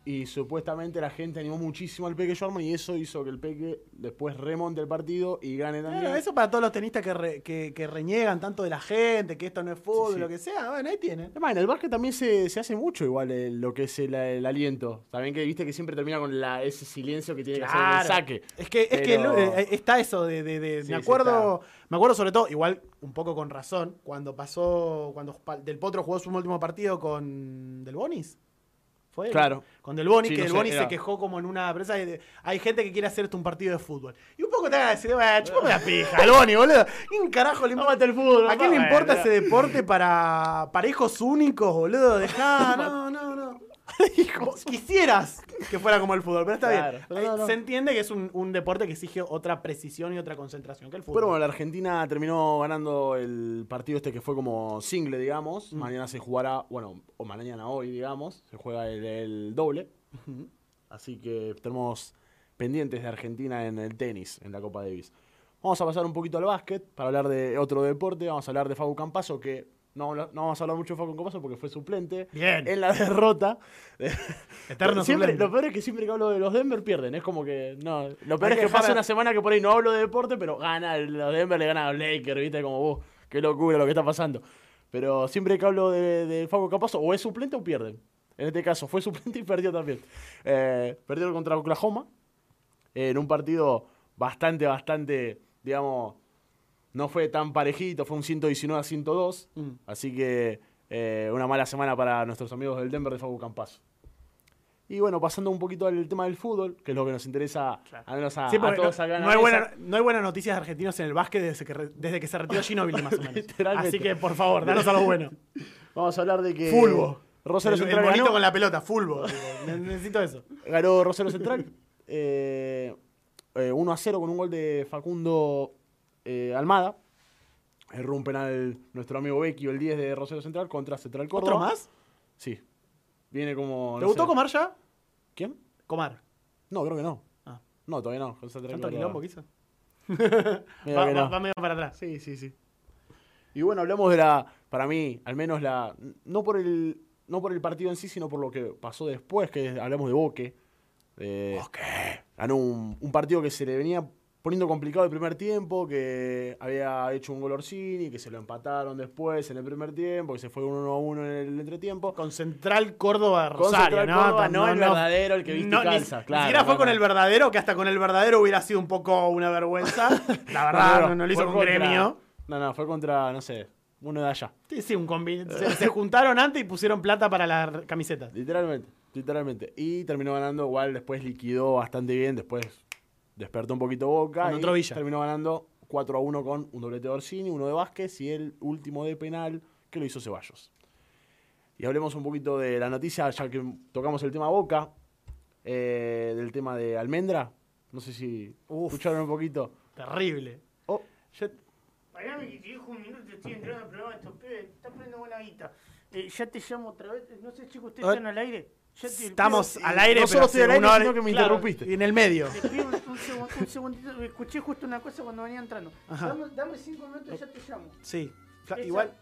Y 0.04 0.26
supuestamente 0.26 1.00
la 1.00 1.10
gente 1.10 1.38
animó 1.38 1.58
muchísimo 1.58 2.08
al 2.08 2.16
Peque 2.16 2.34
Schwarman 2.34 2.64
y 2.64 2.74
eso 2.74 2.96
hizo 2.96 3.22
que 3.22 3.30
el 3.30 3.38
Peque 3.38 3.82
después 3.92 4.36
remonte 4.36 4.80
el 4.80 4.88
partido 4.88 5.38
y 5.40 5.56
gane 5.56 5.80
también. 5.80 6.02
Bueno, 6.02 6.16
eso 6.16 6.34
para 6.34 6.50
todos 6.50 6.60
los 6.60 6.72
tenistas 6.72 7.02
que, 7.04 7.14
re- 7.14 7.42
que, 7.42 7.72
que 7.72 7.86
reniegan 7.86 8.40
tanto 8.40 8.64
de 8.64 8.70
la 8.70 8.80
gente, 8.80 9.38
que 9.38 9.46
esto 9.46 9.62
no 9.62 9.70
es 9.70 9.78
fútbol, 9.78 10.08
Sí, 10.08 10.14
sí. 10.14 10.18
lo 10.20 10.28
que 10.28 10.38
sea. 10.38 10.70
Bueno, 10.70 10.90
ahí 10.90 10.96
tienen. 10.98 11.26
Además, 11.30 11.52
en 11.52 11.58
el 11.58 11.66
básquet 11.68 11.88
también 11.88 12.12
se, 12.12 12.48
se 12.50 12.58
hace 12.58 12.74
mucho 12.74 13.04
igual 13.04 13.30
el- 13.30 13.60
lo 13.60 13.72
que 13.72 13.84
es 13.84 13.96
el, 14.00 14.12
el 14.14 14.44
aliento. 14.44 15.04
También 15.10 15.32
que 15.34 15.44
viste 15.44 15.64
que 15.64 15.72
siempre 15.72 15.94
termina 15.94 16.18
con 16.18 16.40
la, 16.40 16.64
ese 16.64 16.84
silencio 16.84 17.36
que 17.36 17.44
tiene 17.44 17.60
que 17.60 17.64
hacer 17.66 17.80
en 17.80 17.98
el 18.00 18.06
saque. 18.06 18.42
Es 18.56 18.68
que, 18.68 18.88
es 18.90 19.00
que 19.02 19.18
lo- 19.18 19.38
eh, 19.38 19.68
está 19.70 20.00
eso 20.00 20.24
de. 20.24 20.42
de- 20.42 20.58
de- 20.58 20.82
Sí, 20.82 20.90
me 20.90 20.96
acuerdo. 20.96 21.60
me 21.90 21.96
acuerdo 21.96 22.16
sobre 22.16 22.32
todo, 22.32 22.48
igual, 22.48 22.82
un 23.02 23.12
poco 23.12 23.36
con 23.36 23.50
razón, 23.50 23.98
cuando 24.02 24.34
pasó. 24.34 25.12
Cuando 25.14 25.40
Del 25.64 25.78
Potro 25.78 26.02
jugó 26.02 26.18
su 26.18 26.28
último 26.30 26.58
partido 26.58 26.98
con 26.98 27.84
Del 27.84 27.94
Bonis. 27.94 28.36
¿Fue? 29.14 29.28
Claro. 29.30 29.62
Con 29.82 29.94
Del 29.94 30.08
Bonis, 30.08 30.30
Sí, 30.30 30.34
que 30.36 30.40
no 30.40 30.44
Del 30.44 30.52
sé, 30.52 30.56
Bonis 30.56 30.74
se 30.74 30.88
quejó 30.88 31.18
como 31.18 31.38
en 31.38 31.44
una 31.44 31.72
prensa. 31.74 31.94
hay 32.44 32.58
gente 32.58 32.82
que 32.82 32.92
quiere 32.92 33.06
hacer 33.08 33.26
esto 33.26 33.36
un 33.36 33.42
partido 33.42 33.76
de 33.76 33.78
fútbol. 33.84 34.14
Y 34.38 34.42
un 34.42 34.50
poco 34.50 34.70
te 34.70 34.76
van 34.78 34.86
a 34.86 34.90
decir, 34.92 35.12
bueno, 35.12 35.44
chupame 35.44 35.68
la 35.68 35.78
pija, 35.80 36.16
Del 36.16 36.30
Bonis, 36.30 36.56
boludo. 36.56 36.86
¿Quién 37.08 37.30
carajo 37.30 37.66
le 37.66 37.74
importa 37.74 38.04
el 38.06 38.14
fútbol? 38.14 38.48
¿A 38.50 38.56
quién 38.56 38.70
le 38.70 38.76
importa 38.76 39.20
ese 39.20 39.28
deporte 39.28 39.82
para, 39.82 40.70
para 40.72 40.88
hijos 40.88 41.20
únicos, 41.20 41.74
boludo? 41.74 42.18
Dejá, 42.18 42.74
no, 42.78 43.10
no, 43.10 43.31
Vos 44.40 44.64
Quisieras 44.64 45.42
que 45.70 45.78
fuera 45.78 46.00
como 46.00 46.14
el 46.14 46.22
fútbol, 46.22 46.44
pero 46.44 46.54
está 46.54 46.70
Claro, 46.70 46.98
bien. 46.98 47.04
pero 47.08 47.22
no, 47.22 47.36
no. 47.38 47.46
Se 47.46 47.52
entiende 47.52 47.92
que 47.92 48.00
es 48.00 48.10
un, 48.10 48.30
un 48.32 48.52
deporte 48.52 48.86
que 48.86 48.92
exige 48.92 49.22
otra 49.22 49.62
precisión 49.62 50.12
y 50.14 50.18
otra 50.18 50.36
concentración 50.36 50.90
que 50.90 50.96
el 50.96 51.02
fútbol. 51.02 51.14
Pero 51.16 51.26
bueno, 51.28 51.38
la 51.40 51.46
Argentina 51.46 52.06
terminó 52.08 52.58
ganando 52.60 53.16
el 53.16 53.66
partido 53.68 53.96
este 53.98 54.12
que 54.12 54.20
fue 54.20 54.34
como 54.34 54.80
single, 54.80 55.18
digamos. 55.18 55.72
Mm. 55.72 55.78
Mañana 55.78 56.08
se 56.08 56.18
jugará, 56.18 56.64
bueno, 56.70 57.00
o 57.16 57.24
mañana 57.24 57.68
hoy, 57.68 57.90
digamos, 57.90 58.42
se 58.50 58.56
juega 58.56 58.88
el, 58.88 59.04
el 59.04 59.54
doble. 59.54 59.88
Así 60.88 61.16
que 61.18 61.54
tenemos 61.62 62.14
pendientes 62.56 63.02
de 63.02 63.08
Argentina 63.08 63.66
en 63.66 63.78
el 63.78 63.96
tenis, 63.96 64.40
en 64.42 64.52
la 64.52 64.60
Copa 64.60 64.82
Davis. 64.82 65.12
Vamos 65.62 65.80
a 65.80 65.86
pasar 65.86 66.04
un 66.04 66.12
poquito 66.12 66.38
al 66.38 66.44
básquet 66.44 66.84
para 66.94 67.06
hablar 67.08 67.28
de 67.28 67.56
otro 67.56 67.82
deporte. 67.82 68.26
Vamos 68.26 68.46
a 68.46 68.50
hablar 68.50 68.68
de 68.68 68.74
Facu 68.74 68.94
Campazo, 68.96 69.38
que 69.40 69.68
no, 69.94 70.14
no 70.14 70.28
vamos 70.34 70.60
a 70.60 70.64
hablar 70.64 70.76
mucho 70.76 70.94
de 70.94 70.98
Facu 70.98 71.14
Campazo 71.16 71.40
porque 71.42 71.56
fue 71.56 71.68
suplente 71.68 72.28
Bien. 72.32 72.66
en 72.66 72.80
la 72.80 72.92
derrota. 72.92 73.58
Eterno 74.68 75.04
Siempre- 75.04 75.28
suplente. 75.28 75.44
Lo 75.44 75.50
peor 75.50 75.64
es 75.66 75.72
que 75.72 75.82
siempre 75.82 76.04
que 76.06 76.12
hablo 76.12 76.30
de 76.30 76.38
los 76.38 76.52
Denver 76.52 76.82
pierden. 76.82 77.14
Es 77.14 77.22
como 77.22 77.44
que. 77.44 77.76
No, 77.82 78.08
lo 78.26 78.38
peor 78.38 78.52
Hay 78.52 78.58
es 78.58 78.60
que 78.64 78.66
que 78.66 78.72
pasa 78.72 78.88
a- 78.88 78.92
una 78.92 79.02
semana 79.02 79.32
que 79.32 79.40
por 79.40 79.52
ahí 79.52 79.60
no 79.60 79.70
hablo 79.72 79.92
de 79.92 79.98
deporte, 80.00 80.36
pero 80.36 80.56
gana. 80.58 80.96
Los 80.98 81.32
Denver 81.32 81.58
le 81.58 81.66
ganan 81.66 81.86
a 81.88 81.92
los 81.92 82.00
Lakers, 82.00 82.40
¿viste? 82.40 82.62
Como 82.62 82.78
vos. 82.80 83.04
Qué 83.28 83.40
locura 83.40 83.78
lo 83.78 83.84
que 83.84 83.90
está 83.90 84.04
pasando. 84.04 84.42
Pero 84.90 85.26
siempre 85.28 85.58
que 85.58 85.64
hablo 85.64 85.90
de, 85.90 86.26
de 86.26 86.48
Facu 86.48 86.68
o 86.98 87.14
es 87.14 87.20
suplente 87.20 87.56
o 87.56 87.64
pierden. 87.64 87.98
En 88.36 88.46
este 88.48 88.62
caso, 88.62 88.86
fue 88.88 89.00
suplente 89.02 89.38
y 89.38 89.42
perdió 89.42 89.72
también. 89.72 90.00
Eh, 90.44 90.98
perdieron 91.06 91.32
contra 91.34 91.56
Oklahoma. 91.56 92.06
en 92.94 93.16
un 93.16 93.26
partido 93.26 93.86
bastante, 94.16 94.66
bastante, 94.66 95.40
digamos. 95.62 96.14
No 96.92 97.08
fue 97.08 97.28
tan 97.28 97.52
parejito, 97.52 98.04
fue 98.04 98.16
un 98.16 98.22
119 98.22 98.80
a 98.80 98.82
102. 98.84 99.48
Mm. 99.54 99.70
Así 99.86 100.14
que 100.14 100.60
eh, 100.90 101.30
una 101.32 101.46
mala 101.46 101.64
semana 101.66 101.96
para 101.96 102.24
nuestros 102.26 102.52
amigos 102.52 102.78
del 102.80 102.90
Denver 102.90 103.12
de 103.12 103.18
Facu 103.18 103.38
Campazo. 103.38 103.80
Y 104.88 105.00
bueno, 105.00 105.18
pasando 105.20 105.48
un 105.50 105.58
poquito 105.58 105.86
al 105.86 106.06
tema 106.06 106.24
del 106.24 106.36
fútbol, 106.36 106.76
que 106.84 106.90
es 106.90 106.94
lo 106.94 107.06
que 107.06 107.12
nos 107.12 107.24
interesa 107.24 107.80
al 108.04 108.16
menos 108.16 108.36
a, 108.36 108.50
Sí, 108.50 108.56
a 108.56 108.60
porque 108.60 108.76
todos 108.76 108.98
no, 108.98 109.04
acá 109.04 109.16
en 109.16 109.22
no 109.22 109.30
hay 109.30 109.38
buena- 109.38 109.70
no 109.78 109.96
hay 109.96 110.02
buenas 110.02 110.22
noticias 110.22 110.54
de 110.54 110.60
argentinos 110.60 111.00
en 111.00 111.06
el 111.06 111.14
básquet 111.14 111.40
desde 111.40 111.64
que, 111.64 111.72
desde 111.94 112.20
que 112.20 112.26
se 112.26 112.36
retiró 112.36 112.62
Ginóbili, 112.62 113.00
más 113.00 113.14
o 113.14 113.22
menos. 113.22 113.46
Así 113.78 113.98
que, 113.98 114.16
por 114.16 114.34
favor, 114.34 114.66
danos 114.66 114.86
algo 114.86 115.04
bueno. 115.04 115.30
Vamos 115.94 116.18
a 116.18 116.20
hablar 116.20 116.42
de 116.42 116.52
que 116.52 116.70
Fulbo. 116.70 117.20
Rosario 117.44 117.76
el, 117.76 117.82
el 117.82 117.86
Central 117.88 118.04
bonito 118.04 118.24
ganó, 118.24 118.32
con 118.34 118.42
la 118.42 118.52
pelota, 118.52 118.80
fulbo. 118.80 119.24
Necesito 119.66 120.20
eso. 120.22 120.44
ganó 120.66 121.02
Rosario 121.02 121.32
Central 121.32 121.64
eh, 122.06 122.94
eh, 123.54 123.72
1 123.72 123.92
a 123.92 123.96
0 123.96 124.20
con 124.20 124.30
un 124.30 124.36
gol 124.36 124.50
de 124.50 124.86
Facundo 124.88 125.72
eh, 126.24 126.54
Almada. 126.56 126.96
Erró 127.92 128.16
un 128.16 128.24
penal 128.24 128.78
nuestro 128.94 129.18
amigo 129.18 129.38
Vecchio, 129.40 129.70
el 129.70 129.78
10 129.78 129.98
de 129.98 130.14
Rosario 130.14 130.40
Central, 130.42 130.68
contra 130.68 130.96
Central 130.96 131.28
Córdoba. 131.28 131.56
¿Otro 131.56 131.66
más? 131.68 131.90
Sí. 132.36 132.58
Viene 133.30 133.54
como. 133.54 133.96
¿Te 133.98 134.02
no 134.02 134.06
gustó 134.08 134.22
sé. 134.22 134.26
Comar 134.28 134.46
ya? 134.46 134.74
¿Quién? 135.34 135.56
Comar. 135.86 136.22
No, 136.70 136.84
creo 136.84 136.96
que 136.96 137.02
no. 137.02 137.22
Ah. 137.44 137.60
No, 137.86 138.00
todavía 138.02 138.20
no. 138.24 138.38
Cosa 138.40 138.62
¿Tanto 138.62 138.88
quilombo? 138.88 139.20
Medio 140.08 140.16
Va, 140.16 140.64
que 140.84 140.94
va- 140.94 141.12
no. 141.12 141.30
va 141.30 141.40
medio 141.40 141.54
para 141.54 141.74
atrás. 141.74 141.96
Sí, 141.98 142.18
sí, 142.18 142.36
sí. 142.36 142.54
Y 143.54 143.62
bueno, 143.62 143.82
hablamos 143.82 144.10
de 144.10 144.16
la, 144.16 144.46
para 144.70 144.86
mí, 144.86 145.20
al 145.26 145.36
menos 145.36 145.60
la, 145.60 145.94
no 146.24 146.42
por 146.42 146.56
el, 146.58 146.98
no 147.28 147.42
por 147.42 147.52
el 147.52 147.60
partido 147.60 147.90
en 147.90 147.96
sí, 147.96 148.08
sino 148.08 148.28
por 148.28 148.40
lo 148.40 148.50
que 148.50 148.62
pasó 148.64 149.06
después, 149.06 149.50
que 149.50 149.78
hablamos 149.78 150.06
de 150.08 150.12
Boque. 150.14 150.56
De, 151.16 151.60
Ganó 152.38 152.56
un, 152.56 152.96
un 152.98 153.12
partido 153.12 153.42
que 153.42 153.50
se 153.50 153.66
le 153.66 153.76
venía 153.76 154.08
poniendo 154.42 154.66
complicado 154.66 155.04
el 155.04 155.10
primer 155.10 155.36
tiempo, 155.36 155.86
que 155.86 156.56
había 156.60 157.12
hecho 157.12 157.32
un 157.32 157.40
gol 157.40 157.52
Orsini, 157.52 158.10
que 158.10 158.18
se 158.18 158.30
lo 158.30 158.38
empataron 158.38 158.96
después 158.96 159.48
en 159.50 159.56
el 159.56 159.64
primer 159.64 159.92
tiempo, 159.94 160.32
que 160.32 160.40
se 160.40 160.50
fue 160.50 160.64
1 160.64 160.90
a 160.92 160.98
1 160.98 161.24
en 161.24 161.30
el 161.54 161.60
entretiempo. 161.60 162.12
Con 162.12 162.32
Central 162.32 162.96
Córdoba 162.96 163.48
Con 163.50 163.58
Rosario, 163.58 163.98
Central 163.98 164.06
¿no? 164.08 164.22
Córdoba, 164.22 164.48
no 164.48 164.68
el 164.68 164.78
verdadero, 164.78 165.34
el 165.36 165.44
que 165.44 165.52
viste 165.52 165.68
ni- 165.76 165.82
calza, 165.82 166.18
Ni, 166.20 166.24
claro, 166.24 166.42
siquiera 166.44 166.64
fue 166.64 166.76
con 166.76 166.88
el 166.88 166.98
verdadero, 166.98 167.50
que 167.52 167.58
hasta 167.58 167.74
con 167.76 167.86
el 167.86 167.98
verdadero 167.98 168.40
hubiera 168.40 168.60
sido 168.60 168.80
un 168.80 168.88
poco 168.88 169.28
una 169.28 169.50
vergüenza. 169.50 170.08
La 170.52 170.66
verdad, 170.66 171.00
no, 171.08 171.14
no 171.14 171.26
lo 171.26 171.32
hizo 171.32 171.44
con 171.44 171.54
contra- 171.54 171.74
gremio. 171.74 172.16
No, 172.48 172.58
no, 172.58 172.74
fue 172.74 172.84
contra, 172.86 173.32
no 173.32 173.40
sé, 173.40 173.68
uno 174.00 174.20
de 174.22 174.28
allá. 174.28 174.52
Sí, 174.68 174.82
sí, 174.82 174.96
un 174.96 175.06
combi. 175.06 175.44
Se, 175.48 175.70
se 175.76 175.86
juntaron 175.86 176.38
antes 176.40 176.60
y 176.60 176.64
pusieron 176.64 177.00
plata 177.00 177.30
para 177.30 177.46
las 177.46 177.82
camisetas. 177.86 178.34
Literalmente, 178.34 178.88
literalmente. 179.14 179.72
Y 179.76 180.02
terminó 180.02 180.32
ganando, 180.34 180.64
igual 180.66 180.92
después 180.92 181.22
liquidó 181.22 181.74
bastante 181.74 182.16
bien, 182.16 182.34
después 182.34 182.66
despertó 183.42 183.74
un 183.74 183.78
poquito 183.80 184.06
Boca. 184.08 184.44
Con 184.44 184.52
y 184.52 184.56
otro 184.56 184.72
Villa. 184.72 184.94
Terminó 184.94 185.20
ganando 185.20 185.68
4 185.88 186.16
a 186.18 186.20
1 186.20 186.44
con 186.44 186.68
un 186.72 186.80
doblete 186.80 187.02
de 187.08 187.14
Orsini, 187.14 187.50
uno 187.50 187.66
de 187.66 187.72
Vázquez 187.72 188.20
y 188.20 188.30
el 188.30 188.54
último 188.60 189.04
de 189.04 189.16
penal 189.16 189.62
que 189.90 189.98
lo 190.00 190.04
hizo 190.06 190.20
Ceballos. 190.20 190.72
Y 191.78 191.86
hablemos 191.86 192.14
un 192.14 192.22
poquito 192.22 192.58
de 192.58 192.78
la 192.78 192.88
noticia, 192.88 193.28
ya 193.30 193.48
que 193.50 193.62
tocamos 193.92 194.22
el 194.22 194.30
tema 194.30 194.48
Boca, 194.48 194.90
eh, 195.64 196.32
del 196.36 196.52
tema 196.52 196.76
de 196.76 196.96
Almendra. 196.96 197.52
No 197.92 198.00
sé 198.00 198.12
si 198.12 198.54
Uf. 198.68 198.92
escucharon 198.92 199.20
un 199.22 199.28
poquito. 199.28 199.70
Terrible. 199.94 200.60
Oh, 200.86 201.02
Yo- 201.34 201.48
Parame 202.12 202.48
que 202.50 202.58
te 202.58 202.68
dejo 202.68 202.90
un 202.90 203.02
minuto, 203.02 203.32
estoy 203.32 203.52
entrando 203.52 203.82
al 203.84 203.88
programa 203.88 204.10
de 204.12 204.16
estos 204.18 204.34
pibes, 204.36 204.64
está 204.70 204.90
poniendo 204.90 205.18
buena 205.18 205.38
guita. 205.40 205.72
Eh, 206.12 206.28
ya 206.28 206.46
te 206.46 206.60
llamo 206.60 206.88
otra 206.90 207.12
vez, 207.12 207.24
no 207.42 207.50
sé 207.50 207.68
chicos, 207.68 207.88
¿ustedes 207.88 208.08
están 208.08 208.26
al 208.26 208.38
aire? 208.38 208.68
Estamos 209.02 209.78
al 209.82 209.98
aire, 209.98 210.20
no 210.20 210.26
pero 210.26 210.32
solo 210.34 210.46
estoy 210.46 210.60
al 210.62 210.70
aire, 210.72 210.88
sino 211.00 211.14
que 211.14 211.22
me 211.22 211.30
claro, 211.32 211.46
interrumpiste. 211.46 211.86
Y 211.90 211.94
en 211.94 212.02
el 212.02 212.12
medio. 212.12 212.48
Te 212.48 212.68
pido 212.68 212.84
un, 212.86 212.94
un 212.94 213.18
segun- 213.18 213.48
un 213.60 213.66
segundito, 213.66 214.22
escuché 214.22 214.60
justo 214.60 214.86
una 214.86 215.00
cosa 215.00 215.22
cuando 215.24 215.42
venía 215.42 215.58
entrando. 215.60 215.90
Ajá. 216.08 216.28
Dame, 216.28 216.44
dame 216.54 216.78
cinco 216.78 217.06
minutos 217.08 217.34
y 217.34 217.38
ya 217.38 217.46
te 217.46 217.60
llamo. 217.68 217.84
Sí. 218.02 218.32
Esa- 218.64 218.80
Igual. 218.80 219.12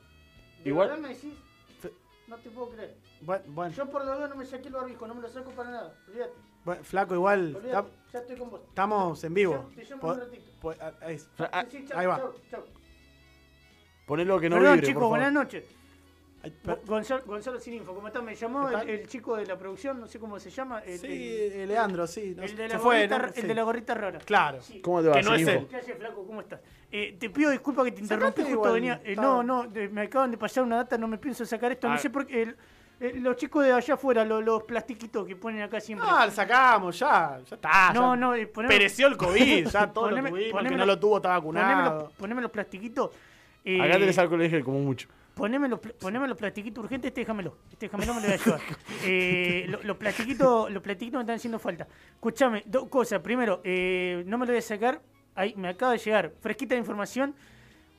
¿De 0.63 0.71
Igual- 0.71 1.01
me 1.01 1.09
decís? 1.09 1.33
No 2.27 2.37
te 2.37 2.51
puedo 2.51 2.71
creer. 2.71 2.97
Bueno, 3.23 3.45
bueno, 3.49 3.75
Yo 3.75 3.91
por 3.91 4.05
lo 4.05 4.13
menos 4.15 4.31
no 4.31 4.37
me 4.37 4.47
saqué 4.47 4.69
el 4.69 4.75
barbijo, 4.75 5.07
no 5.07 5.15
me 5.15 5.23
lo 5.23 5.29
saco 5.29 5.51
para 5.51 5.71
nada. 5.71 5.95
Olvídate, 6.09 6.33
bueno, 6.65 6.85
flaco, 6.85 7.15
igual. 7.15 7.57
olvídate. 7.57 7.89
tam- 7.89 8.13
Ya 8.13 8.19
estoy 8.21 8.37
con 8.37 8.51
vos. 8.51 8.61
Estamos 8.69 9.25
en 9.25 9.35
vivo. 9.35 9.71
Te 9.75 9.85
llamo 9.85 10.09
un 10.13 10.21
ratito. 10.21 10.45
po- 10.61 10.71
ah, 10.81 10.93
ahí- 11.01 11.19
ah, 11.39 11.65
Sí, 11.71 11.79
sí, 11.79 11.85
chau, 11.89 11.99
ahí 11.99 12.07
va. 12.07 12.17
chau, 12.19 12.35
chau. 12.51 12.65
ponelo 14.07 14.39
que 14.41 14.49
no 14.51 14.57
Perdón, 14.57 14.73
vibre, 14.75 14.87
chicos, 14.87 15.01
por 15.01 15.03
favor. 15.05 15.19
buenas 15.19 15.33
noches. 15.33 15.65
Gonzalo, 16.87 17.23
Gonzalo 17.27 17.61
Sininfo, 17.61 17.95
¿cómo 17.95 18.07
estás? 18.09 18.23
Me 18.23 18.35
llamó 18.35 18.69
¿Qué 18.69 18.95
el, 18.95 19.07
chico 19.07 19.37
de 19.37 19.45
la 19.47 19.59
producción, 19.59 20.01
no 20.01 20.07
sé 20.07 20.19
cómo 20.19 20.39
se 20.41 20.49
llama. 20.51 20.81
El, 20.81 20.99
Sí, 20.99 21.39
el- 21.53 21.69
Leandro, 21.69 22.07
sí. 22.07 22.35
no 22.37 22.43
el 22.43 22.57
de 22.57 22.69
se 22.69 22.75
la 22.75 22.79
fue, 22.81 22.97
gorrita, 23.07 23.19
¿no? 23.19 23.25
el 23.27 23.35
Sí. 23.35 23.43
de 23.47 23.55
la 23.55 23.63
gorrita 23.63 23.95
rara. 23.95 24.19
Claro. 24.21 24.61
Sí. 24.63 24.81
¿Cómo 24.81 25.03
te 25.03 25.09
va, 25.09 25.15
Que 25.17 25.23
no 25.23 25.35
es 25.35 25.41
Sininfo? 25.41 25.61
él. 25.61 25.67
¿Qué 25.69 25.77
haces, 25.77 25.97
flaco? 25.99 26.27
¿Cómo 26.27 26.41
estás? 26.41 26.61
Eh, 26.91 27.17
te 27.21 27.29
pido 27.31 27.51
disculpas 27.51 27.85
que 27.85 27.93
te 27.93 28.01
interrumpí, 28.01 28.31
Sacate 28.41 28.43
justo 28.43 28.57
igual, 28.57 28.73
venía. 28.73 28.95
eh, 29.05 29.11
está- 29.13 29.23
no, 29.23 29.43
no, 29.43 29.65
de- 29.67 29.89
me 29.91 30.01
acaban 30.03 30.31
de 30.31 30.39
pasar 30.39 30.65
una 30.65 30.77
data, 30.77 30.97
no 30.97 31.09
me 31.09 31.19
pienso 31.19 31.45
sacar 31.45 31.73
esto. 31.73 31.87
Ah. 31.89 31.93
No 31.93 31.99
sé 31.99 32.09
por 32.11 32.27
qué. 32.27 32.43
el- 32.43 32.57
eh, 33.01 33.15
los 33.19 33.37
chicos 33.37 33.65
de 33.65 33.73
allá 33.73 33.95
afuera, 33.95 34.25
lo- 34.25 34.41
los 34.41 34.63
plastiquitos 34.65 35.27
que 35.27 35.37
ponen 35.37 35.63
acá 35.63 35.79
siempre. 35.81 36.07
Ah, 36.11 36.25
lo 36.27 36.33
sacamos, 36.33 36.99
ya. 36.99 37.39
Ya 37.49 37.55
está. 37.55 37.93
no, 37.93 38.15
ya 38.15 38.17
no, 38.17 38.35
eh, 38.35 38.47
poneme, 38.47 38.75
Pereció 38.75 39.07
el 39.09 39.17
COVID, 39.17 39.69
ya 39.69 39.87
todo 39.93 40.07
Poneme- 40.11 40.23
lo 40.23 40.29
tuvimos. 40.31 40.39
El 40.41 40.51
poneme 40.53 40.71
que 40.71 40.77
no 40.77 40.87
lo 40.87 40.99
tuvo 40.99 41.17
está 41.19 41.41
poneme, 41.41 41.67
vacunado. 41.67 42.01
los, 42.05 42.13
poneme 42.15 42.41
los 42.43 42.51
plastiquitos. 42.51 43.11
eh, 43.65 43.79
Acá 43.81 43.93
tenés 43.99 44.19
alcohol 44.19 44.49
gel 44.49 44.65
como 44.65 44.79
mucho. 44.81 45.07
Poneme 45.41 45.69
los, 45.69 45.81
poneme 45.81 46.29
los 46.29 46.37
plastiquitos 46.37 46.85
urgentes, 46.85 47.09
este 47.09 47.23
déjamelo. 47.23 47.57
Este 47.73 47.87
déjamelo, 47.87 48.13
me 48.13 48.21
lo 48.21 48.27
voy 48.27 48.37
a 48.37 48.45
llevar. 48.45 48.61
Eh, 49.07 49.65
lo- 49.71 49.83
los, 49.85 49.97
plastiquitos, 49.97 50.71
los 50.71 50.83
plastiquitos 50.83 51.17
me 51.17 51.23
están 51.23 51.37
haciendo 51.37 51.59
falta. 51.59 51.89
Escúchame, 52.13 52.63
dos 52.67 52.89
cosas. 52.91 53.21
Primero, 53.21 53.63
eh, 53.65 54.23
no 54.27 54.37
me 54.37 54.45
lo 54.45 54.53
voy 54.53 54.59
a 54.59 54.63
sacar. 54.63 55.01
Ahí 55.35 55.55
me 55.57 55.69
acaba 55.71 55.93
de 55.93 55.99
llegar, 55.99 56.35
fresquita 56.43 56.75
de 56.75 56.81
información, 56.81 57.35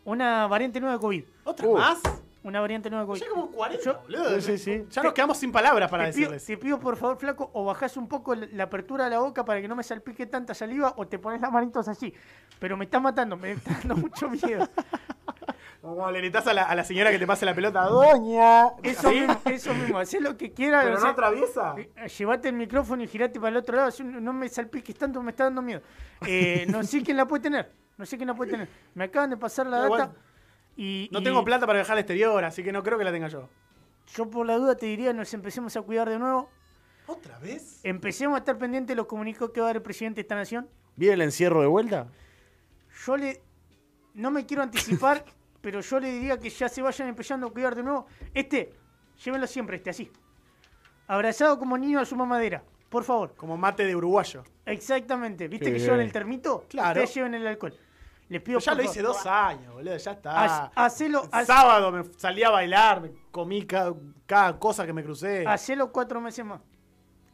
una 0.05 0.45
variante 0.45 0.79
nueva 0.79 0.97
de 0.97 1.01
COVID. 1.01 1.23
¿Otra 1.45 1.67
Uh. 1.67 1.77
más? 1.77 1.99
Una 2.43 2.59
variante 2.61 2.91
nueva 2.91 3.05
de 3.05 3.07
COVID. 3.07 3.21
Ya 3.21 3.29
como 3.29 3.47
40, 3.51 3.83
Yo- 3.85 4.01
boludo. 4.03 4.39
Sí, 4.41 4.57
sí, 4.57 4.57
sí. 4.59 4.85
Ya 4.91 5.01
nos 5.01 5.13
quedamos 5.13 5.37
sin 5.39 5.51
palabras 5.51 5.89
para 5.89 6.05
te, 6.05 6.13
pido, 6.13 6.29
decirles. 6.31 6.45
te 6.59 6.63
pido, 6.63 6.79
por 6.79 6.95
favor, 6.95 7.17
flaco, 7.17 7.49
o 7.53 7.65
bajás 7.65 7.97
un 7.97 8.07
poco 8.07 8.35
la, 8.35 8.47
la 8.51 8.63
apertura 8.65 9.05
de 9.05 9.09
la 9.09 9.19
boca 9.19 9.43
para 9.43 9.59
que 9.61 9.67
no 9.67 9.75
me 9.75 9.81
salpique 9.81 10.27
tanta 10.27 10.53
saliva, 10.53 10.93
o 10.95 11.07
te 11.07 11.17
pones 11.17 11.41
las 11.41 11.51
manitos 11.51 11.87
así. 11.87 12.13
Pero 12.59 12.77
me 12.77 12.85
está 12.85 12.99
matando, 12.99 13.35
me 13.35 13.53
está 13.53 13.71
dando 13.79 13.95
mucho 14.07 14.29
miedo. 14.29 14.69
Como 15.81 16.11
le 16.11 16.19
gritas 16.19 16.45
a 16.45 16.53
la, 16.53 16.63
a 16.63 16.75
la 16.75 16.83
señora 16.83 17.09
que 17.09 17.17
te 17.17 17.25
pase 17.25 17.43
la 17.45 17.55
pelota. 17.55 17.81
¡Doña! 17.85 18.67
Eso 18.83 19.09
¿Sí? 19.09 19.19
mismo, 19.21 19.41
eso 19.45 19.73
mismo, 19.73 19.97
hacé 19.97 20.19
lo 20.21 20.37
que 20.37 20.51
quieras. 20.53 20.83
Pero 20.83 20.95
o 20.95 20.99
no 20.99 21.01
sea, 21.01 21.11
atraviesa. 21.11 21.75
Eh, 21.77 22.07
Llévate 22.07 22.49
el 22.49 22.55
micrófono 22.55 23.01
y 23.01 23.07
girate 23.07 23.39
para 23.39 23.49
el 23.49 23.57
otro 23.57 23.75
lado. 23.77 23.91
No 24.03 24.31
me 24.31 24.47
salpiques 24.47 24.95
tanto, 24.95 25.23
me 25.23 25.31
está 25.31 25.45
dando 25.45 25.63
miedo. 25.63 25.81
Eh, 26.27 26.65
no 26.69 26.83
sé 26.83 27.01
quién 27.01 27.17
la 27.17 27.25
puede 27.27 27.41
tener. 27.41 27.71
No 27.97 28.05
sé 28.05 28.15
quién 28.17 28.27
la 28.27 28.35
puede 28.35 28.51
tener. 28.51 28.67
Me 28.93 29.05
acaban 29.05 29.31
de 29.31 29.37
pasar 29.37 29.65
la 29.65 29.87
No, 29.87 29.97
data. 29.97 30.13
Y, 30.77 31.09
No 31.11 31.19
y 31.19 31.23
tengo 31.23 31.43
plata 31.43 31.65
para 31.65 31.79
viajar 31.79 31.93
al 31.93 31.99
exterior, 31.99 32.43
así 32.43 32.63
que 32.63 32.71
no 32.71 32.83
creo 32.83 32.97
que 32.99 33.03
la 33.03 33.11
tenga 33.11 33.27
yo. 33.27 33.49
Yo, 34.13 34.29
por 34.29 34.45
la 34.45 34.57
duda, 34.57 34.75
te 34.75 34.85
diría: 34.85 35.13
nos 35.13 35.33
empecemos 35.33 35.75
a 35.77 35.81
cuidar 35.81 36.07
de 36.09 36.19
nuevo. 36.19 36.47
¿Otra 37.07 37.39
vez? 37.39 37.79
Empecemos 37.83 38.35
a 38.35 38.39
estar 38.39 38.57
pendientes 38.57 38.89
de 38.89 38.95
los 38.95 39.07
comunicados 39.07 39.49
que 39.51 39.59
va 39.61 39.65
a 39.67 39.69
dar 39.69 39.77
el 39.77 39.81
presidente 39.81 40.17
de 40.17 40.21
esta 40.21 40.35
nación. 40.35 40.69
¿Viene 40.95 41.15
el 41.15 41.21
encierro 41.23 41.61
de 41.61 41.67
vuelta? 41.67 42.07
Yo 43.05 43.17
le. 43.17 43.41
No 44.13 44.29
me 44.31 44.45
quiero 44.45 44.61
anticipar, 44.63 45.23
pero 45.61 45.79
yo 45.81 45.99
le 45.99 46.11
diría 46.11 46.37
que 46.39 46.49
ya 46.49 46.67
se 46.67 46.81
vayan 46.81 47.07
empezando 47.09 47.47
a 47.47 47.51
cuidar 47.51 47.75
de 47.75 47.83
nuevo. 47.83 48.07
Este, 48.33 48.73
llévenlo 49.23 49.47
siempre, 49.47 49.77
este, 49.77 49.89
así. 49.91 50.11
Abrazado 51.07 51.59
como 51.59 51.77
niño 51.77 51.99
a 51.99 52.05
su 52.05 52.15
mamadera. 52.15 52.63
Por 52.89 53.03
favor. 53.03 53.33
Como 53.35 53.55
mate 53.57 53.85
de 53.85 53.95
uruguayo. 53.95 54.43
Exactamente. 54.65 55.47
¿Viste 55.47 55.67
Qué 55.67 55.73
que 55.73 55.79
llevan 55.79 56.01
el 56.01 56.11
termito? 56.11 56.65
Claro. 56.69 56.89
Ustedes 56.99 57.13
lleven 57.15 57.33
el 57.35 57.47
alcohol. 57.47 57.73
Les 58.27 58.41
pido 58.41 58.59
ya 58.59 58.73
lo 58.73 58.83
hice 58.83 59.01
dos 59.01 59.25
años, 59.25 59.73
boludo. 59.73 59.97
Ya 59.97 60.11
está. 60.11 60.65
Hacelo, 60.75 61.23
El 61.33 61.45
sábado 61.45 61.91
me 61.91 62.03
salí 62.17 62.43
a 62.43 62.49
bailar, 62.49 63.01
me 63.01 63.11
comí 63.29 63.65
ca- 63.65 63.93
cada, 64.25 64.57
cosa 64.57 64.85
que 64.85 64.93
me 64.93 65.03
crucé. 65.03 65.45
hacelo 65.45 65.91
cuatro 65.91 66.21
meses 66.21 66.45
más. 66.45 66.61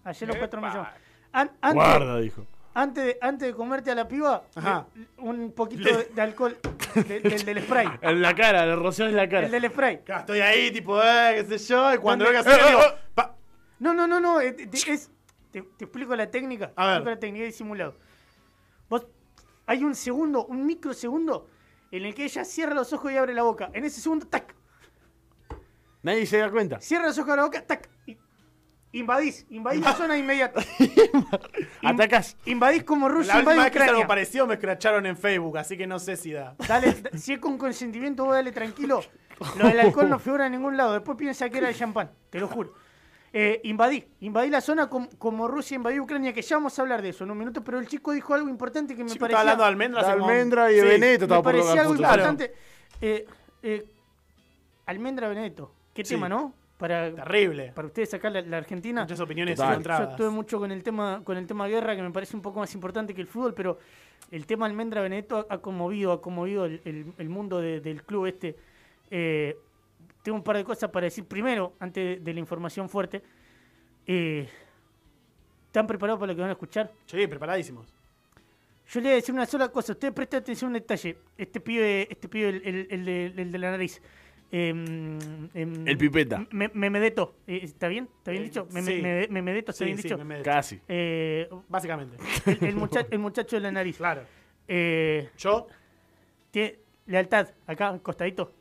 Hacelo 0.04 0.34
cuatro 0.40 0.60
meses 0.60 0.78
más. 0.80 0.90
An- 1.32 1.52
antes, 1.62 1.76
Guarda, 1.76 2.18
dijo. 2.20 2.46
Antes, 2.80 3.04
de, 3.06 3.18
antes 3.22 3.48
de 3.48 3.54
comerte 3.56 3.92
a 3.92 3.96
la 3.96 4.08
piba, 4.08 4.44
Ajá. 4.56 4.88
le- 4.96 5.08
un 5.24 5.52
poquito 5.52 5.84
de, 5.98 6.06
de 6.06 6.22
alcohol 6.22 6.58
de- 6.94 7.20
del, 7.22 7.44
del 7.46 7.62
spray. 7.64 7.88
En 8.02 8.22
la 8.22 8.36
cara, 8.36 8.66
le 8.66 8.76
roció 8.76 9.06
en 9.08 9.16
la 9.16 9.28
cara. 9.28 9.46
El 9.48 9.52
del 9.52 9.70
spray. 9.72 10.04
Claro, 10.04 10.22
estoy 10.22 10.40
ahí, 10.42 10.72
tipo, 10.72 11.02
eh, 11.02 11.44
qué 11.48 11.58
sé 11.58 11.74
yo, 11.74 11.94
y 11.94 11.98
cuando 11.98 12.26
venga 12.26 12.40
a 12.40 12.42
hacer, 12.42 12.60
Eh, 12.60 12.66
digo, 12.68 12.82
eh, 12.82 12.94
pa- 13.16 13.36
No, 13.80 13.94
no, 13.94 14.08
no, 14.08 14.20
no. 14.20 14.40
eh, 14.42 14.52
te- 14.54 14.68
te- 14.68 14.92
es- 14.92 15.10
te, 15.52 15.62
te 15.62 15.86
explico 15.86 16.16
la 16.16 16.30
técnica. 16.30 16.72
A 16.76 16.86
ver. 16.86 16.94
Te 16.94 16.98
explico 16.98 17.10
la 17.16 17.20
técnica 17.20 17.46
de 17.46 17.52
simulado. 17.52 17.96
Vos, 18.90 19.08
hay 19.66 19.84
un 19.84 19.96
segundo, 19.96 20.46
un 20.46 20.66
microsegundo, 20.66 21.48
en 21.92 22.06
el 22.06 22.14
que 22.14 22.26
ella 22.26 22.46
cierra 22.46 22.74
los 22.74 22.94
ojos 22.94 23.12
y 23.12 23.18
abre 23.18 23.34
la 23.34 23.44
boca. 23.44 23.70
En 23.74 23.86
ese 23.86 24.02
segundo, 24.02 24.28
tac. 24.28 24.54
Nadie 26.04 26.26
se 26.26 26.38
da 26.38 26.50
cuenta. 26.52 26.80
Cierra 26.80 27.08
los 27.08 27.18
ojos 27.18 27.32
de 27.32 27.38
la 27.38 27.44
boca, 27.44 27.66
tac. 27.66 27.90
Invadís, 29.00 29.46
invadís 29.50 29.82
la 29.82 29.94
zona 29.94 30.18
inmediata. 30.18 30.62
Atacás. 31.84 32.38
Invadís 32.46 32.84
como 32.84 33.10
Rusia 33.10 33.34
la 33.34 33.40
última 33.40 33.64
vez 33.64 33.72
que 33.72 33.78
hice 33.78 33.84
algo 33.84 33.92
Ucrania. 34.00 34.08
parecido 34.08 34.48
me 34.48 34.54
escracharon 34.56 35.06
en 35.06 35.18
Facebook, 35.18 35.58
así 35.58 35.78
que 35.78 35.88
no 35.88 36.00
sé 36.00 36.16
si 36.16 36.32
da. 36.32 36.56
Dale, 36.68 36.94
da- 36.94 37.10
si 37.18 37.34
es 37.34 37.40
con 37.40 37.58
consentimiento, 37.58 38.26
vos 38.26 38.34
dale 38.34 38.52
tranquilo. 38.52 39.02
Lo 39.58 39.68
del 39.68 39.80
alcohol 39.80 40.10
no 40.10 40.18
figura 40.20 40.48
en 40.48 40.54
ningún 40.54 40.76
lado. 40.78 40.94
Después 40.94 41.18
piensa 41.18 41.50
que 41.50 41.60
era 41.60 41.70
el 41.70 41.76
champán, 41.76 42.10
te 42.30 42.40
lo 42.40 42.48
juro. 42.48 42.74
Eh, 43.34 43.60
invadí, 43.66 44.04
invadí 44.22 44.50
la 44.50 44.62
zona 44.62 44.90
com- 44.90 45.10
como 45.20 45.48
Rusia 45.48 45.76
invadió 45.76 46.02
Ucrania, 46.02 46.34
que 46.34 46.42
ya 46.42 46.56
vamos 46.56 46.78
a 46.80 46.82
hablar 46.82 47.02
de 47.02 47.10
eso 47.10 47.24
en 47.24 47.32
un 47.32 47.38
minuto, 47.38 47.64
pero 47.64 47.78
el 47.78 47.88
chico 47.88 48.14
dijo 48.14 48.34
algo 48.34 48.50
importante 48.50 48.96
que 48.96 49.04
me 49.04 49.10
Chico 49.12 49.20
parecía, 49.22 49.40
estaba 49.42 49.52
hablando 49.52 49.64
de 49.64 49.70
almendras. 49.70 50.06
De 50.06 50.12
hace 50.12 50.20
como- 50.20 50.32
almendra 50.32 50.72
y 50.72 50.76
de 50.76 50.82
Sí. 50.82 50.88
Benedetto 50.88 51.20
me 51.20 51.26
estaba 51.26 51.44
por 51.44 51.52
parecía 51.52 51.70
tocar 51.72 51.82
algo 51.86 51.96
importante. 51.96 52.54
Eh, 53.02 53.26
eh, 53.64 53.86
Almendra 54.88 55.28
Benedetto, 55.28 55.74
qué 55.94 56.04
Sí. 56.06 56.16
tema, 56.16 56.30
¿no? 56.30 56.54
Para, 56.78 57.12
Terrible. 57.14 57.72
para 57.74 57.88
ustedes 57.88 58.10
sacar 58.12 58.32
la, 58.32 58.42
la 58.42 58.58
Argentina. 58.58 59.02
Muchas 59.02 59.20
opiniones. 59.20 59.58
Yo 59.58 59.66
encontradas. 59.68 60.12
estuve 60.12 60.30
mucho 60.30 60.60
con 60.60 60.72
el 60.72 60.84
tema 60.84 61.22
con 61.24 61.36
el 61.38 61.48
tema 61.48 61.68
guerra, 61.68 61.96
que 61.96 62.04
me 62.04 62.12
parece 62.12 62.36
un 62.36 62.42
poco 62.44 62.60
más 62.60 62.74
importante 62.76 63.16
que 63.16 63.22
el 63.22 63.28
fútbol, 63.28 63.54
pero 63.56 63.80
el 64.30 64.46
tema 64.46 64.68
Almendra 64.68 65.02
Benedetto 65.02 65.48
ha, 65.50 65.56
ha 65.56 65.58
conmovido, 65.58 66.12
ha 66.12 66.22
conmovido 66.22 66.66
el, 66.66 66.82
el- 66.86 67.14
el 67.18 67.30
mundo 67.30 67.60
de- 67.60 67.82
del 67.82 68.04
club 68.04 68.28
este. 68.28 68.56
Eh, 69.10 69.58
tengo 70.22 70.38
un 70.38 70.44
par 70.44 70.58
de 70.58 70.64
cosas 70.64 70.90
para 70.92 71.06
decir. 71.06 71.26
Primero, 71.26 71.74
antes 71.80 72.20
de, 72.20 72.24
de 72.24 72.34
la 72.34 72.40
información 72.40 72.88
fuerte, 72.90 73.24
eh, 74.06 74.48
¿están 75.68 75.88
preparados 75.88 76.20
para 76.20 76.32
lo 76.32 76.36
que 76.36 76.42
van 76.42 76.50
a 76.50 76.54
escuchar? 76.54 76.92
Sí, 77.08 77.26
preparadísimos. 77.26 77.92
Yo 78.90 79.00
le 79.02 79.06
voy 79.08 79.12
a 79.14 79.16
decir 79.16 79.34
una 79.34 79.46
sola 79.46 79.70
cosa. 79.70 79.94
Usted 79.94 80.14
presta 80.14 80.38
atención 80.38 80.68
a 80.68 80.70
un 80.70 80.74
detalle. 80.76 81.18
Este 81.38 81.60
pibe, 81.60 82.08
este 82.10 82.28
pibe 82.30 82.50
el, 82.50 82.62
el- 82.64 82.88
el 82.92 83.06
de, 83.06 83.26
el 83.42 83.52
de 83.52 83.58
la 83.58 83.72
nariz. 83.72 84.02
Em, 84.52 85.18
em, 85.54 85.88
El 85.88 85.98
pipeta. 85.98 86.46
Me, 86.52 86.70
Memedeto. 86.74 87.36
Eh, 87.48 87.60
¿Está 87.64 87.88
bien? 87.88 88.10
¿Está 88.18 88.32
bien 88.32 88.44
Eh, 88.44 88.46
dicho? 88.46 88.68
Me, 88.72 88.82
sí. 88.82 89.02
me- 89.02 89.28
Memedeto, 89.28 89.72
¿está 89.72 89.80
Sí, 89.84 89.86
bien 89.86 89.98
sí, 89.98 90.04
dicho? 90.10 90.20
Casi. 90.44 90.80
Eh, 90.88 91.50
Básicamente. 91.68 92.18
el, 92.46 92.64
el 92.70 92.76
mucha- 92.76 93.06
el 93.10 93.20
muchacho 93.20 93.56
de 93.58 93.62
la 93.62 93.72
nariz. 93.72 93.98
Claro. 93.98 94.22
Eh, 94.68 95.30
Yo. 95.38 95.68
tiene 96.52 96.80
lealtad, 97.06 97.50
acá, 97.66 97.98
costadito. 98.02 98.54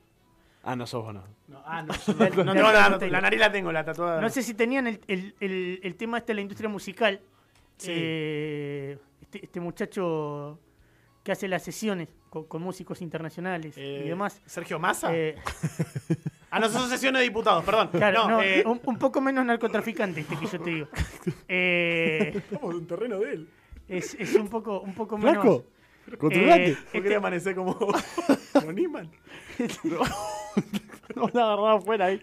Ah, 0.62 0.74
no 0.76 0.87
sos 0.87 1.05
vos, 1.05 1.14
no. 1.14 1.22
No, 1.49 1.62
ah, 1.64 1.82
no, 1.82 1.95
yo 1.95 2.45
no, 2.45 2.55
la, 2.55 2.99
la 2.99 3.20
nariz 3.20 3.39
la 3.39 3.53
tengo, 3.53 3.70
la 3.70 3.84
tatuada. 3.84 4.20
No 4.20 4.28
sé 4.30 4.43
si 4.43 4.55
tenían 4.55 4.89
el, 4.89 5.01
el, 5.07 5.34
el, 5.41 5.80
el 5.82 5.95
tema 5.95 6.18
este 6.18 6.32
de 6.32 6.34
la 6.34 6.41
industria 6.41 6.68
musical. 6.68 7.20
Sí. 7.76 7.93
Eh, 7.95 8.99
este, 9.20 9.45
este 9.45 9.61
muchacho 9.61 10.59
que 11.27 11.33
hace 11.33 11.49
las 11.49 11.64
sesiones 11.64 12.09
con, 12.31 12.45
con 12.45 12.62
músicos 12.62 13.03
internacionales 13.03 13.74
Eh, 13.77 14.03
y 14.05 14.09
demás. 14.09 14.41
Sergio 14.47 14.79
Massa. 14.79 15.09
Eh, 15.12 15.35
ah, 16.53 16.61
no, 16.61 16.68
son 16.68 16.89
sesión 16.89 17.14
de 17.14 17.20
diputados, 17.22 17.64
perdón. 17.64 17.89
claro, 17.89 18.22
no, 18.29 18.31
no, 18.37 18.43
eh, 18.43 18.62
un, 18.64 18.81
un 18.85 18.97
poco 18.97 19.20
menos 19.20 19.45
narcotraficante 19.45 20.20
este 20.20 20.37
que 20.37 20.47
yo 20.47 20.61
te 20.61 20.70
digo. 20.70 20.89
Eh, 21.49 22.33
estamos 22.37 22.70
en 22.70 22.77
un 22.81 22.87
terreno 22.87 23.18
de 23.18 23.33
él. 23.33 23.49
es, 23.89 24.14
es 24.14 24.35
un 24.37 24.49
poco, 24.49 24.81
un 24.81 24.95
poco 24.95 25.18
menos. 25.18 25.33
Flaco. 25.35 25.64
Controlate. 26.18 26.70
Eh, 26.70 26.77
¿Por 26.77 26.97
este- 26.99 27.09
qué 27.09 27.14
amanecer 27.16 27.55
como, 27.57 27.77
como 28.53 28.72
Nisman? 28.72 29.11
No 31.16 31.29
la 31.33 31.43
agarraba 31.43 31.72
afuera 31.74 32.05
ahí. 32.07 32.22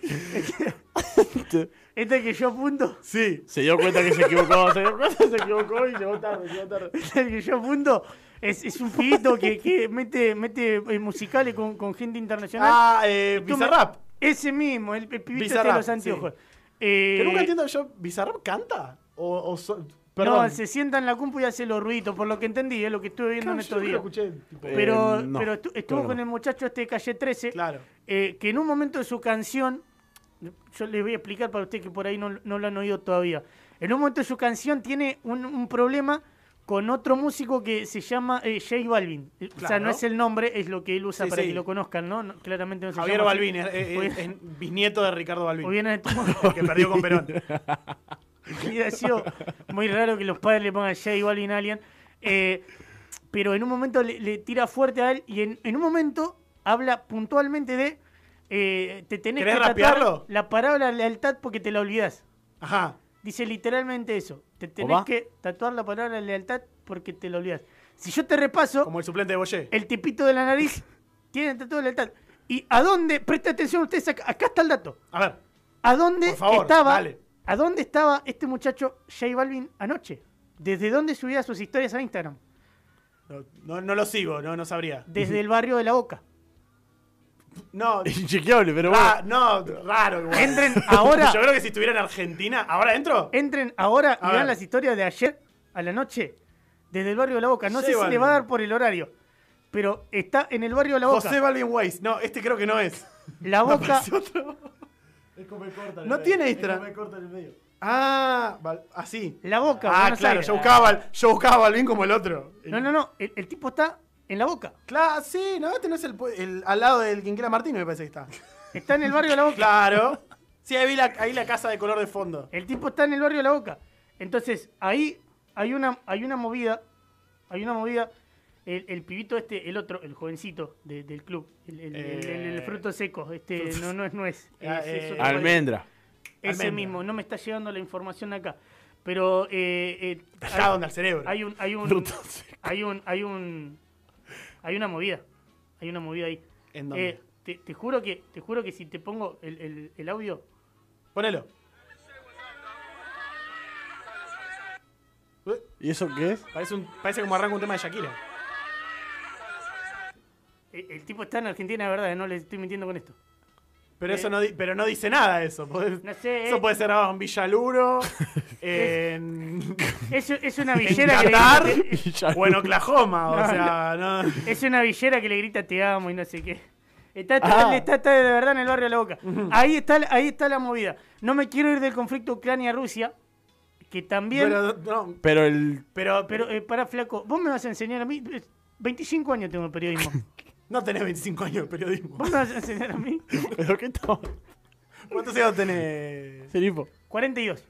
Este 1.95 2.23
que 2.23 2.33
yo 2.33 2.47
apunto, 2.49 2.97
Sí. 3.01 3.43
Se 3.45 3.61
dio 3.61 3.77
cuenta 3.77 4.01
que 4.01 4.13
se 4.13 4.21
equivocó, 4.23 4.71
se 4.73 4.79
dio 4.79 4.97
cuenta 4.97 5.17
que 5.17 5.29
se 5.29 5.35
equivocó 5.35 5.87
y 5.87 5.95
llegó 5.97 6.19
tarde, 6.19 6.47
llegó 6.49 6.67
tarde. 6.67 6.89
este 6.93 7.27
que 7.27 7.41
yo 7.41 7.57
apunto 7.57 8.03
es, 8.49 8.63
es 8.63 8.81
un 8.81 8.91
pibito 8.91 9.37
que, 9.37 9.57
que 9.57 9.87
mete, 9.89 10.35
mete 10.35 10.75
eh, 10.75 10.99
musicales 10.99 11.53
con, 11.53 11.75
con 11.77 11.93
gente 11.93 12.17
internacional. 12.19 12.69
Ah, 12.71 13.01
eh, 13.05 13.41
me- 13.45 13.53
Bizarrap. 13.53 13.97
Ese 14.19 14.51
mismo, 14.51 14.95
el, 14.95 15.07
el 15.11 15.21
pibito 15.21 15.45
este 15.55 15.67
de 15.67 15.73
los 15.73 15.89
anteojos. 15.89 16.33
sí. 16.33 16.39
Eh, 16.79 17.15
Que 17.19 17.23
nunca 17.23 17.39
entiendo 17.39 17.65
yo, 17.67 17.89
¿Bizarrap 17.97 18.43
canta? 18.43 18.97
O, 19.15 19.51
o 19.51 19.57
so- 19.57 19.85
No, 20.15 20.49
se 20.49 20.67
sienta 20.67 20.97
en 20.97 21.05
la 21.05 21.15
compu 21.15 21.39
y 21.39 21.43
hace 21.45 21.65
los 21.65 21.81
ruidos, 21.81 22.15
por 22.15 22.27
lo 22.27 22.37
que 22.39 22.45
entendí, 22.45 22.83
es 22.85 22.91
lo 22.91 23.01
que 23.01 23.07
estuve 23.07 23.29
viendo 23.29 23.45
Claro, 23.45 23.55
en 23.55 23.59
estos 23.61 23.81
días. 23.81 23.91
lo 23.93 23.97
escuché, 23.99 24.31
tipo, 24.49 24.67
Eh, 24.67 24.73
Pero, 24.75 25.21
no, 25.21 25.39
pero 25.39 25.53
estu- 25.55 25.71
estuvo 25.73 25.99
claro, 25.99 26.07
con 26.09 26.19
el 26.19 26.25
muchacho 26.25 26.65
este 26.67 26.81
de 26.81 26.87
calle 26.87 27.13
13, 27.15 27.51
Claro. 27.51 27.79
eh, 28.07 28.37
que 28.39 28.49
en 28.49 28.57
un 28.59 28.67
momento 28.67 28.99
de 28.99 29.05
su 29.05 29.19
canción, 29.19 29.81
yo 30.77 30.85
les 30.87 31.01
voy 31.01 31.13
a 31.13 31.15
explicar 31.15 31.49
para 31.49 31.63
ustedes 31.63 31.83
que 31.83 31.89
por 31.91 32.05
ahí 32.05 32.17
no, 32.17 32.37
no 32.43 32.59
lo 32.59 32.67
han 32.67 32.77
oído 32.77 32.99
todavía. 32.99 33.43
En 33.79 33.91
un 33.93 33.99
momento 33.99 34.21
de 34.21 34.25
su 34.25 34.37
canción 34.37 34.81
tiene 34.81 35.17
un, 35.23 35.45
un 35.45 35.67
problema 35.67 36.21
con 36.65 36.89
otro 36.89 37.15
músico 37.17 37.61
que 37.61 37.85
se 37.85 37.99
llama 38.01 38.41
eh, 38.43 38.59
J 38.61 38.87
Balvin. 38.89 39.29
O 39.57 39.67
sea, 39.67 39.79
no 39.79 39.89
es 39.89 40.01
el 40.03 40.15
nombre, 40.15 40.53
es 40.59 40.69
lo 40.69 40.83
que 40.83 40.95
él 40.95 41.05
usa 41.05 41.25
Sí, 41.25 41.29
para 41.29 41.41
sí. 41.41 41.49
que 41.49 41.53
lo 41.53 41.65
conozcan, 41.65 42.07
¿no? 42.07 42.23
No, 42.23 42.35
claramente 42.35 42.85
no 42.85 42.93
se 42.93 42.99
Javier 42.99 43.17
llama. 43.17 43.29
Balvin, 43.31 43.55
es, 43.57 43.67
es- 43.73 43.97
Hubiera- 43.97 44.15
es 44.21 44.29
bisnieto 44.59 45.03
de 45.03 45.11
Ricardo 45.11 45.45
Balvin. 45.45 45.65
Hubiera, 45.65 45.93
el 45.95 46.01
que 46.53 46.63
perdió 46.63 46.89
con 46.89 47.01
Perón. 47.01 47.27
hubiera 48.67 48.91
sido 48.91 49.23
muy 49.73 49.87
raro 49.87 50.17
que 50.17 50.25
los 50.25 50.39
padres 50.39 50.63
le 50.63 50.71
pongan 50.71 50.95
J 50.95 51.11
Balvin 51.23 51.51
a 51.51 51.57
alguien. 51.57 51.79
Eh, 52.21 52.63
pero 53.31 53.53
en 53.55 53.63
un 53.63 53.69
momento 53.69 54.03
le, 54.03 54.19
le 54.19 54.37
tira 54.37 54.67
fuerte 54.67 55.01
a 55.01 55.11
él 55.11 55.23
y 55.27 55.41
en, 55.41 55.59
en 55.63 55.75
un 55.75 55.81
momento 55.81 56.37
habla 56.63 57.03
puntualmente 57.03 57.75
de 57.75 57.99
eh, 58.49 59.03
te 59.07 59.17
tenés 59.17 59.43
¿Querés 59.43 59.59
que 59.59 59.83
tatuar 59.83 60.23
la 60.27 60.47
palabra 60.49 60.91
lealtad 60.91 61.37
porque 61.41 61.59
te 61.59 61.71
la 61.71 61.79
olvidás. 61.81 62.23
Ajá. 62.59 62.95
Dice 63.23 63.45
literalmente 63.45 64.15
eso. 64.17 64.43
Te 64.57 64.67
tenés 64.67 65.03
que 65.05 65.29
tatuar 65.41 65.73
la 65.73 65.83
palabra 65.83 66.19
lealtad 66.21 66.61
porque 66.83 67.13
te 67.13 67.29
la 67.29 67.37
olvidás. 67.39 67.61
Si 67.95 68.11
yo 68.11 68.25
te 68.25 68.35
repaso, 68.37 68.83
Como 68.83 68.99
el 68.99 69.05
suplente 69.05 69.33
de 69.33 69.37
Boyé. 69.37 69.69
el 69.71 69.87
tipito 69.87 70.25
de 70.25 70.33
la 70.33 70.45
nariz 70.45 70.83
tiene 71.31 71.55
tatuado 71.55 71.81
lealtad. 71.81 72.09
¿Y 72.47 72.65
a 72.69 72.83
dónde? 72.83 73.21
Presta 73.21 73.51
atención 73.51 73.81
ustedes, 73.83 74.07
acá, 74.09 74.25
acá 74.27 74.47
está 74.47 74.61
el 74.61 74.67
dato. 74.67 74.97
A 75.11 75.19
ver. 75.21 75.35
¿A 75.81 75.95
dónde 75.95 76.27
Por 76.29 76.37
favor, 76.37 76.61
estaba? 76.63 76.91
dale. 76.93 77.19
¿A 77.45 77.55
dónde 77.55 77.81
estaba 77.81 78.21
este 78.25 78.45
muchacho 78.47 78.97
J 79.09 79.35
Balvin 79.35 79.69
anoche? 79.79 80.21
¿Desde 80.59 80.89
dónde 80.89 81.15
subía 81.15 81.43
sus 81.43 81.59
historias 81.59 81.93
a 81.93 82.01
Instagram? 82.01 82.37
No, 83.29 83.45
no, 83.63 83.81
no 83.81 83.95
lo 83.95 84.05
sigo, 84.05 84.41
no, 84.41 84.55
no 84.57 84.65
sabría. 84.65 85.03
Desde 85.07 85.39
el 85.39 85.47
barrio 85.47 85.77
de 85.77 85.83
la 85.85 85.93
Boca. 85.93 86.21
No, 87.73 88.01
Inchequeable, 88.05 88.73
pero 88.73 88.89
bueno. 88.91 89.05
ah, 89.05 89.21
no, 89.25 89.63
raro 89.83 90.21
igual. 90.21 90.39
Entren 90.39 90.73
ahora, 90.87 91.31
Yo 91.33 91.41
creo 91.41 91.53
que 91.53 91.61
si 91.61 91.67
estuviera 91.67 91.91
en 91.93 91.99
Argentina, 91.99 92.61
¿ahora 92.67 92.95
entro? 92.95 93.29
entren 93.33 93.73
ahora 93.77 94.19
y 94.21 94.27
vean 94.31 94.47
las 94.47 94.61
historias 94.61 94.95
de 94.95 95.03
ayer 95.03 95.39
a 95.73 95.81
la 95.81 95.91
noche 95.93 96.35
desde 96.91 97.11
el 97.11 97.17
barrio 97.17 97.35
de 97.35 97.41
la 97.41 97.47
Boca. 97.47 97.69
No 97.69 97.81
sé 97.81 97.93
si 97.93 98.09
le 98.09 98.17
va 98.17 98.27
a 98.27 98.31
dar 98.31 98.47
por 98.47 98.61
el 98.61 98.71
horario, 98.71 99.09
pero 99.71 100.05
está 100.11 100.47
en 100.51 100.63
el 100.63 100.73
barrio 100.75 100.95
de 100.95 100.99
la 101.01 101.07
Boca. 101.07 101.21
José 101.21 101.39
Balvin 101.39 101.67
Weiss. 101.69 102.01
No, 102.01 102.19
este 102.19 102.41
creo 102.41 102.55
que 102.57 102.67
no 102.67 102.79
es. 102.79 103.05
La 103.41 103.63
Me 103.63 103.73
Boca, 103.73 103.85
apareció 103.97 104.17
otro. 104.17 104.57
Es 105.37 105.47
como 105.47 105.65
corta 105.65 106.03
No 106.05 106.19
tiene 106.19 106.49
Instagram. 106.51 106.93
corta 106.93 107.17
en 107.17 107.23
el 107.23 107.29
medio. 107.29 107.51
Ah, 107.81 108.57
Val- 108.61 108.83
así. 108.93 109.39
la 109.43 109.59
Boca. 109.59 109.89
Ah, 109.91 110.01
Buenos 110.03 110.19
claro, 110.19 110.31
Aires. 110.33 110.47
yo 110.47 110.53
buscaba, 110.53 111.11
yo 111.11 111.29
buscaba 111.31 111.55
a 111.55 111.57
Balvin 111.59 111.85
como 111.85 112.03
el 112.03 112.11
otro. 112.11 112.53
No, 112.65 112.79
no, 112.79 112.91
no. 112.91 113.11
El, 113.17 113.33
el 113.35 113.47
tipo 113.47 113.69
está 113.69 113.97
en 114.33 114.39
la 114.39 114.45
Boca. 114.45 114.73
Claro, 114.85 115.23
sí, 115.23 115.57
no, 115.59 115.71
este 115.71 115.87
no 115.89 115.95
es 115.95 116.03
el, 116.03 116.15
el- 116.37 116.63
al 116.65 116.79
lado 116.79 116.99
del 116.99 117.23
Quinquela 117.23 117.49
Martínez, 117.49 117.79
me 117.79 117.85
parece 117.85 118.03
que 118.03 118.07
está. 118.07 118.27
Está 118.73 118.95
en 118.95 119.03
el 119.03 119.11
barrio 119.11 119.31
de 119.31 119.37
la 119.37 119.43
Boca. 119.43 119.55
Claro. 119.55 120.23
Sí, 120.63 120.75
ahí 120.75 120.87
vi 120.87 120.95
la, 120.95 121.13
ahí 121.19 121.33
la 121.33 121.45
casa 121.45 121.69
de 121.69 121.77
color 121.77 121.99
de 121.99 122.07
fondo. 122.07 122.49
El 122.51 122.65
tipo 122.65 122.87
está 122.87 123.03
en 123.05 123.13
el 123.13 123.21
barrio 123.21 123.37
de 123.37 123.43
la 123.43 123.51
Boca. 123.51 123.79
Entonces, 124.19 124.69
ahí 124.79 125.19
hay 125.55 125.73
una, 125.73 125.99
hay 126.05 126.23
una 126.23 126.35
movida. 126.37 126.81
Hay 127.49 127.63
una 127.63 127.73
movida. 127.73 128.09
El, 128.65 128.85
el 128.87 129.03
pibito 129.03 129.35
este, 129.35 129.69
el 129.69 129.75
otro, 129.75 130.01
el 130.03 130.13
jovencito 130.13 130.77
de- 130.85 131.03
del 131.03 131.23
club. 131.23 131.47
El, 131.67 131.79
el- 131.81 131.95
el- 131.95 132.05
el- 132.05 132.29
el 132.29 132.59
Eh, 132.59 132.61
fruto 132.61 132.91
seco. 132.93 133.31
Este 133.33 133.71
no, 133.81 133.91
no 133.93 134.05
es 134.05 134.13
nuez. 134.13 134.49
Ah, 134.61 134.79
es- 134.79 134.87
es 134.87 135.11
eh, 135.11 135.17
Almendra. 135.19 135.85
Ese 136.41 136.63
almendra. 136.63 136.71
mismo. 136.71 137.03
No 137.03 137.13
me 137.13 137.21
está 137.21 137.35
llegando 137.35 137.71
la 137.71 137.79
información 137.79 138.31
acá. 138.33 138.55
Pero 139.03 139.47
eh, 139.51 139.97
eh, 140.01 140.21
donde 140.65 140.85
al 140.85 140.91
cerebro. 140.93 141.23
hay 141.27 141.43
un, 141.43 141.53
hay 141.59 141.75
un, 141.75 141.89
Fruto 141.89 142.13
hay 142.61 142.83
un, 142.83 143.01
hay 143.05 143.21
un, 143.23 143.77
hay 144.63 144.75
una 144.75 144.87
movida. 144.87 145.21
Hay 145.81 145.89
una 145.89 145.99
movida 145.99 146.25
ahí. 146.27 146.43
¿En 146.73 146.89
dónde? 146.89 147.09
Eh, 147.09 147.19
te, 147.43 147.55
te 147.59 147.73
juro 147.73 148.01
que, 148.01 148.23
te 148.33 148.39
juro 148.41 148.63
que 148.63 148.71
si 148.71 148.85
te 148.85 148.99
pongo 148.99 149.37
el, 149.41 149.59
el- 149.61 149.91
el 149.97 150.09
audio, 150.09 150.41
Ponelo. 151.13 151.45
Eh, 155.45 155.61
¿Y 155.81 155.89
eso 155.89 156.07
qué 156.15 156.31
es? 156.31 156.45
Parece, 156.53 156.75
un, 156.75 156.87
parece 157.01 157.21
como 157.21 157.35
arranca 157.35 157.55
un 157.55 157.61
tema 157.61 157.73
de 157.73 157.79
Shakira. 157.79 158.11
el, 160.71 160.89
el 160.91 161.05
tipo 161.05 161.23
está 161.23 161.39
en 161.39 161.47
Argentina, 161.47 161.83
de 161.83 161.89
verdad, 161.89 162.15
no 162.15 162.25
le 162.27 162.37
estoy 162.37 162.57
mintiendo 162.57 162.85
con 162.87 162.95
esto. 162.97 163.13
Pero 164.03 164.15
Eh. 164.15 164.17
eso 164.17 164.29
no, 164.29 164.41
di- 164.41 164.51
pero 164.57 164.75
no 164.75 164.83
dice 164.85 165.09
nada 165.09 165.41
eso. 165.45 165.65
Podés- 165.65 166.03
No 166.03 166.13
sé, 166.15 166.47
Eso 166.47 166.57
eh. 166.57 166.59
puede 166.59 166.75
ser 166.75 166.87
grabado 166.87 167.11
en 167.13 167.19
Villaluro, 167.19 168.01
en, 168.61 169.75
Es, 170.11 170.29
es 170.29 170.59
una 170.59 170.73
en 170.73 170.79
villera 170.79 171.19
que 171.19 171.25
le 171.27 171.31
Qatar 171.31 171.63
grita, 171.63 172.27
o 172.35 172.45
en 172.47 172.55
Oklahoma. 172.55 173.29
O 173.31 173.35
No, 173.37 173.47
sea, 173.49 173.95
no. 173.97 174.21
es 174.45 174.61
una 174.63 174.81
villera 174.81 175.21
que 175.21 175.29
le 175.29 175.37
grita 175.37 175.63
te 175.63 175.81
amo 175.81 176.09
y 176.09 176.13
no 176.13 176.25
sé 176.25 176.41
qué. 176.41 176.59
Está, 177.15 177.35
está, 177.37 177.67
Ah. 177.67 177.69
él 177.71 177.75
está, 177.77 177.95
está 177.95 178.11
de 178.11 178.23
verdad 178.23 178.51
en 178.51 178.57
el 178.57 178.67
barrio 178.67 178.83
de 178.85 178.89
la 178.89 178.97
boca. 178.97 179.17
Ahí 179.51 179.77
está, 179.77 179.99
ahí 180.09 180.27
está 180.27 180.49
la 180.49 180.59
movida. 180.59 180.97
No 181.21 181.33
me 181.33 181.47
quiero 181.47 181.71
ir 181.71 181.79
del 181.79 181.93
conflicto 181.93 182.33
Ucrania-Rusia, 182.33 183.13
que 183.89 184.01
también. 184.01 184.49
Pero, 184.49 184.73
no, 184.83 185.13
el. 185.45 185.85
pero, 185.93 186.27
pero 186.27 186.49
eh, 186.49 186.61
para 186.61 186.85
flaco, 186.87 187.23
vos 187.25 187.39
me 187.39 187.49
vas 187.49 187.63
a 187.63 187.69
enseñar 187.69 188.01
a 188.01 188.05
mí. 188.05 188.21
eh, 188.33 188.41
25 188.79 189.31
años 189.31 189.49
tengo 189.49 189.63
de 189.65 189.71
periodismo. 189.71 190.11
no 190.73 190.83
tenés 190.83 191.03
25 191.03 191.43
años 191.45 191.63
de 191.63 191.69
periodismo. 191.69 192.17
¿Vos 192.17 192.29
me 192.29 192.35
vas 192.37 192.51
a 192.51 192.55
enseñar 192.55 192.91
a 192.91 192.97
mí? 192.97 193.21
¿Pero 193.57 193.77
qué 193.77 193.85
estamos? 193.85 194.19
¿Cuántos 195.09 195.35
años 195.35 195.55
tenés? 195.55 196.51
Seripo. 196.51 196.87
42. 197.07 197.63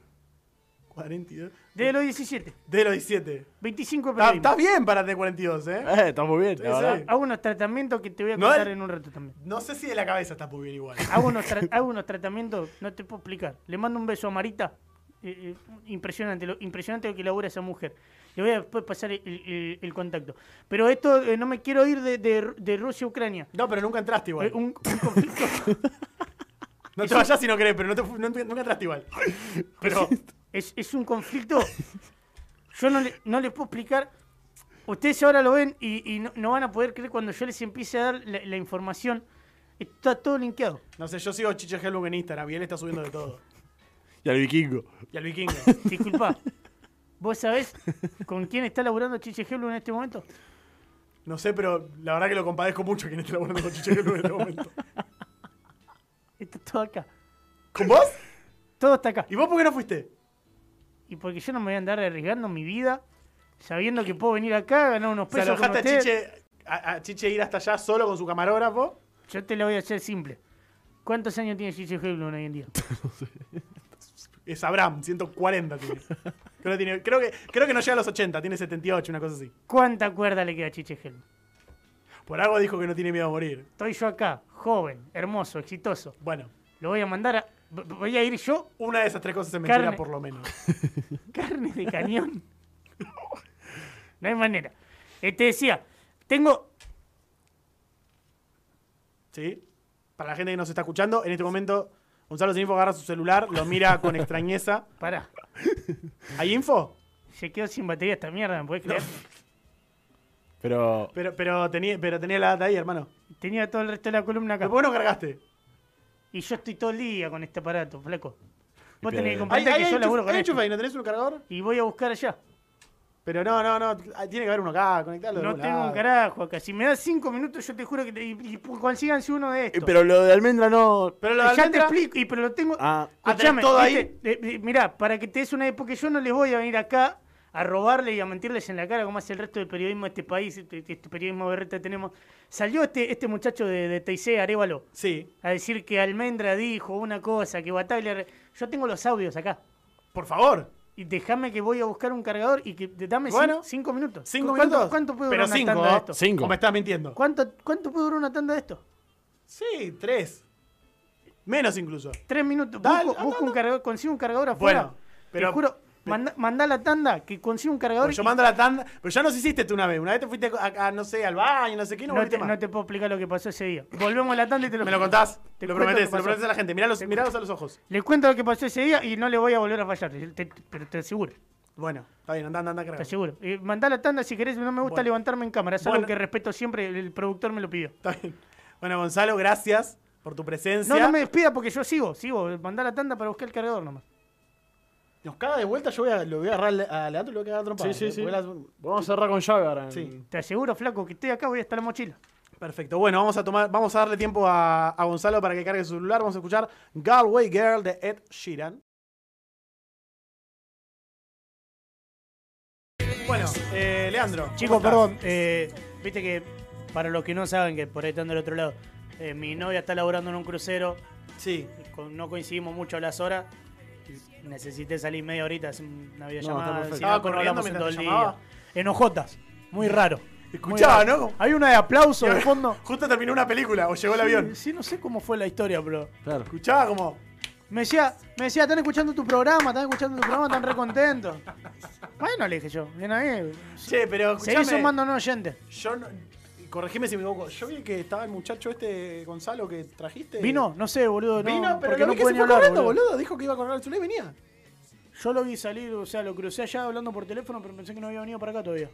42. 0.88 1.50
Desde 1.74 1.92
los 1.92 2.02
17. 2.02 2.54
De 2.68 2.84
los 2.84 2.92
17. 2.92 3.46
25 3.60 4.08
de 4.10 4.14
periodismo. 4.14 4.36
está 4.36 4.54
bien 4.56 4.84
para 4.84 5.00
tener 5.02 5.16
42, 5.16 5.66
¿eh? 5.68 5.84
Eh, 5.86 6.08
está 6.10 6.22
muy 6.24 6.40
bien, 6.40 6.56
Sí, 6.56 6.62
sí. 6.64 7.04
Hago 7.08 7.18
unos 7.20 7.42
tratamientos 7.42 8.00
que 8.00 8.10
te 8.10 8.22
voy 8.22 8.32
a 8.32 8.36
No, 8.36 8.46
contar 8.46 8.68
en 8.68 8.80
un 8.80 8.88
rato 8.88 9.10
también. 9.10 9.34
No 9.44 9.60
sé 9.60 9.74
si 9.74 9.86
de 9.88 9.94
la 9.96 10.06
cabeza 10.06 10.34
está 10.34 10.46
muy 10.46 10.62
bien 10.62 10.76
igual. 10.76 10.96
Hago 11.10 11.28
unos, 11.28 11.44
tra- 11.50 11.68
hago 11.70 11.88
unos 11.88 12.06
tratamientos, 12.06 12.70
no 12.80 12.92
te 12.92 13.02
puedo 13.04 13.18
explicar. 13.18 13.56
Le 13.66 13.76
mando 13.76 13.98
un 13.98 14.06
beso 14.06 14.28
a 14.28 14.30
Marita. 14.30 14.72
Eh, 15.24 15.54
impresionante, 15.86 16.46
lo, 16.46 16.56
impresionante 16.60 17.08
lo 17.08 17.14
que 17.14 17.24
labura 17.24 17.48
esa 17.48 17.60
mujer. 17.60 17.94
Le 18.36 18.42
voy 18.42 18.50
a 18.52 18.60
después 18.60 18.84
pasar 18.84 19.12
el, 19.12 19.20
el- 19.24 19.78
el 19.80 19.94
contacto. 19.94 20.34
Pero 20.68 20.88
esto, 20.88 21.22
eh, 21.22 21.36
no 21.36 21.46
me 21.46 21.60
quiero 21.62 21.86
ir 21.86 22.00
de, 22.00 22.18
de- 22.18 22.52
de 22.56 22.76
Rusia 22.76 23.04
a 23.04 23.08
Ucrania. 23.08 23.46
No, 23.52 23.68
pero 23.68 23.80
nunca 23.82 23.98
entraste 24.00 24.30
igual. 24.32 24.48
Eh, 24.48 24.52
un, 24.54 24.64
un 24.64 24.98
conflicto. 24.98 25.44
no 26.96 27.06
te 27.06 27.14
vayas 27.14 27.40
si 27.40 27.46
no 27.46 27.56
querés, 27.56 27.74
pero 27.74 27.88
no 27.88 27.94
te, 27.94 28.02
no 28.02 28.28
nunca 28.28 28.60
entraste 28.60 28.84
igual. 28.84 29.04
Pero 29.80 30.08
es, 30.52 30.72
es 30.76 30.94
un 30.94 31.04
conflicto. 31.04 31.60
Yo 32.80 32.90
no, 32.90 33.00
le, 33.00 33.14
no 33.24 33.40
les 33.40 33.52
puedo 33.52 33.64
explicar. 33.66 34.10
Ustedes 34.86 35.22
ahora 35.22 35.40
lo 35.40 35.52
ven 35.52 35.76
y, 35.80 36.14
y 36.16 36.18
no, 36.18 36.32
no 36.34 36.50
van 36.50 36.64
a 36.64 36.70
poder 36.72 36.92
creer 36.92 37.10
cuando 37.10 37.32
yo 37.32 37.46
les 37.46 37.60
empiece 37.62 37.98
a 37.98 38.04
dar 38.04 38.22
la, 38.26 38.44
la 38.44 38.56
información. 38.56 39.24
Está 39.78 40.14
todo 40.14 40.38
linkeado. 40.38 40.80
no 40.98 41.08
sé, 41.08 41.18
yo 41.18 41.32
sigo 41.32 41.48
a 41.50 41.56
Chiche 41.56 41.76
Helmut 41.82 42.06
en 42.06 42.14
Instagram 42.14 42.50
y 42.50 42.54
él 42.56 42.62
está 42.62 42.76
subiendo 42.76 43.02
de 43.02 43.10
todo. 43.10 43.40
Y 44.24 44.30
al 44.30 44.36
vikingo. 44.38 44.84
Y 45.12 45.16
al 45.16 45.24
vikingo. 45.24 45.52
Disculpa. 45.84 46.36
¿Vos 47.20 47.38
sabés 47.38 47.74
con 48.26 48.46
quién 48.46 48.64
está 48.64 48.82
laburando 48.82 49.18
Chiche 49.18 49.46
Hello 49.48 49.68
en 49.70 49.76
este 49.76 49.92
momento? 49.92 50.24
No 51.24 51.38
sé, 51.38 51.54
pero 51.54 51.88
la 52.02 52.14
verdad 52.14 52.28
que 52.28 52.34
lo 52.34 52.44
compadezco 52.44 52.84
mucho 52.84 53.08
quien 53.08 53.20
esté 53.20 53.32
laburando 53.32 53.62
con 53.62 53.72
Chiche 53.72 53.92
Helmut 53.92 54.08
en 54.10 54.16
este 54.16 54.32
momento. 54.32 54.70
Está 56.38 56.58
todo 56.58 56.82
acá. 56.82 57.06
¿Con 57.72 57.88
vos? 57.88 58.04
Todo 58.78 58.94
está 58.96 59.08
acá. 59.10 59.26
¿Y 59.30 59.34
vos 59.36 59.48
por 59.48 59.56
qué 59.56 59.64
no 59.64 59.72
fuiste? 59.72 60.10
Y 61.08 61.16
porque 61.16 61.40
yo 61.40 61.52
no 61.52 61.60
me 61.60 61.66
voy 61.66 61.74
a 61.74 61.78
andar 61.78 61.98
arriesgando 62.00 62.48
mi 62.48 62.64
vida 62.64 63.02
sabiendo 63.58 64.04
que 64.04 64.14
puedo 64.14 64.34
venir 64.34 64.52
acá 64.54 64.88
a 64.88 64.90
ganar 64.90 65.10
unos 65.10 65.28
O 65.28 65.30
sea, 65.30 65.44
pesos. 65.44 65.60
con 65.60 65.72
dejaste 65.72 65.96
a. 65.96 66.00
Chiche, 66.00 66.44
a, 66.66 66.90
a 66.92 67.02
Chiche 67.02 67.28
ir 67.30 67.40
hasta 67.40 67.56
allá 67.58 67.78
solo 67.78 68.06
con 68.06 68.18
su 68.18 68.26
camarógrafo. 68.26 69.00
Yo 69.28 69.44
te 69.44 69.56
lo 69.56 69.64
voy 69.66 69.74
a 69.76 69.78
hacer 69.78 70.00
simple. 70.00 70.38
¿Cuántos 71.04 71.38
años 71.38 71.56
tiene 71.56 71.72
Chiche 71.72 71.94
Helblum 71.94 72.34
hoy 72.34 72.44
en 72.44 72.52
día? 72.52 72.66
Es 74.46 74.62
Abraham, 74.62 75.02
140 75.02 75.78
tiene. 75.78 76.00
Creo, 76.62 76.72
que 76.72 76.76
tiene- 76.76 77.02
creo 77.02 77.20
que, 77.20 77.32
creo 77.50 77.66
que 77.66 77.74
no 77.74 77.80
llega 77.80 77.92
a 77.94 77.96
los 77.96 78.06
80, 78.06 78.40
tiene 78.40 78.56
78, 78.56 79.10
una 79.12 79.20
cosa 79.20 79.34
así. 79.36 79.50
¿Cuánta 79.66 80.10
cuerda 80.12 80.44
le 80.44 80.54
queda 80.54 80.66
a 80.66 80.70
Chiche 80.70 80.98
Helblum? 81.02 81.22
Por 82.26 82.40
algo 82.40 82.58
dijo 82.58 82.78
que 82.78 82.86
no 82.86 82.94
tiene 82.94 83.12
miedo 83.12 83.26
a 83.26 83.30
morir. 83.30 83.66
Estoy 83.70 83.92
yo 83.92 84.06
acá, 84.06 84.42
joven, 84.48 85.04
hermoso, 85.14 85.58
exitoso. 85.58 86.14
Bueno, 86.20 86.48
Lo 86.80 86.90
voy 86.90 87.00
a 87.00 87.06
mandar 87.06 87.36
a... 87.36 87.46
v- 87.70 87.84
Voy 87.94 88.16
a 88.16 88.22
ir 88.24 88.34
yo, 88.36 88.70
una 88.78 89.00
de 89.00 89.06
esas 89.06 89.20
tres 89.22 89.34
cosas 89.34 89.52
es 89.54 89.60
mentira 89.60 89.78
Carne. 89.82 89.96
por 89.96 90.08
lo 90.08 90.20
menos. 90.20 90.46
carne 91.32 91.72
de 91.72 91.84
cañón. 91.86 92.42
No 94.20 94.28
hay 94.28 94.34
manera. 94.34 94.70
Eh, 95.22 95.32
te 95.32 95.44
decía, 95.44 95.82
tengo... 96.26 96.70
¿Sí? 99.32 99.62
Para 100.16 100.30
la 100.30 100.36
gente 100.36 100.52
que 100.52 100.56
nos 100.56 100.68
está 100.68 100.82
escuchando, 100.82 101.24
en 101.24 101.32
este 101.32 101.44
momento 101.44 101.90
Gonzalo 102.34 102.52
Sinfo 102.52 102.74
agarra 102.74 102.92
su 102.92 103.04
celular, 103.04 103.46
lo 103.48 103.64
mira 103.64 104.00
con 104.00 104.16
extrañeza. 104.16 104.84
Pará, 104.98 105.28
¿Hay 106.36 106.52
info? 106.52 106.96
se 107.32 107.52
quedó 107.52 107.68
sin 107.68 107.86
batería 107.86 108.14
esta 108.14 108.28
mierda, 108.32 108.60
¿me 108.60 108.66
puedes 108.66 108.82
creer? 108.82 109.02
Pero. 110.60 111.12
Pero, 111.14 111.36
pero, 111.36 111.70
tenía, 111.70 111.96
pero 112.00 112.18
tenía 112.18 112.40
la 112.40 112.48
data 112.48 112.64
ahí, 112.64 112.74
hermano. 112.74 113.06
Tenía 113.38 113.70
todo 113.70 113.82
el 113.82 113.88
resto 113.88 114.08
de 114.08 114.12
la 114.18 114.24
columna 114.24 114.54
acá. 114.54 114.64
¿Pero 114.64 114.70
por 114.72 114.82
qué 114.82 114.88
no 114.88 114.92
cargaste? 114.92 115.38
Y 116.32 116.40
yo 116.40 116.56
estoy 116.56 116.74
todo 116.74 116.90
el 116.90 116.98
día 116.98 117.30
con 117.30 117.44
este 117.44 117.60
aparato, 117.60 118.00
flaco. 118.00 118.36
Vos 119.00 119.12
tenés 119.12 119.12
que 119.12 119.20
pero- 119.22 119.30
¿Hay, 119.30 119.38
comprender 119.38 119.72
hay, 119.74 119.84
que 119.84 119.90
yo 119.92 119.98
laburo 120.00 120.24
con 120.24 120.34
esto. 120.34 120.54
¿No 120.54 120.76
tenés 120.76 120.94
un 120.96 121.02
cargador? 121.04 121.42
Y 121.48 121.60
voy 121.60 121.78
a 121.78 121.84
buscar 121.84 122.10
allá. 122.10 122.36
Pero 123.24 123.42
no, 123.42 123.62
no, 123.62 123.78
no. 123.78 123.96
Tiene 123.96 124.44
que 124.44 124.48
haber 124.48 124.60
uno 124.60 124.70
acá, 124.70 125.02
conectarlo. 125.02 125.42
No 125.42 125.54
tengo 125.56 125.86
un 125.86 125.92
carajo 125.92 126.42
acá. 126.42 126.60
Si 126.60 126.74
me 126.74 126.84
das 126.84 127.00
cinco 127.00 127.32
minutos, 127.32 127.66
yo 127.66 127.74
te 127.74 127.84
juro 127.84 128.04
que 128.04 128.12
te, 128.12 128.22
y, 128.22 128.32
y 128.42 128.56
consíganse 128.58 129.32
uno 129.32 129.50
de 129.50 129.62
Eh, 129.62 129.66
estos. 129.68 129.84
Pero 129.84 130.04
lo 130.04 130.22
de 130.24 130.32
almendra 130.32 130.68
no. 130.68 131.14
Pero 131.20 131.34
lo 131.34 131.42
de 131.44 131.48
ya 131.48 131.54
te 131.54 131.62
almendra- 131.62 131.82
explico, 131.84 132.18
y 132.18 132.24
pero 132.26 132.42
lo 132.42 132.52
tengo. 132.52 132.76
Ah, 132.78 133.08
Ah, 133.22 133.34
¿tenés 133.34 133.62
todo 133.62 133.78
ahí? 133.78 133.96
Eh, 133.96 134.18
eh, 134.22 134.58
mirá, 134.62 134.94
para 134.96 135.18
que 135.18 135.26
te 135.26 135.38
des 135.40 135.52
una 135.54 135.64
idea, 135.64 135.74
porque 135.74 135.96
yo 135.96 136.10
no 136.10 136.20
les 136.20 136.32
voy 136.34 136.52
a 136.52 136.58
venir 136.58 136.76
acá 136.76 137.18
a 137.54 137.62
robarle 137.64 138.12
y 138.12 138.20
a 138.20 138.26
mentirles 138.26 138.68
en 138.68 138.76
la 138.76 138.86
cara 138.88 139.04
como 139.04 139.16
hace 139.18 139.32
el 139.32 139.38
resto 139.38 139.58
del 139.60 139.68
periodismo 139.68 140.04
de 140.04 140.08
este 140.08 140.24
país, 140.24 140.58
este, 140.58 140.84
este 140.86 141.08
periodismo 141.08 141.46
berreta 141.48 141.80
tenemos. 141.80 142.10
Salió 142.50 142.82
este, 142.82 143.10
este 143.10 143.26
muchacho 143.26 143.64
de, 143.64 143.88
de 143.88 144.00
TIC, 144.00 144.38
Arevalo, 144.38 144.84
Sí, 144.92 145.34
a 145.40 145.50
decir 145.50 145.84
que 145.86 145.98
Almendra 146.00 146.56
dijo 146.56 146.94
una 146.96 147.22
cosa, 147.22 147.62
que 147.62 147.70
Bataglia... 147.72 148.26
Yo 148.56 148.68
tengo 148.68 148.86
los 148.86 149.06
audios 149.06 149.34
acá. 149.36 149.60
por 150.12 150.26
favor. 150.26 150.68
Y 150.96 151.04
déjame 151.04 151.52
que 151.52 151.60
voy 151.60 151.80
a 151.80 151.86
buscar 151.86 152.12
un 152.12 152.22
cargador 152.22 152.62
y 152.64 152.74
que 152.74 152.86
dame 153.08 153.30
Bueno. 153.30 153.62
cinco 153.64 153.92
minutos. 153.92 154.28
¿Cinco 154.28 154.48
¿Cuánto, 154.54 154.64
minutos? 154.66 154.90
¿Cuánto 154.90 155.16
puede 155.16 155.30
Pero 155.30 155.44
durar 155.46 155.58
cinco, 155.58 155.72
una 155.72 155.80
tanda 155.80 155.90
de 155.92 155.98
esto? 155.98 156.14
Cinco. 156.14 156.44
¿O 156.44 156.48
me 156.48 156.54
estás 156.54 156.72
mintiendo? 156.72 157.14
¿Cuánto, 157.14 157.52
¿Cuánto 157.64 157.90
puede 157.92 158.04
durar 158.04 158.18
una 158.18 158.32
tanda 158.32 158.54
de 158.54 158.60
esto? 158.60 158.80
Sí, 159.44 159.96
tres. 160.00 160.44
Menos 161.46 161.76
incluso. 161.76 162.12
Tres 162.26 162.44
minutos. 162.44 162.80
Dale, 162.80 163.12
busco, 163.22 163.44
un 163.44 163.52
cargador, 163.52 163.82
consigo 163.82 164.12
un 164.12 164.18
cargador 164.18 164.50
afuera. 164.50 164.82
Bueno, 164.84 164.96
pero- 165.32 165.48
Te 165.48 165.54
juro, 165.54 165.76
manda, 166.04 166.34
mandá 166.36 166.66
la 166.66 166.82
tanda 166.82 167.20
que 167.20 167.40
consigo 167.40 167.72
un 167.72 167.78
cargador. 167.78 168.06
Pues 168.06 168.16
yo 168.16 168.22
y 168.22 168.24
mando 168.24 168.42
la 168.42 168.54
tanda. 168.54 168.84
Pero 169.00 169.10
ya 169.12 169.22
nos 169.22 169.36
hiciste 169.36 169.64
tú 169.64 169.74
una 169.74 169.86
vez. 169.86 169.98
Una 170.00 170.12
vez 170.12 170.20
te 170.20 170.26
fuiste 170.26 170.50
a, 170.58 170.86
a, 170.86 170.92
no 170.92 171.04
sé, 171.04 171.24
al 171.24 171.34
baño, 171.34 171.76
no 171.76 171.86
sé 171.86 171.96
qué, 171.96 172.06
no, 172.06 172.14
no, 172.14 172.28
te, 172.28 172.38
más. 172.38 172.48
no 172.48 172.58
te 172.58 172.68
puedo 172.68 172.82
explicar 172.82 173.10
lo 173.10 173.18
que 173.18 173.26
pasó 173.28 173.48
ese 173.48 173.64
día. 173.64 173.86
Volvemos 173.98 174.32
a 174.32 174.36
la 174.36 174.48
tanda 174.48 174.66
y 174.66 174.70
te 174.70 174.78
lo 174.78 174.84
¿Me 174.84 174.90
lo 174.90 174.98
contás? 175.00 175.40
Te 175.58 175.66
lo 175.66 175.74
qué 175.74 175.80
lo 175.80 175.86
pasó. 176.10 176.22
prometés 176.24 176.44
a 176.44 176.48
la 176.48 176.54
gente. 176.54 176.74
Miralos, 176.74 177.06
miralos 177.06 177.34
a 177.34 177.40
los 177.40 177.50
ojos. 177.50 177.80
Les 177.88 178.02
cuento 178.02 178.28
lo 178.28 178.34
que 178.34 178.44
pasó 178.44 178.66
ese 178.66 178.82
día 178.82 179.04
y 179.04 179.16
no 179.16 179.28
le 179.28 179.38
voy 179.38 179.54
a 179.54 179.58
volver 179.58 179.80
a 179.80 179.86
fallar. 179.86 180.10
te- 180.34 180.50
pero 180.70 180.86
te 180.86 180.98
aseguro, 180.98 181.32
Bueno, 181.76 182.04
está 182.20 182.34
bien, 182.34 182.46
anda, 182.46 182.60
anda, 182.60 182.70
anda, 182.70 182.82
te 182.82 182.88
carga. 182.90 183.02
aseguro. 183.02 183.36
Eh, 183.40 183.58
mandá 183.62 183.88
la 183.88 184.00
tanda 184.00 184.22
si 184.22 184.36
querés, 184.36 184.56
no 184.56 184.70
me 184.70 184.80
gusta 184.82 184.94
Bueno. 184.96 185.04
levantarme 185.04 185.44
en 185.44 185.50
cámara. 185.50 185.76
Es 185.76 185.86
algo 185.86 186.06
que 186.06 186.14
respeto 186.14 186.52
siempre, 186.52 186.86
el, 186.88 186.96
el 186.96 187.12
productor 187.12 187.52
me 187.52 187.60
lo 187.60 187.68
pidió. 187.68 187.88
Está 187.88 188.12
bien. 188.22 188.34
Bueno, 188.80 188.98
Gonzalo, 188.98 189.36
gracias 189.36 189.98
por 190.22 190.34
tu 190.34 190.44
presencia. 190.44 190.94
No, 190.94 191.00
no 191.00 191.10
me 191.10 191.18
despida 191.20 191.52
porque 191.52 191.70
yo 191.70 191.82
sigo, 191.84 192.14
sigo. 192.14 192.48
Mandá 192.58 192.82
la 192.84 192.94
tanda 192.94 193.16
para 193.16 193.28
buscar 193.28 193.48
el 193.48 193.54
cargador 193.54 193.82
nomás. 193.82 194.02
Nos 195.24 195.36
caga 195.36 195.56
de 195.56 195.64
vuelta, 195.64 195.88
yo 195.88 196.02
voy 196.04 196.12
a, 196.12 196.22
lo 196.24 196.38
voy 196.40 196.48
a 196.48 196.54
agarrar 196.54 196.86
a 196.90 197.10
Leandro 197.10 197.32
y 197.32 197.34
lo 197.34 197.40
voy 197.42 197.50
a 197.50 197.56
cagar 197.64 197.72
a 197.72 197.92
Sí, 197.94 197.94
sí, 197.94 198.04
¿eh? 198.06 198.12
sí. 198.12 198.22
Vamos 198.78 199.00
a 199.00 199.02
cerrar 199.02 199.28
con 199.30 199.40
llave 199.40 199.66
ahora. 199.66 199.90
Sí. 199.90 200.26
Te 200.28 200.36
aseguro, 200.38 200.74
flaco, 200.74 201.06
que 201.06 201.14
estoy 201.14 201.30
acá, 201.30 201.48
voy 201.48 201.60
hasta 201.60 201.76
la 201.76 201.82
mochila. 201.82 202.18
Perfecto. 202.58 202.98
Bueno, 202.98 203.18
vamos 203.18 203.36
a 203.38 203.42
tomar, 203.42 203.70
vamos 203.70 203.94
a 203.96 204.00
darle 204.00 204.16
tiempo 204.18 204.46
a, 204.46 204.90
a 204.90 205.04
Gonzalo 205.04 205.40
para 205.40 205.54
que 205.54 205.64
cargue 205.64 205.82
su 205.82 205.94
celular. 205.94 206.20
Vamos 206.20 206.36
a 206.36 206.38
escuchar 206.38 206.68
Galway 206.92 207.50
Girl 207.50 207.82
de 207.82 207.98
Ed 208.02 208.18
Sheeran. 208.30 208.82
Bueno, 213.26 213.46
eh, 213.72 214.10
Leandro. 214.12 214.44
¿cómo 214.44 214.56
Chicos, 214.56 214.82
perdón, 214.82 215.18
eh, 215.22 215.72
viste 216.02 216.20
que 216.22 216.42
para 216.92 217.08
los 217.08 217.24
que 217.24 217.34
no 217.34 217.46
saben 217.46 217.74
que 217.76 217.86
por 217.86 218.04
ahí 218.04 218.10
están 218.10 218.28
del 218.28 218.36
otro 218.38 218.54
lado, 218.54 218.74
eh, 219.18 219.32
mi 219.32 219.54
novia 219.54 219.78
está 219.80 219.94
laburando 219.94 220.28
en 220.30 220.36
un 220.36 220.44
crucero, 220.44 220.96
Sí. 221.38 221.66
con- 221.96 222.14
no 222.16 222.28
coincidimos 222.28 222.74
mucho 222.74 222.98
a 222.98 223.00
las 223.00 223.20
horas. 223.20 223.46
Necesité 224.44 224.98
salir 224.98 225.22
media 225.24 225.44
horita, 225.44 225.70
hacer 225.70 225.86
una 225.86 226.26
videollamada. 226.28 226.84
no, 226.88 226.94
Estaba 226.94 227.22
corriendo 227.22 227.62
todo 227.62 227.88
el 227.88 227.96
día. 227.96 228.34
Enojotas, 228.74 229.38
muy 229.70 229.88
raro. 229.88 230.20
Escuchaba. 230.52 231.04
¿no? 231.04 231.32
Hay 231.38 231.52
una 231.52 231.70
de 231.70 231.74
aplauso 231.76 232.26
de 232.26 232.40
fondo. 232.40 232.76
Justo 232.84 233.08
terminó 233.08 233.32
una 233.32 233.46
película 233.46 233.88
o 233.88 233.94
llegó 233.94 234.14
el 234.14 234.20
avión. 234.20 234.54
Sí, 234.54 234.72
no 234.72 234.82
sé 234.82 235.00
cómo 235.00 235.18
fue 235.20 235.36
la 235.36 235.46
historia, 235.46 235.82
pero. 235.82 236.08
Claro. 236.22 236.44
Escuchaba 236.44 236.86
como. 236.86 237.16
Me 237.70 237.80
decía, 237.80 238.14
me 238.38 238.44
decía, 238.44 238.62
están 238.64 238.78
escuchando 238.78 239.12
tu 239.14 239.26
programa, 239.26 239.70
están 239.70 239.84
escuchando 239.84 240.16
tu 240.16 240.20
programa, 240.20 240.46
están 240.46 240.62
re 240.62 240.74
contentos. 240.76 241.36
Bueno, 242.16 242.46
le 242.46 242.56
dije 242.56 242.68
yo, 242.68 242.86
bien 242.96 243.10
ahí. 243.12 243.50
Che, 243.76 244.06
pero 244.06 244.38
Seguí 244.38 244.52
escuchame. 244.52 244.78
sumando 244.78 245.04
no 245.04 245.14
oyentes. 245.14 245.56
Yo 245.68 245.96
no. 245.96 246.06
Corregime 246.74 247.06
si 247.06 247.16
me 247.16 247.22
equivoco. 247.22 247.48
Yo 247.48 247.66
vi 247.68 247.82
que 247.82 248.00
estaba 248.00 248.24
el 248.24 248.30
muchacho 248.30 248.68
este 248.70 249.24
Gonzalo 249.24 249.68
que 249.68 249.84
trajiste. 249.84 250.38
¿Vino? 250.40 250.74
No 250.76 250.88
sé, 250.88 251.06
boludo. 251.06 251.40
No, 251.40 251.44
Vino, 251.44 251.78
pero 251.80 251.92
porque 251.92 252.00
lo 252.00 252.06
no 252.08 252.12
vi 252.14 252.18
que 252.18 252.24
se 252.24 252.30
fue 252.34 252.42
hablar, 252.42 252.56
corriendo, 252.58 252.82
boludo. 252.82 253.02
boludo. 253.04 253.18
Dijo 253.18 253.36
que 253.38 253.44
iba 253.44 253.52
a 253.54 253.56
correr 253.56 253.72
al 253.74 253.82
celular 253.84 253.98
y 254.04 254.08
venía. 254.08 254.34
Yo 255.22 255.32
lo 255.32 255.44
vi 255.44 255.56
salir, 255.56 255.94
o 255.94 256.04
sea, 256.04 256.24
lo 256.24 256.34
crucé 256.34 256.62
allá 256.62 256.82
hablando 256.86 257.12
por 257.12 257.24
teléfono, 257.26 257.62
pero 257.62 257.76
pensé 257.76 257.94
que 257.94 258.00
no 258.00 258.08
había 258.08 258.20
venido 258.22 258.40
para 258.40 258.50
acá 258.50 258.64
todavía. 258.64 258.90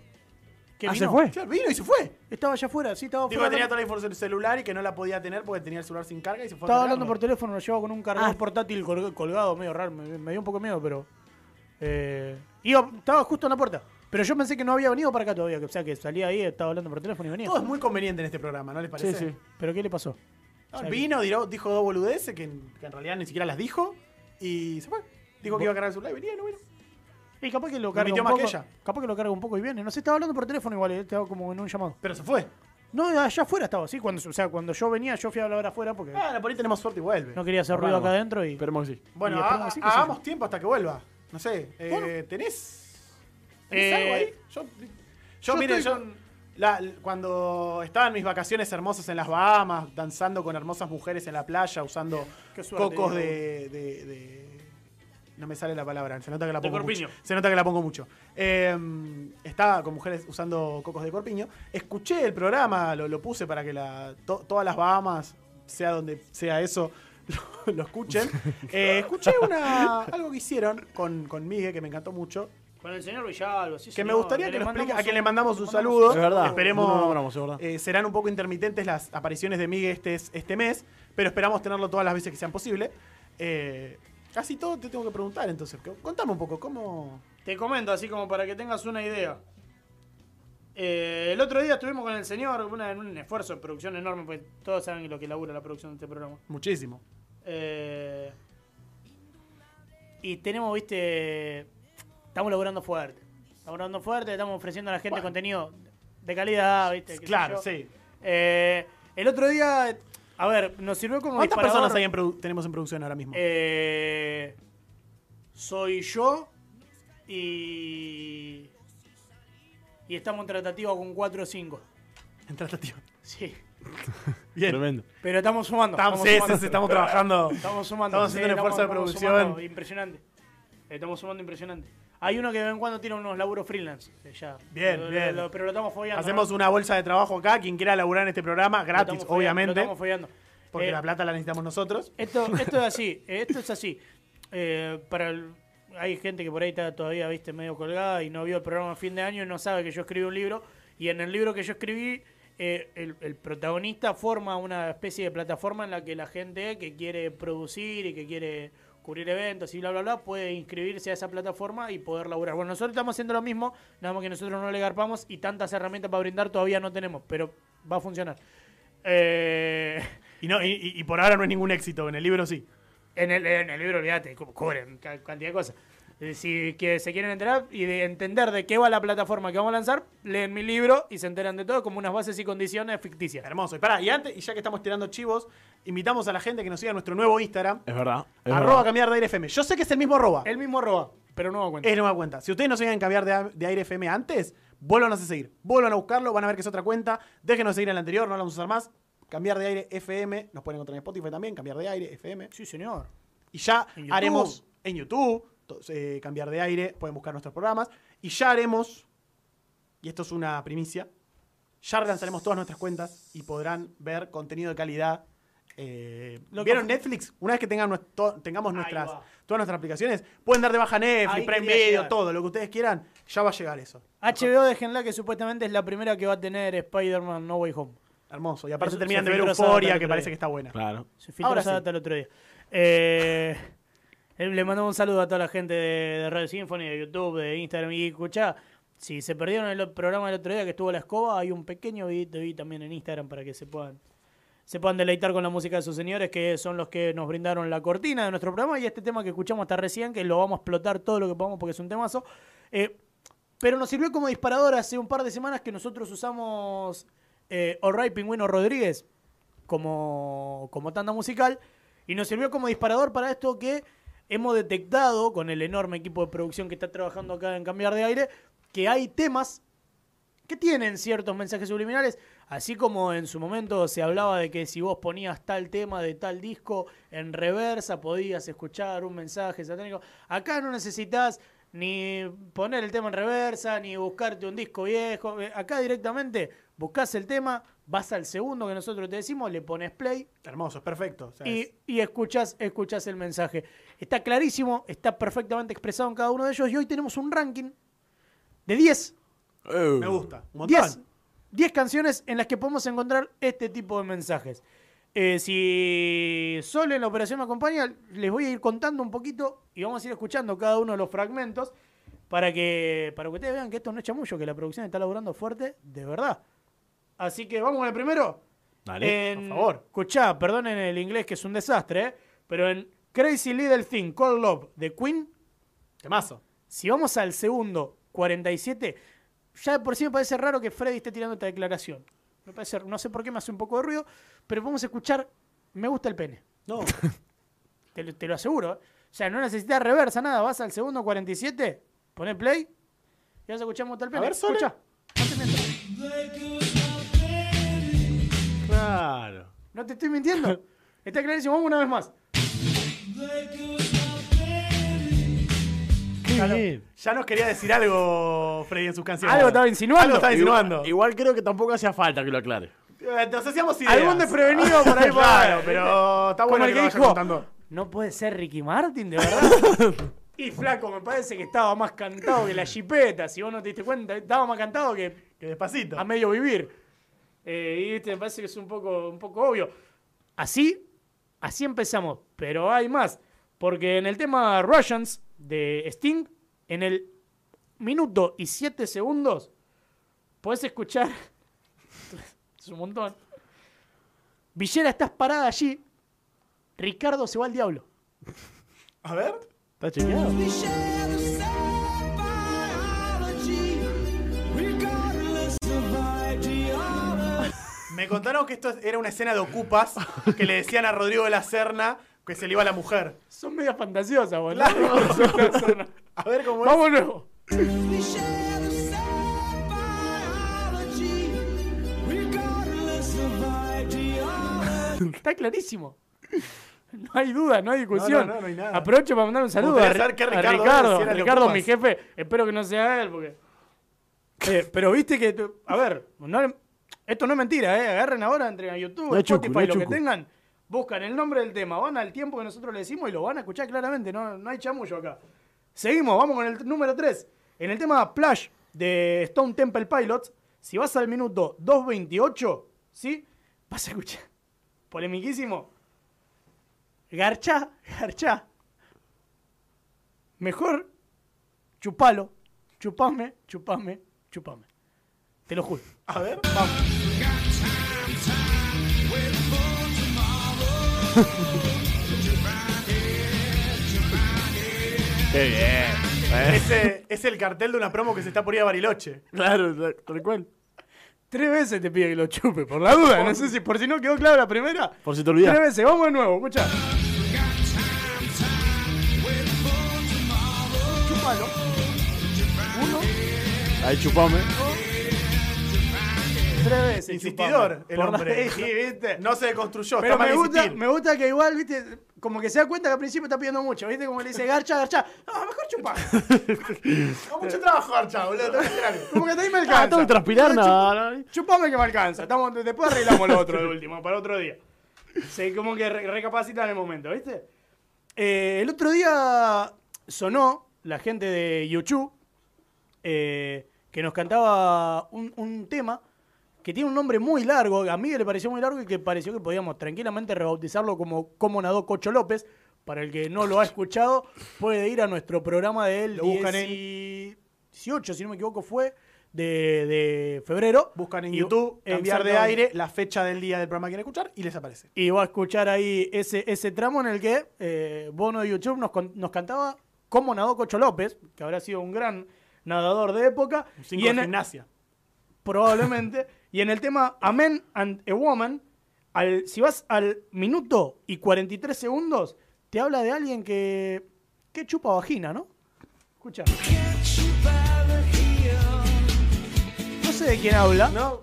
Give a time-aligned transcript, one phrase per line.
[0.79, 1.07] ¿Qué Ah, vino?
[1.07, 1.31] ¿se fue?
[1.31, 2.13] Claro, vino y se fue.
[2.31, 3.49] Estaba allá afuera, sí, estaba Dijo afuera.
[3.49, 5.79] que tenía toda la información del celular y que no la podía tener porque tenía
[5.79, 7.91] el celular sin carga y se fue a Estaba hablando por teléfono, lo llevaba con
[7.93, 8.39] un cargador Ah.
[8.39, 11.07] portátil colg- colgado, medio raro, me, me dio un poco de miedo, pero...
[11.81, 15.23] Eh, iba, estaba justo en la puerta, pero yo pensé que no había venido para
[15.23, 17.47] acá todavía, que- o sea, que salía ahí, estaba hablando por teléfono y venía.
[17.47, 19.15] Todo es muy conveniente en este programa, ¿no les parece?
[19.15, 19.35] Sí, sí.
[19.59, 20.17] ¿Pero qué le pasó?
[20.73, 23.47] No, O sea, vino, diró- dijo dos boludeces que, en- que en realidad ni siquiera
[23.47, 23.95] las dijo
[24.41, 25.01] y se fue.
[25.43, 26.59] Dijo que iba a cargar el celular y venía no vino.
[27.43, 28.65] Y capaz que lo carga un más poco, que ella.
[28.85, 29.83] capaz que lo carga un poco y viene.
[29.83, 31.97] No sé, estaba hablando por teléfono igual, eh, estaba como en un llamado.
[32.01, 32.47] Pero se fue.
[32.93, 35.65] No, allá afuera estaba, sí, cuando, o sea, cuando yo venía, yo fui a hablar
[35.65, 37.33] afuera porque Ah, por ahí tenemos suerte y vuelve.
[37.35, 38.07] no quería hacer ruido Vamos.
[38.09, 38.53] acá adentro y...
[38.55, 39.03] Esperemos que sí.
[39.15, 41.01] bueno, hagamos tiempo hasta que vuelva.
[41.33, 42.07] No sé, eh, Bueno.
[42.29, 42.80] ¿tenés, tenés
[43.71, 44.35] Eh, algo ahí?
[44.51, 44.87] Yo, yo,
[45.43, 46.15] yo mire, estoy yo con-
[46.57, 51.35] la- cuando estaba en mis vacaciones hermosas en las Bahamas, danzando con hermosas mujeres en
[51.35, 52.27] la playa, usando
[52.77, 54.41] cocos de, de- de-
[55.39, 57.09] No me sale la palabra, se nota que la De pongo corpiño.
[57.09, 57.21] mucho.
[57.23, 58.07] Se nota que la pongo mucho.
[58.37, 58.77] Eh,
[59.43, 61.49] estaba con mujeres usando cocos de corpiño.
[61.73, 65.35] Escuché el programa, lo, lo puse para que la, to- todas las Bahamas,
[65.65, 66.91] sea donde sea eso,
[67.67, 68.29] lo, lo escuchen.
[68.71, 72.51] Eh, escuché una, algo que hicieron con, con Miguel, que me encantó mucho.
[72.83, 75.61] Con el señor Villalba, sí, Que me gustaría que lo explique, a quien le mandamos
[75.61, 76.11] un saludo.
[76.13, 76.47] Es verdad.
[76.47, 76.89] Esperemos.
[76.89, 77.61] No lo nombramos, es verdad.
[77.61, 80.85] eh, serán un poco intermitentes las apariciones de Miguel este, este mes,
[81.15, 82.91] pero esperamos tenerlo todas las veces que sean posible.
[83.39, 83.99] Eh,
[84.33, 85.79] casi todo te tengo que preguntar, entonces.
[85.83, 87.21] que- Contame un poco, ¿cómo...?
[87.45, 89.39] Te comento, así como para que tengas una idea.
[90.75, 94.25] Eh, el otro día estuvimos con el señor una- en un esfuerzo de producción enorme,
[94.25, 96.37] pues todos saben lo que labura la producción de este programa.
[96.49, 97.01] Muchísimo.
[97.45, 98.31] Eh,
[100.23, 101.67] y tenemos, viste,
[102.31, 103.21] estamos laburando fuerte.
[103.59, 105.25] Estamos laburando fuerte, estamos ofreciendo a la gente Bueno.
[105.25, 105.73] contenido
[106.23, 107.19] de calidad, viste.
[107.19, 107.87] Claro, sí.
[108.23, 108.87] Eh,
[109.17, 109.99] el otro día,
[110.39, 111.89] a ver, nos sirvió como ¿Cuántas disparador.
[111.91, 113.33] personas hay en tenemos en producción ahora mismo?
[113.37, 114.57] Eh,
[115.53, 116.49] soy yo
[117.27, 118.71] y.
[120.09, 121.81] Y estamos en tratativa con 4 o 5.
[122.49, 122.99] En tratativa.
[123.23, 123.55] Sí.
[124.55, 124.73] Bien.
[124.73, 125.05] Tremendo.
[125.23, 125.97] Pero estamos sumando.
[125.97, 126.67] Estamos, estamos sumando.
[126.67, 127.51] estamos trabajando.
[127.53, 128.17] Estamos sumando.
[128.17, 129.33] Estamos haciendo un esfuerzo de producción.
[129.33, 130.21] sumando impresionante.
[130.89, 131.89] Estamos sumando impresionante.
[132.23, 134.13] Hay uno que de vez en cuando tiene unos laburos freelance.
[134.39, 134.59] Ya.
[134.73, 135.35] Bien, Lo- bien.
[135.37, 136.21] lo- pero lo estamos follando.
[136.21, 136.57] Hacemos ¿no?
[136.57, 137.59] una bolsa de trabajo acá.
[137.61, 139.81] Quien quiera laburar en este programa, gratis, follando, Lo obviamente.
[139.81, 140.29] estamos follando.
[140.71, 142.13] Porque Eh, la plata la necesitamos nosotros.
[142.19, 143.99] Esto, esto es así, esto es así.
[144.53, 145.51] Eh, para el-
[145.99, 148.93] hay gente que por ahí está todavía, viste, medio colgada y no vio el programa
[148.93, 150.63] a fin de año y no sabe que yo escribí un libro.
[150.99, 152.23] Y en el libro que yo escribí,
[152.59, 156.95] eh, el, el protagonista forma una especie de plataforma en la que la gente que
[156.95, 158.71] quiere producir y que quiere
[159.03, 162.55] cubrir eventos y bla, bla, bla, puede inscribirse a esa plataforma y poder laburar.
[162.55, 165.73] Bueno, nosotros estamos haciendo lo mismo, nada más que nosotros no le garpamos y tantas
[165.73, 167.53] herramientas para brindar todavía no tenemos, pero
[167.91, 168.37] va a funcionar.
[169.05, 170.01] Eh,
[170.43, 172.09] Y, no, y, y- por ahora no es ningún éxito.
[172.09, 172.67] En el libro sí.
[173.15, 175.75] En el, en el libro, olvídate, cu- cubren ca- cantidad de cosas.
[176.21, 179.59] Eh, Si que se quieren enterar y de entender de qué va la plataforma que
[179.59, 182.45] vamos a lanzar, leen mi libro y se enteran de todo como unas bases y
[182.45, 183.45] condiciones ficticias.
[183.45, 183.77] Hermoso.
[183.77, 185.49] Y pará, y antes, y ya que estamos tirando chivos,
[185.87, 187.81] invitamos a la gente que nos siga en nuestro nuevo Instagram.
[187.87, 188.27] Es verdad.
[188.45, 188.85] es Arroba verdad.
[188.85, 189.49] cambiar de aire FM.
[189.49, 190.43] Yo sé que es el mismo arroba.
[190.45, 191.89] El mismo arroba, pero no me cuenta.
[191.89, 192.41] Es nueva cuenta.
[192.43, 195.53] Si ustedes no siguen cambiar de, a- de aire FM antes, vuelvan a seguir.
[195.63, 197.19] Vuelvan a buscarlo, van a ver que es otra cuenta.
[197.43, 198.91] Déjenos seguir en la anterior, no la vamos a usar más.
[199.31, 200.51] Cambiar de aire FM.
[200.53, 202.51] Nos pueden encontrar en Spotify también, cambiar de aire FM.
[202.53, 203.07] Sí, señor.
[203.53, 205.45] Y ya En haremos en YouTube,
[205.89, 207.89] eh, cambiar de aire, pueden buscar nuestros programas.
[208.23, 209.07] Y ya haremos,
[210.03, 211.09] y esto es una primicia,
[211.83, 215.25] ya relanzaremos todas nuestras cuentas y podrán ver contenido de calidad.
[215.77, 217.33] Eh, Lo ¿Vieron que- Netflix?
[217.41, 219.09] Una vez que tengan nuestro- tengamos nuestras,
[219.47, 223.07] todas nuestras aplicaciones, pueden dar de baja Netflix, Prime Video, todo, lo que ustedes quieran,
[223.27, 224.03] ya va a llegar eso.
[224.21, 227.93] HBO déjenla que supuestamente es la primera que va a tener Spider-Man No Way Home.
[228.29, 228.69] Hermoso.
[228.69, 230.71] Y aparte Eso terminan se de ver Euforia, que parece que está buena.
[230.71, 231.07] Claro.
[231.17, 231.75] Se filtró Ahora esa sí.
[231.75, 232.29] data el otro día.
[232.71, 233.57] Eh,
[234.49, 237.59] le mandamos un saludo a toda la gente de, de Radio Symphony, de YouTube, de
[237.59, 237.93] Instagram.
[237.93, 238.57] Y escuchá,
[238.97, 242.07] si se perdieron el programa del otro día que estuvo la escoba, hay un pequeño
[242.07, 243.99] videito ahí también en Instagram para que se puedan
[244.71, 247.69] se puedan deleitar con la música de sus señores, que son los que nos brindaron
[247.71, 250.59] la cortina de nuestro programa y este tema que escuchamos hasta recién, que lo vamos
[250.59, 252.25] a explotar todo lo que podamos porque es un temazo.
[252.71, 252.97] Eh,
[253.59, 257.05] pero nos sirvió como disparador hace un par de semanas que nosotros usamos
[257.49, 259.05] eh, All Right Pingüino Rodríguez
[259.67, 261.59] como, como tanda musical
[262.07, 263.83] y nos sirvió como disparador para esto que
[264.31, 268.05] hemos detectado con el enorme equipo de producción que está trabajando acá en Cambiar de
[268.05, 268.29] Aire,
[268.73, 269.63] que hay temas
[270.47, 274.81] que tienen ciertos mensajes subliminales, así como en su momento se hablaba de que si
[274.81, 280.01] vos ponías tal tema de tal disco en reversa podías escuchar un mensaje satánico.
[280.29, 281.41] Acá no necesitas
[281.73, 285.41] ni poner el tema en reversa, ni buscarte un disco viejo.
[285.41, 289.91] Eh, Acá directamente buscas el tema, vas al segundo que nosotros te decimos, le pones
[289.91, 291.27] play Hermoso, es perfecto.
[291.29, 293.65] O sea, y, es- y escuchás, escuchás el mensaje.
[293.99, 297.71] Está clarísimo, está perfectamente expresado en cada uno de ellos y hoy tenemos un ranking
[298.67, 299.15] de 10
[299.67, 300.45] Eh, me gusta.
[300.53, 300.81] Un montón.
[300.81, 301.01] 10,
[301.51, 304.63] 10 canciones en las que podemos encontrar este tipo de mensajes.
[305.13, 309.65] Eh, si Sol en la operación me acompaña, les voy a ir contando un poquito
[309.75, 311.73] y vamos a ir escuchando cada uno de los fragmentos
[312.29, 315.01] para que, para que ustedes vean que esto no es chamullo, que la producción está
[315.01, 316.41] laburando fuerte, de verdad.
[317.21, 318.43] Así que vamos con el primero.
[318.85, 319.33] Dale.
[319.33, 319.83] En- por favor.
[319.87, 322.15] Escuchá, perdonen el inglés que es un desastre, ¿eh?
[322.47, 325.29] pero en Crazy Little Thing Called Love de Queen,
[326.01, 326.43] Temazo.
[326.67, 328.97] si vamos al segundo 47,
[329.63, 332.05] ya de por sí me parece raro que Freddy esté tirando esta declaración.
[332.47, 334.07] Me parece, no sé por qué me hace un poco de ruido,
[334.47, 335.29] pero vamos a escuchar
[335.75, 336.43] Me gusta el pene.
[336.67, 336.81] No.
[337.93, 338.73] Te, lo- te lo aseguro.
[338.75, 338.77] ¿eh?
[338.77, 340.41] O sea, no necesitas reversa, nada.
[340.41, 341.83] Vas al segundo 47,
[342.15, 342.61] poné play
[343.47, 344.23] y vas a escuchar Me gusta el pene.
[344.23, 344.59] ver, Sole.
[348.99, 349.47] Claro.
[349.73, 350.63] No te estoy mintiendo.
[351.05, 351.55] Está clarísimo.
[351.55, 352.13] Vamos una vez más.
[356.55, 356.83] Bien.
[356.97, 359.35] Ya nos quería decir algo, Freddy, en sus canciones.
[359.37, 360.05] Algo estaba insinuando.
[360.05, 360.75] Algo estaba insinuando.
[360.77, 362.71] Igual, igual creo que tampoco hacía falta que lo aclare.
[363.01, 363.95] Eh, Nos hacíamos ideas.
[363.95, 367.05] Algún desprevenido por ahí Claro, pero está Como bueno el que, que lo vaya dijo,
[367.07, 367.47] contando.
[367.71, 369.95] No puede ser Ricky Martin, de verdad.
[370.37, 373.29] y flaco, me parece que estaba más cantado que la chipeta.
[373.29, 375.99] Si vos no te diste cuenta, estaba más cantado que Que despacito.
[375.99, 376.69] a medio vivir.
[377.45, 379.71] Eh, y viste, me parece que es un poco, un poco obvio.
[380.37, 380.87] Así,
[381.41, 382.19] así empezamos.
[382.37, 383.19] Pero hay más.
[383.59, 386.27] Porque en el tema Russians de Sting,
[386.69, 387.11] en el
[387.79, 389.51] minuto y siete segundos,
[390.41, 391.09] podés escuchar.
[392.59, 393.15] es un montón.
[394.55, 395.85] Villera, estás parada allí.
[396.77, 397.85] Ricardo se va al diablo.
[399.03, 399.35] A ver.
[399.75, 400.31] ¿Está chequeado?
[408.01, 409.95] Me contaron que esto era una escena de ocupas
[410.35, 413.19] que le decían a Rodrigo de la Serna que se le iba a la mujer.
[413.29, 414.65] Son medias fantasiosas, boludo.
[416.15, 416.73] A ver cómo es.
[417.53, 418.19] Ideology.
[425.13, 425.99] Está clarísimo.
[426.93, 428.27] No hay duda, no hay discusión.
[428.27, 428.79] No, no, no, no hay nada.
[428.79, 431.05] Aprovecho para mandar un saludo a, Ricardo Ricardo.
[431.05, 431.99] Ricardo, mi jefe.
[432.17, 433.37] Espero que no sea él, porque.
[434.49, 435.51] Eh, pero viste que.
[435.67, 436.55] A ver, no-
[437.13, 437.89] esto no es mentira, ¿eh?
[437.89, 439.91] Agarren ahora entre a YouTube, No chucu, Spotify, no es lo que chucu.
[439.93, 440.27] tengan.
[440.69, 443.39] Buscan el nombre del tema, van al tiempo que nosotros le decimos y lo van
[443.39, 444.13] a escuchar claramente.
[444.13, 445.19] No, no hay chamullo acá.
[445.75, 447.27] Seguimos, vamos con el número 3.
[447.59, 453.27] En el tema Splash de Stone Temple Pilots, si vas al minuto 2.28, ¿sí?
[453.69, 454.23] Vas a escuchar.
[454.89, 455.71] Polemiquísimo.
[457.11, 458.47] Garchá, garchá.
[460.39, 460.89] Mejor
[461.81, 462.33] chupalo.
[462.79, 464.01] Chupame, chupame,
[464.31, 464.67] chupame.
[465.47, 465.83] Te lo juro.
[466.07, 466.41] A ver.
[475.33, 476.55] Qué bien.
[476.55, 479.23] Ese es el cartel de una promo que se está por ir a Bariloche.
[479.33, 479.75] claro,
[480.07, 480.47] tal cual.
[481.29, 483.23] Tres veces te pide que lo chupe, por la duda.
[483.23, 484.91] No sé si por si no quedó claro la primera.
[485.05, 485.55] Por si te olvidas.
[485.55, 486.67] Tres veces, vamos de nuevo, escucha.
[491.09, 491.47] Chupalo.
[492.83, 492.99] Uno,
[493.87, 494.39] Ahí chupame.
[496.65, 497.09] Tres veces.
[497.11, 498.51] Insistidor, el la- hombre.
[498.51, 499.19] Sí, ¿viste?
[499.19, 500.79] No se deconstruyó, Pero está mal me gusta, insistir.
[500.79, 503.63] me gusta que igual, viste, como que se da cuenta que al principio está pidiendo
[503.63, 505.05] mucho, viste, como le dice garcha, garcha.
[505.27, 505.97] No, mejor chupar.
[507.31, 508.53] Con mucho trabajo, Archa, boludo.
[508.61, 508.69] que.
[509.13, 509.89] Como que ahí me Ah, alcanza.
[509.89, 511.23] tengo que transpirar, no, no.
[511.31, 512.23] Chupame que me alcanza.
[512.23, 514.57] Estamos, después arreglamos lo otro de último, para otro día.
[515.31, 517.45] Se como que re- recapacita en el momento, ¿viste?
[518.17, 519.73] Eh, el otro día
[520.07, 522.13] sonó la gente de YouTube
[523.03, 526.01] eh, que nos cantaba un, un tema
[526.63, 527.83] que tiene un nombre muy largo.
[527.91, 531.61] A mí le pareció muy largo y que pareció que podíamos tranquilamente rebautizarlo como Cómo
[531.63, 532.47] nadó Cocho López.
[532.85, 534.25] Para el que no lo ha escuchado,
[534.59, 536.17] puede ir a nuestro programa de él.
[536.17, 537.37] Lo buscan en-
[537.73, 538.95] 18, si no me equivoco, fue
[539.33, 539.45] de,
[539.87, 540.91] de febrero.
[540.97, 544.01] Buscan en Y- YouTube, cambiar de aire, la fecha del día del programa que quieren
[544.01, 544.91] escuchar y les aparece.
[544.95, 548.79] Y va a escuchar ahí ese, ese tramo en el que eh, Bono de YouTube
[548.79, 549.77] nos, nos cantaba
[550.09, 552.27] cómo nadó Cocho López, que habrá sido un gran
[552.65, 553.67] nadador de época.
[553.77, 554.67] Un y cinco en de gimnasia.
[555.43, 556.27] probablemente.
[556.53, 558.61] Y en el tema A Man and a Woman,
[559.13, 562.37] al, si vas al minuto y 43 segundos,
[562.71, 564.07] te habla de alguien que,
[564.53, 565.49] que chupa vagina, ¿no?
[566.17, 566.45] Escucha.
[570.05, 570.89] No sé de quién habla.
[570.91, 571.23] ¿No?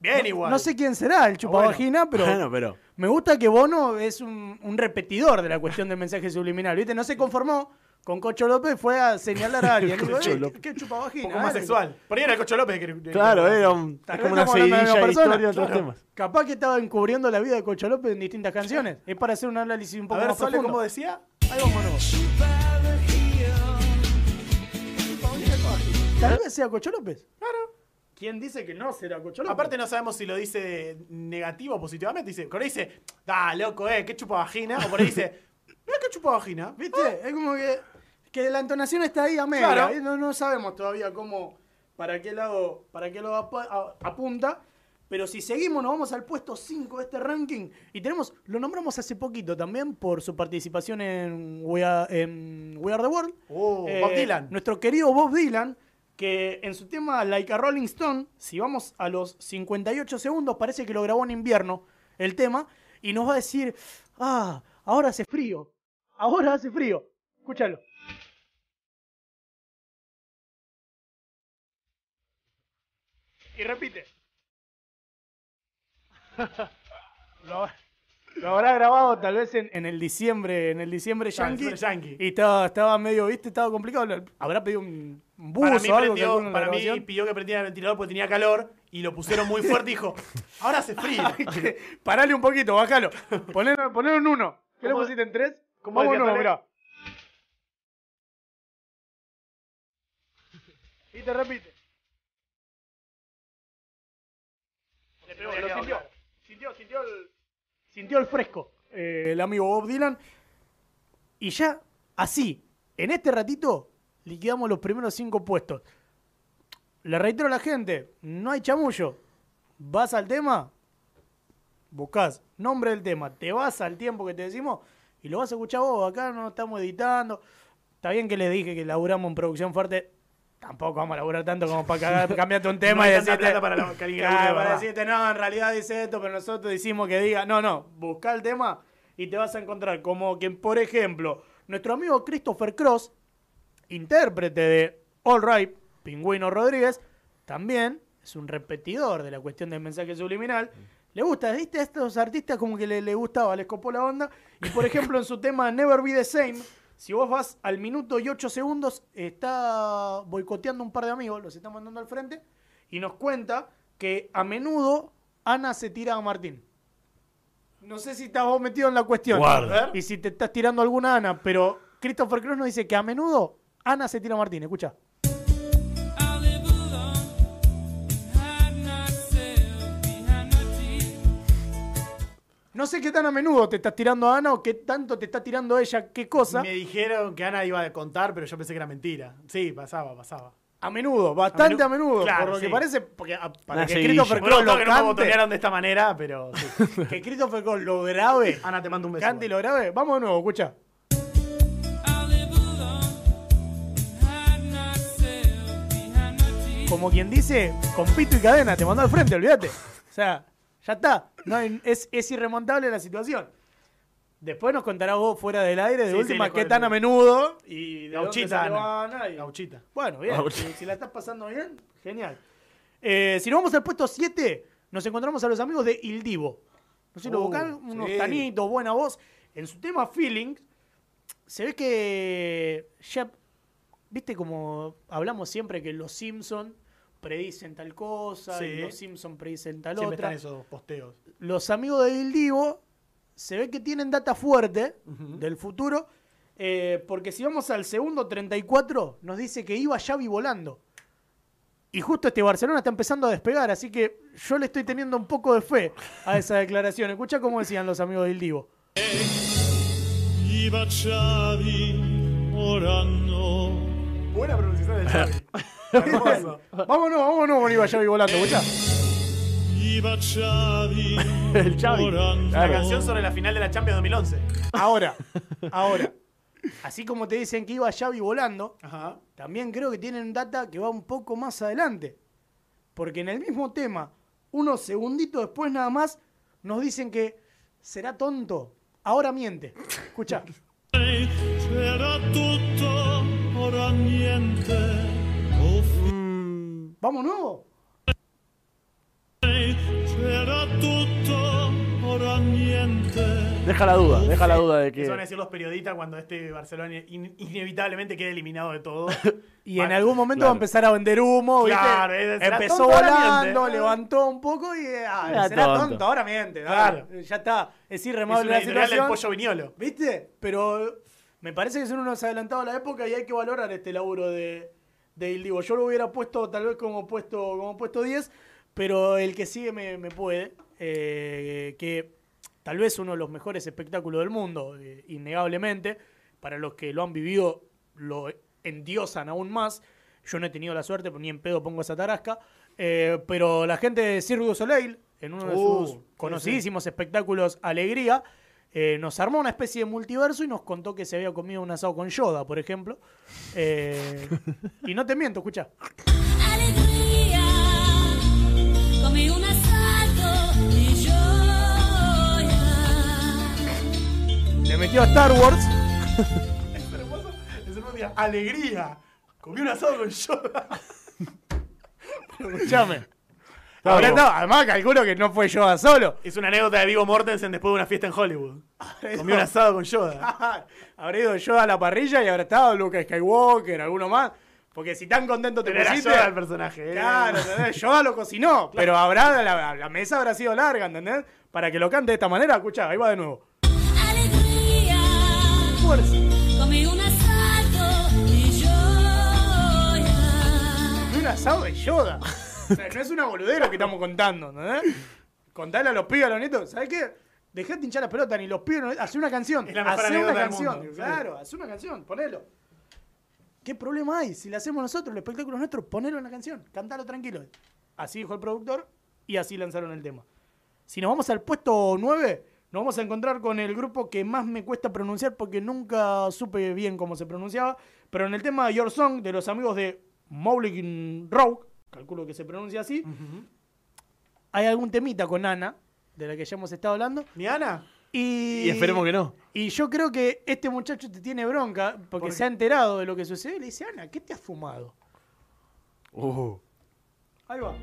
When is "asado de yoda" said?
401.26-402.20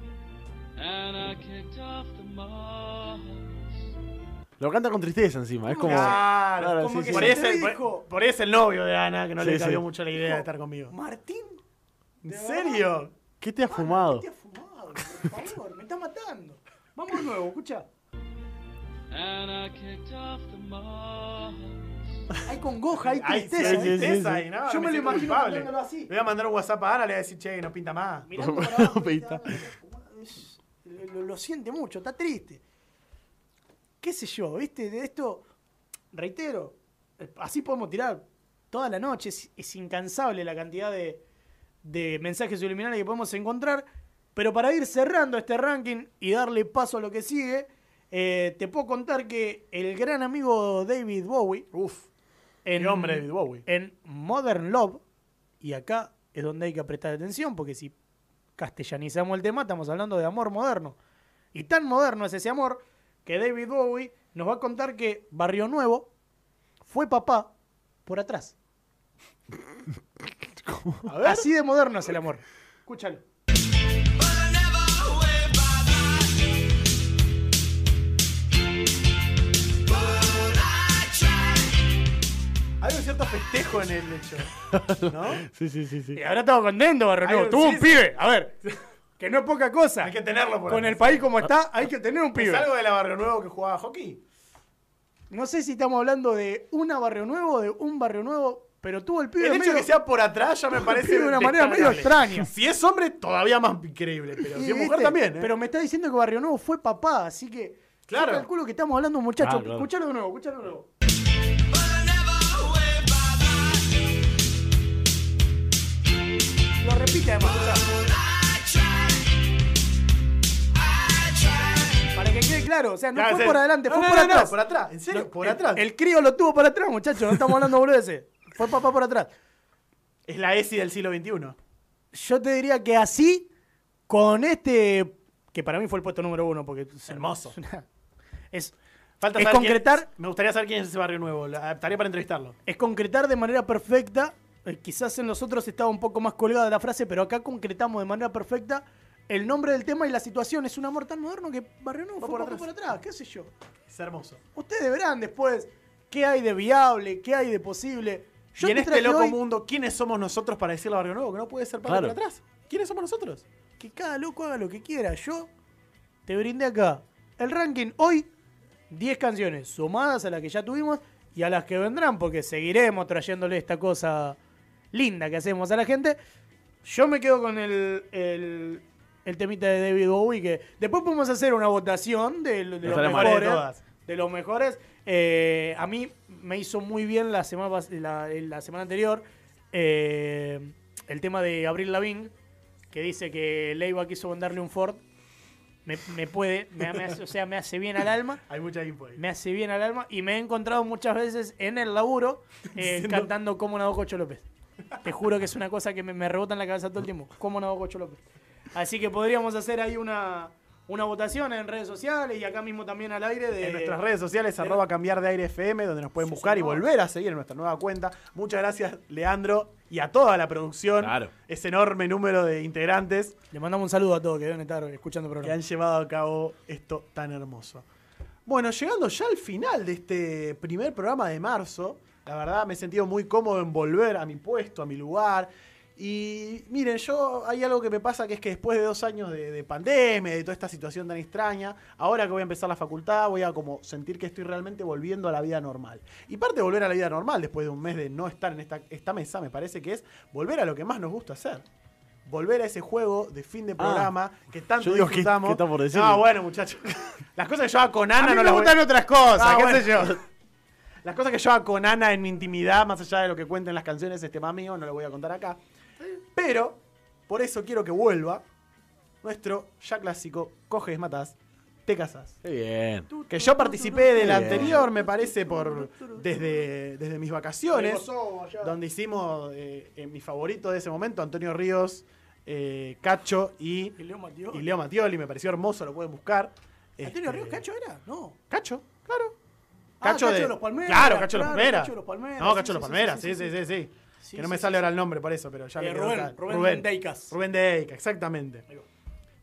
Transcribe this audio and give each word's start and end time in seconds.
Lo 4.59 4.71
canta 4.71 4.89
con 4.89 4.99
tristeza 4.99 5.39
encima. 5.39 5.71
Es 5.71 5.77
como. 5.77 5.93
Claro, 5.93 6.65
Claro, 6.65 6.83
como 6.87 7.01
sí, 7.01 7.05
que 7.05 7.05
sí. 7.05 7.11
por, 7.13 7.23
se 7.23 7.31
ese, 7.31 7.75
por, 7.77 8.05
por 8.05 8.23
ese 8.23 8.43
el 8.43 8.51
novio 8.51 8.85
de 8.85 8.95
Ana, 8.95 9.27
que 9.27 9.35
no 9.35 9.43
le 9.43 9.57
cambió 9.59 9.79
sí. 9.79 9.83
mucho 9.83 10.03
la 10.03 10.11
idea 10.11 10.33
de 10.33 10.39
estar 10.39 10.57
conmigo. 10.57 10.91
Martín, 10.91 11.43
¿En 12.23 12.31
¿de 12.31 12.37
serio? 12.37 13.11
¿Qué 13.39 13.53
te 13.53 13.63
has 13.63 13.69
¿qué 13.69 13.75
fumado? 13.75 14.19
te 14.19 14.27
has 14.29 14.35
fumado? 14.35 14.93
Por 15.31 15.47
favor, 15.47 15.75
me 15.75 15.83
está 15.83 15.97
matando. 15.97 16.59
Vamos 16.95 17.17
de 17.17 17.23
nuevo, 17.23 17.47
escucha. 17.47 17.85
Hay 22.49 22.57
congoja, 22.59 23.11
hay 23.11 23.21
Ay, 23.23 23.41
sí, 23.43 23.47
tristeza. 23.49 23.69
hay 23.69 23.75
sí, 23.77 23.81
sí, 23.81 23.97
tristeza 23.97 24.29
sí. 24.29 24.35
ahí, 24.43 24.49
¿no? 24.49 24.57
Yo 24.73 24.79
me 24.81 24.87
lo 24.87 24.91
siento 24.91 24.97
imagino 24.97 25.19
culpable. 25.33 25.55
cantándolo 25.55 25.77
así. 25.85 25.99
Le 26.01 26.07
voy 26.07 26.17
a 26.17 26.23
mandar 26.23 26.47
un 26.47 26.53
WhatsApp 26.53 26.83
a 26.83 26.95
Ana, 26.95 27.05
le 27.05 27.13
voy 27.13 27.13
a 27.13 27.17
decir, 27.19 27.37
che, 27.37 27.61
no 27.61 27.71
pinta 27.71 27.93
más. 27.93 28.27
Mirando 28.27 28.55
para 28.55 28.75
abajo, 28.75 29.03
es- 30.21 30.59
lo, 31.13 31.21
lo 31.21 31.37
siente 31.37 31.71
mucho, 31.71 31.99
está 31.99 32.13
triste. 32.13 32.61
¿Qué 34.01 34.13
sé 34.13 34.25
yo? 34.25 34.55
¿Viste? 34.55 34.89
De 34.89 35.03
esto, 35.03 35.43
reitero, 36.13 36.75
eh, 37.19 37.31
así 37.37 37.61
podemos 37.61 37.89
tirar 37.89 38.23
toda 38.69 38.89
la 38.89 38.99
noche. 38.99 39.29
Es, 39.29 39.49
es 39.55 39.75
incansable 39.75 40.43
la 40.43 40.55
cantidad 40.55 40.91
de, 40.91 41.21
de 41.91 42.19
mensajes 42.21 42.59
subliminales 42.59 42.99
que 42.99 43.05
podemos 43.05 43.33
encontrar. 43.33 43.85
Pero 44.33 44.53
para 44.53 44.73
ir 44.73 44.85
cerrando 44.85 45.37
este 45.37 45.57
ranking 45.57 46.05
y 46.19 46.31
darle 46.31 46.65
paso 46.65 46.97
a 46.97 47.01
lo 47.01 47.09
que 47.09 47.21
sigue, 47.21 47.67
eh, 48.11 48.55
te 48.59 48.67
puedo 48.67 48.85
contar 48.85 49.27
que 49.27 49.67
el 49.71 49.97
gran 49.97 50.21
amigo 50.21 50.85
David 50.85 51.25
Bowie, 51.25 51.65
Uf, 51.71 52.09
en, 52.63 52.85
hombre 52.87 53.15
David 53.15 53.31
Bowie. 53.31 53.63
en 53.65 53.97
Modern 54.03 54.71
Love, 54.71 55.01
y 55.59 55.73
acá 55.73 56.13
es 56.33 56.43
donde 56.43 56.67
hay 56.67 56.73
que 56.73 56.83
prestar 56.83 57.15
atención, 57.15 57.55
porque 57.55 57.73
si 57.73 57.93
castellanizamos 58.55 59.35
el 59.35 59.41
tema, 59.41 59.61
estamos 59.61 59.89
hablando 59.89 60.17
de 60.17 60.25
amor 60.25 60.51
moderno. 60.51 60.95
Y 61.53 61.63
tan 61.63 61.85
moderno 61.85 62.25
es 62.25 62.33
ese 62.33 62.49
amor 62.49 62.83
que 63.23 63.39
David 63.39 63.67
Bowie 63.67 64.13
nos 64.35 64.47
va 64.47 64.53
a 64.53 64.59
contar 64.59 64.95
que 64.95 65.27
Barrio 65.31 65.67
Nuevo 65.67 66.13
fue 66.85 67.09
papá 67.09 67.53
por 68.05 68.19
atrás. 68.19 68.55
A 71.09 71.17
ver. 71.17 71.27
Así 71.27 71.51
de 71.53 71.63
moderno 71.63 71.99
es 71.99 72.09
el 72.09 72.15
amor. 72.15 72.37
Escúchalo. 72.79 73.17
Hay 82.81 82.95
un 82.95 83.01
cierto 83.01 83.25
festejo 83.25 83.81
en 83.81 83.91
el 83.91 84.03
hecho. 84.13 85.11
¿No? 85.11 85.25
Sí, 85.53 85.67
sí, 85.69 85.85
sí, 85.87 86.03
sí. 86.03 86.13
Y 86.13 86.23
ahora 86.23 86.41
estamos 86.41 86.63
contentos, 86.63 87.07
Barrio 87.07 87.27
Nuevo. 87.29 87.49
Tuvo 87.49 87.61
sí, 87.63 87.67
un 87.69 87.73
sí. 87.75 87.81
pibe. 87.81 88.15
A 88.17 88.27
ver, 88.29 88.59
que 89.17 89.29
no 89.29 89.39
es 89.39 89.45
poca 89.45 89.71
cosa. 89.71 90.05
Hay 90.05 90.11
que 90.11 90.21
tenerlo 90.21 90.61
por 90.61 90.71
Con 90.71 90.85
ahí. 90.85 90.91
el 90.91 90.97
país 90.97 91.19
como 91.19 91.39
está, 91.39 91.69
hay 91.73 91.87
que 91.87 91.99
tener 91.99 92.21
un 92.21 92.29
¿Es 92.29 92.33
pibe. 92.33 92.55
algo 92.55 92.75
de 92.75 92.83
la 92.83 92.91
Barrio 92.91 93.15
Nuevo 93.17 93.41
que 93.41 93.49
jugaba 93.49 93.77
hockey? 93.79 94.23
No 95.31 95.45
sé 95.45 95.63
si 95.63 95.71
estamos 95.73 95.97
hablando 95.97 96.35
de 96.35 96.67
una 96.71 96.99
Barrio 96.99 97.25
Nuevo 97.25 97.53
o 97.55 97.61
de 97.61 97.69
un 97.71 97.97
Barrio 97.99 98.23
Nuevo, 98.23 98.66
pero 98.87 99.03
tuvo 99.03 99.21
el 99.21 99.29
pibe 99.29 99.47
El 99.47 99.51
hecho 99.55 99.59
medio- 99.59 99.73
de 99.73 99.79
que 99.81 99.85
sea 99.85 100.05
por 100.05 100.21
atrás 100.21 100.61
ya 100.61 100.69
me 100.69 100.79
parece 100.79 101.19
de 101.19 101.27
una 101.27 101.41
manera 101.41 101.67
medio 101.67 101.91
extraña. 101.91 102.45
Si 102.45 102.65
es 102.65 102.81
hombre, 102.85 103.09
todavía 103.09 103.59
más 103.59 103.83
increíble. 103.83 104.33
Pero 104.41 104.61
Y, 104.61 104.63
si 104.63 104.71
es 104.71 104.77
mujer 104.77 105.01
también, 105.01 105.35
¿eh? 105.35 105.39
Pero 105.41 105.57
me 105.57 105.65
está 105.65 105.79
diciendo 105.79 106.09
que 106.09 106.15
Barrio 106.15 106.39
Nuevo 106.39 106.57
fue 106.57 106.81
papá, 106.81 107.25
así 107.25 107.49
que. 107.49 107.77
Claro. 108.05 108.31
Yo 108.31 108.37
calculo 108.37 108.63
que 108.63 108.71
estamos 108.71 108.95
hablando 108.95 109.17
de 109.17 109.19
un 109.19 109.25
muchacho. 109.25 109.57
Ah, 109.57 109.61
claro. 109.61 109.73
Escuchalo 109.75 110.07
de 110.07 110.13
nuevo, 110.13 110.27
escuchalo 110.29 110.57
de 110.59 110.63
nuevo. 110.63 110.87
Lo 116.85 116.91
repite 116.95 117.31
además. 117.31 117.51
Para 122.15 122.31
que 122.33 122.39
quede 122.39 122.63
claro, 122.63 122.93
o 122.93 122.97
sea, 122.97 123.11
no 123.11 123.23
fue 123.29 123.39
sí. 123.41 123.45
por 123.45 123.57
adelante, 123.57 123.89
No, 123.89 123.95
fue 123.95 124.03
no, 124.03 124.09
por 124.09 124.17
no, 124.17 124.23
no, 124.27 124.33
atrás. 124.33 124.49
por 124.49 124.59
atrás. 124.59 124.87
¿En 124.91 124.99
serio? 124.99 125.29
Por 125.29 125.45
el- 125.45 125.53
atrás. 125.53 125.73
El 125.77 125.95
crío 125.95 126.19
lo 126.21 126.33
tuvo 126.35 126.53
por 126.53 126.65
atrás, 126.65 126.89
muchachos, 126.89 127.21
no 127.21 127.31
estamos 127.31 127.53
hablando 127.55 127.77
boludeces. 127.77 128.23
Fue 128.57 128.67
papá 128.67 128.91
por 128.91 129.03
atrás. 129.03 129.27
Es 130.25 130.37
la 130.37 130.55
ESI 130.55 130.77
del 130.77 130.91
siglo 130.91 131.11
XXI. 131.13 131.55
Yo 132.13 132.41
te 132.41 132.53
diría 132.55 132.83
que 132.83 132.97
así, 132.97 133.49
con 134.07 134.43
este, 134.43 135.15
que 135.53 135.63
para 135.63 135.79
mí 135.79 135.87
fue 135.87 135.99
el 135.99 136.03
puesto 136.03 136.21
número 136.21 136.45
uno, 136.45 136.65
porque 136.65 136.87
es 136.93 137.09
Hermoso. 137.09 137.51
Es, 137.51 137.57
una- 137.57 137.85
es, 138.51 138.73
Falta 139.19 139.39
Es 139.39 139.45
saber 139.45 139.55
concretar- 139.59 139.99
quién- 139.99 140.09
me 140.17 140.27
gustaría 140.27 140.53
saber 140.53 140.67
quién 140.67 140.81
es 140.83 140.89
ese 140.89 140.97
barrio 140.99 141.17
nuevo. 141.17 141.47
La- 141.47 141.71
Estaría 141.71 141.97
para 141.97 142.07
entrevistarlo. 142.07 142.53
es 142.65 142.77
concretar 142.77 143.27
de 143.27 143.35
manera 143.35 143.65
perfecta. 143.65 144.33
eh, 144.65 144.77
quizás 144.79 145.17
en 145.17 145.27
los 145.27 145.41
otros 145.41 145.65
estaba 145.67 145.89
un 145.89 145.99
poco 145.99 146.19
más 146.19 146.33
colgada 146.33 146.69
la 146.69 146.79
frase, 146.79 147.05
pero 147.05 147.21
acá 147.23 147.39
concretamos 147.39 148.01
de 148.01 148.05
manera 148.05 148.31
perfecta 148.33 148.83
el 149.29 149.47
nombre 149.47 149.71
del 149.71 149.85
tema 149.85 150.05
y 150.07 150.11
la 150.11 150.19
situación. 150.19 150.65
Es 150.65 150.77
un 150.77 150.85
amor 150.85 151.05
tan 151.05 151.19
moderno 151.21 151.49
que 151.49 151.65
Barrio 151.81 152.05
Nuevo 152.05 152.19
fue 152.19 152.29
por 152.29 152.39
papá 152.41 152.53
atrás. 152.55 152.59
por 152.59 152.69
atrás, 152.69 152.99
qué 153.01 153.11
sé 153.13 153.23
yo. 153.25 153.45
Es 153.87 153.99
hermoso. 153.99 154.37
Ustedes 154.55 154.91
verán 154.91 155.19
después 155.21 155.67
qué 156.11 156.25
hay 156.25 156.41
de 156.41 156.53
viable, 156.53 157.21
qué 157.21 157.33
hay 157.33 157.49
de 157.49 157.59
posible. 157.61 158.25
Yo 158.57 158.67
y 158.67 158.71
en 158.71 158.77
te 158.77 158.81
este 158.83 159.01
loco 159.01 159.19
hoy 159.19 159.29
mundo, 159.29 159.65
¿quiénes 159.65 159.93
somos 159.93 160.19
nosotros 160.19 160.57
para 160.57 160.73
decirle 160.73 160.95
a 160.95 160.97
Barrio 160.97 161.13
Nuevo 161.13 161.31
que 161.31 161.37
no 161.39 161.47
puede 161.47 161.65
ser 161.65 161.79
padre 161.79 161.99
Claro. 161.99 162.11
atrás? 162.11 162.41
¿Quiénes 162.69 162.87
somos 162.87 163.03
nosotros? 163.03 163.45
que 163.79 163.91
cada 163.91 164.17
loco 164.17 164.43
haga 164.43 164.57
lo 164.57 164.67
que 164.67 164.81
quiera. 164.81 165.13
Yo 165.13 165.47
te 166.25 166.35
brindé 166.35 166.65
acá 166.65 167.01
el 167.37 167.51
ranking 167.51 167.91
hoy, 167.97 168.25
10 168.89 169.17
canciones 169.19 169.67
sumadas 169.67 170.25
a 170.25 170.31
las 170.31 170.41
que 170.41 170.49
ya 170.49 170.65
tuvimos 170.65 170.99
y 171.35 171.43
a 171.43 171.49
las 171.51 171.63
que 171.65 171.77
vendrán, 171.77 172.17
porque 172.17 172.41
seguiremos 172.41 173.05
trayéndole 173.05 173.55
esta 173.57 173.77
cosa 173.77 174.35
linda 174.91 175.29
que 175.29 175.37
hacemos 175.37 175.69
a 175.69 175.75
la 175.75 175.85
gente. 175.85 176.17
Yo 176.85 177.07
me 177.07 177.19
quedo 177.19 177.39
con 177.39 177.59
el, 177.59 178.03
el, 178.11 178.81
el 179.25 179.37
temita 179.37 179.67
de 179.67 179.81
David 179.91 180.09
Bowie, 180.09 180.41
que 180.41 180.61
después 180.79 181.03
podemos 181.03 181.29
hacer 181.29 181.53
una 181.53 181.67
votación 181.67 182.41
de, 182.41 182.55
de 182.55 182.63
los 182.63 182.81
mejores 182.81 183.11
de 183.11 183.15
mejores. 183.15 183.49
todas. 183.49 183.83
De 184.07 184.15
los 184.15 184.31
mejores. 184.31 184.79
Eh, 185.09 185.73
a 185.77 185.87
mí 185.87 186.11
me 186.27 186.57
hizo 186.57 186.81
muy 186.81 187.05
bien 187.05 187.31
la 187.31 187.43
semana, 187.45 187.69
pas- 187.73 187.89
la, 187.89 188.27
la 188.27 188.59
semana 188.61 188.81
anterior 188.81 189.23
eh, 189.71 190.59
el 191.07 191.21
tema 191.21 191.41
de 191.41 191.65
Abril 191.65 191.91
Lavigne, 191.93 192.29
que 192.91 193.01
dice 193.01 193.31
que 193.31 193.73
Leiva 193.75 194.05
quiso 194.07 194.29
venderle 194.29 194.59
un 194.59 194.69
Ford. 194.69 194.95
Me, 195.85 195.97
me 196.17 196.27
puede, 196.27 196.67
me, 196.71 196.91
me 196.91 197.05
hace, 197.05 197.23
o 197.23 197.27
sea, 197.27 197.45
me 197.45 197.55
hace 197.55 197.79
bien 197.79 197.95
al 197.95 198.09
alma. 198.09 198.39
Hay 198.49 198.59
mucha 198.59 198.83
info 198.83 199.05
ahí. 199.05 199.17
Me 199.17 199.29
hace 199.29 199.53
bien 199.53 199.69
al 199.69 199.81
alma. 199.81 200.05
Y 200.09 200.21
me 200.21 200.35
he 200.35 200.37
encontrado 200.39 200.83
muchas 200.83 201.15
veces 201.15 201.55
en 201.59 201.77
el 201.77 201.93
laburo 201.93 202.43
eh, 202.75 202.95
Diciendo- 203.01 203.09
cantando 203.09 203.57
como 203.57 203.77
Nabococho 203.77 204.17
López. 204.17 204.41
Te 205.05 205.11
juro 205.13 205.39
que 205.39 205.45
es 205.45 205.55
una 205.55 205.69
cosa 205.69 205.93
que 205.93 206.03
me, 206.03 206.13
me 206.13 206.27
rebota 206.27 206.53
en 206.53 206.59
la 206.59 206.67
cabeza 206.67 206.89
todo 206.89 206.99
el 206.99 207.05
tiempo. 207.05 207.29
Como 207.39 207.61
Nabococho 207.61 207.97
López. 207.99 208.19
Así 208.75 208.99
que 208.99 209.09
podríamos 209.09 209.55
hacer 209.55 209.79
ahí 209.79 209.95
una, 209.95 210.49
una 210.87 211.03
votación 211.03 211.51
en 211.53 211.67
redes 211.67 211.87
sociales 211.87 212.37
y 212.39 212.43
acá 212.45 212.61
mismo 212.61 212.85
también 212.85 213.11
al 213.11 213.23
aire 213.23 213.51
de 213.51 213.67
en 213.67 213.73
nuestras 213.73 213.99
redes 213.99 214.19
sociales, 214.19 214.55
de- 214.55 214.61
arroba 214.61 214.87
cambiar 214.87 215.19
de 215.21 215.27
aire 215.27 215.43
FM, 215.45 215.85
donde 215.85 216.01
nos 216.01 216.11
pueden 216.11 216.29
Sí, 216.29 216.35
buscar 216.35 216.57
y 216.57 216.61
volver 216.61 216.99
a 217.01 217.07
seguir 217.07 217.29
en 217.29 217.35
nuestra 217.35 217.55
nueva 217.55 217.77
cuenta. 217.77 218.11
Muchas 218.35 218.61
gracias, 218.61 218.97
Leandro, 219.09 219.69
y 219.89 219.99
a 219.99 220.11
toda 220.11 220.37
la 220.37 220.47
producción. 220.47 221.03
Claro. 221.03 221.29
Ese 221.47 221.67
enorme 221.67 222.07
número 222.07 222.45
de 222.45 222.63
integrantes 222.63 223.35
Le 223.51 223.59
mandamos 223.59 223.83
un 223.85 223.89
saludo 223.89 224.15
a 224.15 224.21
todos 224.21 224.39
que 224.39 224.45
deben 224.45 224.61
estar 224.61 224.83
escuchando 224.85 225.27
el 225.27 225.31
que 225.31 225.39
programa. 225.39 225.53
han 225.55 225.61
llevado 225.61 225.97
a 225.97 226.07
cabo 226.07 226.53
esto 226.67 227.05
tan 227.13 227.31
hermoso. 227.33 227.83
Bueno, 228.45 228.71
llegando 228.71 229.09
ya 229.09 229.25
al 229.29 229.35
final 229.37 229.85
de 229.85 229.91
este 229.91 230.55
primer 230.55 230.93
programa 230.93 231.27
de 231.27 231.37
marzo, 231.39 231.97
la 232.25 232.35
verdad 232.37 232.65
me 232.65 232.75
he 232.75 232.77
sentido 232.77 233.05
muy 233.05 233.25
cómodo 233.25 233.59
en 233.59 233.73
volver 233.73 234.15
a 234.15 234.25
mi 234.25 234.37
puesto, 234.37 234.81
a 234.81 234.85
mi 234.85 234.95
lugar. 234.95 235.49
Y 235.99 236.63
miren, 236.69 236.97
yo 236.97 237.43
hay 237.47 237.63
algo 237.63 237.81
que 237.81 237.89
me 237.89 237.99
pasa 237.99 238.27
que 238.27 238.35
es 238.35 238.39
que 238.39 238.49
después 238.49 238.77
de 238.77 238.83
dos 238.83 239.03
años 239.03 239.31
de, 239.31 239.49
de 239.51 239.63
pandemia, 239.63 240.31
de 240.35 240.43
toda 240.43 240.53
esta 240.53 240.69
situación 240.69 241.07
tan 241.07 241.17
extraña, 241.17 241.75
ahora 241.97 242.25
que 242.25 242.31
voy 242.31 242.41
a 242.41 242.43
empezar 242.43 242.69
la 242.69 242.75
facultad, 242.75 243.27
voy 243.29 243.41
a 243.41 243.51
como 243.51 243.79
sentir 243.81 244.19
que 244.19 244.27
estoy 244.27 244.43
realmente 244.43 244.83
volviendo 244.83 245.27
a 245.27 245.31
la 245.31 245.41
vida 245.41 245.59
normal. 245.59 245.99
Y 246.27 246.37
parte 246.37 246.57
de 246.57 246.61
volver 246.61 246.83
a 246.83 246.87
la 246.87 246.93
vida 246.93 247.09
normal, 247.09 247.41
después 247.41 247.65
de 247.65 247.69
un 247.71 247.81
mes 247.81 247.95
de 247.95 248.11
no 248.11 248.27
estar 248.27 248.51
en 248.53 248.59
esta, 248.59 248.79
esta 248.91 249.11
mesa, 249.13 249.41
me 249.41 249.49
parece 249.49 249.81
que 249.81 249.93
es 249.93 250.03
volver 250.33 250.59
a 250.59 250.65
lo 250.65 250.75
que 250.75 250.85
más 250.85 250.99
nos 250.99 251.11
gusta 251.11 251.33
hacer. 251.33 251.61
Volver 252.29 252.61
a 252.61 252.65
ese 252.65 252.81
juego 252.81 253.27
de 253.31 253.41
fin 253.41 253.65
de 253.65 253.73
programa 253.73 254.29
que 254.51 254.61
tanto 254.61 254.85
yo 254.85 254.93
digo, 254.93 255.05
¿qué- 255.07 255.15
disfrutamos. 255.15 255.47
qué 255.47 255.51
está 255.53 255.65
por 255.67 255.81
decirme? 255.81 256.05
No, 256.07 256.17
bueno, 256.19 256.43
muchachos. 256.43 256.79
Las 257.35 257.47
cosas 257.47 257.65
que 257.65 257.71
yo 257.71 257.79
hago 257.79 257.91
con 257.93 258.11
A 258.11 258.19
Ana 258.19 258.27
mí 258.27 258.35
no 258.35 258.41
me 258.41 258.43
las 258.43 258.53
voy- 258.53 258.61
gustan 258.61 258.79
otras 258.79 259.05
cosas, 259.05 259.41
Ah, 259.41 259.55
qué 259.57 259.63
bueno. 259.63 259.79
sé 259.79 259.89
yo. 259.89 260.03
Las 261.05 261.15
cosas 261.15 261.31
que 261.31 261.37
yo 261.39 261.51
hago 261.51 261.63
con 261.63 261.85
Ana 261.85 262.11
en 262.11 262.21
mi 262.21 262.27
intimidad, 262.29 262.85
más 262.85 262.99
allá 262.99 263.19
de 263.21 263.29
lo 263.29 263.35
que 263.35 263.45
cuenten 263.45 263.73
las 263.73 263.83
canciones, 263.85 264.21
este 264.21 264.39
más 264.41 264.53
mío, 264.53 264.77
no 264.77 264.85
lo 264.85 264.93
voy 264.93 265.05
a 265.05 265.09
contar 265.09 265.31
acá. 265.31 265.57
Pero, 266.35 266.77
por 267.27 267.41
eso 267.41 267.63
quiero 267.65 267.83
que 267.83 267.91
vuelva 267.91 268.43
nuestro 269.23 269.67
ya 269.81 269.99
clásico 269.99 270.51
Coges 270.69 270.97
Matás 270.99 271.35
te 271.87 271.95
casás. 271.95 272.37
Qué 272.43 272.49
bien. 272.49 273.25
Que 273.29 273.39
yo 273.39 273.55
participé 273.55 274.13
del 274.13 274.29
anterior, 274.29 274.91
me 274.91 275.05
parece, 275.05 275.45
por 275.45 275.89
desde, 276.21 276.97
desde 276.97 277.17
mis 277.17 277.31
vacaciones, 277.31 278.05
donde 278.65 278.87
hicimos 278.87 279.51
eh, 279.53 279.93
eh, 279.95 280.05
mi 280.05 280.19
favorito 280.19 280.69
de 280.69 280.79
ese 280.79 280.89
momento, 280.89 281.21
Antonio 281.21 281.53
Ríos, 281.53 282.03
eh, 282.45 282.97
Cacho 282.99 283.53
y, 283.57 283.93
Y 283.97 284.03
Leo 284.03 284.17
Matió. 284.17 284.51
y 284.53 284.61
Leo 284.63 284.75
Matioli. 284.77 285.17
Me 285.17 285.27
pareció 285.27 285.49
hermoso, 285.49 285.85
lo 285.85 285.93
pueden 285.93 286.11
buscar. 286.11 286.51
¿Antonio 286.99 287.29
Este, 287.29 287.31
Ríos 287.31 287.47
Cacho 287.47 287.71
era? 287.73 288.01
No. 288.05 288.33
Cacho, 288.49 288.81
claro. 289.03 289.35
Ah, 290.01 290.11
Cacho 290.11 290.29
de 290.29 290.45
los 290.45 290.59
Palmeras, 290.59 290.89
Claro, 290.89 291.19
Cacho 291.19 291.37
de 291.37 291.43
los 291.45 291.47
Palmeras. 291.53 291.81
Cacho 291.81 291.91
de 291.91 291.95
los 291.95 292.05
Palmeras, 292.05 292.39
No, 292.41 292.53
Cacho 292.55 292.73
de 292.73 292.79
los 292.79 292.85
sí, 292.85 292.91
Palmeras, 292.91 293.21
sí, 293.21 293.33
sí, 293.33 293.49
sí, 293.49 293.57
sí, 293.57 293.65
sí. 293.65 293.89
Sí. 294.19 294.35
Que 294.35 294.41
no 294.41 294.47
sí, 294.47 294.51
me 294.51 294.57
sale 294.57 294.73
sí. 294.73 294.77
ahora 294.77 294.89
el 294.89 294.95
nombre 294.95 295.21
por 295.21 295.33
eso, 295.33 295.49
pero 295.51 295.67
ya 295.67 295.81
Eh, 295.81 295.83
me 295.83 295.93
quedó 295.93 296.03
Rubén, 296.05 296.19
acá. 296.19 296.33
Rubén 296.37 296.81
Deicas. 296.81 297.31
Rubén 297.31 297.51
Deica, 297.51 297.95
exactamente. 297.95 298.63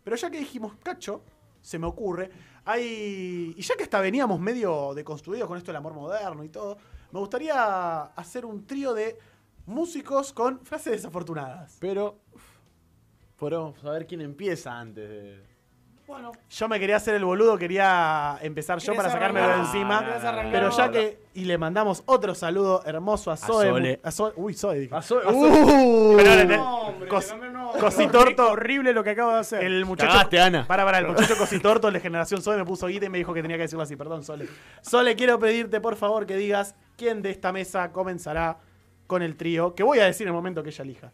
Pero 0.03 0.17
ya 0.17 0.31
que 0.31 0.39
dijimos 0.39 0.75
Cacho, 0.83 1.23
se 1.61 1.79
me 1.79 1.87
ocurre, 1.87 2.31
hay. 2.65 3.55
Y 3.57 3.63
ya 3.63 3.77
que 3.77 3.85
hasta 3.85 4.01
veníamos 4.01 4.39
medio 4.41 4.93
deconstruidos 4.95 5.49
con 5.49 5.57
esto 5.57 5.69
del 5.73 5.77
amor 5.77 5.95
moderno 5.95 6.45
y 6.45 6.49
todo, 6.49 6.77
me 7.13 7.19
gustaría 7.21 8.03
hacer 8.03 8.45
un 8.45 8.67
trío 8.67 8.93
de 8.93 9.19
músicos 9.67 10.33
con 10.33 10.61
frases 10.65 10.93
desafortunadas. 10.93 11.77
Pero. 11.81 12.19
Podemos 13.37 13.81
saber 13.81 14.07
quién 14.07 14.21
empieza 14.21 14.79
antes 14.79 15.09
de. 15.09 15.54
Bueno, 16.07 16.33
Yo 16.51 16.69
me 16.69 16.79
quería 16.79 16.97
hacer 16.97 17.15
el 17.15 17.25
boludo, 17.25 17.57
quería 17.57 18.39
empezar 18.43 18.79
yo 18.79 18.93
¿Querés 18.93 18.97
para 18.99 19.11
sacármelo 19.11 19.49
de 19.49 19.55
encima. 19.55 20.05
Pero 20.53 20.71
ya 20.71 20.87
No, 20.87 20.93
que. 20.93 21.19
Y 21.33 21.47
le 21.47 21.57
mandamos 21.57 22.03
otro 22.07 22.35
saludo 22.35 22.83
hermoso 22.85 23.31
a 23.31 23.37
Zoe. 23.39 23.69
Sole. 23.71 24.01
a 24.03 24.11
Zoe- 24.11 24.33
uy, 24.37 24.53
Zoe. 24.55 24.79
dije. 24.81 24.95
A 24.95 25.01
Zoe- 25.01 25.23
A 25.27 25.33
Zoe. 25.33 25.33
¡Uh! 25.35 26.17
Pero 26.17 26.63
hombre, 26.63 27.09
Cos- 27.09 27.33
el 27.33 27.53
nombre. 27.53 27.81
Cositorto. 27.81 28.53
Horrible 28.53 28.93
lo 28.93 29.03
que 29.03 29.11
acabo 29.11 29.33
de 29.33 29.39
hacer. 29.39 29.65
El 29.65 29.85
muchacho. 29.87 30.11
Cagaste, 30.13 30.41
Ana. 30.41 30.67
Para, 30.67 30.85
para, 30.85 30.99
el 30.99 31.07
muchacho 31.07 31.37
Cositorto 31.39 31.91
de 31.91 31.99
Generación 32.01 32.43
Sole 32.43 32.59
me 32.59 32.65
puso 32.67 32.87
guita 32.87 33.07
y 33.07 33.09
me 33.09 33.19
dijo 33.19 33.33
que 33.33 33.41
tenía 33.43 33.57
que 33.57 33.63
decirlo 33.63 33.83
así. 33.83 33.97
Perdón, 33.97 34.23
Sole. 34.25 34.47
Sole, 34.83 35.17
quiero 35.17 35.39
pedirte 35.39 35.81
por 35.81 35.97
favor 35.97 36.27
que 36.27 36.37
digas 36.37 36.75
quién 36.99 37.23
de 37.23 37.31
esta 37.31 37.51
mesa 37.51 37.91
comenzará 37.93 38.59
con 39.07 39.23
el 39.23 39.37
trío, 39.37 39.75
que 39.75 39.83
voy 39.83 39.99
a 40.01 40.05
decir 40.05 40.27
en 40.27 40.29
el 40.29 40.35
momento 40.35 40.63
que 40.63 40.69
ella 40.71 40.83
elija. 40.85 41.13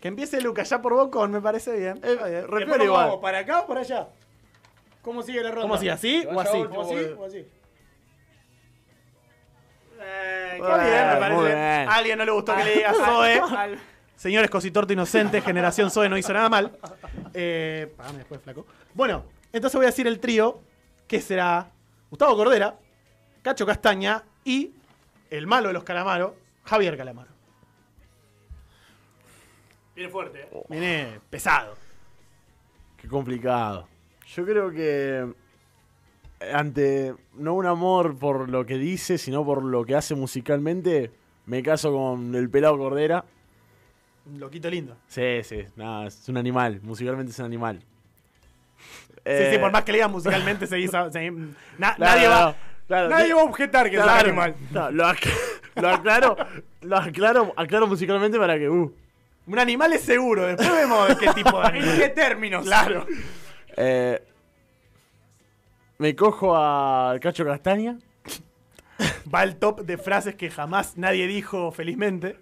Que 0.00 0.08
empiece 0.08 0.40
Lucas 0.40 0.68
ya 0.68 0.80
por 0.82 0.94
Bocón, 0.94 1.30
me 1.32 1.40
parece 1.40 1.76
bien. 1.76 2.00
Refiero 2.02 2.66
nos 2.76 2.84
igual. 2.84 3.06
vamos 3.06 3.20
¿Para 3.22 3.38
acá 3.38 3.60
o 3.62 3.66
para 3.66 3.80
allá? 3.80 4.08
¿Cómo 5.02 5.22
sigue 5.22 5.42
la 5.42 5.50
ronda? 5.50 5.62
¿Cómo 5.62 5.74
así? 5.74 5.88
¿Así 5.88 6.26
o 6.30 6.40
así? 6.40 6.56
último. 6.58 6.80
¿O 6.80 6.84
así? 6.84 7.04
¿O 7.18 7.24
así? 7.24 7.46
Eh, 10.00 10.58
Está 10.60 10.76
bien, 10.84 11.08
me 11.08 11.16
parece. 11.16 11.42
bien. 11.44 11.88
A 11.88 11.94
alguien 11.96 12.18
no 12.18 12.24
le 12.24 12.30
gustó 12.32 12.56
que 12.56 12.64
le 12.64 12.74
diga 12.76 12.92
Zoe. 12.94 13.40
Señores 14.16 14.48
Cositorto 14.50 14.92
Inocente, 14.92 15.40
Generación 15.42 15.90
Zoe 15.90 16.08
no 16.08 16.16
hizo 16.16 16.32
nada 16.32 16.48
mal. 16.48 16.76
Eh, 17.34 17.92
pagame 17.96 18.18
después, 18.18 18.40
flaco. 18.40 18.66
Bueno, 18.94 19.24
entonces 19.52 19.76
voy 19.76 19.84
a 19.84 19.90
decir 19.90 20.06
el 20.06 20.20
trío, 20.20 20.60
que 21.06 21.20
será 21.20 21.70
Gustavo 22.10 22.34
Cordera, 22.36 22.76
Cacho 23.42 23.66
Castaña 23.66 24.24
y 24.44 24.72
el 25.30 25.46
malo 25.46 25.68
de 25.68 25.74
los 25.74 25.84
calamaros, 25.84 26.32
Javier 26.64 26.96
Calamaro. 26.96 27.35
Viene 29.96 30.10
fuerte, 30.10 30.42
¿eh? 30.42 30.62
Viene 30.68 31.20
pesado. 31.30 31.74
Qué 33.00 33.08
complicado. 33.08 33.88
Yo 34.34 34.44
creo 34.44 34.70
que 34.70 35.26
eh, 36.40 36.52
ante 36.52 37.14
no 37.34 37.54
un 37.54 37.66
amor 37.66 38.16
por 38.18 38.48
lo 38.50 38.66
que 38.66 38.76
dice, 38.76 39.16
sino 39.18 39.44
por 39.44 39.62
lo 39.64 39.84
que 39.84 39.94
hace 39.96 40.14
musicalmente, 40.14 41.10
me 41.46 41.62
caso 41.62 41.92
con 41.92 42.34
el 42.34 42.50
pelado 42.50 42.76
Cordera. 42.76 43.24
Un 44.26 44.38
loquito 44.40 44.68
lindo. 44.68 44.96
Sí, 45.08 45.42
sí, 45.44 45.64
nada, 45.76 46.06
es 46.08 46.28
un 46.28 46.36
animal, 46.36 46.80
musicalmente 46.82 47.32
es 47.32 47.38
un 47.38 47.46
animal. 47.46 47.82
Sí, 49.24 49.50
sí, 49.52 49.58
por 49.58 49.72
más 49.72 49.82
que 49.84 49.92
le 49.92 49.98
digan 49.98 50.12
musicalmente, 50.12 50.66
na- 50.66 51.10
Claro, 51.10 51.96
nadie 51.98 52.28
va. 52.28 52.54
claro, 52.86 53.08
Nadie 53.08 53.34
va 53.34 53.40
a 53.40 53.44
objetar 53.44 53.90
que 53.90 53.96
es 53.96 54.02
claro, 54.02 54.30
un 54.32 54.38
animal. 54.40 54.54
no, 54.72 54.90
lo, 54.90 55.04
ac- 55.04 55.32
lo 55.76 55.88
aclaro, 55.88 56.36
lo 56.82 56.96
aclaro, 56.96 57.52
aclaro 57.56 57.86
musicalmente 57.86 58.38
para 58.38 58.58
que, 58.58 58.68
uh, 58.68 58.92
Un 59.46 59.58
animal 59.58 59.92
es 59.92 60.02
seguro, 60.02 60.46
después 60.46 60.70
vemos 60.72 61.08
qué 61.16 61.28
tipo 61.32 61.60
de 61.60 61.66
¿En 61.68 61.74
animal. 61.76 61.98
qué 61.98 62.08
términos? 62.08 62.64
Claro. 62.64 63.06
eh, 63.76 64.22
me 65.98 66.14
cojo 66.16 66.54
a 66.56 67.16
Cacho 67.20 67.44
Castaña. 67.44 67.98
Va 69.32 69.40
al 69.40 69.56
top 69.56 69.80
de 69.82 69.98
frases 69.98 70.34
que 70.34 70.50
jamás 70.50 70.96
nadie 70.96 71.26
dijo 71.26 71.70
felizmente. 71.70 72.38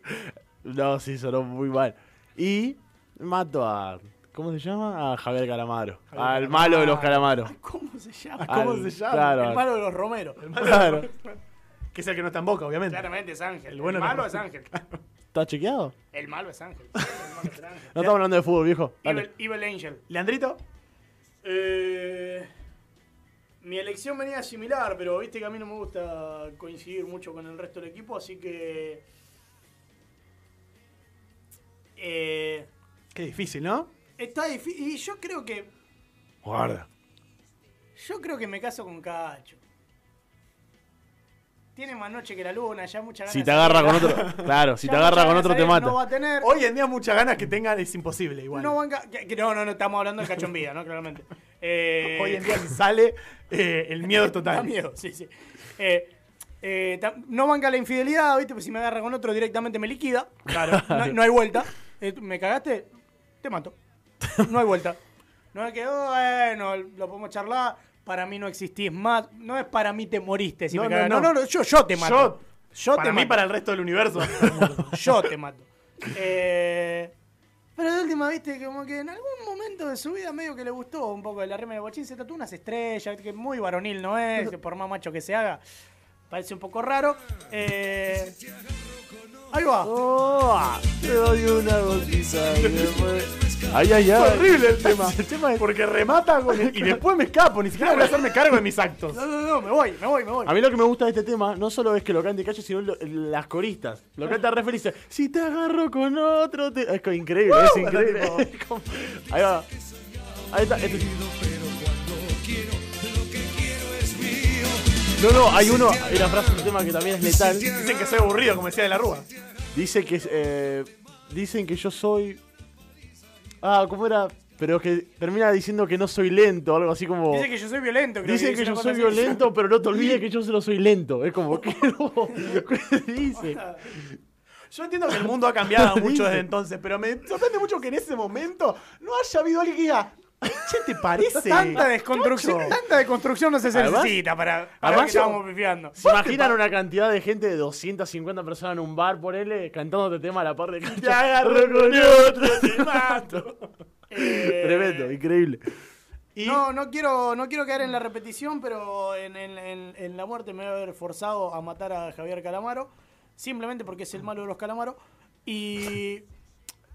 No, 0.63 0.99
sí, 1.01 1.19
sonó 1.19 1.43
muy 1.43 1.69
mal. 1.69 1.95
Y 2.37 2.77
mato 3.19 3.67
a. 3.67 4.01
¿Cómo 4.33 4.51
se 4.53 4.59
llama? 4.59 5.13
A 5.13 5.17
Javier 5.17 5.47
Calamaro. 5.47 5.99
al 6.11 6.49
malo 6.49 6.81
de 6.81 6.87
los 6.87 6.99
calamaros. 6.99 7.51
¿Cómo 7.61 7.91
se 7.99 8.11
llama? 8.13 8.47
¿Cómo 8.47 8.71
Al- 8.73 8.83
se 8.83 8.91
llama? 8.91 9.13
Claro, 9.13 9.49
El 9.51 9.55
malo 9.55 9.75
de 9.75 9.81
los 9.81 9.95
Romeros. 9.95 10.37
claro. 10.63 11.03
Que 11.93 12.01
es 12.01 12.07
el 12.09 12.17
que 12.17 12.23
no 12.23 12.27
está 12.27 12.41
en 12.41 12.45
boca, 12.45 12.67
obviamente. 12.67 12.93
Claramente 12.93 13.31
es 13.31 13.41
Ángel. 13.41 13.75
El 13.79 13.95
El, 13.95 14.01
malo 14.01 14.27
es 14.27 14.35
Ángel. 14.35 14.65
¿Está 15.35 15.47
chequeado? 15.47 15.93
El 16.13 16.29
malo 16.29 16.51
es 16.51 16.63
Ángel. 16.63 16.87
El 16.95 17.35
malo 17.35 17.51
es 17.53 17.61
Ángel. 17.61 17.91
No 17.93 18.01
estamos 18.03 18.09
hablando 18.15 18.37
de 18.37 18.43
fútbol, 18.45 18.67
viejo. 18.67 18.93
Evil 19.03 19.65
Angel. 19.65 20.01
Leandrito, 20.07 20.57
Eh, 21.43 22.47
mi 23.63 23.77
elección 23.79 24.17
venía 24.17 24.45
similar, 24.45 24.97
pero 24.97 25.19
viste 25.19 25.41
que 25.41 25.45
a 25.45 25.51
mí 25.51 25.59
no 25.59 25.67
me 25.67 25.73
gusta 25.75 26.53
coincidir 26.57 27.05
mucho 27.05 27.33
con 27.33 27.45
el 27.49 27.59
resto 27.59 27.81
del 27.81 27.91
equipo, 27.91 28.17
así 28.17 28.37
que. 28.37 29.03
Eh, 31.97 32.69
qué 33.13 33.23
difícil, 33.25 33.65
¿no? 33.65 33.89
está 34.17 34.45
difícil. 34.47 34.87
Y 34.87 34.97
yo 34.99 35.17
creo 35.21 35.45
que. 35.45 35.69
Guarda. 36.45 36.89
Yo 38.07 38.21
creo 38.21 38.39
que 38.39 38.47
me 38.47 38.61
caso 38.61 38.85
con 38.85 39.01
Cacho. 39.03 39.57
Tiene 41.75 41.97
más 41.97 42.09
noche 42.11 42.37
que 42.37 42.45
la 42.45 42.53
luna, 42.53 42.85
ya 42.87 43.03
mucha 43.03 43.25
ganas 43.25 43.33
Si 43.33 43.41
de 43.41 43.45
te 43.47 43.51
agarra 43.51 43.83
con 43.83 43.97
otro. 43.97 44.15
Claro, 44.45 44.77
si 44.77 44.87
Ya 44.87 44.93
te 44.93 44.97
agarra 44.99 45.11
muchas 45.17 45.27
con 45.27 45.37
otro 45.39 45.55
de 45.55 45.57
te 45.61 45.67
mata. 45.67 45.87
No 45.87 45.95
va 45.95 46.03
a 46.03 46.09
tener. 46.09 46.41
Hoy 46.45 46.65
en 46.65 46.75
día 46.75 46.87
muchas 46.87 47.17
ganas 47.17 47.37
que 47.37 47.49
tengan 47.49 47.79
es 47.81 47.93
imposible 47.97 48.43
igual. 48.45 48.63
No, 48.63 48.77
van 48.77 48.89
ca- 48.91 49.03
que- 49.11 49.27
que- 49.27 49.35
no, 49.37 49.53
no, 49.55 49.65
no, 49.65 49.73
estamos 49.73 49.99
hablando 49.99 50.23
del 50.23 50.29
cacho 50.29 50.47
en 50.47 50.53
vida, 50.53 50.73
¿no? 50.73 50.85
Claramente. 50.85 51.25
Eh, 51.61 52.19
Hoy 52.23 52.37
en 52.37 52.45
día 52.45 52.59
si 52.59 52.69
sale 52.69 53.15
eh, 53.51 53.87
el 53.91 54.07
miedo 54.07 54.27
Da 54.27 54.33
total. 54.33 54.65
miedo, 54.65 54.93
sí, 54.95 55.13
sí. 55.13 55.29
Eh, 55.79 56.09
eh, 56.63 56.99
tam- 57.03 57.25
no 57.27 57.49
banca 57.49 57.69
la 57.71 57.77
infidelidad, 57.77 58.37
¿viste? 58.39 58.55
Pues 58.55 58.65
si 58.65 58.71
me 58.71 58.79
agarra 58.79 59.01
con 59.01 59.13
otro 59.13 59.33
directamente 59.35 59.79
me 59.81 59.89
liquida. 59.89 60.29
Claro. 60.45 60.81
No, 60.89 61.07
no 61.07 61.23
hay 61.23 61.31
vuelta. 61.31 61.65
Eh, 62.01 62.15
¿Me 62.21 62.39
cagaste? 62.39 62.87
Te 63.43 63.51
mato. 63.51 63.75
No 64.49 64.61
hay 64.61 64.65
vuelta. 64.65 64.95
No 65.55 65.67
es 65.67 65.73
que, 65.73 65.87
oh, 65.87 66.07
bueno, 66.09 66.77
lo 66.77 67.09
podemos 67.09 67.31
charlar. 67.31 67.77
Para 68.05 68.27
mí 68.27 68.39
no 68.39 68.47
existís 68.47 68.93
más. 68.93 69.31
No 69.33 69.59
es 69.59 69.65
para 69.65 69.93
mí 69.93 70.07
te 70.07 70.21
moriste 70.21 70.69
si 70.69 70.77
No, 70.77 70.85
me 70.85 70.91
no, 70.91 71.09
no. 71.09 71.21
No, 71.21 71.33
no, 71.35 71.45
yo, 71.47 71.63
yo 71.63 71.85
te 71.87 71.97
mato. 71.97 72.41
Yo, 72.75 72.97
para 72.97 73.09
te 73.09 73.13
mí, 73.13 73.17
mato. 73.17 73.29
para 73.29 73.43
el 73.45 73.51
resto 73.51 73.71
del 73.71 73.81
universo. 73.81 74.21
Yo 75.01 75.23
te 75.23 75.37
mato. 75.37 75.59
Eh, 76.17 77.13
pero 77.77 77.93
de 77.95 78.03
última, 78.03 78.29
viste, 78.29 78.65
como 78.65 78.85
que 78.85 78.99
en 79.01 79.09
algún 79.09 79.45
momento 79.47 79.89
de 79.89 79.97
su 79.97 80.13
vida 80.13 80.33
medio 80.33 80.55
que 80.55 80.65
le 80.65 80.71
gustó 80.71 81.07
un 81.09 81.23
poco 81.23 81.41
de 81.41 81.47
la 81.49 81.57
de 81.57 81.79
Bochín, 81.81 82.07
se 82.07 82.17
tatuó 82.17 82.37
unas 82.37 82.53
estrellas, 82.53 83.17
que 83.21 83.33
muy 83.33 83.59
varonil 83.59 84.01
no 84.01 84.19
es, 84.19 84.49
que 84.49 84.59
por 84.59 84.75
más 84.77 84.89
macho 84.89 85.11
que 85.11 85.21
se 85.21 85.35
haga, 85.35 85.61
parece 86.29 86.55
un 86.55 86.61
poco 86.61 86.83
raro. 86.83 87.17
Eh, 87.51 88.33
ahí 89.53 89.65
va. 89.65 89.85
Oh, 89.87 90.79
te 91.01 91.13
doy 91.13 91.45
una 91.45 91.79
golpiza 91.79 92.59
y 92.59 92.63
después- 92.63 93.54
Ay, 93.73 93.93
ay, 93.93 94.11
ay. 94.11 94.23
Es 94.25 94.33
horrible 94.39 94.69
el 94.69 94.79
tema. 94.79 95.13
Porque 95.59 95.87
remata 95.87 96.41
con 96.41 96.61
el- 96.61 96.77
y 96.77 96.83
después 96.83 97.17
me 97.17 97.25
escapo. 97.25 97.63
Ni 97.63 97.71
siquiera 97.71 97.93
voy 97.93 98.03
a 98.03 98.05
hacerme 98.07 98.31
cargo 98.33 98.57
de 98.57 98.63
mis 98.63 98.79
actos. 98.79 99.15
No, 99.15 99.27
no, 99.27 99.41
no, 99.41 99.61
me 99.63 99.71
voy, 99.71 99.93
me 100.01 100.07
voy, 100.07 100.25
me 100.25 100.31
voy. 100.31 100.47
A 100.49 100.53
mí 100.53 100.61
lo 100.61 100.71
que 100.71 100.77
me 100.77 100.85
gusta 100.85 101.05
de 101.07 101.11
este 101.13 101.23
tema 101.25 101.57
no 101.57 101.71
solo 101.71 101.97
es 101.97 102.03
que 102.03 102.13
lo 102.13 102.23
cante 102.23 102.45
Cacho, 102.45 102.63
sino 102.63 102.81
lo- 102.81 102.97
las 103.01 103.47
coristas. 103.47 104.03
Lo 104.17 104.29
canta 104.29 104.51
re 104.51 104.63
feliz. 104.63 104.89
Si 105.09 105.29
te 105.29 105.41
agarro 105.41 105.91
con 105.91 106.17
otro, 106.19 106.73
te... 106.73 106.83
es 106.83 107.03
increíble, 107.17 107.55
es 107.65 107.81
increíble. 107.81 108.21
Es 108.39 108.65
como- 108.69 108.81
Ahí 109.31 109.43
va. 109.43 109.65
Ahí 110.53 110.63
está. 110.63 110.77
este- 110.79 111.01
No, 115.23 115.31
no, 115.31 115.51
hay 115.57 115.71
uno, 115.71 115.89
hay 115.91 116.17
una 116.17 116.29
frase 116.29 116.53
un 116.53 116.63
tema 116.63 116.85
que 116.85 116.93
también 116.93 117.17
es 117.17 117.23
letal. 117.23 117.59
Dicen 117.59 117.97
que 117.99 118.05
soy 118.07 118.19
aburrido, 118.19 118.55
como 118.57 118.67
decía 118.69 118.83
de 118.83 118.91
la 118.91 118.99
Rúa. 118.99 119.19
Dice 119.75 120.05
que 120.05 120.21
eh, 120.31 120.85
dicen 121.33 121.67
que 121.67 121.77
yo 121.77 121.91
soy. 121.91 122.39
Ah, 123.67 123.87
¿cómo 123.89 124.05
era? 124.05 124.29
Pero 124.59 124.79
que 124.79 124.99
termina 125.19 125.51
diciendo 125.51 125.87
que 125.87 125.97
no 125.97 126.07
soy 126.07 126.29
lento, 126.29 126.77
algo 126.77 126.93
así 126.93 127.07
como. 127.07 127.33
Dice 127.33 127.49
que 127.49 127.57
yo 127.57 127.67
soy 127.67 127.81
violento. 127.81 128.21
creo 128.23 128.35
dice 128.35 128.55
que 128.55 128.63
yo 128.63 128.77
soy 128.77 128.95
violento, 128.95 129.55
pero 129.55 129.69
no 129.69 129.81
te 129.81 129.89
olvides 129.95 130.21
que 130.21 130.29
yo 130.29 130.43
solo 130.43 130.61
soy 130.61 130.79
lento. 130.79 131.25
Es 131.25 131.33
como 131.33 131.59
que 131.59 131.75
no. 131.99 132.13
¿Qué 132.69 133.13
dice? 133.13 133.57
Yo 134.71 134.85
entiendo 134.85 135.09
que 135.09 135.17
el 135.17 135.25
mundo 135.25 135.47
ha 135.47 135.53
cambiado 135.55 135.97
mucho 136.03 136.25
desde 136.25 136.41
entonces, 136.41 136.79
pero 136.83 136.99
me 136.99 137.27
sorprende 137.27 137.59
mucho 137.59 137.81
que 137.81 137.89
en 137.89 137.95
ese 137.95 138.15
momento 138.15 138.77
no 139.01 139.13
haya 139.19 139.41
habido 139.41 139.61
alguien 139.61 139.77
que 139.79 139.83
diga, 139.85 140.13
che, 140.43 140.77
¿te 140.87 140.95
parece? 140.97 141.49
Tanta 141.49 141.89
desconstrucción, 141.89 142.59
tanta 142.69 142.99
desconstrucción 142.99 143.53
no 143.53 143.59
se 143.59 143.69
Además- 143.69 144.03
necesita 144.05 144.37
para, 144.37 144.69
para 144.81 144.95
además 144.95 145.07
que 145.07 145.13
yo- 145.19 145.21
estamos 145.21 145.47
pifiando. 145.47 145.91
¿Se 145.95 146.09
imaginan 146.09 146.53
una 146.53 146.71
cantidad 146.71 147.11
de 147.11 147.21
gente 147.21 147.47
de 147.49 147.57
250 147.57 148.43
personas 148.45 148.75
en 148.75 148.79
un 148.81 148.95
bar, 148.97 149.21
por 149.21 149.35
él, 149.35 149.71
cantándote 149.73 150.19
tema 150.21 150.43
a 150.43 150.45
la 150.45 150.55
par 150.57 150.71
de 150.71 150.81
Cacho? 150.81 151.01
Te 151.01 151.11
agarro 151.11 151.55
con 151.73 151.93
otro, 151.95 152.49
te 152.61 152.85
mato. 152.85 153.59
Eh, 154.11 154.63
Tremendo, 154.67 155.11
increíble. 155.11 155.59
Y 156.37 156.47
No, 156.47 156.73
no 156.73 156.91
quiero, 156.91 157.35
no 157.37 157.49
quiero 157.49 157.65
caer 157.65 157.83
en 157.83 157.93
la 157.93 157.99
repetición, 158.01 158.61
pero 158.61 159.15
en, 159.15 159.37
en- 159.37 159.57
en- 159.59 159.95
en 159.97 160.17
la 160.17 160.27
muerte 160.27 160.53
me 160.53 160.65
voy 160.65 160.73
a 160.73 160.77
haber 160.83 160.93
forzado 160.95 161.55
a 161.55 161.61
matar 161.63 161.93
a 161.93 162.13
Javier 162.13 162.43
Calamaro, 162.43 162.91
simplemente 163.37 163.85
porque 163.85 164.03
es 164.03 164.13
el 164.15 164.23
malo 164.23 164.43
de 164.43 164.49
los 164.49 164.57
Calamaro. 164.57 164.97
Y, 165.47 166.25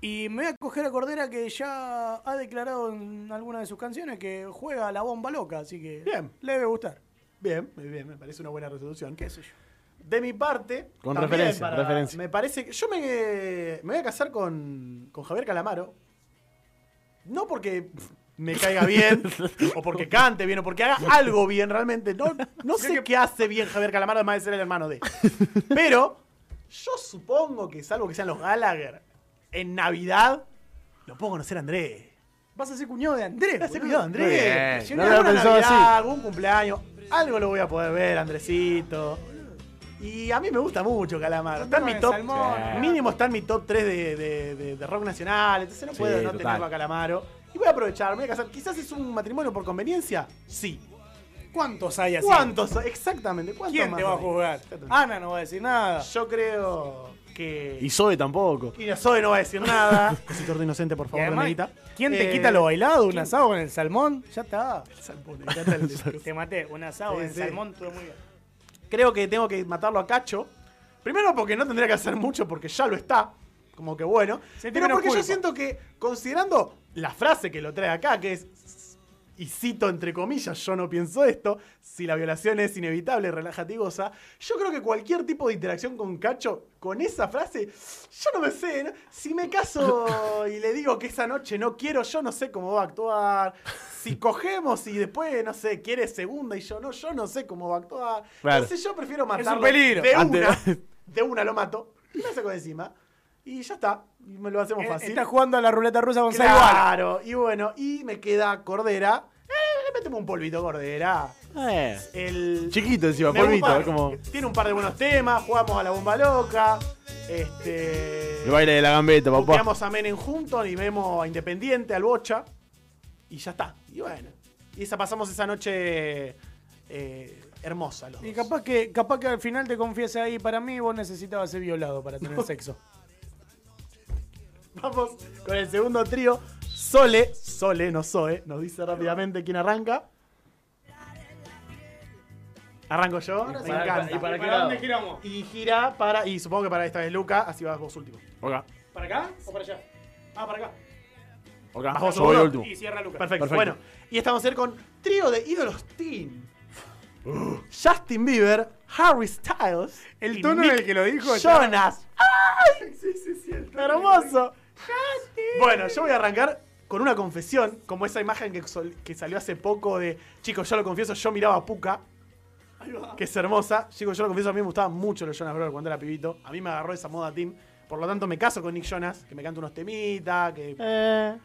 y 0.02 0.28
me 0.30 0.44
voy 0.44 0.54
a 0.54 0.56
coger 0.58 0.86
a 0.86 0.92
Cordera 0.92 1.30
que 1.30 1.48
ya 1.50 2.22
ha 2.24 2.36
declarado 2.38 2.92
en 2.92 3.32
alguna 3.32 3.60
de 3.60 3.66
sus 3.66 3.78
canciones 3.78 4.18
que 4.18 4.48
juega 4.52 4.88
a 4.88 4.92
la 4.92 5.02
bomba 5.02 5.30
loca, 5.32 5.60
así 5.60 5.82
que 5.82 6.04
Bien. 6.04 6.32
le 6.42 6.54
debe 6.54 6.66
gustar. 6.66 7.02
bien, 7.40 7.72
muy 7.76 7.88
bien, 7.90 8.08
me 8.08 8.18
parece 8.18 8.42
una 8.42 8.50
buena 8.50 8.70
resolución. 8.70 9.16
¿Qué 9.16 9.30
sé 9.30 9.42
yo? 9.42 9.50
De 10.04 10.22
mi 10.22 10.34
parte, 10.34 10.92
Con 11.04 11.16
referencia, 11.16 11.70
referencia. 11.70 12.18
Me 12.18 12.30
parece 12.30 12.66
que 12.66 12.72
yo 12.72 12.88
me, 12.88 13.80
me 13.84 13.94
voy 13.94 13.98
a 13.98 14.04
casar 14.04 14.32
con, 14.32 15.10
con 15.12 15.24
Javier 15.24 15.46
Calamaro. 15.46 15.94
No 17.26 17.46
porque 17.46 17.92
me 18.38 18.56
caiga 18.56 18.86
bien, 18.86 19.22
o 19.76 19.82
porque 19.82 20.08
cante 20.08 20.46
bien, 20.46 20.60
o 20.60 20.64
porque 20.64 20.84
haga 20.84 20.98
algo 21.12 21.46
bien 21.46 21.70
realmente. 21.70 22.16
No, 22.16 22.34
no 22.64 22.78
sé 22.78 23.04
qué 23.04 23.18
hace 23.18 23.50
bien 23.50 23.68
Javier 23.68 23.92
Calamaro, 23.92 24.20
además 24.20 24.36
de 24.36 24.42
ser 24.42 24.54
el 24.54 24.62
hermano 24.62 24.88
de. 24.88 25.00
Pero 25.68 26.18
yo 26.70 26.92
supongo 26.98 27.68
que, 27.68 27.84
salvo 27.84 28.08
que 28.08 28.14
sean 28.16 28.30
los 28.30 28.40
Gallagher, 28.40 29.02
en 29.52 29.76
Navidad 29.76 30.44
lo 31.06 31.18
puedo 31.18 31.32
conocer 31.32 31.58
a 31.58 31.62
Andrés. 31.62 32.06
Vas 32.56 32.72
a 32.72 32.78
ser 32.78 32.88
cuñado 32.88 33.16
de 33.16 33.24
Andrés. 33.24 33.56
Ese 33.56 33.68
boludo. 33.68 33.82
cuidado, 33.82 34.04
Andrés. 34.04 34.28
Muy 34.28 34.36
bien. 34.40 34.82
Si 34.86 34.96
No 34.96 35.10
lo 35.10 35.24
pensado 35.24 35.56
así. 35.56 35.74
algún 35.74 36.22
cumpleaños, 36.22 36.80
algo 37.10 37.40
lo 37.40 37.48
voy 37.50 37.60
a 37.60 37.68
poder 37.68 37.92
ver, 37.94 38.18
Andresito. 38.18 39.18
Y 40.02 40.32
a 40.32 40.40
mí 40.40 40.50
me 40.52 40.60
gusta 40.60 40.82
mucho 40.84 41.20
Calamaro. 41.20 41.64
Está 41.66 41.78
en 41.80 41.86
mi 41.86 41.96
top. 42.00 42.12
Salmón. 42.14 42.54
Sí. 42.74 42.80
Mínimo 42.80 43.10
está 43.10 43.26
en 43.26 43.32
mi 43.34 43.42
top 43.42 43.64
3 43.66 43.84
de, 43.86 44.16
de- 44.16 44.56
de- 44.56 44.76
de 44.78 44.88
rock 44.88 45.04
nacional. 45.06 45.62
Entonces 45.64 45.88
no 45.88 45.94
Sí, 45.94 46.00
puedo 46.00 46.18
no 46.18 46.24
total. 46.32 46.38
tenerlo 46.38 46.66
a 46.66 46.70
Calamaro. 46.70 47.26
Y 47.54 47.58
voy 47.58 47.68
a 47.68 47.72
aprovechar, 47.72 48.10
me 48.12 48.16
voy 48.18 48.26
a 48.26 48.28
casar. 48.28 48.46
Quizás 48.48 48.78
es 48.78 48.92
un 48.92 49.14
matrimonio 49.14 49.52
por 49.52 49.64
conveniencia. 49.66 50.28
Sí. 50.48 50.80
¿Cuántos 51.52 51.98
hay 52.00 52.16
así? 52.18 52.28
¿Cuántos? 52.28 52.76
Exactamente. 52.86 53.54
¿Cuántos 53.54 53.74
¿Quién 53.76 53.90
más 53.90 53.98
te 53.98 54.04
va 54.04 54.14
a 54.14 54.18
juzgar? 54.18 54.60
Ana 54.90 55.20
no 55.20 55.32
va 55.32 55.38
a 55.38 55.40
decir 55.42 55.62
nada. 55.62 56.02
Yo 56.02 56.28
creo 56.28 57.10
que. 57.40 57.78
Y 57.82 57.90
Zoe 57.90 58.18
tampoco. 58.18 58.74
Y 58.78 58.92
Zoe 58.98 59.22
no 59.22 59.30
va 59.30 59.38
a 59.38 59.40
decir 59.40 59.62
nada. 59.62 60.16
Cosito 60.28 60.54
de 60.56 60.64
inocente, 60.66 60.96
por 60.98 61.08
favor, 61.08 61.26
además. 61.28 61.70
¿Quién 61.96 62.12
te 62.12 62.30
Eh, 62.30 62.32
quita 62.34 62.52
lo 62.52 62.64
bailado? 62.64 63.06
¿Un 63.08 63.18
asado 63.18 63.48
con 63.48 63.58
el 63.58 63.70
salmón? 63.70 64.24
Ya 64.36 64.42
está. 64.42 64.84
Salmón, 65.02 65.40
el- 65.48 66.22
Te 66.24 66.34
maté. 66.34 66.66
Un 66.66 66.84
asado 66.84 67.12
Sí, 67.12 67.16
con 67.18 67.26
el 67.26 67.34
sí. 67.34 67.40
salmón, 67.40 67.70
estuvo 67.70 67.92
muy 67.92 68.04
bien. 68.04 68.16
Creo 68.90 69.14
que 69.14 69.28
tengo 69.28 69.48
que 69.48 69.64
matarlo 69.64 70.00
a 70.00 70.06
Cacho. 70.08 70.48
Primero 71.04 71.34
porque 71.34 71.56
no 71.56 71.66
tendría 71.66 71.88
que 71.88 71.94
hacer 71.94 72.16
mucho 72.16 72.48
porque 72.48 72.68
ya 72.68 72.86
lo 72.88 72.96
está. 72.96 73.32
Como 73.76 73.96
que 73.96 74.04
bueno. 74.04 74.42
Sentí 74.58 74.80
Pero 74.80 74.96
porque 74.96 75.10
yo 75.10 75.24
siento 75.24 75.54
que, 75.54 75.80
considerando 75.98 76.76
la 76.96 77.12
frase 77.12 77.50
que 77.50 77.62
lo 77.62 77.74
trae 77.74 77.90
acá, 77.90 78.20
que 78.20 78.34
es, 78.34 78.48
y 79.40 79.46
cito 79.46 79.88
entre 79.88 80.14
comillas, 80.14 80.58
yo 80.66 80.76
no 80.76 80.90
pienso 80.90 81.24
esto, 81.24 81.60
si 81.80 82.06
la 82.06 82.16
violación 82.16 82.60
es 82.60 82.76
inevitable, 82.76 83.32
relájate 83.32 83.74
y 83.74 83.78
goza, 83.78 84.12
yo 84.38 84.56
creo 84.58 84.70
que 84.70 84.82
cualquier 84.82 85.26
tipo 85.26 85.48
de 85.48 85.54
interacción 85.54 85.96
con 85.96 86.18
Cacho, 86.18 86.68
con 86.78 87.00
esa 87.00 87.30
frase, 87.30 87.68
yo 87.68 88.30
no 88.34 88.42
me 88.42 88.52
sé, 88.52 88.84
¿no? 88.84 88.92
si 89.10 89.34
me 89.34 89.50
caso 89.50 90.06
y 90.46 90.60
le 90.60 90.74
digo 90.74 91.00
que 91.00 91.08
esa 91.08 91.26
noche 91.26 91.58
no 91.58 91.78
quiero, 91.78 92.04
yo 92.04 92.22
no 92.22 92.34
sé 92.34 92.52
cómo 92.52 92.74
va 92.74 92.82
a 92.82 92.86
actuar. 92.86 93.54
Si 94.02 94.18
cogemos 94.18 94.86
y 94.88 94.98
después, 94.98 95.44
no 95.44 95.54
sé, 95.54 95.82
quiere 95.82 96.06
segunda 96.10 96.58
y 96.58 96.62
yo 96.62 96.82
no, 96.82 96.92
yo 96.92 97.14
no 97.14 97.26
sé 97.26 97.48
cómo 97.48 97.70
va 97.70 97.76
a 97.76 97.80
actuar. 97.80 98.24
Claro. 98.42 98.64
Entonces 98.64 98.84
yo 98.84 98.94
prefiero 98.94 99.26
matarlo 99.26 99.62
peligro. 99.62 100.02
de 100.02 100.18
una, 100.18 100.60
de 101.06 101.22
una 101.22 101.44
lo 101.46 101.54
mato, 101.54 101.94
y 102.14 102.18
me 102.18 102.34
saco 102.34 102.50
de 102.50 102.56
encima. 102.56 102.94
Y 103.46 103.62
ya 103.62 103.76
está, 103.76 104.04
y 104.20 104.38
me 104.38 104.52
lo 104.52 104.60
hacemos 104.62 104.84
Eh, 104.84 104.88
fácil. 104.88 105.10
Estás 105.10 105.26
jugando 105.26 105.58
a 105.58 105.62
la 105.62 105.72
ruleta 105.72 106.02
rusa 106.02 106.22
con. 106.22 106.34
Claro, 106.34 107.22
y 107.24 107.34
bueno, 107.36 107.74
y 107.78 108.04
me 108.04 108.20
queda 108.20 108.64
Cordera. 108.64 109.26
Le 109.90 110.00
metemos 110.00 110.20
un 110.20 110.26
polvito 110.26 110.62
Cordera. 110.62 111.34
Eh. 111.58 111.98
El, 112.14 112.70
Chiquito 112.72 113.08
encima, 113.08 113.34
polvito. 113.34 113.84
como 113.84 114.14
Tiene 114.32 114.46
un 114.46 114.54
par 114.54 114.68
de 114.68 114.74
buenos 114.74 114.96
temas, 114.96 115.44
jugamos 115.44 115.78
a 115.78 115.84
la 115.84 115.90
bomba 115.90 116.16
loca. 116.16 116.78
Este. 117.28 118.44
el 118.44 118.52
baile 118.52 118.74
de 118.74 118.82
la 118.84 118.92
gambeta, 118.92 119.32
papá. 119.32 119.46
Puteamos 119.46 119.82
a 119.82 119.90
Menem 119.90 120.16
juntos 120.16 120.68
y 120.68 120.76
vemos 120.76 121.24
a 121.24 121.28
Independiente, 121.28 121.96
al 121.96 122.04
Bocha. 122.04 122.46
Y 123.30 123.38
ya 123.38 123.52
está. 123.52 123.76
Y 123.92 124.02
bueno. 124.02 124.30
Y 124.78 124.84
esa 124.84 124.96
pasamos 124.98 125.30
esa 125.30 125.48
noche 125.48 126.36
eh, 126.90 127.42
hermosa. 127.64 128.10
Los 128.10 128.24
Y 128.24 128.32
dos. 128.32 128.44
capaz 128.44 128.64
que, 128.64 128.92
capaz 128.92 129.20
que 129.20 129.28
al 129.28 129.40
final 129.40 129.68
te 129.68 129.76
confiese 129.78 130.22
ahí, 130.22 130.38
para 130.40 130.60
mí 130.60 130.80
vos 130.80 130.94
necesitabas 130.96 131.50
ser 131.50 131.62
violado 131.62 132.04
para 132.04 132.20
tener 132.20 132.42
sexo. 132.46 132.78
Vamos 134.76 135.12
con 135.46 135.58
el 135.58 135.70
segundo 135.70 136.04
trío. 136.04 136.40
Sole, 136.90 137.36
Sole, 137.36 137.92
no 137.92 138.02
Zoe, 138.02 138.42
nos 138.48 138.62
dice 138.62 138.84
rápidamente 138.84 139.44
quién 139.44 139.58
arranca. 139.58 140.06
Arranco 142.90 143.20
yo, 143.20 143.46
me 143.46 143.54
para- 143.60 143.84
encanta. 143.84 144.16
y 144.16 144.18
para 144.18 144.38
lado? 144.38 144.72
giramos? 144.72 145.24
Y 145.24 145.44
gira 145.44 145.96
para, 145.96 146.26
y 146.26 146.40
supongo 146.40 146.64
que 146.64 146.70
para 146.72 146.88
esta 146.88 146.98
vez 146.98 147.12
Luca, 147.12 147.42
así 147.42 147.64
vas 147.64 147.78
vos 147.78 147.96
último. 147.96 148.18
Acá, 148.42 148.64
¿Para 148.92 149.06
acá 149.06 149.30
o 149.46 149.52
para 149.52 149.64
allá? 149.64 149.84
Ah, 150.36 150.48
para 150.48 150.58
acá. 150.66 150.72
acá. 151.76 151.94
Bajamos 151.94 152.16
Yo 152.16 152.24
voy 152.24 152.36
último. 152.38 152.66
Y 152.66 152.76
cierra 152.76 153.04
Lucas. 153.04 153.20
Perfecto. 153.20 153.48
Perfecto. 153.48 153.56
Bueno, 153.56 153.76
y 154.10 154.18
estamos 154.18 154.40
a 154.40 154.48
hacer 154.48 154.56
con 154.56 154.76
trío 155.04 155.30
de 155.30 155.44
ídolos 155.48 155.84
teen. 155.96 156.50
Justin 157.72 158.26
Bieber, 158.26 158.68
Harry 158.98 159.28
Styles, 159.28 160.04
El 160.20 160.42
tono 160.42 160.64
en 160.64 160.72
el 160.72 160.84
que 160.84 160.96
lo 160.96 161.04
dijo 161.04 161.38
Jonas. 161.38 162.08
¡Ay! 162.18 162.98
Hermoso. 163.78 164.54
Bueno, 165.60 165.88
yo 165.88 166.02
voy 166.02 166.10
a 166.10 166.16
arrancar 166.16 166.68
con 166.90 167.02
una 167.02 167.16
confesión, 167.16 167.78
como 167.86 168.06
esa 168.06 168.20
imagen 168.20 168.52
que, 168.52 168.62
sol- 168.68 168.94
que 169.06 169.16
salió 169.16 169.38
hace 169.38 169.56
poco 169.56 169.98
de, 170.00 170.18
chicos, 170.42 170.68
yo 170.70 170.76
lo 170.76 170.84
confieso, 170.84 171.14
yo 171.14 171.32
miraba 171.32 171.56
a 171.56 171.66
Puka, 171.66 172.02
que 173.16 173.24
es 173.26 173.36
hermosa. 173.38 173.88
Chicos, 173.90 174.18
yo 174.18 174.24
lo 174.24 174.28
confieso, 174.30 174.50
a 174.50 174.54
mí 174.54 174.58
me 174.60 174.66
gustaban 174.66 174.94
mucho 174.94 175.26
los 175.26 175.38
Jonas 175.38 175.54
Brothers 175.54 175.72
cuando 175.72 175.90
era 175.90 176.00
pibito. 176.00 176.40
A 176.44 176.52
mí 176.52 176.60
me 176.62 176.70
agarró 176.70 176.92
esa 176.94 177.08
moda 177.08 177.32
team. 177.32 177.54
Por 177.88 178.00
lo 178.00 178.08
tanto, 178.08 178.26
me 178.28 178.38
caso 178.38 178.62
con 178.62 178.74
Nick 178.74 178.84
Jonas, 178.86 179.24
que 179.30 179.36
me 179.36 179.44
canta 179.44 179.60
unos 179.60 179.74
temitas, 179.74 180.52
que 180.54 180.76
Eh. 180.80 181.38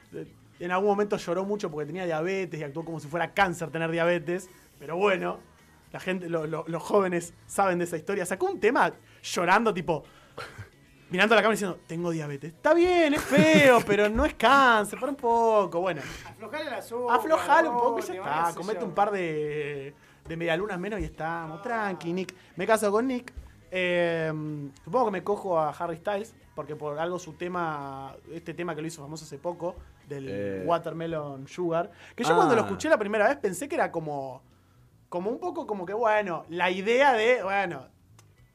en 0.61 0.71
algún 0.73 0.89
momento 0.89 1.17
lloró 1.17 1.45
mucho 1.45 1.71
porque 1.71 1.87
tenía 1.87 2.07
diabetes 2.07 2.59
y 2.59 2.63
actuó 2.65 2.85
como 2.85 2.99
si 3.01 3.09
fuera 3.09 3.33
cáncer 3.35 3.71
tener 3.71 3.91
diabetes. 3.91 4.49
Pero 4.79 4.97
bueno, 4.97 5.41
la 5.93 6.01
gente, 6.01 6.29
lo- 6.29 6.47
lo- 6.47 6.65
los 6.69 6.83
jóvenes 6.83 7.35
saben 7.47 7.79
de 7.79 7.85
esa 7.85 7.97
historia. 7.97 8.25
Sacó 8.27 8.47
un 8.47 8.61
tema 8.61 8.93
llorando, 9.23 9.75
tipo, 9.75 10.05
mirando 11.15 11.35
a 11.35 11.37
la 11.37 11.43
cámara 11.43 11.53
diciendo, 11.55 11.79
tengo 11.87 12.11
diabetes. 12.11 12.53
Está 12.53 12.75
bien, 12.75 13.15
es 13.15 13.23
feo, 13.23 13.79
pero 13.87 14.09
no 14.09 14.25
es 14.25 14.35
cáncer, 14.35 14.99
para 14.99 15.11
un 15.11 15.17
poco. 15.17 15.81
Bueno, 15.81 16.03
Aflojale 16.29 16.65
la 16.71 16.79
azúcar. 16.79 17.17
aflojalo 17.17 17.71
un 17.71 17.79
poco 17.79 17.99
y 18.01 18.03
ya 18.03 18.15
está. 18.15 18.53
Comete 18.57 18.81
yo. 18.81 18.87
un 18.87 18.93
par 18.95 19.13
de, 19.13 19.95
de 20.27 20.37
medialunas 20.37 20.79
menos 20.81 20.99
y 21.01 21.05
estamos. 21.05 21.63
Tranqui, 21.63 22.13
Nick. 22.13 22.35
Me 22.57 22.67
caso 22.67 22.91
con 22.91 23.07
Nick. 23.07 23.33
Eh, 23.71 24.33
supongo 24.85 25.07
que 25.07 25.11
me 25.13 25.23
cojo 25.25 25.59
a 25.59 25.71
Harry 25.71 25.97
Styles, 25.99 26.35
porque 26.55 26.75
por 26.75 26.99
algo 26.99 27.19
su 27.19 27.35
tema, 27.35 28.15
este 28.33 28.53
tema 28.55 28.75
que 28.75 28.81
lo 28.83 28.87
hizo 28.89 29.01
famoso 29.03 29.25
hace 29.25 29.39
poco, 29.39 29.77
del 30.09 30.27
Eh. 30.29 30.63
Watermelon 30.67 31.47
Sugar, 31.49 31.91
que 32.17 32.25
yo 32.25 32.33
Ah. 32.33 32.37
cuando 32.37 32.55
lo 32.57 32.63
escuché 32.63 32.89
la 32.89 32.99
primera 32.99 33.29
vez 33.29 33.37
pensé 33.39 33.69
que 33.69 33.75
era 33.77 33.91
como, 33.91 34.43
como 35.09 35.31
un 35.31 35.39
poco 35.39 35.67
como 35.67 35.87
que, 35.87 35.93
bueno, 35.95 36.45
la 36.49 36.71
idea 36.71 37.13
de, 37.15 37.43
bueno, 37.43 37.87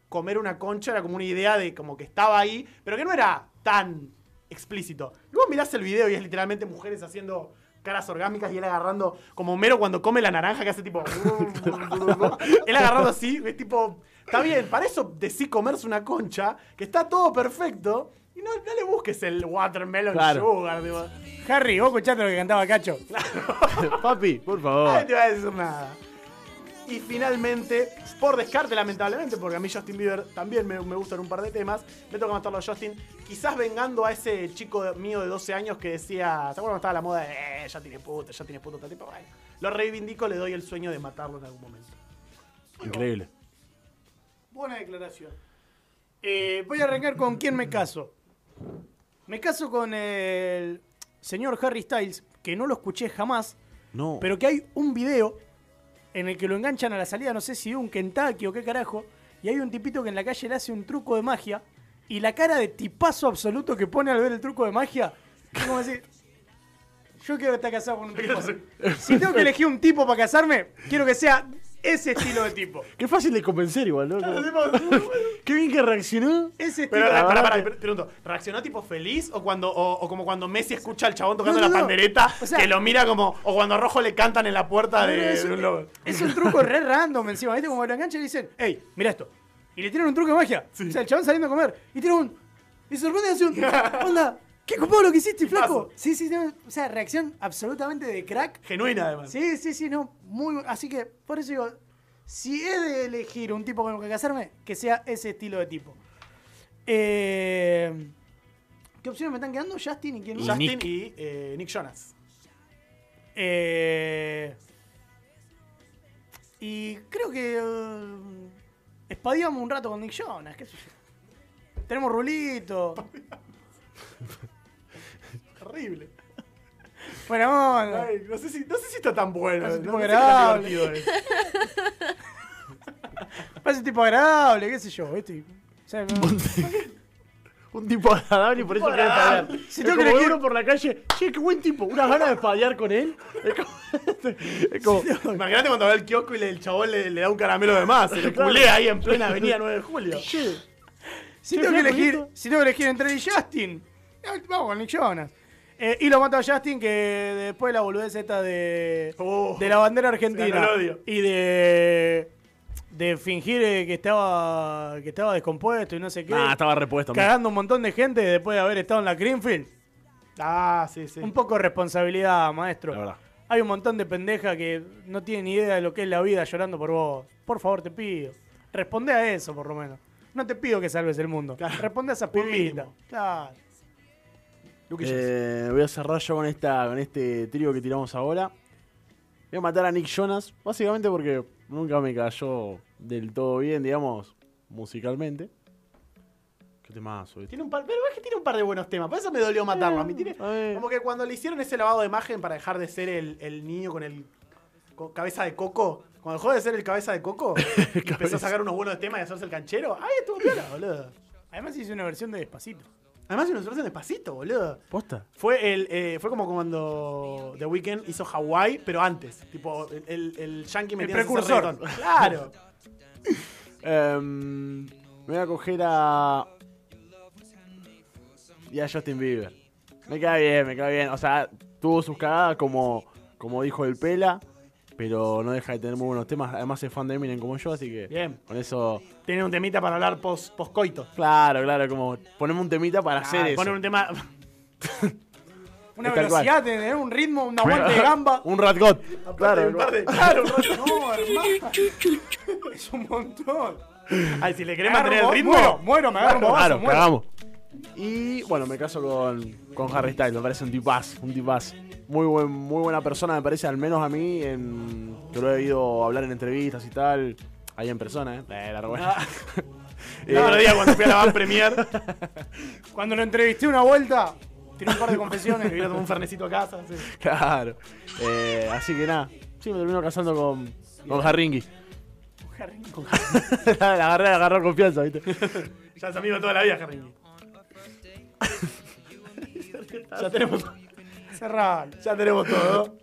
comer 0.10 0.38
una 0.38 0.58
concha 0.60 0.92
era 0.92 1.02
como 1.02 1.16
una 1.16 1.24
idea 1.24 1.58
de 1.58 1.74
como 1.74 1.96
que 1.96 2.04
estaba 2.04 2.40
ahí, 2.40 2.68
pero 2.84 2.98
que 2.98 3.06
no 3.06 3.14
era 3.14 3.48
tan 3.64 4.10
explícito. 4.50 5.14
Luego 5.32 5.50
mirás 5.50 5.74
el 5.76 5.84
video 5.84 6.10
y 6.10 6.16
es 6.16 6.22
literalmente 6.24 6.66
mujeres 6.66 7.04
haciendo 7.04 7.54
caras 7.84 8.10
orgánicas 8.10 8.52
y 8.52 8.58
él 8.58 8.64
agarrando, 8.64 9.18
como 9.36 9.56
Mero 9.56 9.80
cuando 9.80 10.02
come 10.02 10.22
la 10.22 10.32
naranja 10.32 10.64
que 10.64 10.70
hace 10.72 10.84
tipo... 10.84 11.04
él 12.68 12.76
agarrando 12.76 13.10
así, 13.10 13.42
es 13.46 13.56
tipo... 13.58 14.02
Está 14.26 14.42
bien, 14.42 14.68
para 14.68 14.86
eso 14.86 15.16
decí 15.18 15.48
comerse 15.48 15.88
una 15.88 16.04
concha, 16.04 16.56
que 16.76 16.84
está 16.84 17.08
todo 17.10 17.32
perfecto, 17.34 18.12
y 18.36 18.42
no, 18.42 18.52
no 18.56 18.76
le 18.76 18.84
busques 18.84 19.24
el 19.24 19.44
watermelon 19.44 20.14
Claro. 20.14 20.42
sugar, 20.42 20.84
digo. 20.84 21.06
Harry, 21.48 21.80
vos 21.80 21.88
escuchaste 21.90 22.22
lo 22.24 22.30
que 22.30 22.36
cantaba 22.36 22.68
Cacho. 22.68 22.98
Papi, 24.04 24.40
por 24.40 24.62
Nadie 24.62 24.86
favor. 24.86 25.06
te 25.08 25.14
va 25.14 25.24
a 25.24 25.30
decir 25.32 25.54
nada. 25.54 25.96
Y 26.90 27.00
finalmente, 27.00 27.90
por 28.20 28.36
descarte 28.36 28.74
lamentablemente, 28.74 29.38
porque 29.38 29.56
a 29.58 29.60
mí 29.60 29.70
Justin 29.70 29.96
Bieber 29.98 30.24
también 30.34 30.66
me, 30.66 30.80
me 30.82 30.96
gustan 30.96 31.20
un 31.20 31.30
par 31.30 31.42
de 31.42 31.52
temas, 31.52 31.84
me 32.12 32.18
toca 32.18 32.34
matarlo 32.34 32.58
a 32.58 32.62
Justin, 32.64 32.94
quizás 33.28 33.56
vengando 33.56 34.06
a 34.06 34.12
ese 34.12 34.52
chico 34.56 34.84
de- 34.84 34.94
mío 34.96 35.20
de 35.22 35.28
12 35.28 35.54
años 35.54 35.78
que 35.78 35.90
decía, 35.92 36.52
¿se 36.54 36.60
acuerdan 36.60 36.64
cuando 36.64 36.76
estaba 36.78 36.94
la 36.94 37.02
moda 37.02 37.22
de, 37.22 37.66
eh, 37.66 37.68
ya 37.68 37.80
tiene 37.80 38.00
puto, 38.00 38.32
ya 38.32 38.44
tiene 38.46 38.60
puto, 38.60 38.80
tal 38.80 38.90
tipo? 38.90 39.06
Bueno, 39.06 39.26
lo 39.62 39.70
reivindico, 39.70 40.28
le 40.28 40.38
doy 40.38 40.54
el 40.54 40.64
sueño 40.64 40.90
de 40.90 40.98
matarlo 40.98 41.38
en 41.38 41.46
algún 41.46 41.62
momento. 41.62 41.88
Increíble. 42.84 43.30
Buena 44.52 44.78
declaración. 44.80 45.32
Eh, 46.24 46.64
voy 46.68 46.82
a 46.82 46.86
arrancar 46.86 47.16
con 47.16 47.38
quién 47.38 47.56
me 47.56 47.70
caso. 47.70 48.14
Me 49.28 49.40
caso 49.40 49.70
con 49.70 49.94
el 49.94 50.82
señor 51.22 51.60
Harry 51.62 51.84
Styles, 51.84 52.24
que 52.42 52.56
no 52.56 52.66
lo 52.66 52.74
escuché 52.74 53.10
jamás, 53.10 53.56
No. 53.94 54.18
pero 54.20 54.40
que 54.40 54.48
hay 54.48 54.66
un 54.74 54.94
video 54.94 55.38
en 56.14 56.28
el 56.28 56.38
que 56.38 56.48
lo 56.48 56.56
enganchan 56.56 56.94
a 56.94 56.98
la 56.98 57.06
salida, 57.06 57.34
no 57.34 57.42
sé 57.42 57.56
si 57.56 57.76
un 57.76 57.90
Kentucky 57.90 58.48
o 58.48 58.54
qué 58.54 58.64
carajo, 58.64 59.06
y 59.42 59.50
hay 59.50 59.60
un 59.60 59.70
tipito 59.70 60.04
que 60.04 60.10
en 60.10 60.16
la 60.16 60.24
calle 60.24 60.50
le 60.50 60.56
hace 60.56 60.72
un 60.72 60.84
truco 60.86 61.16
de 61.16 61.22
magia, 61.22 61.62
y 62.08 62.20
la 62.20 62.34
cara 62.34 62.58
de 62.58 62.70
tipazo 62.70 63.28
absoluto 63.28 63.76
que 63.78 63.88
pone 63.88 64.12
al 64.12 64.20
ver 64.20 64.32
el 64.32 64.40
truco 64.40 64.66
de 64.66 64.72
magia, 64.72 65.14
es 65.54 65.64
como 65.66 65.78
decir, 65.78 66.04
Yo 67.26 67.38
quiero 67.38 67.56
estar 67.56 67.72
casado 67.72 68.00
con 68.00 68.10
un 68.10 68.16
tipo 68.16 68.38
así. 68.38 68.54
Si 69.00 69.20
tengo 69.20 69.34
que 69.34 69.42
elegir 69.42 69.68
un 69.68 69.80
tipo 69.80 70.06
para 70.06 70.18
casarme, 70.18 70.68
quiero 70.88 71.06
que 71.06 71.14
sea 71.14 71.48
ese 71.82 72.12
estilo 72.12 72.44
de 72.44 72.52
tipo. 72.52 72.82
Qué 72.98 73.08
fácil 73.08 73.34
de 73.34 73.42
convencer 73.42 73.88
igual, 73.88 74.10
¿no? 74.10 74.18
Qué 75.46 75.54
bien 75.54 75.72
que 75.72 75.82
reaccionó. 75.82 76.52
Ese 76.58 76.84
estilo 76.84 76.90
Pero, 76.92 77.06
pará, 77.26 77.28
pará, 77.28 77.42
pará, 77.64 77.76
pregunto, 77.80 78.10
¿reaccionó 78.24 78.62
tipo 78.62 78.82
feliz 78.82 79.30
o 79.34 79.42
cuando 79.44 79.70
o, 79.72 79.94
o 80.00 80.08
como 80.10 80.26
cuando 80.26 80.48
Messi 80.48 80.74
escucha 80.74 81.08
al 81.08 81.16
chabón 81.16 81.38
tocando 81.38 81.60
No, 81.60 81.68
no, 81.68 81.72
la 81.74 81.80
no. 81.82 81.88
pandereta 81.88 82.34
O 82.42 82.46
sea- 82.46 82.58
que 82.58 82.68
lo 82.68 82.80
mira 82.82 83.06
como 83.06 83.36
o 83.44 83.54
cuando 83.56 83.76
a 83.76 83.78
Rojo 83.78 84.02
le 84.02 84.14
cantan 84.14 84.46
en 84.48 84.54
la 84.54 84.68
puerta 84.68 85.08
de, 85.08 85.34
es, 85.34 85.44
de 85.48 85.54
un 85.54 85.62
logo? 85.62 85.88
es 86.06 86.22
un 86.22 86.34
truco 86.34 86.62
re 86.62 86.80
random 86.86 87.30
encima. 87.30 87.54
¿Viste? 87.54 87.68
Como 87.70 87.86
lo 87.86 87.94
enganchan 87.94 88.22
y 88.22 88.24
dicen, 88.24 88.50
hey, 88.58 88.84
mira 88.96 89.12
esto. 89.12 89.30
Y 89.76 89.82
le 89.82 89.90
tiran 89.92 90.08
un 90.08 90.14
truco 90.14 90.30
de 90.32 90.36
magia. 90.38 90.66
O 90.74 90.92
sea, 90.92 91.02
el 91.02 91.08
chabón 91.08 91.24
saliendo 91.24 91.48
a 91.48 91.50
comer. 91.50 91.74
Y 91.94 92.02
tiran 92.02 92.18
un. 92.18 92.38
Y 92.90 92.98
se 92.98 93.04
sorprende 93.04 93.30
y 93.30 93.32
hace 93.34 93.46
un. 93.46 93.64
Onda, 94.08 94.38
¿qué 94.70 94.78
copado 94.78 95.04
lo 95.04 95.12
que 95.12 95.18
hiciste, 95.18 95.48
flaco? 95.48 95.90
Sí, 95.96 96.14
sí, 96.16 96.30
no, 96.30 96.54
o 96.68 96.72
sea, 96.72 96.88
reacción 96.88 97.36
absolutamente 97.40 98.06
de 98.06 98.24
crack. 98.24 98.64
Genuina 98.64 99.08
además. 99.08 99.32
Sí, 99.32 99.58
sí, 99.58 99.74
sí, 99.74 99.90
no. 99.90 100.14
Muy, 100.24 100.62
así 100.68 100.88
que, 100.88 101.06
por 101.06 101.40
eso 101.40 101.50
digo, 101.50 101.70
si 102.26 102.62
he 102.62 102.80
de 102.80 103.06
elegir 103.06 103.52
un 103.52 103.66
tipo 103.66 103.82
con 103.82 103.96
el 103.96 104.02
que 104.02 104.08
casarme, 104.08 104.52
que 104.64 104.76
sea 104.76 105.04
ese 105.08 105.32
estilo 105.32 105.58
de 105.58 105.66
tipo. 105.66 105.96
Eh, 106.86 108.12
¿Qué 109.02 109.10
opciones 109.10 109.32
me 109.32 109.38
están 109.38 109.52
quedando? 109.52 109.76
Justin 109.84 110.18
y 110.18 110.22
quién 110.22 110.38
más? 110.38 110.48
Justin 110.48 110.70
Nick. 110.70 110.86
y 110.86 111.14
eh, 111.18 111.56
Nick 111.58 111.70
Jonas. 111.70 112.14
Eh, 113.36 114.56
y 116.60 116.96
creo 117.10 117.32
que 117.32 117.58
eh, 117.58 118.18
espadeamos 119.08 119.64
un 119.64 119.70
rato 119.70 119.90
con 119.90 120.02
Nick 120.02 120.12
Jonas, 120.12 120.56
qué 120.56 120.66
sé 120.66 120.74
yo. 120.74 121.82
Tenemos 121.88 122.12
rulito. 122.12 122.94
Horrible. 125.70 126.10
Ay, 127.30 128.24
no, 128.28 128.38
sé 128.38 128.50
si, 128.50 128.66
no 128.66 128.76
sé 128.78 128.88
si 128.90 128.96
está 128.98 129.14
tan 129.14 129.32
bueno. 129.32 129.68
Es 129.68 129.74
No, 129.74 129.80
un 129.80 129.86
no 129.86 129.92
tipo 129.92 130.02
sé 130.02 130.08
tan 130.08 130.18
agradable. 130.18 130.70
divertido 130.70 130.94
es. 130.94 131.06
Parece 133.64 133.80
un 133.80 133.86
tipo 133.86 134.04
agradable, 134.04 134.70
qué 134.70 134.80
sé 134.80 134.90
yo, 134.90 135.12
¿viste? 135.12 135.44
O 135.86 135.90
sea, 135.90 136.06
no- 136.06 136.22
Un 137.72 137.88
tipo 137.88 138.12
agradable 138.14 138.62
y 138.62 138.66
por 138.66 138.78
eso 138.78 138.86
quiere 138.88 139.04
agradable. 139.04 139.42
espadear. 139.58 139.66
Si 139.68 139.72
Si 139.74 139.84
tengo 139.84 139.98
tengo 139.98 140.04
que 140.04 140.10
como 140.10 140.20
elegir- 140.22 140.34
uno 140.34 140.42
por 140.42 140.54
la 140.54 140.66
calle, 140.66 141.04
che, 141.20 141.32
qué 141.32 141.40
buen 141.40 141.62
tipo, 141.62 141.86
unas 141.86 142.10
ganas 142.10 142.28
de 142.30 142.34
espadear 142.36 142.76
con 142.76 142.92
él. 142.92 143.16
Es 143.44 143.54
como. 144.84 145.04
es 145.04 145.20
como 145.20 145.34
Imagínate 145.36 145.68
cuando 145.68 145.86
va 145.86 145.92
al 145.92 146.06
kiosco 146.06 146.34
y 146.36 146.40
le- 146.40 146.50
el 146.50 146.60
chabón 146.60 146.90
le, 146.92 147.10
le 147.12 147.22
da 147.22 147.30
un 147.30 147.38
caramelo 147.38 147.76
de 147.76 147.86
más. 147.86 148.10
Se 148.10 148.22
le 148.22 148.34
Claro. 148.34 148.50
culea 148.50 148.74
ahí 148.76 148.88
en 148.88 149.00
plena 149.02 149.28
avenida 149.28 149.58
9 149.60 149.76
de 149.76 149.82
julio. 149.82 150.18
che, 150.20 150.56
Si 151.42 151.56
Che, 151.56 151.62
tengo 151.62 151.74
que 151.76 151.80
elegir, 151.82 152.26
si 152.34 152.50
tengo 152.50 152.64
que 152.64 152.70
elegir 152.70 152.88
entre 152.88 153.12
él 153.12 153.18
y 153.18 153.22
Justin, 153.30 153.84
eh, 154.24 154.42
vamos 154.48 154.68
con 154.70 154.78
Nick 154.80 154.90
Jonas. 154.90 155.32
Eh, 155.82 155.98
y 156.02 156.10
lo 156.10 156.20
mato 156.20 156.36
a 156.36 156.44
Justin 156.44 156.78
que 156.80 156.88
después 157.38 157.74
la 157.74 157.80
boludez 157.82 158.14
esta 158.14 158.42
de, 158.42 159.16
Oh, 159.18 159.56
de 159.60 159.70
la 159.70 159.78
bandera 159.78 160.10
argentina 160.10 160.68
y 161.06 161.22
de 161.22 162.30
de 162.92 163.16
fingir 163.18 163.62
eh, 163.64 163.86
que 163.86 163.94
estaba 163.94 164.98
que 165.02 165.10
estaba 165.10 165.34
descompuesto 165.34 165.96
y 165.96 166.00
no 166.00 166.10
sé 166.10 166.26
qué, 166.26 166.34
Nah, 166.34 166.52
estaba 166.52 166.76
repuesto. 166.76 167.14
man. 167.14 167.24
cagando 167.24 167.48
un 167.50 167.56
montón 167.56 167.82
de 167.82 167.92
gente 167.94 168.20
después 168.22 168.56
de 168.56 168.60
haber 168.62 168.78
estado 168.80 169.00
en 169.00 169.06
la 169.06 169.16
Greenfield. 169.16 169.68
Ah, 170.40 170.88
sí, 170.92 171.08
sí. 171.08 171.20
Un 171.22 171.32
poco 171.32 171.56
de 171.56 171.62
responsabilidad, 171.64 172.52
maestro. 172.54 172.94
La 172.94 173.00
verdad. 173.00 173.16
Hay 173.48 173.62
un 173.62 173.68
montón 173.68 173.98
de 173.98 174.06
pendejas 174.06 174.58
que 174.58 174.84
no 175.06 175.24
tienen 175.24 175.46
ni 175.46 175.54
idea 175.54 175.76
de 175.76 175.82
lo 175.82 175.94
que 175.94 176.04
es 176.04 176.08
la 176.08 176.22
vida 176.22 176.44
llorando 176.44 176.78
por 176.78 176.92
vos. 176.92 177.26
Por 177.46 177.60
favor, 177.60 177.82
te 177.82 177.90
pido. 177.92 178.32
Responde 178.74 179.12
a 179.14 179.34
eso, 179.34 179.56
por 179.56 179.68
lo 179.68 179.76
menos. 179.76 179.98
No 180.34 180.46
te 180.46 180.56
pido 180.56 180.80
que 180.80 180.90
salves 180.90 181.18
el 181.20 181.28
mundo. 181.28 181.56
Claro. 181.58 181.76
Responde 181.82 182.14
a 182.14 182.32
pibitas. 182.32 182.52
mínimo. 182.52 182.94
Claro. 183.10 183.52
Eh, 185.00 185.70
voy 185.72 185.82
a 185.82 185.88
cerrar 185.88 186.20
yo 186.20 186.36
con, 186.36 186.46
esta, 186.46 186.88
con 186.88 186.98
este 186.98 187.48
trío 187.48 187.72
que 187.74 187.82
tiramos 187.82 188.16
ahora. 188.16 188.52
Voy 189.52 189.58
a 189.58 189.62
matar 189.62 189.86
a 189.86 189.92
Nick 189.92 190.08
Jonas, 190.08 190.54
básicamente 190.64 191.10
porque 191.10 191.44
nunca 191.68 192.00
me 192.00 192.14
cayó 192.14 192.80
del 192.98 193.32
todo 193.34 193.60
bien, 193.60 193.84
digamos, 193.84 194.36
musicalmente. 194.70 195.50
¿Qué 196.84 196.94
temazo? 196.94 197.40
¿viste? 197.40 197.50
Tiene 197.50 197.64
un 197.64 197.70
par, 197.70 197.86
pero 197.86 198.00
es 198.10 198.16
que 198.16 198.22
tiene 198.22 198.38
un 198.38 198.44
par 198.44 198.56
de 198.56 198.64
buenos 198.64 198.90
temas. 198.90 199.10
Por 199.10 199.20
eso 199.20 199.32
me 199.32 199.40
dolió 199.40 199.64
matarlo. 199.64 200.00
A 200.00 200.04
mí 200.04 200.14
tiene, 200.16 200.34
ver. 200.34 200.76
como 200.76 200.90
que 200.90 201.00
cuando 201.00 201.26
le 201.26 201.34
hicieron 201.34 201.60
ese 201.60 201.78
lavado 201.78 202.00
de 202.00 202.08
imagen 202.08 202.42
para 202.42 202.56
dejar 202.56 202.80
de 202.80 202.88
ser 202.88 203.10
el, 203.10 203.38
el 203.40 203.66
niño 203.66 203.92
con 203.92 204.04
el 204.04 204.26
con 204.96 205.14
cabeza 205.14 205.44
de 205.44 205.56
coco, 205.56 206.04
cuando 206.22 206.42
dejó 206.42 206.52
de 206.52 206.60
ser 206.60 206.76
el 206.76 206.84
cabeza 206.84 207.14
de 207.14 207.22
coco, 207.22 207.56
empezó 207.94 208.36
a 208.36 208.40
sacar 208.40 208.62
unos 208.62 208.76
buenos 208.76 209.00
temas 209.00 209.20
y 209.20 209.22
a 209.22 209.24
hacerse 209.24 209.46
el 209.46 209.52
canchero. 209.52 209.98
Ay, 210.00 210.10
estuvo 210.20 210.38
piola, 210.38 210.66
boludo. 210.72 211.12
Además 211.52 211.78
hice 211.78 211.94
una 211.94 212.04
versión 212.04 212.32
de 212.32 212.40
Despacito. 212.40 212.84
Además, 213.30 213.46
hizo 213.46 213.58
una 213.60 213.66
versión 213.66 213.86
despacito, 213.86 214.34
boludo. 214.34 214.80
¿Posta? 214.90 215.24
Fue, 215.34 215.72
el, 215.74 215.88
eh, 215.92 216.18
fue 216.20 216.32
como 216.32 216.48
cuando 216.48 217.54
The 217.60 217.66
Weeknd 217.68 218.10
hizo 218.10 218.26
Hawaii, 218.26 218.80
pero 218.84 219.00
antes. 219.02 219.38
Tipo, 219.52 219.88
el, 219.92 220.04
el, 220.08 220.40
el 220.40 220.66
yankee 220.66 220.96
a 220.96 220.98
hacer 220.98 221.12
precursor. 221.12 221.80
Claro. 221.96 222.52
Em, 223.82 224.84
me 224.86 224.90
voy 225.28 225.38
a 225.38 225.46
coger 225.46 225.80
a. 225.84 226.46
Y 228.72 228.80
a 228.80 228.90
Justin 228.90 229.18
Bieber. 229.18 229.54
Me 230.08 230.20
cae 230.20 230.42
bien, 230.42 230.68
me 230.68 230.76
cae 230.76 230.96
bien. 230.96 231.10
O 231.10 231.18
sea, 231.18 231.50
tuvo 231.80 232.02
sus 232.02 232.18
cagadas 232.18 232.58
como, 232.58 233.06
como 233.38 233.64
dijo 233.64 233.86
el 233.86 233.96
Pela, 233.96 234.40
pero 234.98 235.44
no 235.44 235.52
deja 235.52 235.74
de 235.74 235.80
tener 235.80 235.96
muy 235.96 236.08
buenos 236.08 236.28
temas. 236.28 236.54
Además 236.54 236.84
es 236.84 236.92
fan 236.92 237.08
de 237.08 237.16
Eminem 237.16 237.40
como 237.40 237.56
yo, 237.58 237.72
así 237.72 237.90
que 237.90 238.08
Bien. 238.08 238.40
con 238.46 238.58
eso. 238.58 239.02
Tiene 239.30 239.44
un 239.44 239.52
temita 239.52 239.80
para 239.80 239.94
hablar 239.94 240.18
post, 240.18 240.58
coito 240.74 241.06
Claro, 241.14 241.62
claro, 241.62 241.88
como 241.88 242.18
ponemos 242.40 242.64
un 242.64 242.68
temita 242.68 243.04
para 243.04 243.20
hacer 243.20 243.46
eso. 243.46 243.58
Poner 243.58 243.76
un 243.76 243.82
tema. 243.84 244.08
Una 245.96 246.16
Tal 246.16 246.26
velocidad, 246.26 246.64
tener 246.64 246.96
un 246.96 247.12
ritmo, 247.12 247.44
un 247.44 247.60
aguante 247.60 247.94
de 247.94 248.02
gamba. 248.02 248.42
un 248.46 248.58
Rat 248.58 248.80
God. 248.80 248.98
Claro, 249.38 249.68
un 249.68 249.76
par 249.76 249.92
de. 249.92 250.04
Claro, 250.06 250.42
un. 250.46 250.50
No, 250.78 251.14
hermano. 251.14 251.70
Es 252.74 252.92
un 252.92 253.08
montón. 253.08 253.78
Ay, 254.42 254.56
si 254.56 254.66
le 254.66 254.76
querés 254.76 254.92
mantener 254.92 255.24
el 255.24 255.32
ritmo. 255.32 255.52
Muero, 255.52 255.78
muero, 255.84 256.12
me 256.12 256.20
agarro 256.22 256.40
un 256.40 256.42
bobazo, 256.46 256.58
Claro, 256.58 256.80
muero. 256.80 257.00
cagamos. 257.00 257.24
Y 257.96 258.42
bueno, 258.44 258.66
me 258.66 258.80
caso 258.80 259.00
con, 259.00 259.52
con 259.76 259.96
Harry 259.96 260.14
Styles, 260.14 260.34
me 260.34 260.42
parece 260.42 260.64
un 260.64 260.72
tipaz, 260.72 261.20
un 261.22 261.36
tipaz. 261.36 261.76
Muy, 262.08 262.26
buen, 262.26 262.50
muy 262.50 262.82
buena 262.82 263.02
persona, 263.02 263.36
me 263.36 263.44
parece, 263.44 263.68
al 263.68 263.78
menos 263.78 264.02
a 264.04 264.10
mí, 264.10 264.42
en, 264.42 265.16
que 265.32 265.40
lo 265.40 265.52
he 265.52 265.58
oído 265.58 266.04
hablar 266.04 266.24
en 266.24 266.32
entrevistas 266.32 266.84
y 266.88 266.90
tal, 266.90 267.36
ahí 267.80 267.90
en 267.90 267.98
persona, 267.98 268.36
¿eh? 268.36 268.44
Eh, 268.50 268.70
la 268.74 268.82
rebuena. 268.82 269.14
Ah. 269.16 269.28
Eh, 269.56 269.64
El 270.28 270.38
otro 270.38 270.56
día 270.58 270.76
cuando 270.76 270.94
fui 270.94 271.06
a 271.06 271.08
la 271.08 271.16
Van 271.16 271.34
Premier, 271.34 271.88
Cuando 272.94 273.16
lo 273.16 273.24
entrevisté 273.24 273.68
una 273.68 273.82
vuelta, 273.82 274.34
tiré 274.78 274.92
un 274.92 274.98
par 274.98 275.12
de 275.12 275.18
confesiones. 275.18 275.68
me 275.68 275.74
vino 275.74 275.86
a 275.86 275.88
tomar 275.88 276.02
un 276.02 276.08
fernecito 276.08 276.46
a 276.46 276.50
casa. 276.50 276.80
sí. 276.88 276.96
Claro. 277.20 277.78
Eh, 278.22 278.70
así 278.72 278.94
que 278.94 279.08
nada, 279.08 279.30
sí, 279.60 279.72
me 279.72 279.80
termino 279.80 280.02
casando 280.02 280.36
con, 280.36 280.74
con 281.08 281.26
Harringi. 281.26 281.64
la 283.80 283.94
agarré, 283.94 284.26
la 284.26 284.36
agarró 284.36 284.62
confianza, 284.62 285.04
¿viste? 285.04 285.22
Ya 285.96 286.10
es 286.10 286.16
amigo 286.16 286.38
toda 286.42 286.54
la 286.54 286.64
vida, 286.64 286.78
Harry. 286.82 287.02
ya 290.22 290.30
tenemos. 290.30 290.66
Cerralo. 291.32 291.92
Ya 292.04 292.18
tenemos 292.18 292.48
todo. 292.48 292.98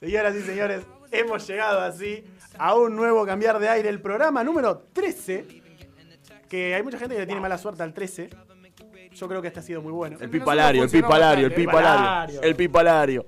Señoras 0.00 0.34
y 0.34 0.42
señores, 0.42 0.84
hemos 1.12 1.46
llegado 1.46 1.80
así 1.80 2.24
a 2.58 2.74
un 2.74 2.96
nuevo 2.96 3.24
cambiar 3.24 3.58
de 3.58 3.68
aire, 3.68 3.88
el 3.88 4.00
programa 4.00 4.42
número 4.44 4.78
13. 4.92 5.62
Que 6.48 6.74
hay 6.74 6.82
mucha 6.82 6.98
gente 6.98 7.14
que 7.14 7.20
le 7.20 7.26
tiene 7.26 7.40
mala 7.40 7.58
suerte 7.58 7.82
al 7.82 7.92
13. 7.92 8.30
Yo 9.12 9.28
creo 9.28 9.42
que 9.42 9.48
este 9.48 9.60
ha 9.60 9.62
sido 9.62 9.82
muy 9.82 9.92
bueno. 9.92 10.16
El 10.20 10.30
pipalario, 10.30 10.84
el 10.84 10.90
pipalario, 10.90 11.46
el 11.46 11.54
pipalario. 11.54 12.42
El 12.42 12.56
pipalario. 12.56 13.26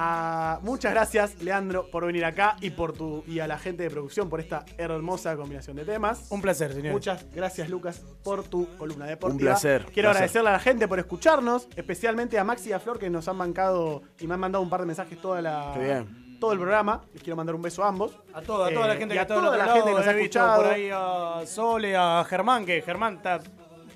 Ah, 0.00 0.60
muchas 0.62 0.92
gracias, 0.92 1.42
Leandro, 1.42 1.90
por 1.90 2.06
venir 2.06 2.24
acá 2.24 2.56
y 2.60 2.70
por 2.70 2.92
tu 2.92 3.24
y 3.26 3.40
a 3.40 3.48
la 3.48 3.58
gente 3.58 3.82
de 3.82 3.90
producción 3.90 4.28
por 4.28 4.38
esta 4.38 4.64
hermosa 4.76 5.34
combinación 5.36 5.74
de 5.76 5.84
temas. 5.84 6.26
Un 6.30 6.40
placer, 6.40 6.72
señor. 6.72 6.92
Muchas 6.92 7.26
gracias, 7.32 7.68
Lucas, 7.68 8.04
por 8.22 8.44
tu 8.44 8.68
columna 8.76 9.06
deportiva. 9.06 9.32
Un 9.32 9.38
placer, 9.38 9.86
Quiero 9.86 10.10
placer. 10.10 10.16
agradecerle 10.16 10.50
a 10.50 10.52
la 10.52 10.60
gente 10.60 10.86
por 10.86 11.00
escucharnos, 11.00 11.66
especialmente 11.74 12.38
a 12.38 12.44
Maxi 12.44 12.68
y 12.68 12.72
a 12.74 12.78
Flor 12.78 13.00
que 13.00 13.10
nos 13.10 13.26
han 13.26 13.38
bancado 13.38 14.02
y 14.20 14.28
me 14.28 14.34
han 14.34 14.40
mandado 14.40 14.62
un 14.62 14.70
par 14.70 14.80
de 14.80 14.86
mensajes 14.86 15.20
toda 15.20 15.42
la, 15.42 15.72
Qué 15.74 15.80
bien. 15.82 16.27
Todo 16.38 16.52
el 16.52 16.58
programa. 16.58 17.02
Les 17.12 17.22
quiero 17.22 17.36
mandar 17.36 17.54
un 17.54 17.62
beso 17.62 17.82
a 17.84 17.88
ambos. 17.88 18.16
A 18.32 18.40
toda, 18.42 18.68
a 18.68 18.72
toda 18.72 18.86
la 18.88 18.94
Eh, 18.94 18.98
gente 18.98 19.14
y 19.14 19.18
que 19.18 19.22
a 19.22 19.26
toda 19.26 19.56
la 19.56 19.56
lado, 19.56 19.74
gente 19.74 19.90
que 19.90 19.96
nos 19.98 20.06
ha 20.06 20.10
escuchado. 20.12 20.62
por 20.62 20.72
ahí 20.72 20.90
a 20.92 21.42
Sole, 21.46 21.96
a 21.96 22.24
Germán, 22.28 22.64
que 22.64 22.82
Germán 22.82 23.14
está 23.16 23.40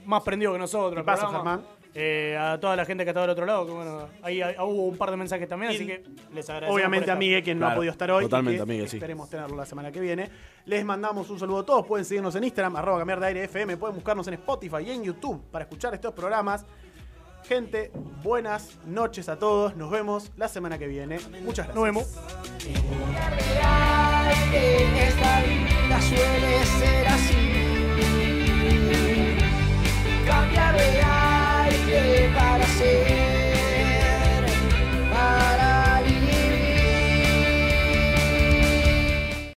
más 0.04 0.22
prendido 0.22 0.52
que 0.52 0.58
nosotros. 0.58 1.04
programa. 1.04 1.30
Germán. 1.32 1.62
Eh, 1.94 2.34
a 2.40 2.58
toda 2.58 2.74
la 2.74 2.86
gente 2.86 3.04
que 3.04 3.10
está 3.10 3.20
del 3.20 3.28
otro 3.28 3.44
lado, 3.44 3.66
que 3.66 3.72
bueno, 3.72 4.08
ahí 4.22 4.40
hubo 4.60 4.86
un 4.88 4.96
par 4.96 5.10
de 5.10 5.18
mensajes 5.18 5.46
también, 5.46 5.72
Y 5.72 5.74
así 5.74 5.86
que 5.86 6.02
les 6.32 6.48
agradezco. 6.48 6.74
Obviamente 6.74 7.10
a 7.10 7.16
Miguel, 7.16 7.42
quien 7.42 7.58
no 7.58 7.66
ha 7.68 7.74
podido 7.74 7.92
estar 7.92 8.10
hoy. 8.10 8.24
y 8.24 8.28
totalmente 8.28 8.64
que 8.66 8.88
sí. 8.88 8.96
Esperemos 8.96 9.28
tenerlo 9.28 9.54
la 9.56 9.66
semana 9.66 9.92
que 9.92 10.00
viene. 10.00 10.30
Les 10.64 10.82
mandamos 10.86 11.28
un 11.28 11.38
saludo 11.38 11.58
a 11.58 11.66
todos. 11.66 11.86
Pueden 11.86 12.06
seguirnos 12.06 12.34
en 12.34 12.44
Instagram, 12.44 12.76
arroba 12.76 12.98
cambiar 12.98 13.20
de 13.20 13.26
aire 13.26 13.44
FM. 13.44 13.76
Pueden 13.76 13.94
buscarnos 13.96 14.26
en 14.26 14.34
Spotify 14.34 14.76
y 14.86 14.90
en 14.90 15.02
YouTube 15.04 15.42
para 15.50 15.64
escuchar 15.64 15.92
estos 15.92 16.14
programas. 16.14 16.64
Gente, 17.44 17.90
buenas 18.22 18.78
noches 18.86 19.28
a 19.28 19.36
todos. 19.36 19.76
Nos 19.76 19.90
vemos 19.90 20.30
la 20.36 20.48
semana 20.48 20.78
que 20.78 20.86
viene. 20.86 21.18
Muchas 21.44 21.66
gracias. 21.66 21.74
Nos 21.74 21.84
vemos. 21.84 22.04
Esta 24.54 25.40
vida 25.42 26.00
suele 26.00 26.64
ser 26.64 27.08
así. 27.08 27.52
Cambiar 30.26 30.74
de 30.76 31.02
aire 31.02 32.30
para 32.34 32.66
ser. 32.66 34.44
Para 35.12 35.71